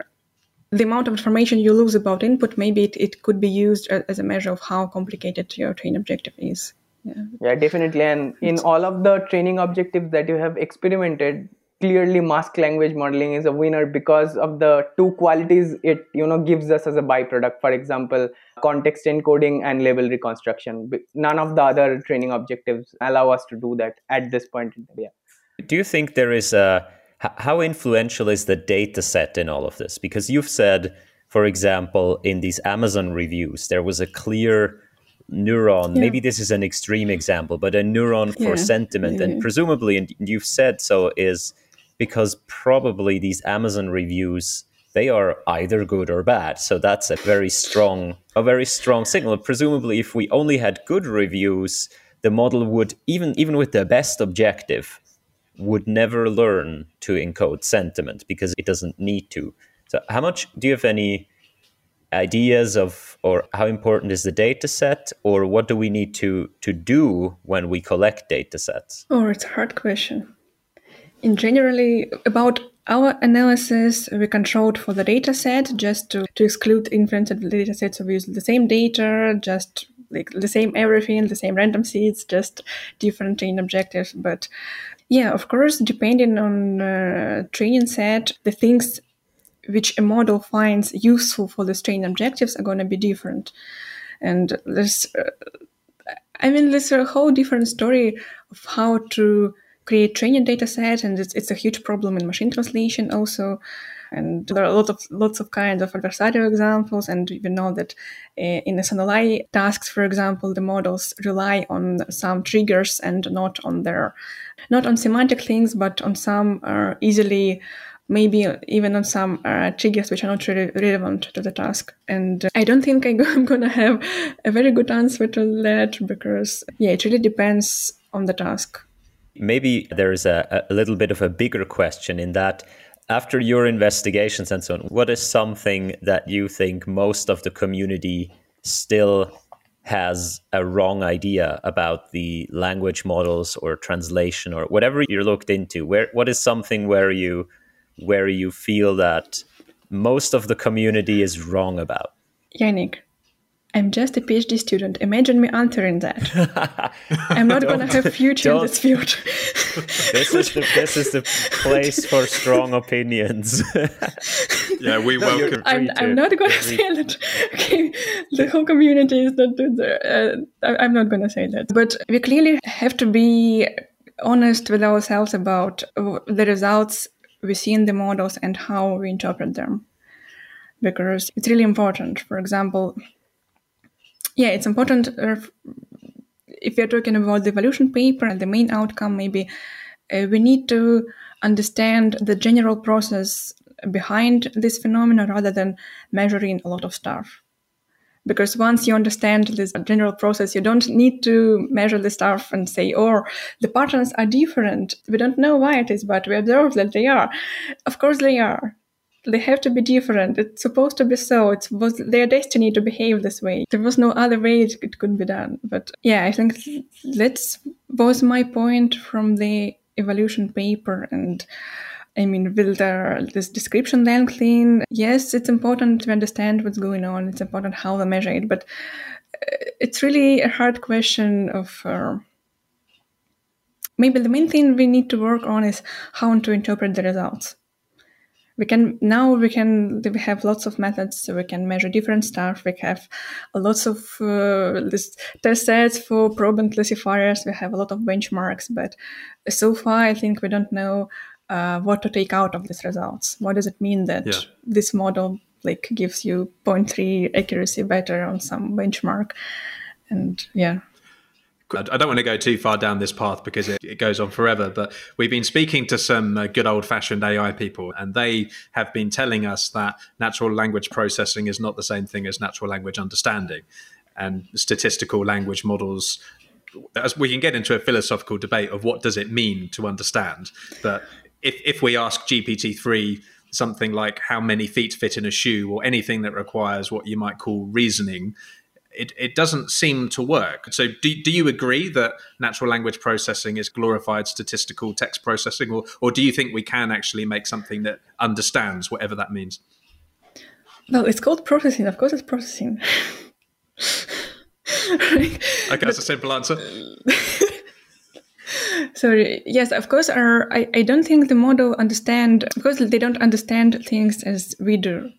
the 0.72 0.84
amount 0.84 1.08
of 1.08 1.14
information 1.14 1.58
you 1.58 1.74
lose 1.74 1.96
about 1.96 2.22
input, 2.22 2.58
maybe 2.58 2.84
it, 2.84 2.96
it 2.96 3.24
could 3.24 3.40
be 3.40 3.50
used 3.50 3.88
as 3.88 4.20
a 4.20 4.24
measure 4.24 4.52
of 4.52 4.60
how 4.60 4.86
complicated 4.86 5.58
your 5.58 5.74
training 5.74 5.96
objective 5.96 6.34
is. 6.38 6.74
Yeah. 7.04 7.14
yeah, 7.42 7.56
definitely. 7.56 8.04
And 8.04 8.36
in 8.42 8.60
all 8.60 8.86
of 8.86 9.04
the 9.04 9.20
training 9.30 9.58
objectives 9.58 10.12
that 10.12 10.30
you 10.30 10.36
have 10.36 10.58
experimented, 10.58 11.50
clearly 11.82 12.20
mask 12.20 12.58
language 12.58 12.94
modeling 12.94 13.34
is 13.34 13.46
a 13.46 13.52
winner 13.52 13.86
because 13.86 14.36
of 14.38 14.60
the 14.60 14.86
two 14.98 15.12
qualities 15.12 15.76
it 15.84 16.06
you 16.14 16.28
know 16.28 16.38
gives 16.38 16.70
us 16.70 16.86
as 16.86 16.98
a 16.98 17.02
byproduct 17.02 17.62
for 17.62 17.72
example 17.72 18.28
context 18.62 19.06
encoding 19.06 19.64
and 19.64 19.82
label 19.82 20.10
reconstruction 20.10 20.92
none 21.14 21.40
of 21.40 21.56
the 21.56 21.64
other 21.64 22.02
training 22.02 22.32
objectives 22.32 22.94
allow 23.00 23.30
us 23.30 23.46
to 23.46 23.56
do 23.56 23.76
that 23.78 23.96
at 24.10 24.30
this 24.30 24.48
point 24.50 24.74
yeah 24.98 25.08
do 25.68 25.76
you 25.78 25.84
think 25.84 26.16
there 26.16 26.34
is 26.34 26.52
a 26.52 26.86
how 27.20 27.60
influential 27.60 28.30
is 28.30 28.46
the 28.46 28.56
data 28.56 29.02
set 29.02 29.38
in 29.38 29.50
all 29.50 29.66
of 29.66 29.78
this 29.78 29.98
because 29.98 30.30
you've 30.30 30.50
said 30.50 30.96
for 31.28 31.46
example 31.46 32.20
in 32.24 32.40
these 32.40 32.60
amazon 32.64 33.12
reviews 33.12 33.68
there 33.68 33.84
was 33.84 34.00
a 34.00 34.08
clear 34.08 34.82
neuron 35.32 35.96
yeah. 35.96 36.02
maybe 36.02 36.20
this 36.20 36.40
is 36.40 36.50
an 36.50 36.64
extreme 36.64 37.10
example 37.10 37.58
but 37.58 37.76
a 37.76 37.82
neuron 37.82 38.34
for 38.36 38.56
yeah. 38.56 38.56
sentiment 38.56 39.20
yeah. 39.20 39.26
and 39.26 39.42
presumably 39.42 39.98
and 39.98 40.14
you've 40.20 40.46
said 40.46 40.80
so 40.80 41.12
is 41.18 41.54
because 42.00 42.36
probably 42.48 43.20
these 43.20 43.44
Amazon 43.46 43.90
reviews 43.90 44.64
they 44.94 45.08
are 45.08 45.38
either 45.46 45.86
good 45.86 46.10
or 46.10 46.24
bad. 46.24 46.58
So 46.58 46.80
that's 46.80 47.12
a 47.12 47.16
very 47.18 47.50
strong 47.50 48.18
a 48.36 48.42
very 48.42 48.66
strong 48.66 49.06
signal. 49.06 49.38
Presumably 49.38 50.00
if 50.00 50.16
we 50.16 50.28
only 50.30 50.58
had 50.58 50.80
good 50.88 51.06
reviews, 51.06 51.90
the 52.24 52.32
model 52.32 52.66
would 52.66 52.96
even 53.06 53.38
even 53.38 53.56
with 53.56 53.72
the 53.72 53.86
best 53.86 54.20
objective 54.20 55.00
would 55.60 55.88
never 55.88 56.30
learn 56.30 56.86
to 57.02 57.14
encode 57.14 57.64
sentiment 57.64 58.24
because 58.28 58.54
it 58.58 58.66
doesn't 58.66 59.00
need 59.00 59.30
to. 59.32 59.54
So 59.90 60.02
how 60.10 60.22
much 60.22 60.48
do 60.58 60.68
you 60.68 60.74
have 60.74 60.86
any 60.86 61.28
ideas 62.12 62.76
of 62.76 63.18
or 63.24 63.46
how 63.54 63.68
important 63.68 64.12
is 64.12 64.24
the 64.24 64.32
data 64.32 64.68
set 64.68 65.12
or 65.24 65.46
what 65.46 65.68
do 65.68 65.76
we 65.76 65.90
need 65.90 66.16
to 66.16 66.50
to 66.62 66.74
do 66.74 67.38
when 67.44 67.70
we 67.70 67.82
collect 67.82 68.30
data 68.30 68.58
sets? 68.58 69.06
Oh, 69.10 69.28
it's 69.28 69.46
a 69.46 69.50
hard 69.50 69.76
question 69.76 70.36
in 71.22 71.36
generally 71.36 72.12
about 72.26 72.60
our 72.88 73.18
analysis 73.22 74.10
we 74.12 74.28
controlled 74.28 74.78
for 74.78 74.94
the 74.94 75.04
data 75.04 75.34
set 75.34 75.72
just 75.76 76.10
to, 76.10 76.26
to 76.36 76.44
exclude 76.44 76.90
inference 76.92 77.30
of 77.32 77.48
data 77.50 77.74
sets 77.74 77.98
so 77.98 78.06
we 78.06 78.14
use 78.14 78.26
the 78.26 78.42
same 78.42 78.68
data 78.68 79.36
just 79.42 79.88
like 80.10 80.30
the 80.32 80.48
same 80.48 80.72
everything 80.76 81.28
the 81.28 81.36
same 81.36 81.56
random 81.56 81.84
seeds 81.84 82.24
just 82.24 82.62
different 82.98 83.38
training 83.38 83.60
objectives 83.60 84.14
but 84.14 84.48
yeah 85.10 85.32
of 85.32 85.48
course 85.48 85.78
depending 85.80 86.38
on 86.38 86.82
uh, 86.82 87.44
training 87.52 87.86
set 87.86 88.32
the 88.44 88.52
things 88.52 89.00
which 89.68 89.98
a 89.98 90.02
model 90.02 90.40
finds 90.40 90.94
useful 91.04 91.48
for 91.48 91.66
the 91.66 91.76
training 91.76 92.06
objectives 92.06 92.56
are 92.56 92.64
going 92.64 92.80
to 92.80 92.86
be 92.86 92.98
different 92.98 93.52
and 94.22 94.58
there's 94.66 95.08
uh, 95.16 95.30
i 96.40 96.50
mean 96.50 96.72
there's 96.72 96.92
a 96.92 97.06
whole 97.06 97.32
different 97.32 97.68
story 97.68 98.18
of 98.52 98.66
how 98.66 98.98
to 99.10 99.54
create 99.90 100.14
training 100.14 100.44
data 100.44 100.68
set, 100.68 101.04
and 101.04 101.20
it's, 101.20 101.34
it's 101.34 101.50
a 101.50 101.56
huge 101.56 101.84
problem 101.84 102.16
in 102.16 102.28
machine 102.28 102.52
translation 102.52 103.12
also. 103.12 103.60
And 104.12 104.48
there 104.48 104.64
are 104.64 104.68
a 104.68 104.74
lot 104.74 104.90
of 104.90 105.00
lots 105.12 105.40
of 105.40 105.52
kinds 105.52 105.82
of 105.82 105.92
adversarial 105.94 106.48
examples, 106.48 107.08
and 107.10 107.30
we 107.30 107.50
know 107.50 107.74
that 107.74 107.94
uh, 108.38 108.62
in 108.66 108.78
SNLI 108.78 109.52
tasks, 109.52 109.90
for 109.90 110.04
example, 110.04 110.54
the 110.54 110.62
models 110.62 111.14
rely 111.24 111.66
on 111.70 112.00
some 112.12 112.44
triggers 112.44 113.00
and 113.00 113.30
not 113.32 113.60
on 113.64 113.84
their, 113.84 114.16
not 114.70 114.86
on 114.86 114.98
semantic 114.98 115.42
things, 115.42 115.76
but 115.76 116.02
on 116.02 116.16
some 116.16 116.60
uh, 116.64 116.96
easily 117.02 117.62
maybe 118.10 118.48
even 118.68 118.96
on 118.96 119.04
some 119.04 119.40
uh, 119.46 119.70
triggers 119.72 120.10
which 120.10 120.24
are 120.24 120.28
not 120.28 120.48
really 120.48 120.72
relevant 120.74 121.24
to 121.34 121.42
the 121.42 121.52
task. 121.52 121.94
And 122.08 122.44
uh, 122.44 122.50
I 122.56 122.64
don't 122.64 122.82
think 122.82 123.06
I 123.06 123.10
am 123.10 123.46
going 123.46 123.62
to 123.62 123.70
have 123.70 124.04
a 124.44 124.52
very 124.52 124.72
good 124.72 124.92
answer 124.92 125.28
to 125.28 125.62
that 125.62 126.00
because, 126.06 126.64
yeah, 126.80 126.90
it 126.90 127.06
really 127.06 127.20
depends 127.20 127.94
on 128.12 128.26
the 128.26 128.34
task. 128.34 128.82
Maybe 129.36 129.88
there's 129.92 130.26
a, 130.26 130.66
a 130.70 130.74
little 130.74 130.96
bit 130.96 131.12
of 131.12 131.22
a 131.22 131.30
bigger 131.30 131.64
question 131.64 132.20
in 132.20 132.34
that 132.34 132.64
after 133.10 133.40
your 133.40 133.66
investigations 133.66 134.52
and 134.52 134.64
so 134.64 134.76
on, 134.76 134.82
what 134.82 135.10
is 135.10 135.28
something 135.28 135.96
that 136.02 136.28
you 136.28 136.48
think 136.48 136.88
most 136.88 137.30
of 137.30 137.44
the 137.44 137.50
community 137.50 138.32
still 138.64 139.32
has 139.84 140.42
a 140.54 140.64
wrong 140.64 141.02
idea 141.02 141.60
about 141.64 142.12
the 142.12 142.48
language 142.52 143.04
models 143.06 143.56
or 143.58 143.76
translation 143.76 144.54
or 144.54 144.66
whatever 144.66 145.04
you're 145.10 145.24
looked 145.24 145.50
into? 145.50 145.86
Where 145.86 146.10
what 146.14 146.30
is 146.30 146.40
something 146.40 146.88
where 146.88 147.12
you 147.12 147.48
where 147.98 148.28
you 148.28 148.52
feel 148.52 148.96
that 148.96 149.44
most 149.90 150.34
of 150.34 150.48
the 150.48 150.56
community 150.56 151.22
is 151.24 151.44
wrong 151.44 151.80
about? 151.80 152.14
Yannic, 152.60 152.98
I'm 153.76 153.92
just 153.92 154.18
a 154.18 154.22
PhD 154.22 154.58
student. 154.58 154.98
Imagine 155.00 155.40
me 155.40 155.48
answering 155.50 156.00
that. 156.00 156.92
I'm 157.30 157.48
not 157.48 157.62
going 157.62 157.80
to 157.80 157.86
have 157.86 158.14
future 158.14 158.52
in 158.52 158.62
this 158.62 158.80
field. 158.80 159.08
this 160.12 160.34
is 160.34 160.54
the 160.54 160.66
this 160.74 160.98
is 160.98 161.12
the 161.12 161.22
place 161.62 162.04
for 162.06 162.26
strong 162.26 162.74
opinions. 162.74 163.62
yeah, 164.80 164.98
we 164.98 165.20
welcome. 165.20 165.62
I'm, 165.66 165.92
I'm 165.98 166.16
not 166.16 166.36
going 166.36 166.50
to 166.50 166.64
say 166.64 166.78
that. 166.78 167.16
Okay, 167.54 167.94
the 168.32 168.50
whole 168.50 168.66
community 168.66 169.26
is 169.26 169.34
not 169.34 169.56
doing 169.56 169.80
Uh, 169.80 170.38
I'm 170.64 170.94
not 170.94 171.10
going 171.10 171.22
to 171.22 171.30
say 171.30 171.46
that. 171.46 171.68
But 171.72 171.96
we 172.10 172.20
clearly 172.20 172.60
have 172.64 172.98
to 172.98 173.06
be 173.06 173.68
honest 174.24 174.72
with 174.72 174.82
ourselves 174.82 175.36
about 175.36 175.84
the 175.96 176.46
results 176.48 177.08
we 177.44 177.54
see 177.54 177.74
in 177.74 177.86
the 177.86 177.94
models 177.94 178.38
and 178.38 178.58
how 178.58 178.96
we 178.96 179.12
interpret 179.12 179.54
them, 179.54 179.86
because 180.82 181.30
it's 181.36 181.48
really 181.48 181.64
important. 181.64 182.22
For 182.22 182.40
example 182.40 182.96
yeah, 184.40 184.52
it's 184.52 184.66
important 184.66 185.10
uh, 185.20 185.36
if 186.48 186.78
we're 186.78 186.88
talking 186.88 187.18
about 187.18 187.44
the 187.44 187.50
evolution 187.50 187.92
paper 187.92 188.26
and 188.26 188.40
the 188.40 188.46
main 188.46 188.72
outcome, 188.72 189.18
maybe 189.18 189.50
uh, 190.14 190.28
we 190.32 190.40
need 190.40 190.70
to 190.70 191.06
understand 191.44 192.16
the 192.22 192.38
general 192.38 192.78
process 192.78 193.54
behind 193.92 194.50
this 194.54 194.78
phenomenon 194.78 195.30
rather 195.30 195.52
than 195.52 195.76
measuring 196.14 196.62
a 196.64 196.70
lot 196.70 196.86
of 196.86 196.94
stuff. 196.94 197.42
Because 198.26 198.56
once 198.56 198.88
you 198.88 198.96
understand 198.96 199.48
this 199.48 199.74
general 199.84 200.14
process, 200.14 200.56
you 200.56 200.62
don't 200.62 200.88
need 200.88 201.22
to 201.24 201.68
measure 201.70 202.00
the 202.00 202.10
stuff 202.10 202.54
and 202.54 202.70
say, 202.70 202.94
oh, 202.96 203.24
the 203.60 203.68
patterns 203.68 204.14
are 204.14 204.26
different. 204.26 204.96
We 205.10 205.18
don't 205.18 205.38
know 205.38 205.58
why 205.58 205.80
it 205.80 205.92
is, 205.92 206.06
but 206.06 206.28
we 206.28 206.38
observe 206.38 206.76
that 206.76 206.94
they 206.94 207.08
are. 207.08 207.30
Of 207.86 208.00
course, 208.00 208.20
they 208.20 208.40
are 208.40 208.74
they 209.26 209.40
have 209.40 209.62
to 209.62 209.70
be 209.70 209.82
different. 209.82 210.38
It's 210.38 210.62
supposed 210.62 210.98
to 210.98 211.06
be 211.06 211.16
so. 211.16 211.52
It 211.52 211.68
was 211.72 211.98
their 211.98 212.28
destiny 212.28 212.72
to 212.72 212.82
behave 212.82 213.22
this 213.22 213.42
way. 213.42 213.66
There 213.70 213.80
was 213.80 213.98
no 213.98 214.12
other 214.12 214.40
way 214.40 214.62
it, 214.62 214.98
could 215.00 215.18
be 215.18 215.26
done. 215.26 215.60
But 215.64 215.92
yeah, 216.04 216.26
I 216.26 216.32
think 216.32 216.56
that 217.04 217.40
was 217.90 218.24
my 218.24 218.44
point 218.44 218.96
from 218.96 219.36
the 219.36 219.76
evolution 219.98 220.52
paper. 220.52 221.08
And 221.12 221.46
I 222.18 222.26
mean, 222.26 222.56
will 222.56 222.74
there 222.74 223.20
this 223.34 223.50
description 223.50 224.06
then 224.06 224.26
clean? 224.26 224.84
Yes, 224.90 225.34
it's 225.34 225.50
important 225.50 226.02
to 226.04 226.12
understand 226.12 226.64
what's 226.64 226.78
going 226.78 227.04
on. 227.04 227.28
It's 227.28 227.42
important 227.42 227.76
how 227.76 227.98
they 227.98 228.06
measure 228.06 228.32
it. 228.32 228.48
But 228.48 228.64
uh, 229.36 229.56
it's 229.80 230.02
really 230.02 230.42
a 230.42 230.50
hard 230.50 230.82
question 230.82 231.50
of. 231.50 231.82
Uh, 231.84 232.18
maybe 233.98 234.18
the 234.18 234.30
main 234.30 234.48
thing 234.48 234.78
we 234.78 234.88
need 234.88 235.10
to 235.10 235.22
work 235.22 235.44
on 235.44 235.66
is 235.66 235.84
how 236.14 236.40
to 236.40 236.54
interpret 236.54 236.96
the 236.96 237.04
results 237.04 237.58
we 238.60 238.66
can 238.66 239.00
now 239.02 239.34
we 239.34 239.50
can 239.50 240.02
we 240.02 240.20
have 240.20 240.44
lots 240.44 240.66
of 240.66 240.78
methods 240.78 241.22
so 241.22 241.34
we 241.34 241.46
can 241.46 241.68
measure 241.68 241.88
different 241.90 242.26
stuff. 242.26 242.64
We 242.66 242.76
have 242.82 243.08
lots 243.56 243.88
of 243.88 243.98
uh, 244.20 244.82
test 245.42 245.66
sets 245.66 245.98
for 245.98 246.30
probing 246.30 246.72
classifiers. 246.72 247.44
We 247.46 247.54
have 247.54 247.74
a 247.74 247.78
lot 247.78 247.92
of 247.92 248.00
benchmarks 248.00 248.68
but 248.70 248.96
so 249.50 249.74
far 249.74 250.00
i 250.04 250.14
think 250.14 250.42
we 250.42 250.50
don't 250.50 250.72
know 250.72 251.10
uh, 251.50 251.80
what 251.80 252.02
to 252.04 252.10
take 252.10 252.34
out 252.34 252.54
of 252.54 252.68
these 252.68 252.84
results. 252.84 253.38
What 253.40 253.56
does 253.56 253.66
it 253.66 253.82
mean 253.82 254.06
that 254.06 254.28
yeah. 254.28 254.42
this 254.64 254.94
model 254.94 255.40
like 255.64 255.88
gives 255.96 256.24
you 256.24 256.52
0.3 256.66 257.36
accuracy 257.36 257.84
better 257.84 258.24
on 258.24 258.40
some 258.40 258.78
benchmark? 258.78 259.32
And 260.10 260.46
yeah 260.54 260.80
I 261.76 261.98
don't 261.98 262.08
want 262.08 262.18
to 262.18 262.24
go 262.24 262.38
too 262.38 262.58
far 262.58 262.78
down 262.78 263.00
this 263.00 263.12
path 263.12 263.44
because 263.44 263.70
it, 263.70 263.84
it 263.84 264.00
goes 264.00 264.20
on 264.20 264.32
forever, 264.32 264.70
but 264.70 264.94
we've 265.18 265.30
been 265.30 265.44
speaking 265.44 265.86
to 265.88 265.98
some 265.98 266.38
uh, 266.38 266.48
good 266.48 266.66
old 266.66 266.86
fashioned 266.86 267.24
AI 267.24 267.52
people, 267.52 267.94
and 267.98 268.14
they 268.14 268.50
have 268.72 268.92
been 268.94 269.10
telling 269.10 269.46
us 269.46 269.70
that 269.70 269.96
natural 270.20 270.52
language 270.52 270.90
processing 270.90 271.48
is 271.48 271.60
not 271.60 271.76
the 271.76 271.84
same 271.84 272.08
thing 272.08 272.26
as 272.26 272.40
natural 272.40 272.70
language 272.70 272.98
understanding. 272.98 273.62
And 274.16 274.48
statistical 274.56 275.24
language 275.24 275.64
models, 275.64 276.20
as 276.96 277.18
we 277.18 277.30
can 277.30 277.40
get 277.40 277.56
into 277.56 277.76
a 277.76 277.80
philosophical 277.80 278.38
debate 278.38 278.70
of 278.72 278.84
what 278.84 279.02
does 279.02 279.16
it 279.16 279.32
mean 279.32 279.70
to 279.70 279.88
understand. 279.88 280.52
But 280.82 281.04
if, 281.42 281.62
if 281.64 281.82
we 281.82 281.96
ask 281.96 282.22
GPT-3 282.22 283.22
something 283.52 283.92
like 283.94 284.20
how 284.20 284.40
many 284.40 284.68
feet 284.68 284.94
fit 284.94 285.18
in 285.18 285.26
a 285.26 285.32
shoe 285.32 285.72
or 285.72 285.84
anything 285.84 286.22
that 286.22 286.34
requires 286.34 286.92
what 286.92 287.08
you 287.08 287.18
might 287.18 287.38
call 287.38 287.66
reasoning, 287.68 288.36
it, 289.00 289.14
it 289.18 289.34
doesn't 289.34 289.72
seem 289.72 290.10
to 290.10 290.22
work. 290.22 290.72
So, 290.74 290.88
do, 291.02 291.16
do 291.24 291.32
you 291.32 291.48
agree 291.48 291.90
that 291.90 292.14
natural 292.40 292.70
language 292.70 293.00
processing 293.00 293.58
is 293.58 293.70
glorified 293.70 294.28
statistical 294.28 294.94
text 294.94 295.24
processing, 295.24 295.72
or, 295.72 295.86
or 296.02 296.12
do 296.12 296.22
you 296.22 296.34
think 296.34 296.54
we 296.54 296.62
can 296.62 296.92
actually 296.92 297.26
make 297.26 297.48
something 297.48 297.84
that 297.84 298.02
understands 298.20 298.92
whatever 298.92 299.16
that 299.16 299.32
means? 299.32 299.62
Well, 300.90 301.06
it's 301.06 301.22
called 301.22 301.46
processing. 301.46 301.88
Of 301.88 301.98
course, 301.98 302.12
it's 302.12 302.22
processing. 302.22 302.82
okay, 304.92 305.38
that's 305.70 305.98
a 305.98 306.02
simple 306.02 306.34
answer. 306.34 306.56
so 308.96 309.14
yes, 309.46 309.72
of 309.72 309.88
course, 309.88 310.10
our, 310.10 310.52
I, 310.52 310.68
I 310.74 310.82
don't 310.82 311.06
think 311.06 311.30
the 311.30 311.36
model 311.36 311.74
understand 311.80 312.50
because 312.54 312.80
they 312.80 313.00
don't 313.00 313.22
understand 313.22 313.82
things 313.86 314.24
as 314.24 314.56
we 314.60 314.76
do, 314.76 315.10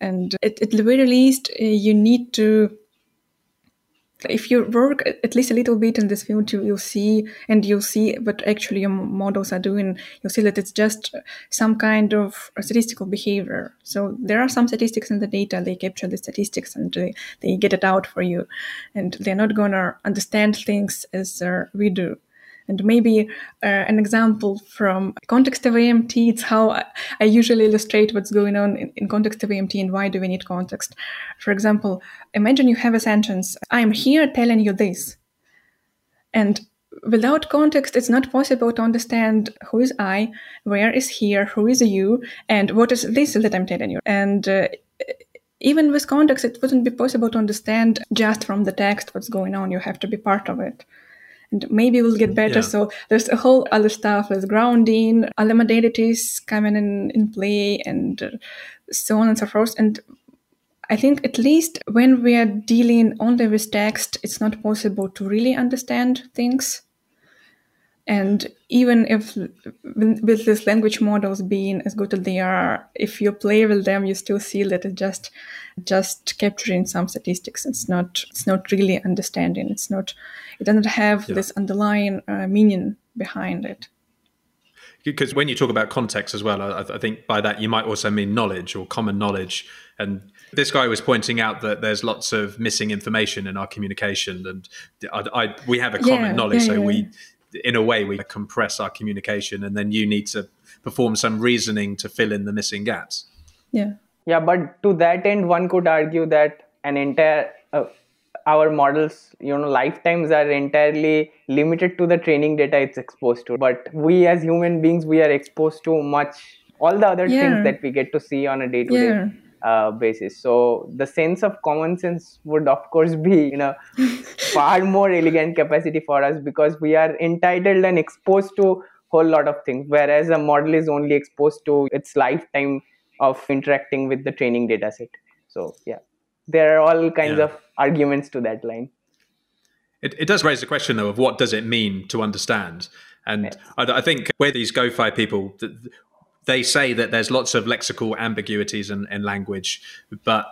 and 0.00 0.34
at, 0.42 0.62
at 0.62 0.70
the 0.70 0.82
very 0.82 1.04
least, 1.04 1.50
uh, 1.60 1.64
you 1.64 1.92
need 1.92 2.32
to 2.34 2.70
if 4.28 4.50
you 4.50 4.64
work 4.64 5.06
at 5.06 5.34
least 5.36 5.50
a 5.50 5.54
little 5.54 5.76
bit 5.76 5.98
in 5.98 6.08
this 6.08 6.24
field, 6.24 6.52
you, 6.52 6.60
will 6.60 6.78
see 6.78 7.28
and 7.48 7.64
you'll 7.64 7.80
see 7.80 8.14
what 8.14 8.46
actually 8.46 8.80
your 8.80 8.90
models 8.90 9.52
are 9.52 9.58
doing. 9.58 9.98
You'll 10.22 10.30
see 10.30 10.42
that 10.42 10.58
it's 10.58 10.72
just 10.72 11.14
some 11.50 11.76
kind 11.76 12.12
of 12.12 12.50
statistical 12.60 13.06
behavior. 13.06 13.74
So 13.84 14.16
there 14.18 14.40
are 14.40 14.48
some 14.48 14.66
statistics 14.66 15.10
in 15.10 15.20
the 15.20 15.26
data. 15.26 15.62
They 15.64 15.76
capture 15.76 16.08
the 16.08 16.16
statistics 16.16 16.74
and 16.74 16.92
they, 16.92 17.14
they 17.40 17.56
get 17.56 17.72
it 17.72 17.84
out 17.84 18.06
for 18.06 18.22
you. 18.22 18.48
And 18.94 19.14
they're 19.20 19.34
not 19.34 19.54
going 19.54 19.72
to 19.72 19.94
understand 20.04 20.56
things 20.56 21.06
as 21.12 21.40
uh, 21.40 21.66
we 21.72 21.90
do. 21.90 22.16
And 22.68 22.84
maybe 22.84 23.28
uh, 23.62 23.66
an 23.66 23.98
example 23.98 24.60
from 24.68 25.14
context 25.26 25.64
of 25.64 25.74
AMT, 25.74 26.28
it's 26.28 26.42
how 26.42 26.70
I, 27.18 27.24
usually 27.24 27.64
illustrate 27.64 28.14
what's 28.14 28.30
going 28.30 28.56
on 28.56 28.76
in, 28.76 28.92
in, 28.96 29.08
context 29.08 29.42
of 29.42 29.50
AMT 29.50 29.80
and 29.80 29.90
why 29.90 30.08
do 30.08 30.20
we 30.20 30.28
need 30.28 30.44
context. 30.44 30.94
For 31.38 31.50
example, 31.50 32.02
imagine 32.34 32.68
you 32.68 32.76
have 32.76 32.94
a 32.94 33.00
sentence, 33.00 33.56
I'm 33.70 33.92
here 33.92 34.30
telling 34.30 34.60
you 34.60 34.74
this. 34.74 35.16
And 36.34 36.60
without 37.10 37.48
context, 37.48 37.96
it's 37.96 38.10
not 38.10 38.30
possible 38.30 38.70
to 38.72 38.82
understand 38.82 39.50
who 39.70 39.80
is 39.80 39.94
I, 39.98 40.30
where 40.64 40.92
is 40.92 41.08
here, 41.08 41.46
who 41.46 41.66
is 41.66 41.80
you, 41.80 42.22
and 42.50 42.72
what 42.72 42.92
is 42.92 43.02
this 43.02 43.32
that 43.32 43.54
I'm 43.54 43.66
telling 43.66 43.90
you. 43.90 44.00
And 44.04 44.46
uh, 44.46 44.68
even 45.60 45.90
with 45.90 46.06
context, 46.06 46.44
it 46.44 46.58
wouldn't 46.60 46.84
be 46.84 46.90
possible 46.90 47.30
to 47.30 47.38
understand 47.38 48.00
just 48.12 48.44
from 48.44 48.64
the 48.64 48.72
text 48.72 49.14
what's 49.14 49.30
going 49.30 49.54
on. 49.54 49.70
You 49.70 49.78
have 49.78 49.98
to 50.00 50.06
be 50.06 50.18
part 50.18 50.50
of 50.50 50.60
it 50.60 50.84
and 51.50 51.70
maybe 51.70 52.02
we'll 52.02 52.16
get 52.16 52.34
better. 52.34 52.56
Yeah. 52.56 52.60
So 52.60 52.90
there's 53.08 53.28
a 53.28 53.36
whole 53.36 53.66
other 53.72 53.88
stuff 53.88 54.30
with 54.30 54.48
grounding, 54.48 55.28
other 55.38 55.54
modalities 55.54 56.44
coming 56.44 56.76
in, 56.76 57.10
in 57.12 57.30
play, 57.30 57.80
and 57.86 58.22
uh, 58.22 58.30
so 58.90 59.18
on 59.18 59.28
and 59.28 59.38
so 59.38 59.46
forth. 59.46 59.74
And 59.78 60.00
I 60.90 60.96
think 60.96 61.24
at 61.24 61.38
least 61.38 61.78
when 61.90 62.22
we 62.22 62.36
are 62.36 62.46
dealing 62.46 63.14
only 63.20 63.46
with 63.46 63.70
text, 63.70 64.18
it's 64.22 64.40
not 64.40 64.62
possible 64.62 65.08
to 65.10 65.28
really 65.28 65.54
understand 65.54 66.22
things. 66.34 66.82
And 68.06 68.46
even 68.70 69.06
if 69.06 69.36
with 69.36 70.46
these 70.46 70.66
language 70.66 70.98
models 71.02 71.42
being 71.42 71.82
as 71.82 71.94
good 71.94 72.14
as 72.14 72.20
they 72.20 72.40
are, 72.40 72.88
if 72.94 73.20
you 73.20 73.32
play 73.32 73.66
with 73.66 73.84
them, 73.84 74.06
you 74.06 74.14
still 74.14 74.40
see 74.40 74.62
that 74.62 74.86
it's 74.86 74.94
just 74.94 75.30
just 75.84 76.38
capturing 76.38 76.86
some 76.86 77.06
statistics. 77.06 77.66
It's 77.66 77.86
not 77.86 78.24
it's 78.30 78.46
not 78.46 78.72
really 78.72 79.04
understanding. 79.04 79.68
It's 79.68 79.90
not 79.90 80.14
it 80.60 80.64
doesn't 80.64 80.86
have 80.86 81.28
yeah. 81.28 81.34
this 81.34 81.50
underlying 81.52 82.22
uh, 82.28 82.46
meaning 82.46 82.96
behind 83.16 83.64
it. 83.64 83.88
Because 85.04 85.34
when 85.34 85.48
you 85.48 85.54
talk 85.54 85.70
about 85.70 85.90
context 85.90 86.34
as 86.34 86.42
well 86.42 86.60
I, 86.60 86.80
I, 86.80 86.98
think 86.98 87.26
by 87.26 87.40
that 87.40 87.60
you 87.60 87.68
might 87.68 87.84
also 87.84 88.10
mean 88.10 88.34
knowledge 88.34 88.74
or 88.74 88.86
common 88.86 89.16
knowledge. 89.16 89.66
And 89.98 90.32
this 90.52 90.70
guy 90.70 90.86
was 90.86 91.00
pointing 91.00 91.40
out 91.40 91.60
that 91.62 91.80
there's 91.80 92.04
lots 92.04 92.32
of 92.32 92.58
missing 92.58 92.90
information 92.90 93.46
in 93.46 93.56
our 93.56 93.66
communication 93.66 94.46
and 94.46 94.68
I, 95.12 95.44
I, 95.44 95.56
we 95.66 95.78
have 95.78 95.94
a 95.94 95.98
common 95.98 96.22
yeah, 96.22 96.32
knowledge 96.32 96.62
yeah, 96.62 96.74
so 96.74 96.80
we 96.80 97.08
in 97.64 97.76
a 97.76 97.82
way 97.82 98.04
we 98.04 98.18
compress 98.28 98.78
our 98.78 98.90
communication 98.90 99.64
and 99.64 99.76
then 99.76 99.92
you 99.92 100.06
need 100.06 100.26
to 100.26 100.48
perform 100.82 101.16
some 101.16 101.40
reasoning 101.40 101.96
to 101.96 102.08
fill 102.08 102.32
in 102.32 102.44
the 102.44 102.52
missing 102.52 102.84
gaps. 102.84 103.26
Yeah. 103.72 103.92
Yeah 104.26 104.40
but 104.40 104.82
to 104.82 104.92
that 104.94 105.24
end 105.24 105.48
one 105.48 105.68
could 105.68 105.86
argue 105.86 106.26
that 106.26 106.70
an 106.84 106.96
entire 106.96 107.50
uh, 107.72 107.84
our 108.52 108.70
models 108.70 109.16
you 109.40 109.56
know 109.56 109.70
lifetimes 109.78 110.30
are 110.30 110.50
entirely 110.50 111.30
limited 111.48 111.98
to 111.98 112.06
the 112.12 112.16
training 112.26 112.56
data 112.56 112.78
it's 112.78 112.98
exposed 112.98 113.46
to. 113.48 113.58
But 113.58 113.88
we 113.92 114.26
as 114.26 114.42
human 114.42 114.80
beings 114.80 115.06
we 115.06 115.20
are 115.22 115.30
exposed 115.30 115.84
to 115.84 116.02
much 116.02 116.36
all 116.80 116.98
the 116.98 117.08
other 117.08 117.26
yeah. 117.26 117.42
things 117.42 117.64
that 117.64 117.82
we 117.82 117.90
get 117.90 118.12
to 118.12 118.20
see 118.20 118.46
on 118.46 118.62
a 118.62 118.68
day 118.68 118.84
to 118.84 118.94
day 118.94 119.30
basis. 119.98 120.40
So 120.40 120.90
the 120.96 121.06
sense 121.06 121.42
of 121.42 121.60
common 121.62 121.98
sense 121.98 122.38
would 122.44 122.68
of 122.68 122.90
course 122.90 123.14
be 123.14 123.52
in 123.52 123.60
a 123.60 123.76
far 124.52 124.80
more 124.84 125.10
elegant 125.10 125.56
capacity 125.56 126.00
for 126.00 126.22
us 126.22 126.40
because 126.50 126.80
we 126.80 126.94
are 126.96 127.16
entitled 127.18 127.84
and 127.84 127.98
exposed 127.98 128.52
to 128.56 128.82
whole 129.08 129.24
lot 129.24 129.48
of 129.48 129.56
things 129.64 129.86
whereas 129.88 130.28
a 130.28 130.38
model 130.38 130.74
is 130.74 130.88
only 130.88 131.14
exposed 131.14 131.64
to 131.64 131.88
its 131.92 132.14
lifetime 132.14 132.80
of 133.20 133.42
interacting 133.48 134.06
with 134.06 134.22
the 134.24 134.32
training 134.32 134.68
data 134.68 134.92
set. 134.92 135.08
So 135.48 135.74
yeah 135.86 135.98
there 136.48 136.80
are 136.80 136.80
all 136.80 137.10
kinds 137.10 137.38
yeah. 137.38 137.44
of 137.44 137.56
arguments 137.76 138.28
to 138.30 138.40
that 138.40 138.64
line. 138.64 138.90
It, 140.02 140.14
it 140.18 140.26
does 140.26 140.42
raise 140.42 140.60
the 140.60 140.66
question, 140.66 140.96
though, 140.96 141.08
of 141.08 141.18
what 141.18 141.38
does 141.38 141.52
it 141.52 141.64
mean 141.64 142.08
to 142.08 142.22
understand? 142.22 142.88
And 143.26 143.44
yes. 143.44 143.56
I, 143.76 143.98
I, 143.98 144.00
think 144.00 144.30
where 144.38 144.50
these 144.50 144.72
GOFAI 144.72 145.14
people, 145.14 145.56
they 146.46 146.62
say 146.62 146.92
that 146.94 147.10
there's 147.10 147.30
lots 147.30 147.54
of 147.54 147.64
lexical 147.64 148.16
ambiguities 148.16 148.90
in, 148.90 149.06
in 149.10 149.22
language, 149.22 149.82
but 150.24 150.46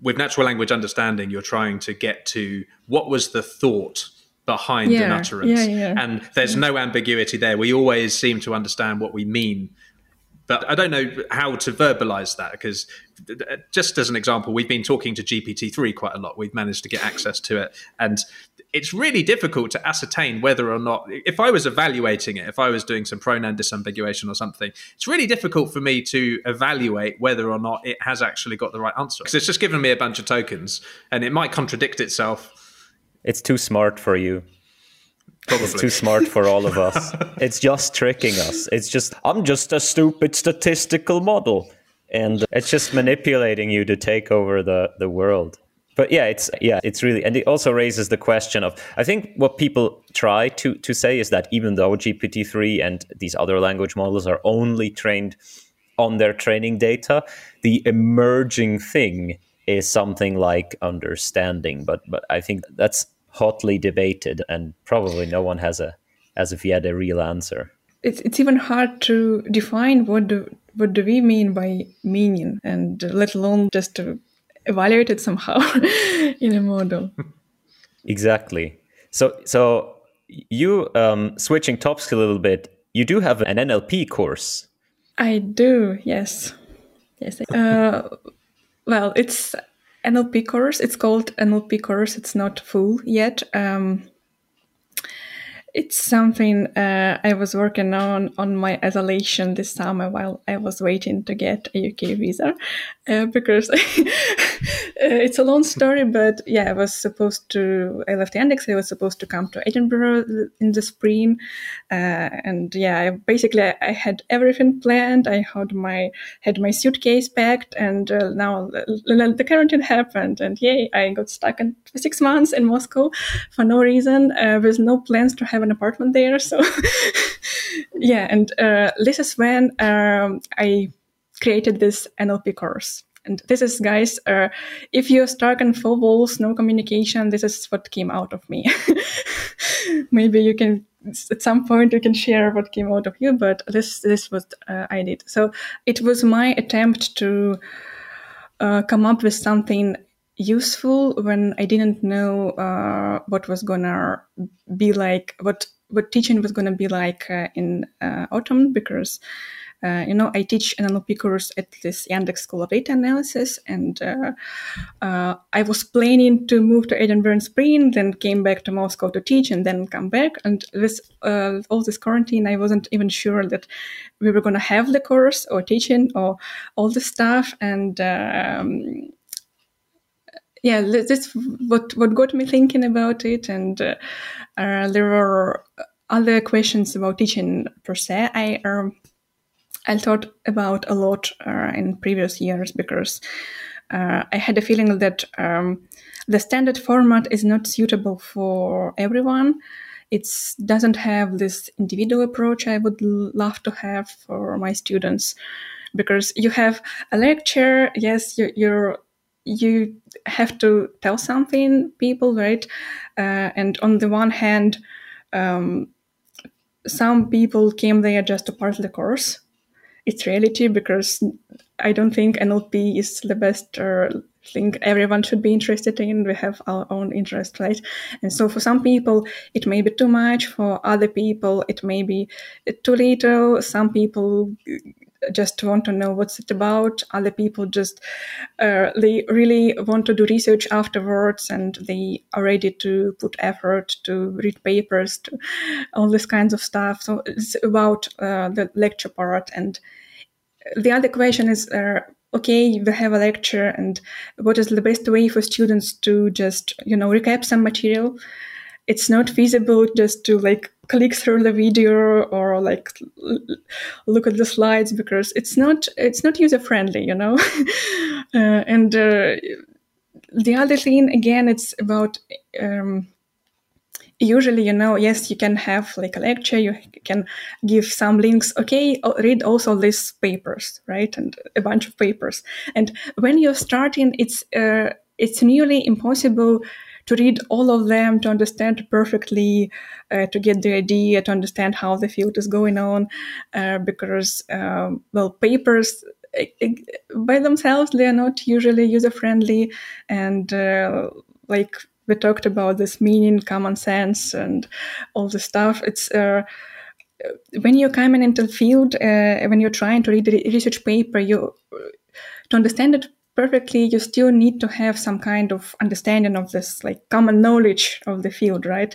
with 0.00 0.16
natural 0.16 0.46
language 0.46 0.72
understanding, 0.72 1.30
you're 1.30 1.42
trying 1.42 1.78
to 1.80 1.94
get 1.94 2.26
to 2.26 2.64
what 2.86 3.08
was 3.08 3.30
the 3.30 3.42
thought 3.42 4.08
behind 4.46 4.92
yeah, 4.92 5.02
an 5.02 5.12
utterance. 5.12 5.66
Yeah, 5.66 5.66
yeah. 5.66 5.94
And 5.96 6.20
there's 6.34 6.56
no 6.56 6.76
ambiguity 6.76 7.36
there. 7.36 7.56
We 7.56 7.72
always 7.72 8.16
seem 8.16 8.40
to 8.40 8.54
understand 8.54 9.00
what 9.00 9.14
we 9.14 9.24
mean 9.24 9.70
but 10.46 10.68
I 10.68 10.74
don't 10.74 10.90
know 10.90 11.10
how 11.30 11.56
to 11.56 11.72
verbalize 11.72 12.36
that 12.36 12.52
because, 12.52 12.86
just 13.70 13.96
as 13.96 14.10
an 14.10 14.16
example, 14.16 14.52
we've 14.52 14.68
been 14.68 14.82
talking 14.82 15.14
to 15.14 15.22
GPT-3 15.22 15.94
quite 15.94 16.14
a 16.14 16.18
lot. 16.18 16.36
We've 16.36 16.54
managed 16.54 16.82
to 16.82 16.88
get 16.88 17.02
access 17.02 17.40
to 17.40 17.62
it. 17.62 17.76
And 17.98 18.18
it's 18.72 18.92
really 18.92 19.22
difficult 19.22 19.70
to 19.70 19.86
ascertain 19.86 20.40
whether 20.40 20.72
or 20.72 20.78
not, 20.78 21.06
if 21.08 21.40
I 21.40 21.50
was 21.50 21.64
evaluating 21.64 22.36
it, 22.36 22.48
if 22.48 22.58
I 22.58 22.68
was 22.68 22.84
doing 22.84 23.04
some 23.04 23.18
pronoun 23.18 23.56
disambiguation 23.56 24.28
or 24.28 24.34
something, 24.34 24.72
it's 24.94 25.06
really 25.06 25.26
difficult 25.26 25.72
for 25.72 25.80
me 25.80 26.02
to 26.02 26.40
evaluate 26.44 27.20
whether 27.20 27.50
or 27.50 27.58
not 27.58 27.86
it 27.86 27.96
has 28.02 28.20
actually 28.20 28.56
got 28.56 28.72
the 28.72 28.80
right 28.80 28.94
answer 28.98 29.22
because 29.22 29.34
it's 29.34 29.46
just 29.46 29.60
given 29.60 29.80
me 29.80 29.90
a 29.90 29.96
bunch 29.96 30.18
of 30.18 30.24
tokens 30.24 30.80
and 31.10 31.24
it 31.24 31.32
might 31.32 31.52
contradict 31.52 32.00
itself. 32.00 32.52
It's 33.22 33.40
too 33.40 33.56
smart 33.56 33.98
for 33.98 34.16
you. 34.16 34.42
Probably. 35.46 35.66
It's 35.66 35.80
too 35.80 35.90
smart 35.90 36.26
for 36.26 36.46
all 36.46 36.66
of 36.66 36.78
us. 36.78 37.14
it's 37.38 37.60
just 37.60 37.94
tricking 37.94 38.34
us. 38.34 38.68
It's 38.72 38.88
just, 38.88 39.14
I'm 39.24 39.44
just 39.44 39.72
a 39.72 39.80
stupid 39.80 40.34
statistical 40.34 41.20
model. 41.20 41.70
And 42.10 42.44
it's 42.52 42.70
just 42.70 42.94
manipulating 42.94 43.70
you 43.70 43.84
to 43.84 43.96
take 43.96 44.30
over 44.30 44.62
the, 44.62 44.92
the 44.98 45.08
world. 45.08 45.58
But 45.96 46.10
yeah, 46.10 46.24
it's 46.26 46.50
yeah, 46.60 46.80
it's 46.82 47.02
really 47.02 47.24
and 47.24 47.36
it 47.36 47.46
also 47.46 47.70
raises 47.70 48.08
the 48.08 48.16
question 48.16 48.64
of 48.64 48.74
I 48.96 49.04
think 49.04 49.30
what 49.36 49.58
people 49.58 50.02
try 50.12 50.48
to 50.48 50.74
to 50.74 50.92
say 50.92 51.20
is 51.20 51.30
that 51.30 51.46
even 51.52 51.76
though 51.76 51.92
GPT-3 51.92 52.84
and 52.84 53.04
these 53.16 53.36
other 53.36 53.60
language 53.60 53.94
models 53.94 54.26
are 54.26 54.40
only 54.44 54.90
trained 54.90 55.36
on 55.96 56.16
their 56.16 56.32
training 56.32 56.78
data, 56.78 57.22
the 57.62 57.82
emerging 57.86 58.80
thing 58.80 59.38
is 59.66 59.88
something 59.88 60.36
like 60.36 60.74
understanding. 60.82 61.84
But 61.84 62.00
but 62.08 62.24
I 62.28 62.40
think 62.40 62.64
that's 62.74 63.06
hotly 63.34 63.78
debated, 63.78 64.42
and 64.48 64.74
probably 64.84 65.26
no 65.26 65.42
one 65.42 65.58
has 65.58 65.80
a, 65.80 65.94
as 66.36 66.52
of 66.52 66.64
yet, 66.64 66.86
a 66.86 66.94
real 66.94 67.20
answer. 67.20 67.72
It's 68.02 68.20
it's 68.20 68.40
even 68.40 68.56
hard 68.56 69.00
to 69.02 69.42
define 69.50 70.06
what 70.06 70.28
do 70.28 70.56
what 70.76 70.92
do 70.92 71.04
we 71.04 71.20
mean 71.20 71.52
by 71.52 71.86
meaning, 72.02 72.60
and 72.64 73.02
let 73.02 73.34
alone 73.34 73.68
just 73.72 73.94
to 73.96 74.18
evaluate 74.66 75.10
it 75.10 75.20
somehow 75.20 75.58
in 76.40 76.54
a 76.54 76.60
model. 76.60 77.10
exactly. 78.04 78.78
So 79.10 79.32
so 79.44 79.96
you 80.28 80.88
um, 80.94 81.38
switching 81.38 81.76
topics 81.76 82.12
a 82.12 82.16
little 82.16 82.38
bit. 82.38 82.70
You 82.92 83.04
do 83.04 83.20
have 83.20 83.42
an 83.42 83.56
NLP 83.56 84.08
course. 84.08 84.68
I 85.18 85.38
do. 85.38 85.98
Yes. 86.04 86.54
Yes. 87.20 87.40
Uh, 87.52 88.08
well, 88.86 89.12
it's 89.16 89.54
NLP 90.04 90.46
course. 90.46 90.80
It's 90.80 90.96
called 90.96 91.34
NLP 91.36 91.82
course. 91.82 92.16
It's 92.16 92.34
not 92.34 92.60
full 92.60 93.00
yet. 93.04 93.42
Um, 93.54 94.08
it's 95.74 96.04
something 96.04 96.68
uh, 96.76 97.18
I 97.24 97.32
was 97.32 97.52
working 97.52 97.94
on 97.94 98.32
on 98.38 98.56
my 98.56 98.78
isolation 98.84 99.54
this 99.54 99.72
summer 99.72 100.08
while 100.08 100.40
I 100.46 100.56
was 100.56 100.80
waiting 100.80 101.24
to 101.24 101.34
get 101.34 101.68
a 101.74 101.88
UK 101.88 102.16
visa, 102.16 102.54
uh, 103.08 103.26
because 103.26 103.68
uh, 103.70 103.74
it's 104.98 105.40
a 105.40 105.44
long 105.44 105.64
story. 105.64 106.04
But 106.04 106.42
yeah, 106.46 106.70
I 106.70 106.74
was 106.74 106.94
supposed 106.94 107.50
to. 107.50 108.04
I 108.08 108.14
left 108.14 108.34
Yandex. 108.34 108.68
I 108.70 108.76
was 108.76 108.88
supposed 108.88 109.18
to 109.20 109.26
come 109.26 109.48
to 109.48 109.66
Edinburgh 109.66 110.24
in 110.60 110.72
the 110.72 110.82
spring, 110.82 111.38
uh, 111.90 112.30
and 112.44 112.72
yeah, 112.72 113.00
I, 113.00 113.10
basically 113.10 113.62
I, 113.62 113.74
I, 113.82 113.90
had 113.90 114.22
everything 114.30 114.80
planned. 114.80 115.26
I 115.26 115.44
had 115.52 115.74
my 115.74 116.10
had 116.40 116.60
my 116.60 116.70
suitcase 116.70 117.28
packed, 117.28 117.74
and 117.74 118.12
uh, 118.12 118.30
now 118.30 118.70
the 118.70 119.44
quarantine 119.46 119.80
happened, 119.80 120.40
and 120.40 120.56
yay, 120.62 120.88
I 120.94 121.10
got 121.14 121.30
stuck 121.30 121.58
in 121.58 121.74
six 121.96 122.20
months 122.20 122.52
in 122.52 122.64
Moscow 122.64 123.10
for 123.50 123.64
no 123.64 123.78
reason, 123.80 124.30
uh, 124.32 124.60
with 124.62 124.78
no 124.78 125.00
plans 125.00 125.34
to 125.34 125.44
have 125.44 125.63
an 125.64 125.72
apartment 125.72 126.12
there. 126.12 126.38
So 126.38 126.60
yeah, 127.94 128.26
and 128.30 128.52
uh, 128.60 128.92
this 128.98 129.18
is 129.18 129.36
when 129.36 129.72
um, 129.80 130.40
I 130.58 130.92
created 131.42 131.80
this 131.80 132.06
NLP 132.20 132.54
course. 132.54 133.04
And 133.26 133.42
this 133.48 133.62
is, 133.62 133.80
guys, 133.80 134.20
uh, 134.26 134.48
if 134.92 135.10
you're 135.10 135.26
stuck 135.26 135.60
in 135.60 135.72
four 135.72 135.96
walls, 135.96 136.38
no 136.38 136.54
communication, 136.54 137.30
this 137.30 137.42
is 137.42 137.66
what 137.66 137.90
came 137.90 138.10
out 138.10 138.34
of 138.34 138.48
me. 138.50 138.66
Maybe 140.10 140.42
you 140.42 140.54
can, 140.54 140.84
at 141.30 141.40
some 141.40 141.66
point, 141.66 141.94
you 141.94 142.00
can 142.00 142.12
share 142.12 142.50
what 142.50 142.72
came 142.72 142.92
out 142.92 143.06
of 143.06 143.14
you, 143.20 143.32
but 143.32 143.62
this 143.66 144.00
this 144.00 144.30
was 144.30 144.46
uh, 144.68 144.86
I 144.90 145.02
did. 145.02 145.24
So 145.26 145.52
it 145.86 146.02
was 146.02 146.22
my 146.22 146.54
attempt 146.58 147.16
to 147.16 147.56
uh, 148.60 148.82
come 148.82 149.06
up 149.06 149.22
with 149.22 149.34
something 149.34 149.96
useful 150.36 151.14
when 151.14 151.54
I 151.58 151.64
didn't 151.64 152.02
know 152.02 152.50
uh, 152.50 153.20
what 153.28 153.48
was 153.48 153.62
gonna 153.62 154.22
be 154.76 154.92
like, 154.92 155.34
what 155.40 155.66
what 155.88 156.12
teaching 156.12 156.42
was 156.42 156.52
gonna 156.52 156.72
be 156.72 156.88
like 156.88 157.30
uh, 157.30 157.48
in 157.54 157.86
uh, 158.00 158.26
autumn 158.30 158.72
because. 158.72 159.20
Uh, 159.84 160.02
you 160.08 160.14
know, 160.14 160.30
I 160.34 160.44
teach 160.44 160.74
an 160.78 160.86
NLP 160.86 161.18
course 161.18 161.52
at 161.58 161.66
this 161.82 162.08
Yandex 162.10 162.38
School 162.38 162.62
of 162.62 162.70
Data 162.70 162.92
Analysis, 162.92 163.58
and 163.66 164.00
uh, 164.00 164.32
uh, 165.02 165.34
I 165.52 165.60
was 165.60 165.84
planning 165.84 166.46
to 166.46 166.62
move 166.62 166.86
to 166.88 166.98
Edinburgh 166.98 167.34
in 167.34 167.40
spring, 167.42 167.90
then 167.90 168.14
came 168.14 168.42
back 168.42 168.64
to 168.64 168.72
Moscow 168.72 169.10
to 169.10 169.20
teach, 169.20 169.50
and 169.50 169.66
then 169.66 169.86
come 169.86 170.08
back. 170.08 170.36
And 170.42 170.64
with 170.72 171.00
all 171.22 171.82
this 171.82 171.98
quarantine, 171.98 172.46
I 172.46 172.56
wasn't 172.56 172.88
even 172.92 173.10
sure 173.10 173.44
that 173.44 173.66
we 174.22 174.30
were 174.30 174.40
going 174.40 174.54
to 174.54 174.58
have 174.58 174.90
the 174.90 175.00
course 175.00 175.44
or 175.50 175.60
teaching 175.60 176.10
or 176.14 176.38
all 176.76 176.88
the 176.88 177.02
stuff. 177.02 177.52
And 177.60 178.00
um, 178.00 179.10
yeah, 180.64 180.80
that's 180.80 181.30
what 181.68 181.94
what 181.94 182.14
got 182.14 182.32
me 182.32 182.46
thinking 182.46 182.84
about 182.84 183.24
it, 183.26 183.50
and 183.50 183.80
uh, 183.82 183.96
uh, 184.56 184.88
there 184.88 185.04
were 185.04 185.62
other 186.08 186.40
questions 186.40 186.96
about 186.96 187.18
teaching 187.18 187.66
per 187.84 187.94
se. 187.94 188.30
I 188.34 188.60
um, 188.64 188.96
I 189.86 189.98
thought 189.98 190.32
about 190.46 190.88
a 190.88 190.94
lot 190.94 191.30
uh, 191.46 191.70
in 191.74 191.98
previous 191.98 192.40
years 192.40 192.72
because 192.72 193.20
uh, 193.90 194.24
I 194.32 194.38
had 194.38 194.56
a 194.56 194.62
feeling 194.62 194.98
that 194.98 195.24
um, 195.36 195.86
the 196.28 196.40
standard 196.40 196.78
format 196.78 197.28
is 197.30 197.44
not 197.44 197.66
suitable 197.66 198.18
for 198.18 198.94
everyone. 198.96 199.56
It 200.10 200.26
doesn't 200.64 200.96
have 200.96 201.36
this 201.38 201.68
individual 201.78 202.22
approach 202.22 202.66
I 202.66 202.78
would 202.78 203.02
love 203.02 203.62
to 203.64 203.70
have 203.72 204.08
for 204.08 204.56
my 204.56 204.72
students 204.72 205.34
because 205.94 206.32
you 206.36 206.50
have 206.50 206.80
a 207.12 207.18
lecture. 207.18 207.90
Yes, 207.96 208.38
you, 208.38 208.50
you're 208.56 208.98
you 209.44 209.94
have 210.26 210.58
to 210.58 210.90
tell 211.02 211.18
something 211.18 211.90
people 211.98 212.34
right? 212.34 212.66
Uh, 213.18 213.50
and 213.56 213.78
on 213.82 213.98
the 213.98 214.08
one 214.08 214.30
hand 214.30 214.78
um, 215.32 215.88
some 216.86 217.30
people 217.30 217.72
came 217.72 218.02
there 218.02 218.22
just 218.22 218.46
to 218.46 218.52
part 218.52 218.76
the 218.78 218.88
course. 218.88 219.40
It's 220.06 220.26
reality 220.26 220.68
because 220.68 221.22
i 221.80 221.92
don't 221.92 222.14
think 222.14 222.36
nlp 222.38 222.98
is 222.98 223.20
the 223.22 223.34
best 223.34 223.78
uh, 223.78 224.08
thing 224.52 224.74
everyone 224.82 225.22
should 225.22 225.42
be 225.42 225.52
interested 225.52 226.00
in. 226.00 226.24
We 226.24 226.34
have 226.34 226.62
our 226.66 226.86
own 226.90 227.12
interest 227.14 227.60
right? 227.60 227.80
And 228.22 228.32
so 228.32 228.48
for 228.48 228.60
some 228.60 228.82
people 228.82 229.26
it 229.54 229.66
may 229.66 229.82
be 229.82 229.90
too 229.90 230.08
much. 230.08 230.46
For 230.46 230.80
other 230.86 231.08
people 231.08 231.64
it 231.68 231.84
may 231.84 232.02
be 232.02 232.28
too 232.84 232.96
little. 232.96 233.62
Some 233.62 233.92
people 233.92 234.54
just 235.32 235.62
want 235.62 235.84
to 235.84 235.92
know 235.92 236.12
what's 236.12 236.38
it 236.38 236.50
about. 236.50 237.02
Other 237.12 237.30
people 237.30 237.66
just 237.66 238.00
uh, 238.58 238.90
they 239.00 239.24
really 239.28 239.74
want 239.86 240.06
to 240.06 240.14
do 240.14 240.26
research 240.26 240.66
afterwards, 240.70 241.50
and 241.50 241.76
they 241.76 242.22
are 242.34 242.42
ready 242.42 242.70
to 242.70 243.16
put 243.20 243.36
effort 243.38 243.96
to 244.04 244.30
read 244.42 244.62
papers, 244.64 245.18
to 245.18 245.38
all 245.94 246.08
this 246.08 246.26
kinds 246.26 246.52
of 246.52 246.60
stuff. 246.60 247.02
So 247.02 247.22
it's 247.26 247.56
about 247.62 248.08
uh, 248.18 248.48
the 248.48 248.70
lecture 248.74 249.08
part, 249.08 249.50
and 249.54 249.78
the 250.76 250.92
other 250.92 251.08
question 251.08 251.48
is. 251.48 251.68
Uh, 251.68 252.00
okay, 252.34 252.80
we 252.84 252.92
have 252.92 253.12
a 253.12 253.18
lecture, 253.18 253.68
and 253.68 254.00
what 254.38 254.58
is 254.58 254.66
the 254.66 254.82
best 254.82 255.06
way 255.08 255.28
for 255.28 255.40
students 255.40 255.92
to 255.92 256.30
just, 256.30 256.74
you 256.84 256.96
know, 256.96 257.08
recap 257.08 257.44
some 257.44 257.62
material? 257.62 258.18
It's 258.86 259.08
not 259.08 259.30
feasible 259.30 259.86
just 259.96 260.24
to 260.26 260.38
like 260.38 260.70
click 260.88 261.14
through 261.14 261.42
the 261.42 261.52
video 261.52 262.22
or 262.24 262.60
like 262.60 262.90
look 264.06 264.26
at 264.26 264.36
the 264.36 264.44
slides 264.44 264.92
because 264.92 265.32
it's 265.34 265.56
not 265.56 265.88
it's 265.96 266.22
not 266.22 266.38
user 266.38 266.58
friendly 266.58 267.04
you 267.04 267.14
know? 267.14 267.38
Uh, 268.34 268.64
and 268.66 268.96
uh, 268.96 269.36
the 270.32 270.56
other 270.56 270.76
thing 270.76 271.08
again 271.10 271.48
it's 271.48 271.72
about 271.78 272.18
um, 272.60 273.06
usually 274.18 274.62
you 274.62 274.72
know 274.72 274.96
yes 274.96 275.30
you 275.30 275.36
can 275.36 275.54
have 275.54 275.96
like 275.96 276.16
a 276.16 276.20
lecture 276.20 276.58
you 276.58 276.74
can 277.04 277.24
give 277.66 277.84
some 277.84 278.18
links 278.18 278.52
okay 278.56 279.00
read 279.18 279.42
also 279.42 279.76
these 279.76 280.12
papers 280.20 280.80
right 280.86 281.16
and 281.16 281.36
a 281.56 281.60
bunch 281.60 281.86
of 281.86 281.96
papers. 281.96 282.42
And 282.74 282.96
when 283.18 283.38
you're 283.38 283.54
starting 283.54 284.14
it's 284.18 284.42
uh, 284.56 284.94
it's 285.18 285.42
nearly 285.42 285.86
impossible 285.86 286.60
to 287.06 287.16
read 287.16 287.38
all 287.50 287.70
of 287.70 287.88
them, 287.88 288.20
to 288.20 288.28
understand 288.28 288.86
perfectly, 288.90 289.70
uh, 290.10 290.26
to 290.26 290.38
get 290.38 290.62
the 290.62 290.72
idea, 290.72 291.22
to 291.22 291.30
understand 291.30 291.74
how 291.74 291.96
the 291.96 292.08
field 292.08 292.38
is 292.38 292.46
going 292.46 292.78
on, 292.78 293.08
uh, 293.54 293.78
because, 293.78 294.42
um, 294.50 295.02
well, 295.12 295.30
papers 295.30 296.04
by 297.14 297.38
themselves, 297.38 297.90
they 297.92 298.06
are 298.06 298.12
not 298.12 298.46
usually 298.46 298.84
user 298.84 299.10
friendly. 299.10 299.72
And 300.08 300.52
uh, 300.52 301.10
like 301.48 301.76
we 302.06 302.14
talked 302.16 302.46
about 302.46 302.78
this 302.78 303.00
meaning, 303.00 303.40
common 303.40 303.76
sense, 303.76 304.34
and 304.34 304.66
all 305.14 305.28
the 305.28 305.38
stuff, 305.38 305.82
it's 305.84 306.10
uh, 306.10 306.42
when 307.60 307.78
you're 307.78 307.90
coming 307.90 308.22
into 308.22 308.42
the 308.42 308.52
field, 308.52 308.94
uh, 308.96 309.46
when 309.48 309.60
you're 309.60 309.70
trying 309.70 310.02
to 310.04 310.10
read 310.10 310.28
a 310.28 310.50
research 310.50 310.84
paper, 310.84 311.18
you 311.18 311.54
to 312.50 312.56
understand 312.56 312.94
it 312.94 313.06
perfectly, 313.36 313.84
you 313.84 313.98
still 313.98 314.30
need 314.30 314.60
to 314.60 314.68
have 314.68 314.98
some 314.98 315.18
kind 315.18 315.52
of 315.52 315.74
understanding 315.80 316.36
of 316.36 316.52
this, 316.52 316.84
like 316.84 317.08
common 317.08 317.40
knowledge 317.40 318.00
of 318.06 318.22
the 318.22 318.30
field, 318.30 318.66
right? 318.66 318.94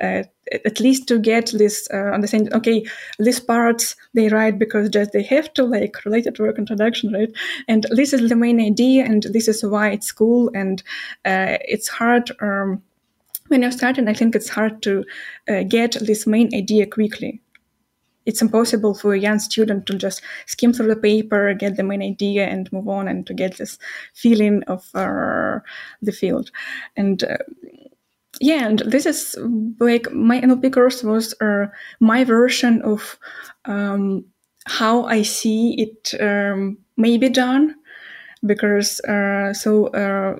Uh, 0.00 0.24
at 0.64 0.80
least 0.80 1.08
to 1.08 1.18
get 1.18 1.52
this 1.52 1.88
uh, 1.92 2.10
understanding. 2.12 2.52
Okay, 2.54 2.84
these 3.18 3.40
parts 3.40 3.96
they 4.14 4.28
write 4.28 4.58
because 4.58 4.88
just 4.88 5.12
they 5.12 5.22
have 5.22 5.52
to, 5.54 5.64
like 5.64 6.04
related 6.04 6.38
work 6.38 6.58
introduction, 6.58 7.12
right? 7.12 7.30
And 7.68 7.86
this 7.90 8.12
is 8.12 8.28
the 8.28 8.36
main 8.36 8.60
idea, 8.60 9.04
and 9.04 9.22
this 9.24 9.48
is 9.48 9.64
why 9.64 9.90
it's 9.90 10.12
cool, 10.12 10.50
and 10.54 10.82
uh, 11.24 11.58
it's 11.62 11.88
hard. 11.88 12.30
Um, 12.40 12.82
when 13.48 13.60
you're 13.62 13.70
starting, 13.70 14.08
I 14.08 14.14
think 14.14 14.34
it's 14.34 14.48
hard 14.48 14.82
to 14.82 15.04
uh, 15.48 15.62
get 15.64 15.96
this 16.00 16.26
main 16.26 16.54
idea 16.54 16.86
quickly 16.86 17.42
it's 18.26 18.42
impossible 18.42 18.94
for 18.94 19.14
a 19.14 19.18
young 19.18 19.38
student 19.38 19.86
to 19.86 19.94
just 19.94 20.22
skim 20.46 20.72
through 20.72 20.88
the 20.88 20.96
paper, 20.96 21.54
get 21.54 21.76
the 21.76 21.82
main 21.82 22.02
idea, 22.02 22.46
and 22.46 22.72
move 22.72 22.88
on, 22.88 23.08
and 23.08 23.26
to 23.26 23.34
get 23.34 23.56
this 23.58 23.78
feeling 24.14 24.62
of 24.64 24.88
uh, 24.94 25.58
the 26.02 26.12
field. 26.12 26.50
And 26.96 27.22
uh, 27.24 27.38
yeah, 28.40 28.66
and 28.66 28.80
this 28.80 29.06
is 29.06 29.36
like 29.78 30.10
my 30.12 30.40
NLP 30.40 30.72
course 30.72 31.02
was 31.02 31.34
uh, 31.40 31.66
my 32.00 32.24
version 32.24 32.82
of 32.82 33.18
um, 33.64 34.24
how 34.66 35.04
I 35.04 35.22
see 35.22 35.74
it 35.74 36.20
um, 36.20 36.78
may 36.96 37.18
be 37.18 37.28
done, 37.28 37.74
because 38.44 39.00
uh, 39.00 39.52
so 39.52 39.86
uh, 39.88 40.36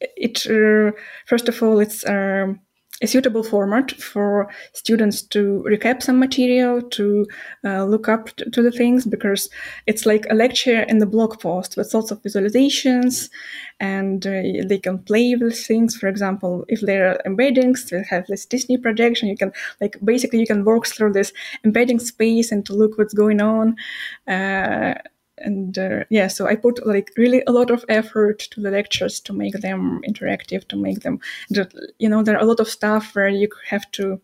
it 0.00 0.46
uh, 0.46 0.92
first 1.26 1.48
of 1.48 1.62
all 1.62 1.80
it's 1.80 2.06
um, 2.06 2.60
a 3.02 3.06
suitable 3.06 3.42
format 3.42 3.90
for 3.92 4.48
students 4.72 5.22
to 5.22 5.64
recap 5.66 6.02
some 6.02 6.18
material, 6.18 6.80
to 6.80 7.26
uh, 7.64 7.84
look 7.84 8.08
up 8.08 8.30
to, 8.36 8.48
to, 8.50 8.62
the 8.62 8.70
things, 8.70 9.04
because 9.04 9.50
it's 9.86 10.06
like 10.06 10.24
a 10.30 10.34
lecture 10.34 10.82
in 10.82 10.98
the 10.98 11.06
blog 11.06 11.40
post 11.40 11.76
with 11.76 11.92
lots 11.92 12.10
of 12.10 12.22
visualizations, 12.22 13.28
and 13.80 14.26
uh, 14.26 14.42
they 14.66 14.78
can 14.78 14.98
play 14.98 15.34
with 15.34 15.58
things. 15.58 15.96
For 15.96 16.08
example, 16.08 16.64
if 16.68 16.80
there 16.80 17.10
are 17.10 17.20
embeddings, 17.26 17.88
they 17.88 18.04
have 18.08 18.26
this 18.28 18.46
t-SNE 18.46 18.80
projection. 18.82 19.28
You 19.28 19.36
can 19.36 19.52
like 19.80 19.98
basically 20.04 20.38
you 20.38 20.46
can 20.46 20.64
walk 20.64 20.86
through 20.86 21.12
this 21.12 21.32
embedding 21.64 21.98
space 21.98 22.52
and 22.52 22.64
to 22.66 22.72
look 22.72 22.96
what's 22.98 23.14
going 23.14 23.40
on. 23.40 23.76
Uh, 24.28 24.94
and 25.42 25.78
uh, 25.78 26.04
yeah 26.10 26.26
so 26.26 26.46
i 26.46 26.56
put 26.56 26.86
like 26.86 27.12
really 27.16 27.42
a 27.46 27.52
lot 27.52 27.70
of 27.70 27.84
effort 27.88 28.38
to 28.38 28.60
the 28.60 28.70
lectures 28.70 29.20
to 29.20 29.32
make 29.32 29.54
them 29.60 30.00
interactive 30.08 30.66
to 30.68 30.76
make 30.76 31.00
them 31.00 31.18
you 31.98 32.08
know 32.08 32.22
there 32.22 32.36
are 32.36 32.42
a 32.42 32.46
lot 32.46 32.60
of 32.60 32.68
stuff 32.68 33.14
where 33.14 33.28
you 33.28 33.48
have 33.68 33.90
to 33.90 34.20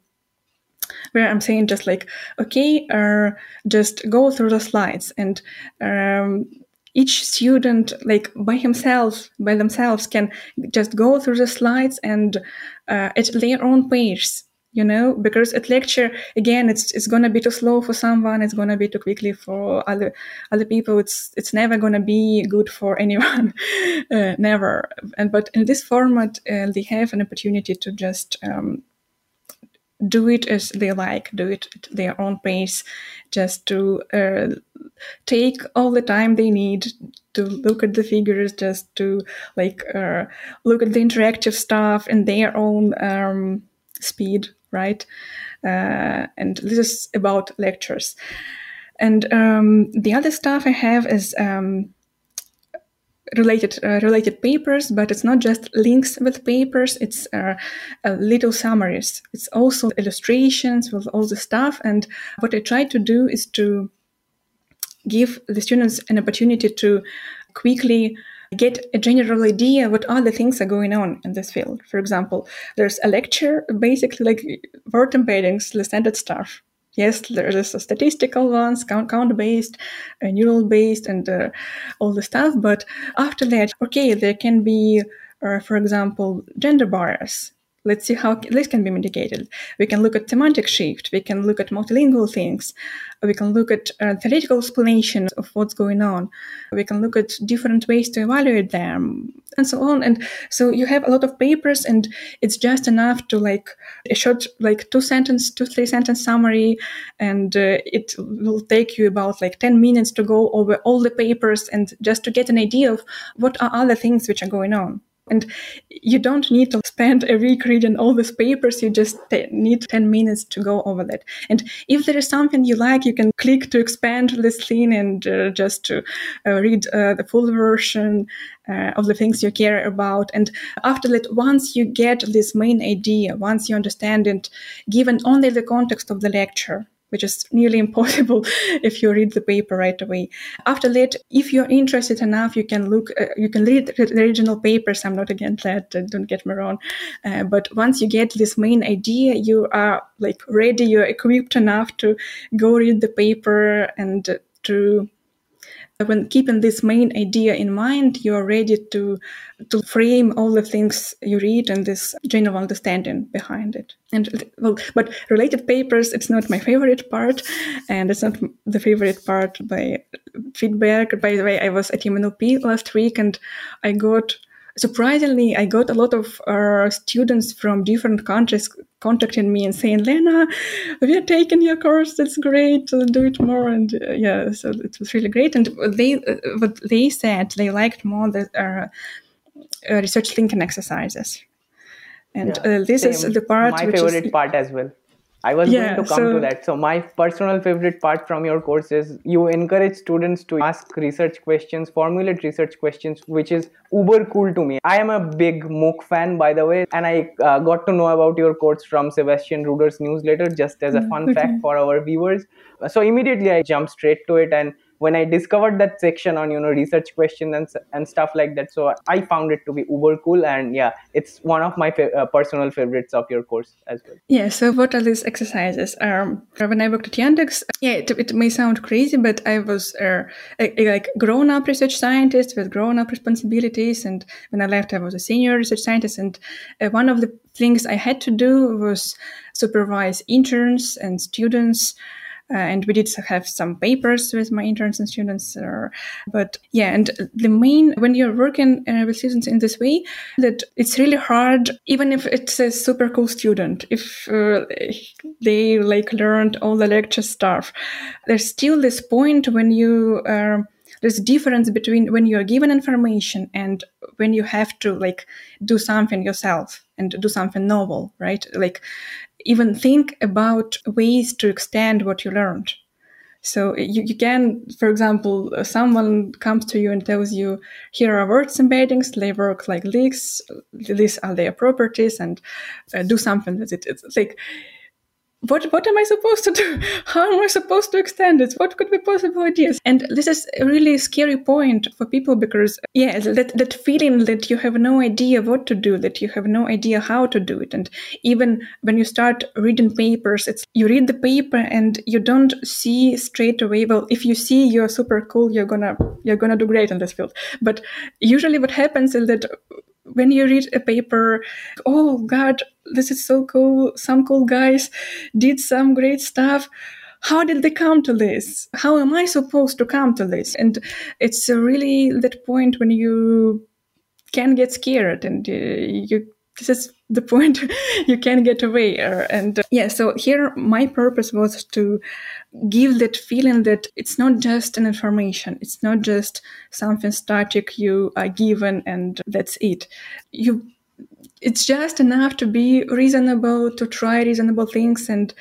where 1.12 1.28
I'm 1.28 1.40
saying 1.40 1.66
just 1.66 1.86
like, 1.86 2.08
okay, 2.38 2.86
uh, 2.90 3.32
just 3.66 4.08
go 4.08 4.30
through 4.30 4.50
the 4.50 4.60
slides 4.60 5.12
and 5.18 5.40
um, 5.80 6.46
each 6.94 7.24
student 7.24 7.92
like 8.04 8.32
by 8.34 8.56
himself 8.56 9.30
by 9.38 9.54
themselves 9.54 10.06
can 10.06 10.32
just 10.72 10.96
go 10.96 11.20
through 11.20 11.36
the 11.36 11.46
slides 11.46 11.98
and 12.02 12.38
uh, 12.88 13.10
at 13.14 13.30
their 13.34 13.62
own 13.62 13.88
pace 13.88 14.44
you 14.78 14.84
know 14.84 15.14
because 15.26 15.52
at 15.52 15.68
lecture 15.68 16.10
again 16.36 16.70
it's 16.72 16.92
it's 16.96 17.08
going 17.12 17.24
to 17.24 17.34
be 17.36 17.40
too 17.40 17.50
slow 17.50 17.82
for 17.82 17.92
someone 17.92 18.42
it's 18.42 18.54
going 18.54 18.68
to 18.68 18.76
be 18.76 18.88
too 18.88 18.98
quickly 19.06 19.32
for 19.32 19.88
other 19.90 20.14
other 20.52 20.64
people 20.64 20.98
it's 20.98 21.34
it's 21.36 21.52
never 21.52 21.76
going 21.76 21.92
to 21.92 22.04
be 22.14 22.46
good 22.48 22.68
for 22.68 22.98
anyone 23.06 23.52
uh, 24.10 24.34
never. 24.38 24.88
And 25.16 25.30
but 25.32 25.50
in 25.54 25.64
this 25.66 25.82
format 25.82 26.38
uh, 26.50 26.70
they 26.74 26.82
have 26.82 27.12
an 27.12 27.22
opportunity 27.22 27.74
to 27.74 27.92
just 27.92 28.36
um, 28.42 28.82
do 30.06 30.28
it 30.28 30.46
as 30.46 30.68
they 30.70 30.92
like, 30.92 31.30
do 31.34 31.48
it 31.48 31.68
at 31.74 31.88
their 31.90 32.20
own 32.20 32.38
pace, 32.44 32.84
just 33.32 33.66
to 33.66 34.00
uh, 34.12 34.48
take 35.26 35.60
all 35.74 35.90
the 35.90 36.02
time 36.02 36.36
they 36.36 36.50
need 36.50 36.86
to 37.34 37.42
look 37.42 37.82
at 37.82 37.94
the 37.94 38.04
figures, 38.04 38.52
just 38.52 38.94
to 38.94 39.20
like 39.56 39.82
uh, 39.94 40.24
look 40.64 40.82
at 40.82 40.92
the 40.92 41.00
interactive 41.00 41.52
stuff 41.52 42.06
in 42.06 42.26
their 42.26 42.56
own 42.56 42.94
um, 43.02 43.62
speed, 44.00 44.48
right? 44.70 45.04
Uh, 45.64 46.26
and 46.36 46.58
this 46.58 46.78
is 46.78 47.08
about 47.14 47.58
lectures. 47.58 48.16
And 49.00 49.32
um, 49.32 49.90
the 49.92 50.14
other 50.14 50.30
stuff 50.30 50.66
I 50.66 50.70
have 50.70 51.06
is 51.06 51.34
um, 51.38 51.94
related 53.36 53.78
uh, 53.82 54.00
related 54.02 54.40
papers, 54.42 54.90
but 54.90 55.10
it's 55.10 55.24
not 55.24 55.38
just 55.38 55.70
links 55.74 56.18
with 56.20 56.44
papers. 56.44 56.96
It's 57.00 57.26
uh, 57.32 57.54
uh, 58.04 58.16
little 58.18 58.52
summaries. 58.52 59.22
It's 59.32 59.48
also 59.48 59.90
illustrations 59.98 60.92
with 60.92 61.06
all 61.08 61.26
the 61.26 61.36
stuff. 61.36 61.80
And 61.84 62.06
what 62.40 62.54
I 62.54 62.60
try 62.60 62.84
to 62.84 62.98
do 62.98 63.28
is 63.28 63.46
to 63.46 63.90
give 65.06 65.40
the 65.48 65.60
students 65.60 66.00
an 66.08 66.18
opportunity 66.18 66.68
to 66.68 67.02
quickly 67.54 68.16
get 68.56 68.84
a 68.94 68.98
general 68.98 69.42
idea 69.42 69.90
what 69.90 70.04
other 70.06 70.30
things 70.30 70.60
are 70.60 70.66
going 70.66 70.92
on 70.92 71.20
in 71.24 71.32
this 71.32 71.52
field. 71.52 71.82
For 71.88 71.98
example, 71.98 72.48
there's 72.76 72.98
a 73.04 73.08
lecture, 73.08 73.64
basically 73.78 74.24
like 74.24 74.44
word 74.92 75.12
embeddings, 75.12 75.72
the 75.72 75.84
standard 75.84 76.16
stuff 76.16 76.62
yes, 76.98 77.22
there's 77.30 77.74
a 77.74 77.80
statistical 77.80 78.50
ones, 78.50 78.84
count, 78.84 79.08
count 79.08 79.36
based, 79.36 79.78
uh, 80.22 80.26
neural 80.28 80.64
based, 80.64 81.06
and 81.06 81.28
uh, 81.28 81.48
all 82.00 82.12
the 82.12 82.22
stuff. 82.22 82.54
But 82.58 82.84
after 83.16 83.46
that, 83.46 83.72
okay, 83.84 84.12
there 84.14 84.34
can 84.34 84.64
be, 84.64 85.02
uh, 85.40 85.60
for 85.60 85.76
example, 85.76 86.44
gender 86.58 86.86
bias. 86.86 87.52
Let's 87.84 88.06
see 88.06 88.14
how 88.14 88.34
this 88.34 88.66
can 88.66 88.82
be 88.82 88.90
mitigated. 88.90 89.48
We 89.78 89.86
can 89.86 90.02
look 90.02 90.16
at 90.16 90.28
semantic 90.28 90.68
shift. 90.68 91.10
We 91.12 91.20
can 91.20 91.46
look 91.46 91.60
at 91.60 91.70
multilingual 91.70 92.32
things. 92.32 92.74
We 93.22 93.34
can 93.34 93.52
look 93.52 93.70
at 93.70 93.90
uh, 94.00 94.16
theoretical 94.16 94.58
explanations 94.58 95.32
of 95.32 95.48
what's 95.54 95.74
going 95.74 96.02
on. 96.02 96.28
We 96.72 96.84
can 96.84 97.00
look 97.00 97.16
at 97.16 97.32
different 97.46 97.86
ways 97.88 98.10
to 98.10 98.22
evaluate 98.22 98.70
them 98.70 99.32
and 99.56 99.66
so 99.66 99.82
on. 99.82 100.02
And 100.02 100.26
so 100.50 100.70
you 100.70 100.86
have 100.86 101.06
a 101.06 101.10
lot 101.10 101.24
of 101.24 101.38
papers 101.38 101.84
and 101.84 102.08
it's 102.42 102.56
just 102.56 102.88
enough 102.88 103.26
to 103.28 103.38
like 103.38 103.70
a 104.10 104.14
short, 104.14 104.46
like 104.60 104.90
two 104.90 105.00
sentence, 105.00 105.50
two, 105.50 105.66
three 105.66 105.86
sentence 105.86 106.22
summary. 106.22 106.78
And 107.18 107.56
uh, 107.56 107.78
it 107.86 108.14
will 108.18 108.60
take 108.60 108.98
you 108.98 109.06
about 109.06 109.40
like 109.40 109.58
10 109.60 109.80
minutes 109.80 110.12
to 110.12 110.22
go 110.22 110.50
over 110.50 110.76
all 110.84 111.00
the 111.00 111.10
papers 111.10 111.68
and 111.68 111.94
just 112.02 112.24
to 112.24 112.30
get 112.30 112.48
an 112.48 112.58
idea 112.58 112.92
of 112.92 113.04
what 113.36 113.60
are 113.62 113.70
other 113.72 113.94
things 113.94 114.28
which 114.28 114.42
are 114.42 114.48
going 114.48 114.72
on. 114.72 115.00
And 115.30 115.46
you 115.88 116.18
don't 116.18 116.50
need 116.50 116.70
to 116.72 116.80
spend 116.84 117.28
a 117.28 117.36
week 117.36 117.64
reading 117.64 117.96
all 117.96 118.14
these 118.14 118.32
papers. 118.32 118.82
You 118.82 118.90
just 118.90 119.18
need 119.50 119.82
10 119.88 120.10
minutes 120.10 120.44
to 120.44 120.62
go 120.62 120.82
over 120.82 121.04
that. 121.04 121.24
And 121.48 121.68
if 121.88 122.06
there 122.06 122.16
is 122.16 122.28
something 122.28 122.64
you 122.64 122.76
like, 122.76 123.04
you 123.04 123.14
can 123.14 123.32
click 123.36 123.70
to 123.70 123.80
expand 123.80 124.30
this 124.30 124.64
thing 124.66 124.92
and 124.94 125.26
uh, 125.26 125.50
just 125.50 125.84
to 125.86 126.02
uh, 126.46 126.60
read 126.60 126.86
uh, 126.88 127.14
the 127.14 127.26
full 127.28 127.52
version 127.52 128.26
uh, 128.68 128.92
of 128.96 129.06
the 129.06 129.14
things 129.14 129.42
you 129.42 129.50
care 129.50 129.86
about. 129.86 130.30
And 130.34 130.50
after 130.84 131.08
that, 131.08 131.34
once 131.34 131.74
you 131.74 131.84
get 131.84 132.24
this 132.26 132.54
main 132.54 132.82
idea, 132.82 133.36
once 133.36 133.68
you 133.68 133.76
understand 133.76 134.26
it, 134.26 134.50
given 134.90 135.20
only 135.24 135.50
the 135.50 135.62
context 135.62 136.10
of 136.10 136.20
the 136.20 136.28
lecture, 136.28 136.86
which 137.10 137.24
is 137.24 137.44
nearly 137.52 137.78
impossible 137.86 138.44
if 138.82 139.02
you 139.02 139.12
read 139.12 139.32
the 139.32 139.40
paper 139.40 139.76
right 139.76 140.00
away. 140.00 140.28
After 140.66 140.92
that, 140.92 141.16
if 141.30 141.52
you're 141.52 141.70
interested 141.70 142.20
enough, 142.20 142.56
you 142.56 142.64
can 142.64 142.90
look, 142.90 143.10
uh, 143.20 143.26
you 143.36 143.48
can 143.48 143.64
read 143.64 143.86
the 143.86 144.02
original 144.14 144.58
papers. 144.58 145.04
I'm 145.04 145.16
not 145.16 145.30
against 145.30 145.64
that, 145.64 145.94
uh, 145.94 146.02
don't 146.02 146.26
get 146.26 146.44
me 146.46 146.54
wrong. 146.54 146.78
Uh, 147.24 147.44
but 147.44 147.68
once 147.74 148.00
you 148.00 148.08
get 148.08 148.34
this 148.34 148.58
main 148.58 148.82
idea, 148.84 149.34
you 149.34 149.68
are 149.72 150.02
like 150.18 150.42
ready, 150.48 150.84
you're 150.84 151.04
equipped 151.04 151.56
enough 151.56 151.96
to 151.98 152.16
go 152.56 152.76
read 152.76 153.00
the 153.00 153.08
paper 153.08 153.90
and 153.96 154.38
to 154.64 155.08
when 156.06 156.28
keeping 156.28 156.60
this 156.60 156.84
main 156.84 157.16
idea 157.16 157.54
in 157.56 157.72
mind, 157.72 158.24
you 158.24 158.32
are 158.34 158.44
ready 158.44 158.76
to 158.92 159.18
to 159.70 159.82
frame 159.82 160.32
all 160.36 160.52
the 160.52 160.62
things 160.62 161.12
you 161.22 161.40
read 161.40 161.68
and 161.68 161.84
this 161.84 162.14
general 162.28 162.56
understanding 162.56 163.24
behind 163.32 163.74
it. 163.74 163.94
And 164.12 164.44
well, 164.58 164.76
but 164.94 165.12
related 165.28 165.66
papers, 165.66 166.12
it's 166.12 166.30
not 166.30 166.48
my 166.48 166.60
favorite 166.60 167.10
part, 167.10 167.42
and 167.88 168.12
it's 168.12 168.22
not 168.22 168.38
the 168.64 168.78
favorite 168.78 169.24
part 169.26 169.58
by 169.66 170.04
feedback. 170.54 171.20
By 171.20 171.34
the 171.34 171.42
way, 171.42 171.58
I 171.58 171.70
was 171.70 171.90
at 171.90 172.02
EMNLP 172.02 172.62
last 172.62 172.94
week, 172.94 173.18
and 173.18 173.36
I 173.82 173.90
got 173.90 174.36
surprisingly, 174.78 175.56
I 175.56 175.66
got 175.66 175.90
a 175.90 175.94
lot 175.94 176.14
of 176.14 176.40
uh, 176.46 176.90
students 176.90 177.52
from 177.52 177.84
different 177.84 178.24
countries 178.24 178.68
contacting 179.00 179.52
me 179.52 179.64
and 179.64 179.74
saying, 179.74 180.04
Lena, 180.04 180.46
we 181.00 181.16
are 181.16 181.22
taking 181.22 181.62
your 181.62 181.76
course. 181.76 182.14
That's 182.14 182.36
great. 182.36 182.86
do 182.86 183.24
it 183.24 183.40
more. 183.40 183.68
And 183.68 183.94
uh, 183.94 184.12
yeah, 184.12 184.52
so 184.52 184.70
it 184.70 184.98
was 184.98 185.14
really 185.14 185.28
great. 185.28 185.54
And 185.54 185.68
they, 185.96 186.14
uh, 186.14 186.36
what 186.58 186.80
they 186.88 187.10
said, 187.10 187.52
they 187.56 187.70
liked 187.70 188.04
more 188.04 188.30
the 188.30 188.48
uh, 188.58 189.94
research 189.94 190.30
thinking 190.30 190.62
exercises. 190.62 191.42
And 192.34 192.58
yeah, 192.64 192.78
uh, 192.78 192.84
this 192.84 193.02
same. 193.02 193.10
is 193.10 193.22
the 193.22 193.40
part. 193.40 193.72
My 193.72 193.90
favorite 193.90 194.26
is, 194.26 194.30
part 194.30 194.54
as 194.54 194.70
well. 194.70 194.90
I 195.48 195.54
was 195.54 195.70
yeah, 195.70 195.94
going 195.94 196.02
to 196.02 196.08
come 196.08 196.16
so, 196.16 196.32
to 196.34 196.40
that. 196.40 196.64
So 196.64 196.76
my 196.76 197.00
personal 197.20 197.60
favorite 197.66 198.00
part 198.02 198.26
from 198.28 198.44
your 198.44 198.60
course 198.60 198.92
is 198.92 199.18
you 199.24 199.46
encourage 199.48 199.96
students 199.96 200.44
to 200.50 200.60
ask 200.60 200.96
research 200.96 201.40
questions, 201.42 201.88
formulate 201.88 202.42
research 202.42 202.74
questions, 202.78 203.22
which 203.26 203.52
is 203.58 203.70
uber 203.92 204.24
cool 204.26 204.52
to 204.58 204.64
me. 204.64 204.78
I 204.84 204.98
am 204.98 205.08
a 205.08 205.20
big 205.44 205.64
MOOC 205.64 206.02
fan, 206.02 206.36
by 206.36 206.52
the 206.52 206.66
way, 206.66 206.84
and 206.92 207.06
I 207.06 207.30
uh, 207.42 207.58
got 207.60 207.86
to 207.86 207.92
know 207.92 208.08
about 208.08 208.36
your 208.36 208.54
course 208.54 208.84
from 208.84 209.10
Sebastian 209.10 209.64
Ruder's 209.64 210.00
newsletter 210.00 210.48
just 210.62 210.82
as 210.82 210.94
a 210.94 211.02
fun 211.08 211.30
okay. 211.30 211.34
fact 211.34 211.62
for 211.62 211.78
our 211.78 212.04
viewers. 212.04 212.44
So 212.88 213.00
immediately 213.00 213.50
I 213.50 213.62
jumped 213.62 213.92
straight 213.92 214.26
to 214.28 214.36
it 214.36 214.52
and 214.52 214.74
when 214.98 215.14
I 215.14 215.24
discovered 215.24 215.78
that 215.80 216.00
section 216.00 216.36
on 216.36 216.50
you 216.50 216.60
know 216.60 216.68
research 216.68 217.14
questions 217.14 217.54
and 217.54 217.68
and 217.92 218.08
stuff 218.08 218.30
like 218.34 218.54
that, 218.56 218.72
so 218.72 218.94
I 219.08 219.20
found 219.22 219.52
it 219.52 219.60
to 219.66 219.72
be 219.72 219.84
uber 219.88 220.16
cool, 220.18 220.44
and 220.44 220.74
yeah, 220.74 220.92
it's 221.14 221.38
one 221.38 221.62
of 221.62 221.76
my 221.76 221.90
fa- 221.90 222.12
uh, 222.12 222.26
personal 222.26 222.70
favorites 222.70 223.14
of 223.14 223.26
your 223.30 223.42
course 223.42 223.76
as 223.86 224.02
well. 224.06 224.16
Yeah. 224.28 224.48
So 224.48 224.72
what 224.72 224.94
are 224.94 225.00
these 225.00 225.24
exercises? 225.24 225.96
Um, 226.00 226.42
when 226.58 226.80
I 226.80 226.88
worked 226.88 227.06
at 227.06 227.14
Yandex, 227.14 227.62
yeah, 227.80 227.92
it, 227.92 228.10
it 228.10 228.34
may 228.34 228.50
sound 228.50 228.82
crazy, 228.82 229.16
but 229.16 229.46
I 229.46 229.60
was 229.60 229.94
uh, 229.96 230.24
a, 230.58 230.80
a, 230.80 230.92
like 230.92 231.08
grown 231.18 231.50
up 231.50 231.66
research 231.66 231.96
scientist 231.96 232.56
with 232.56 232.70
grown 232.70 232.98
up 232.98 233.10
responsibilities, 233.10 234.04
and 234.04 234.24
when 234.50 234.62
I 234.62 234.66
left, 234.66 234.92
I 234.92 234.98
was 234.98 235.14
a 235.14 235.18
senior 235.18 235.56
research 235.56 235.80
scientist, 235.80 236.18
and 236.18 236.38
uh, 236.80 236.90
one 236.90 237.08
of 237.08 237.20
the 237.20 237.32
things 237.54 237.86
I 237.86 237.94
had 237.94 238.20
to 238.22 238.30
do 238.30 238.76
was 238.76 239.16
supervise 239.52 240.22
interns 240.28 240.96
and 240.96 241.20
students 241.20 241.94
and 242.50 242.84
we 242.86 242.94
did 242.94 243.08
have 243.26 243.46
some 243.46 243.76
papers 243.76 244.32
with 244.32 244.50
my 244.50 244.62
interns 244.62 244.98
and 244.98 245.08
students. 245.08 245.56
Uh, 245.56 245.88
but 246.32 246.58
yeah, 246.72 246.94
and 246.94 247.10
the 247.34 247.48
main, 247.48 247.94
when 247.98 248.14
you're 248.14 248.34
working 248.34 248.84
uh, 248.88 249.04
with 249.06 249.16
students 249.16 249.46
in 249.46 249.58
this 249.58 249.78
way, 249.78 250.04
that 250.38 250.62
it's 250.76 250.98
really 250.98 251.16
hard, 251.16 251.70
even 251.86 252.12
if 252.12 252.26
it's 252.26 252.58
a 252.58 252.70
super 252.70 253.08
cool 253.08 253.28
student, 253.28 253.84
if 253.90 254.28
uh, 254.28 254.64
they 255.42 255.78
like 255.78 256.12
learned 256.12 256.56
all 256.56 256.76
the 256.76 256.86
lecture 256.86 257.22
stuff, 257.22 257.72
there's 258.26 258.48
still 258.48 258.80
this 258.80 259.00
point 259.00 259.48
when 259.48 259.70
you, 259.70 260.22
uh, 260.26 260.58
there's 261.00 261.18
a 261.18 261.24
difference 261.24 261.70
between 261.70 262.12
when 262.12 262.26
you're 262.26 262.44
given 262.44 262.70
information 262.70 263.50
and 263.54 263.84
when 264.16 264.32
you 264.32 264.42
have 264.42 264.76
to 264.80 264.94
like 264.94 265.26
do 265.64 265.78
something 265.78 266.22
yourself 266.22 266.84
and 266.96 267.14
do 267.20 267.28
something 267.28 267.66
novel 267.66 268.12
right 268.18 268.46
like 268.54 268.80
even 269.44 269.74
think 269.74 270.16
about 270.20 270.76
ways 270.86 271.34
to 271.36 271.48
extend 271.48 272.02
what 272.02 272.24
you 272.24 272.30
learned. 272.30 272.72
So 273.40 273.76
you, 273.76 274.02
you 274.02 274.16
can, 274.16 274.66
for 274.78 274.88
example, 274.88 275.52
someone 275.62 276.32
comes 276.32 276.64
to 276.66 276.78
you 276.80 276.90
and 276.90 277.06
tells 277.06 277.32
you, 277.32 277.60
here 277.92 278.18
are 278.18 278.28
words 278.28 278.58
embeddings, 278.58 279.14
they 279.14 279.32
work 279.32 279.68
like 279.68 279.84
this, 279.84 280.40
these 280.72 281.18
are 281.18 281.34
their 281.34 281.52
properties, 281.52 282.18
and 282.18 282.40
uh, 282.94 283.04
do 283.04 283.16
something 283.16 283.60
with 283.60 283.72
it. 283.72 283.86
It's 283.86 284.16
like 284.16 284.38
what 285.42 285.64
what 285.72 285.86
am 285.86 285.96
I 285.96 286.02
supposed 286.04 286.44
to 286.44 286.50
do? 286.50 286.80
How 287.06 287.32
am 287.32 287.40
I 287.40 287.46
supposed 287.46 287.92
to 287.92 287.98
extend 287.98 288.40
it? 288.40 288.54
What 288.56 288.76
could 288.76 288.90
be 288.90 288.98
possible 288.98 289.42
ideas? 289.42 289.78
And 289.84 290.06
this 290.10 290.26
is 290.26 290.48
a 290.58 290.64
really 290.64 290.98
scary 290.98 291.36
point 291.36 291.86
for 291.96 292.06
people 292.06 292.34
because 292.34 292.78
yeah, 292.94 293.18
that 293.20 293.56
that 293.56 293.74
feeling 293.74 294.24
that 294.24 294.50
you 294.50 294.56
have 294.56 294.74
no 294.74 295.00
idea 295.00 295.42
what 295.42 295.66
to 295.66 295.74
do, 295.74 295.96
that 295.98 296.20
you 296.20 296.28
have 296.30 296.46
no 296.46 296.68
idea 296.68 297.00
how 297.00 297.26
to 297.26 297.38
do 297.38 297.60
it. 297.60 297.72
And 297.72 297.88
even 298.24 298.66
when 298.82 298.98
you 298.98 299.04
start 299.04 299.44
reading 299.56 299.94
papers, 299.94 300.48
it's 300.48 300.64
you 300.74 300.88
read 300.88 301.06
the 301.06 301.14
paper 301.14 301.58
and 301.58 302.00
you 302.06 302.18
don't 302.18 302.54
see 302.66 303.16
straight 303.16 303.62
away, 303.62 303.84
well, 303.84 304.06
if 304.10 304.24
you 304.24 304.34
see 304.34 304.66
you're 304.66 304.88
super 304.88 305.20
cool, 305.20 305.52
you're 305.52 305.66
gonna 305.66 305.96
you're 306.24 306.36
gonna 306.36 306.56
do 306.56 306.66
great 306.66 306.90
in 306.90 306.98
this 306.98 307.12
field. 307.12 307.32
But 307.62 307.80
usually 308.20 308.58
what 308.58 308.72
happens 308.72 309.14
is 309.14 309.28
that 309.28 309.44
when 310.14 310.30
you 310.30 310.44
read 310.44 310.68
a 310.72 310.80
paper, 310.80 311.42
oh 311.86 312.18
God, 312.18 312.62
this 312.94 313.10
is 313.10 313.24
so 313.24 313.44
cool. 313.44 313.92
Some 313.96 314.24
cool 314.24 314.44
guys 314.44 314.90
did 315.36 315.60
some 315.60 315.94
great 315.94 316.20
stuff. 316.20 316.68
How 317.20 317.44
did 317.44 317.62
they 317.62 317.70
come 317.70 318.02
to 318.04 318.12
this? 318.12 318.68
How 318.74 318.98
am 318.98 319.12
I 319.12 319.24
supposed 319.24 319.78
to 319.78 319.86
come 319.86 320.14
to 320.14 320.26
this? 320.26 320.54
And 320.54 320.78
it's 321.20 321.48
really 321.48 322.12
that 322.12 322.46
point 322.46 322.78
when 322.78 322.90
you 322.90 323.66
can 324.32 324.54
get 324.54 324.72
scared 324.72 325.24
and 325.24 325.48
uh, 325.48 325.52
you 325.52 326.26
this 326.58 326.68
is 326.68 326.92
the 327.10 327.22
point. 327.22 327.60
You 328.06 328.18
can't 328.18 328.44
get 328.44 328.62
away 328.62 328.98
and 328.98 329.58
uh, 329.58 329.62
yeah 329.70 329.88
so 329.88 330.14
here 330.16 330.54
my 330.56 330.86
purpose 330.86 331.32
was 331.32 331.64
to 331.64 332.00
give 332.68 332.98
that 332.98 333.16
feeling 333.16 333.64
that 333.64 333.86
it's 333.96 334.18
not 334.18 334.38
just 334.38 334.78
an 334.78 334.86
information. 334.86 335.58
It's 335.60 335.82
not 335.82 336.00
just 336.00 336.42
something 336.70 337.10
static 337.10 337.78
you 337.78 338.12
are 338.16 338.28
given 338.28 338.82
and 338.86 339.20
that's 339.26 339.58
it. 339.60 339.88
You 340.32 340.66
it's 341.40 341.64
just 341.64 342.00
enough 342.00 342.36
to 342.38 342.46
be 342.46 342.84
reasonable, 342.84 343.70
to 343.76 343.86
try 343.86 344.22
reasonable 344.22 344.66
things, 344.66 345.08
and 345.08 345.32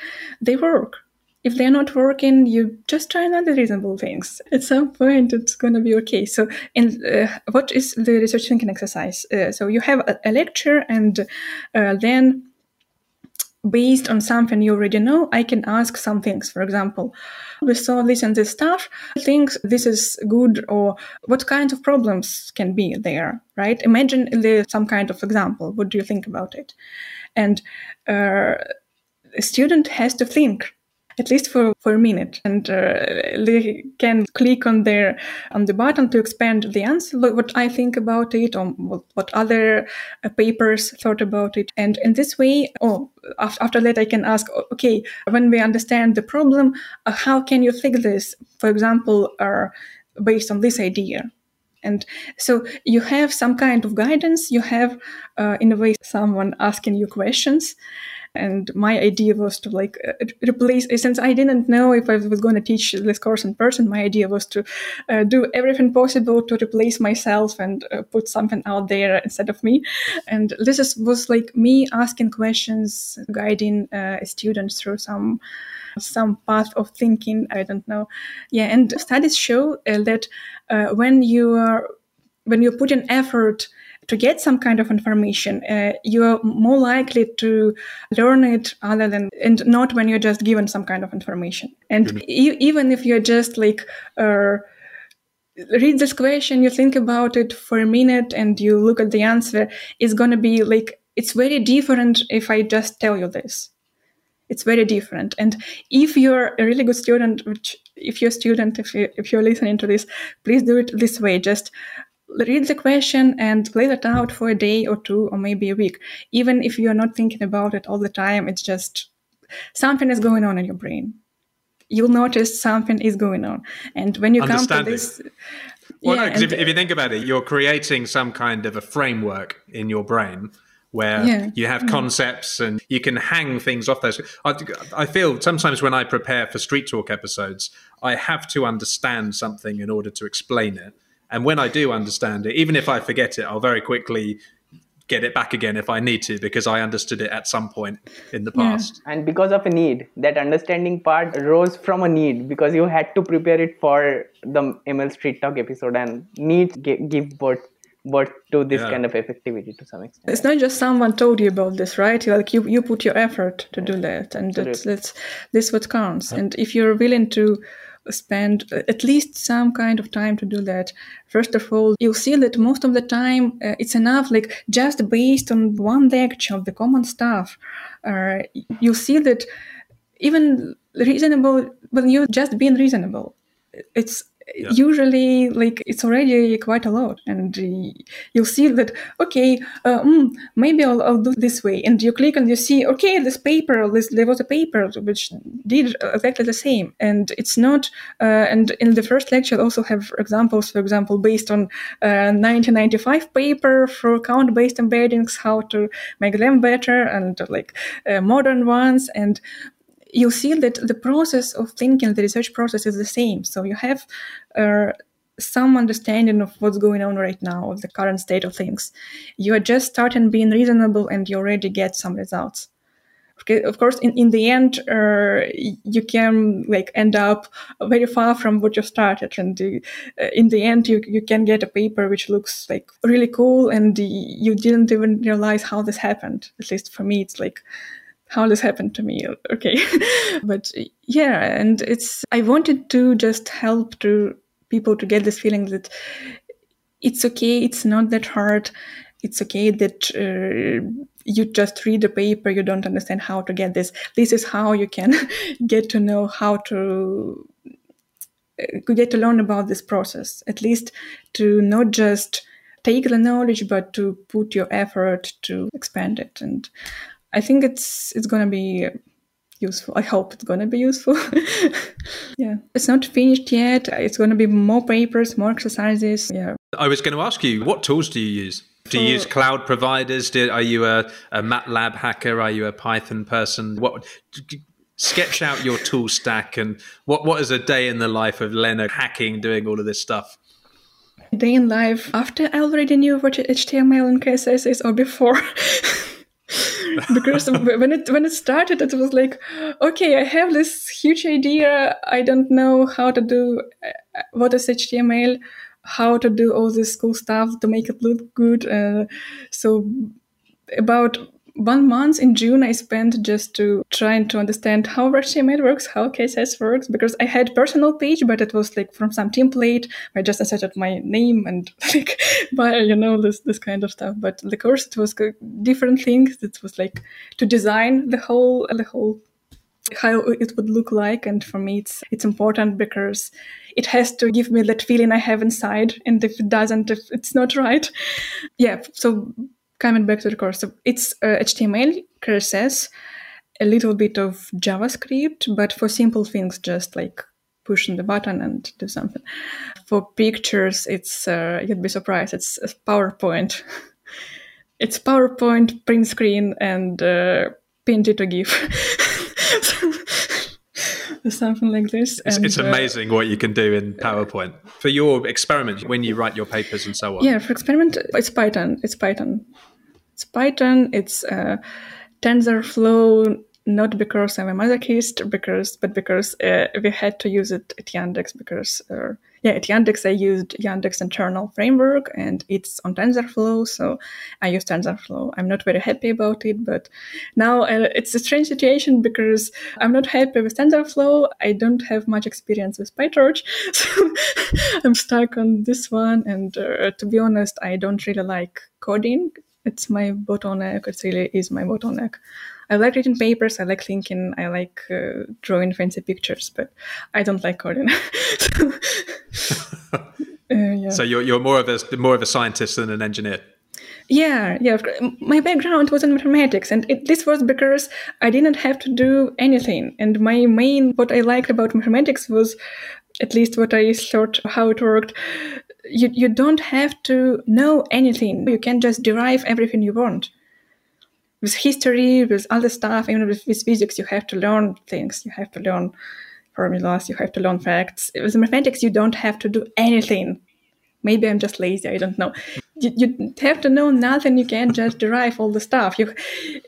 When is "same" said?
196.54-196.94, 213.06-213.44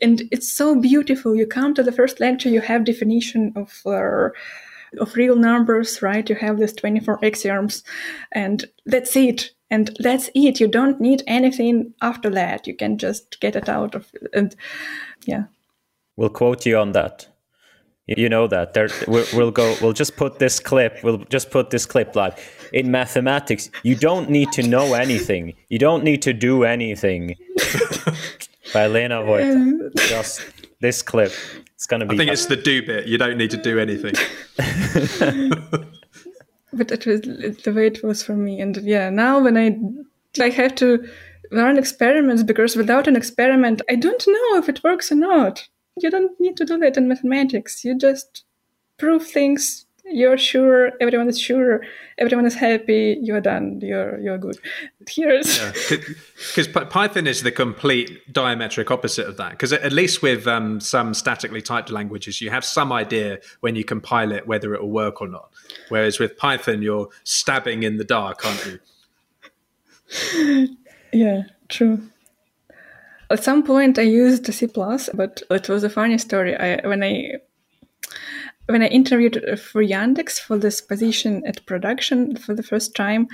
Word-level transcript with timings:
and 0.01 0.21
it's 0.31 0.51
so 0.51 0.79
beautiful. 0.79 1.35
You 1.35 1.47
come 1.47 1.73
to 1.73 1.83
the 1.83 1.91
first 1.91 2.19
lecture. 2.19 2.49
You 2.49 2.61
have 2.61 2.85
definition 2.85 3.53
of 3.55 3.81
uh, 3.85 4.29
of 4.99 5.15
real 5.15 5.35
numbers, 5.35 6.01
right? 6.01 6.27
You 6.27 6.35
have 6.35 6.57
this 6.57 6.73
24 6.73 7.23
axioms, 7.23 7.83
and 8.31 8.65
that's 8.85 9.15
it 9.15 9.51
and 9.69 9.95
that's 9.99 10.29
it. 10.33 10.59
You 10.59 10.67
don't 10.67 10.99
need 10.99 11.23
anything 11.27 11.93
after 12.01 12.29
that. 12.31 12.67
You 12.67 12.75
can 12.75 12.97
just 12.97 13.39
get 13.39 13.55
it 13.55 13.69
out 13.69 13.95
of 13.95 14.11
it. 14.13 14.29
and 14.33 14.55
yeah. 15.25 15.43
We'll 16.15 16.29
quote 16.29 16.65
you 16.65 16.77
on 16.77 16.91
that. 16.93 17.27
You 18.07 18.27
know 18.27 18.47
that. 18.47 18.73
There 18.73 18.89
we'll, 19.07 19.25
we'll 19.33 19.51
go 19.51 19.75
we'll 19.81 19.93
just 19.93 20.17
put 20.17 20.39
this 20.39 20.59
clip 20.59 21.03
we'll 21.03 21.19
just 21.25 21.51
put 21.51 21.69
this 21.69 21.85
clip 21.85 22.15
live. 22.15 22.35
In 22.73 22.89
mathematics 22.89 23.69
you 23.83 23.95
don't 23.95 24.29
need 24.29 24.51
to 24.53 24.63
know 24.67 24.95
anything. 24.95 25.53
You 25.69 25.77
don't 25.77 26.03
need 26.03 26.21
to 26.23 26.33
do 26.33 26.63
anything. 26.63 27.35
By 28.73 28.87
lena 28.87 29.21
Voita 29.21 29.93
just 30.07 30.41
this 30.81 31.03
clip. 31.03 31.31
It's 31.75 31.85
gonna 31.85 32.05
be 32.05 32.15
i 32.15 32.17
think 32.17 32.29
fun. 32.29 32.33
it's 32.33 32.47
the 32.47 32.55
do 32.55 32.83
bit. 32.85 33.07
You 33.07 33.19
don't 33.19 33.37
need 33.37 33.51
to 33.51 33.57
do 33.57 33.79
anything 33.79 34.15
but 36.73 36.91
it 36.91 37.05
was 37.05 37.21
the 37.21 37.73
way 37.73 37.87
it 37.87 38.03
was 38.03 38.23
for 38.23 38.35
me. 38.35 38.61
And 38.61 38.77
yeah, 38.77 39.09
now 39.09 39.39
when 39.39 39.57
I 39.57 39.77
I 40.41 40.49
have 40.49 40.75
to 40.75 41.07
run 41.51 41.77
experiments 41.77 42.43
because 42.43 42.75
without 42.75 43.07
an 43.07 43.15
experiment, 43.15 43.81
I 43.89 43.95
don't 43.95 44.23
know 44.27 44.57
if 44.57 44.69
it 44.69 44.83
works 44.83 45.11
or 45.11 45.15
not. 45.15 45.67
You 45.97 46.09
don't 46.09 46.39
need 46.39 46.55
to 46.57 46.65
do 46.65 46.77
that 46.77 46.97
in 46.97 47.07
mathematics. 47.07 47.83
You 47.83 47.97
just 47.97 48.43
prove 48.97 49.25
things. 49.25 49.85
You're 50.11 50.37
sure. 50.37 50.91
Everyone 50.99 51.27
is 51.27 51.39
sure. 51.39 51.81
Everyone 52.17 52.45
is 52.45 52.55
happy. 52.55 53.17
You're 53.21 53.41
done. 53.41 53.79
You're 53.81 54.19
you're 54.19 54.37
good. 54.37 54.57
Here's 55.07 55.59
because 55.89 56.67
yeah. 56.67 56.83
Python 56.85 57.27
is 57.27 57.43
the 57.43 57.51
complete 57.51 58.33
diametric 58.33 58.91
opposite 58.91 59.27
of 59.27 59.37
that. 59.37 59.51
Because 59.51 59.71
at 59.73 59.91
least 59.91 60.21
with 60.21 60.47
um, 60.47 60.79
some 60.79 61.13
statically 61.13 61.61
typed 61.61 61.91
languages, 61.91 62.41
you 62.41 62.49
have 62.49 62.65
some 62.65 62.91
idea 62.91 63.39
when 63.61 63.75
you 63.75 63.83
compile 63.83 64.31
it 64.31 64.47
whether 64.47 64.73
it 64.73 64.81
will 64.81 64.91
work 64.91 65.21
or 65.21 65.27
not. 65.27 65.51
Whereas 65.89 66.19
with 66.19 66.37
Python, 66.37 66.81
you're 66.81 67.09
stabbing 67.23 67.83
in 67.83 67.97
the 67.97 68.03
dark, 68.03 68.45
aren't 68.45 68.65
you? 68.65 68.79
yeah, 71.13 71.43
true. 71.67 72.01
At 73.31 73.43
some 73.43 73.61
point, 73.61 73.99
I 73.99 74.03
used 74.03 74.51
C++, 74.51 74.65
but 74.65 75.43
it 75.51 75.69
was 75.69 75.83
a 75.83 75.89
funny 75.89 76.17
story. 76.17 76.55
I 76.55 76.87
when 76.87 77.03
I 77.03 77.33
when 78.69 78.83
I 78.83 78.87
interviewed 78.87 79.59
for 79.59 79.83
Yandex 79.83 80.39
for 80.39 80.55
this 80.57 80.79
position 80.79 81.43
at 81.47 81.65
production 81.65 82.35
for 82.35 82.53
the 82.53 82.61
first 82.61 82.95
time, 82.95 83.27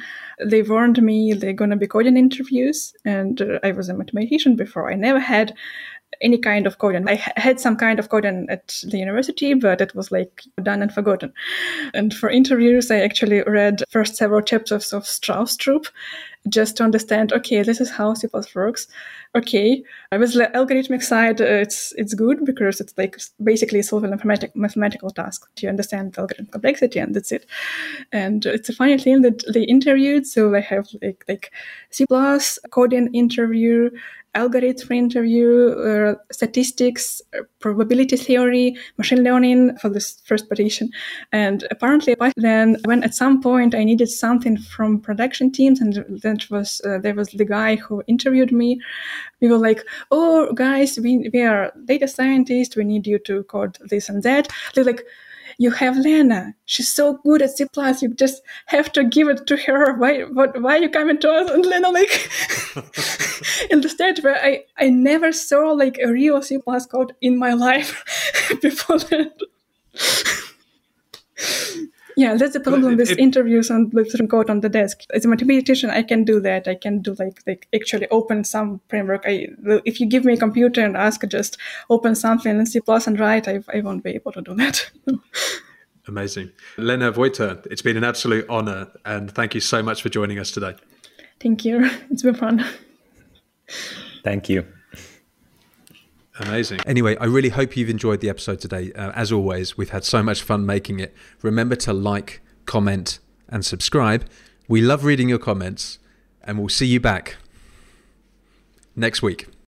they 0.43 0.61
warned 0.61 1.01
me 1.03 1.33
they're 1.33 1.51
going 1.51 1.71
to 1.71 1.75
be 1.75 1.87
coding 1.87 2.15
interviews. 2.15 2.93
And 3.03 3.41
uh, 3.41 3.59
I 3.61 3.71
was 3.71 3.89
a 3.89 3.93
mathematician 3.93 4.55
before. 4.55 4.89
I 4.89 4.95
never 4.95 5.19
had 5.19 5.53
any 6.21 6.37
kind 6.37 6.67
of 6.67 6.77
coding. 6.77 7.07
I 7.07 7.15
had 7.35 7.59
some 7.59 7.75
kind 7.75 7.99
of 7.99 8.09
coding 8.09 8.47
at 8.49 8.81
the 8.83 8.97
university, 8.97 9.53
but 9.53 9.81
it 9.81 9.95
was 9.95 10.11
like 10.11 10.43
done 10.61 10.81
and 10.81 10.93
forgotten. 10.93 11.33
And 11.93 12.13
for 12.13 12.29
interviews, 12.29 12.91
I 12.91 12.99
actually 12.99 13.41
read 13.43 13.83
first 13.89 14.15
several 14.15 14.41
chapters 14.41 14.93
of 14.93 15.03
Stroustrup 15.03 15.87
just 16.47 16.77
to 16.77 16.83
understand, 16.83 17.33
okay, 17.33 17.63
this 17.63 17.81
is 17.81 17.89
how 17.89 18.13
C++ 18.13 18.27
works. 18.53 18.87
Okay, 19.35 19.83
I 20.11 20.17
was 20.17 20.33
the 20.33 20.45
algorithmic 20.53 21.03
side, 21.03 21.41
uh, 21.41 21.45
it's 21.45 21.93
it's 21.97 22.13
good 22.13 22.45
because 22.45 22.79
it's 22.79 22.93
like 22.97 23.17
basically 23.43 23.81
solving 23.81 24.13
a 24.13 24.15
mathematic, 24.15 24.55
mathematical 24.55 25.09
task. 25.09 25.49
You 25.59 25.69
understand 25.69 26.13
the 26.13 26.21
algorithm 26.21 26.45
complexity 26.47 26.99
and 26.99 27.15
that's 27.15 27.31
it. 27.31 27.45
And 28.11 28.45
it's 28.45 28.69
a 28.69 28.73
funny 28.73 28.97
thing 28.97 29.21
that 29.21 29.43
they 29.51 29.63
interviewed, 29.63 30.25
so 30.27 30.55
I 30.55 30.61
have 30.61 30.87
like 31.01 31.25
like 31.27 31.51
C++ 31.89 32.05
coding 32.69 33.13
interview, 33.13 33.89
algorithm 34.35 34.91
interview, 34.91 35.69
uh, 35.71 36.15
statistics, 36.31 37.21
uh, 37.33 37.41
probability 37.59 38.17
theory, 38.17 38.75
machine 38.97 39.23
learning 39.23 39.77
for 39.77 39.89
this 39.89 40.21
first 40.25 40.49
position. 40.49 40.89
And 41.31 41.65
apparently, 41.71 42.15
then 42.35 42.77
when 42.85 43.03
at 43.03 43.15
some 43.15 43.41
point 43.41 43.73
I 43.73 43.83
needed 43.83 44.09
something 44.09 44.57
from 44.57 44.99
production 44.99 45.51
teams, 45.51 45.81
and 45.81 45.93
that 46.21 46.49
was 46.51 46.81
uh, 46.85 46.99
there 46.99 47.15
was 47.15 47.29
the 47.29 47.45
guy 47.45 47.75
who 47.77 48.03
interviewed 48.07 48.51
me. 48.51 48.79
We 49.41 49.47
were 49.47 49.57
like, 49.57 49.83
"Oh, 50.11 50.51
guys, 50.53 50.99
we 51.01 51.29
we 51.33 51.41
are 51.41 51.71
data 51.85 52.07
scientists. 52.07 52.75
We 52.75 52.83
need 52.83 53.07
you 53.07 53.19
to 53.19 53.43
code 53.43 53.77
this 53.89 54.09
and 54.09 54.23
that." 54.23 54.49
They're 54.73 54.83
like 54.83 55.05
you 55.57 55.71
have 55.71 55.97
Lena. 55.97 56.55
She's 56.65 56.91
so 56.91 57.13
good 57.23 57.41
at 57.41 57.57
C++. 57.57 57.65
You 58.01 58.13
just 58.13 58.41
have 58.67 58.91
to 58.93 59.03
give 59.03 59.27
it 59.27 59.47
to 59.47 59.57
her. 59.57 59.93
Why, 59.93 60.21
what, 60.21 60.61
why 60.61 60.77
are 60.77 60.81
you 60.81 60.89
coming 60.89 61.19
to 61.19 61.31
us? 61.31 61.49
And 61.49 61.65
Lena, 61.71 61.89
like, 61.89 62.29
in 63.69 63.81
the 63.81 63.89
stage 63.89 64.21
where 64.21 64.35
I, 64.43 64.63
I 64.77 64.89
never 64.89 65.31
saw 65.31 65.71
like 65.71 65.97
a 66.03 66.11
real 66.11 66.41
C++ 66.41 66.59
code 66.91 67.13
in 67.21 67.37
my 67.37 67.53
life 67.53 68.03
before 68.61 68.99
that 68.99 69.39
yeah 72.15 72.35
that's 72.35 72.53
the 72.53 72.59
problem 72.59 72.95
with 72.95 73.11
it, 73.11 73.19
interviews 73.19 73.69
and 73.69 73.93
with 73.93 74.13
code 74.29 74.49
on 74.49 74.61
the 74.61 74.69
desk. 74.69 75.01
As 75.13 75.25
a 75.25 75.27
mathematician 75.27 75.89
i 75.89 76.01
can 76.03 76.23
do 76.23 76.39
that. 76.41 76.67
I 76.67 76.75
can 76.75 77.01
do 77.01 77.15
like 77.19 77.41
like 77.47 77.67
actually 77.73 78.07
open 78.09 78.43
some 78.43 78.81
framework. 78.89 79.23
I 79.25 79.47
if 79.85 79.99
you 79.99 80.07
give 80.07 80.25
me 80.25 80.33
a 80.33 80.37
computer 80.37 80.83
and 80.83 80.97
ask 80.97 81.27
just 81.27 81.57
open 81.89 82.15
something 82.15 82.59
in 82.59 82.65
c 82.65 82.79
plus 82.79 83.07
and 83.07 83.19
write 83.19 83.47
I, 83.47 83.59
I 83.73 83.81
won't 83.81 84.03
be 84.03 84.11
able 84.11 84.31
to 84.33 84.41
do 84.41 84.55
that. 84.55 84.91
Amazing. 86.07 86.51
Lena 86.77 87.11
Voita 87.11 87.65
it's 87.71 87.81
been 87.81 87.97
an 87.97 88.03
absolute 88.03 88.45
honor 88.49 88.87
and 89.05 89.31
thank 89.31 89.55
you 89.55 89.61
so 89.61 89.81
much 89.81 90.01
for 90.01 90.09
joining 90.09 90.39
us 90.39 90.51
today. 90.51 90.75
Thank 91.39 91.65
you. 91.65 91.89
It's 92.09 92.23
been 92.23 92.35
fun. 92.35 92.65
Thank 94.23 94.49
you 94.49 94.65
Amazing. 96.39 96.81
Anyway, 96.85 97.15
I 97.17 97.25
really 97.25 97.49
hope 97.49 97.77
you've 97.77 97.89
enjoyed 97.89 98.19
the 98.19 98.29
episode 98.29 98.59
today. 98.59 98.91
Uh, 98.93 99.11
as 99.11 99.31
always, 99.31 99.77
we've 99.77 99.91
had 99.91 100.03
so 100.03 100.21
much 100.21 100.41
fun 100.41 100.65
making 100.65 100.99
it. 100.99 101.13
Remember 101.41 101.75
to 101.77 101.93
like, 101.93 102.41
comment, 102.65 103.19
and 103.47 103.65
subscribe. 103.65 104.27
We 104.67 104.81
love 104.81 105.05
reading 105.05 105.29
your 105.29 105.39
comments, 105.39 105.99
and 106.43 106.59
we'll 106.59 106.69
see 106.69 106.87
you 106.87 106.99
back 106.99 107.37
next 108.95 109.21
week. 109.21 109.47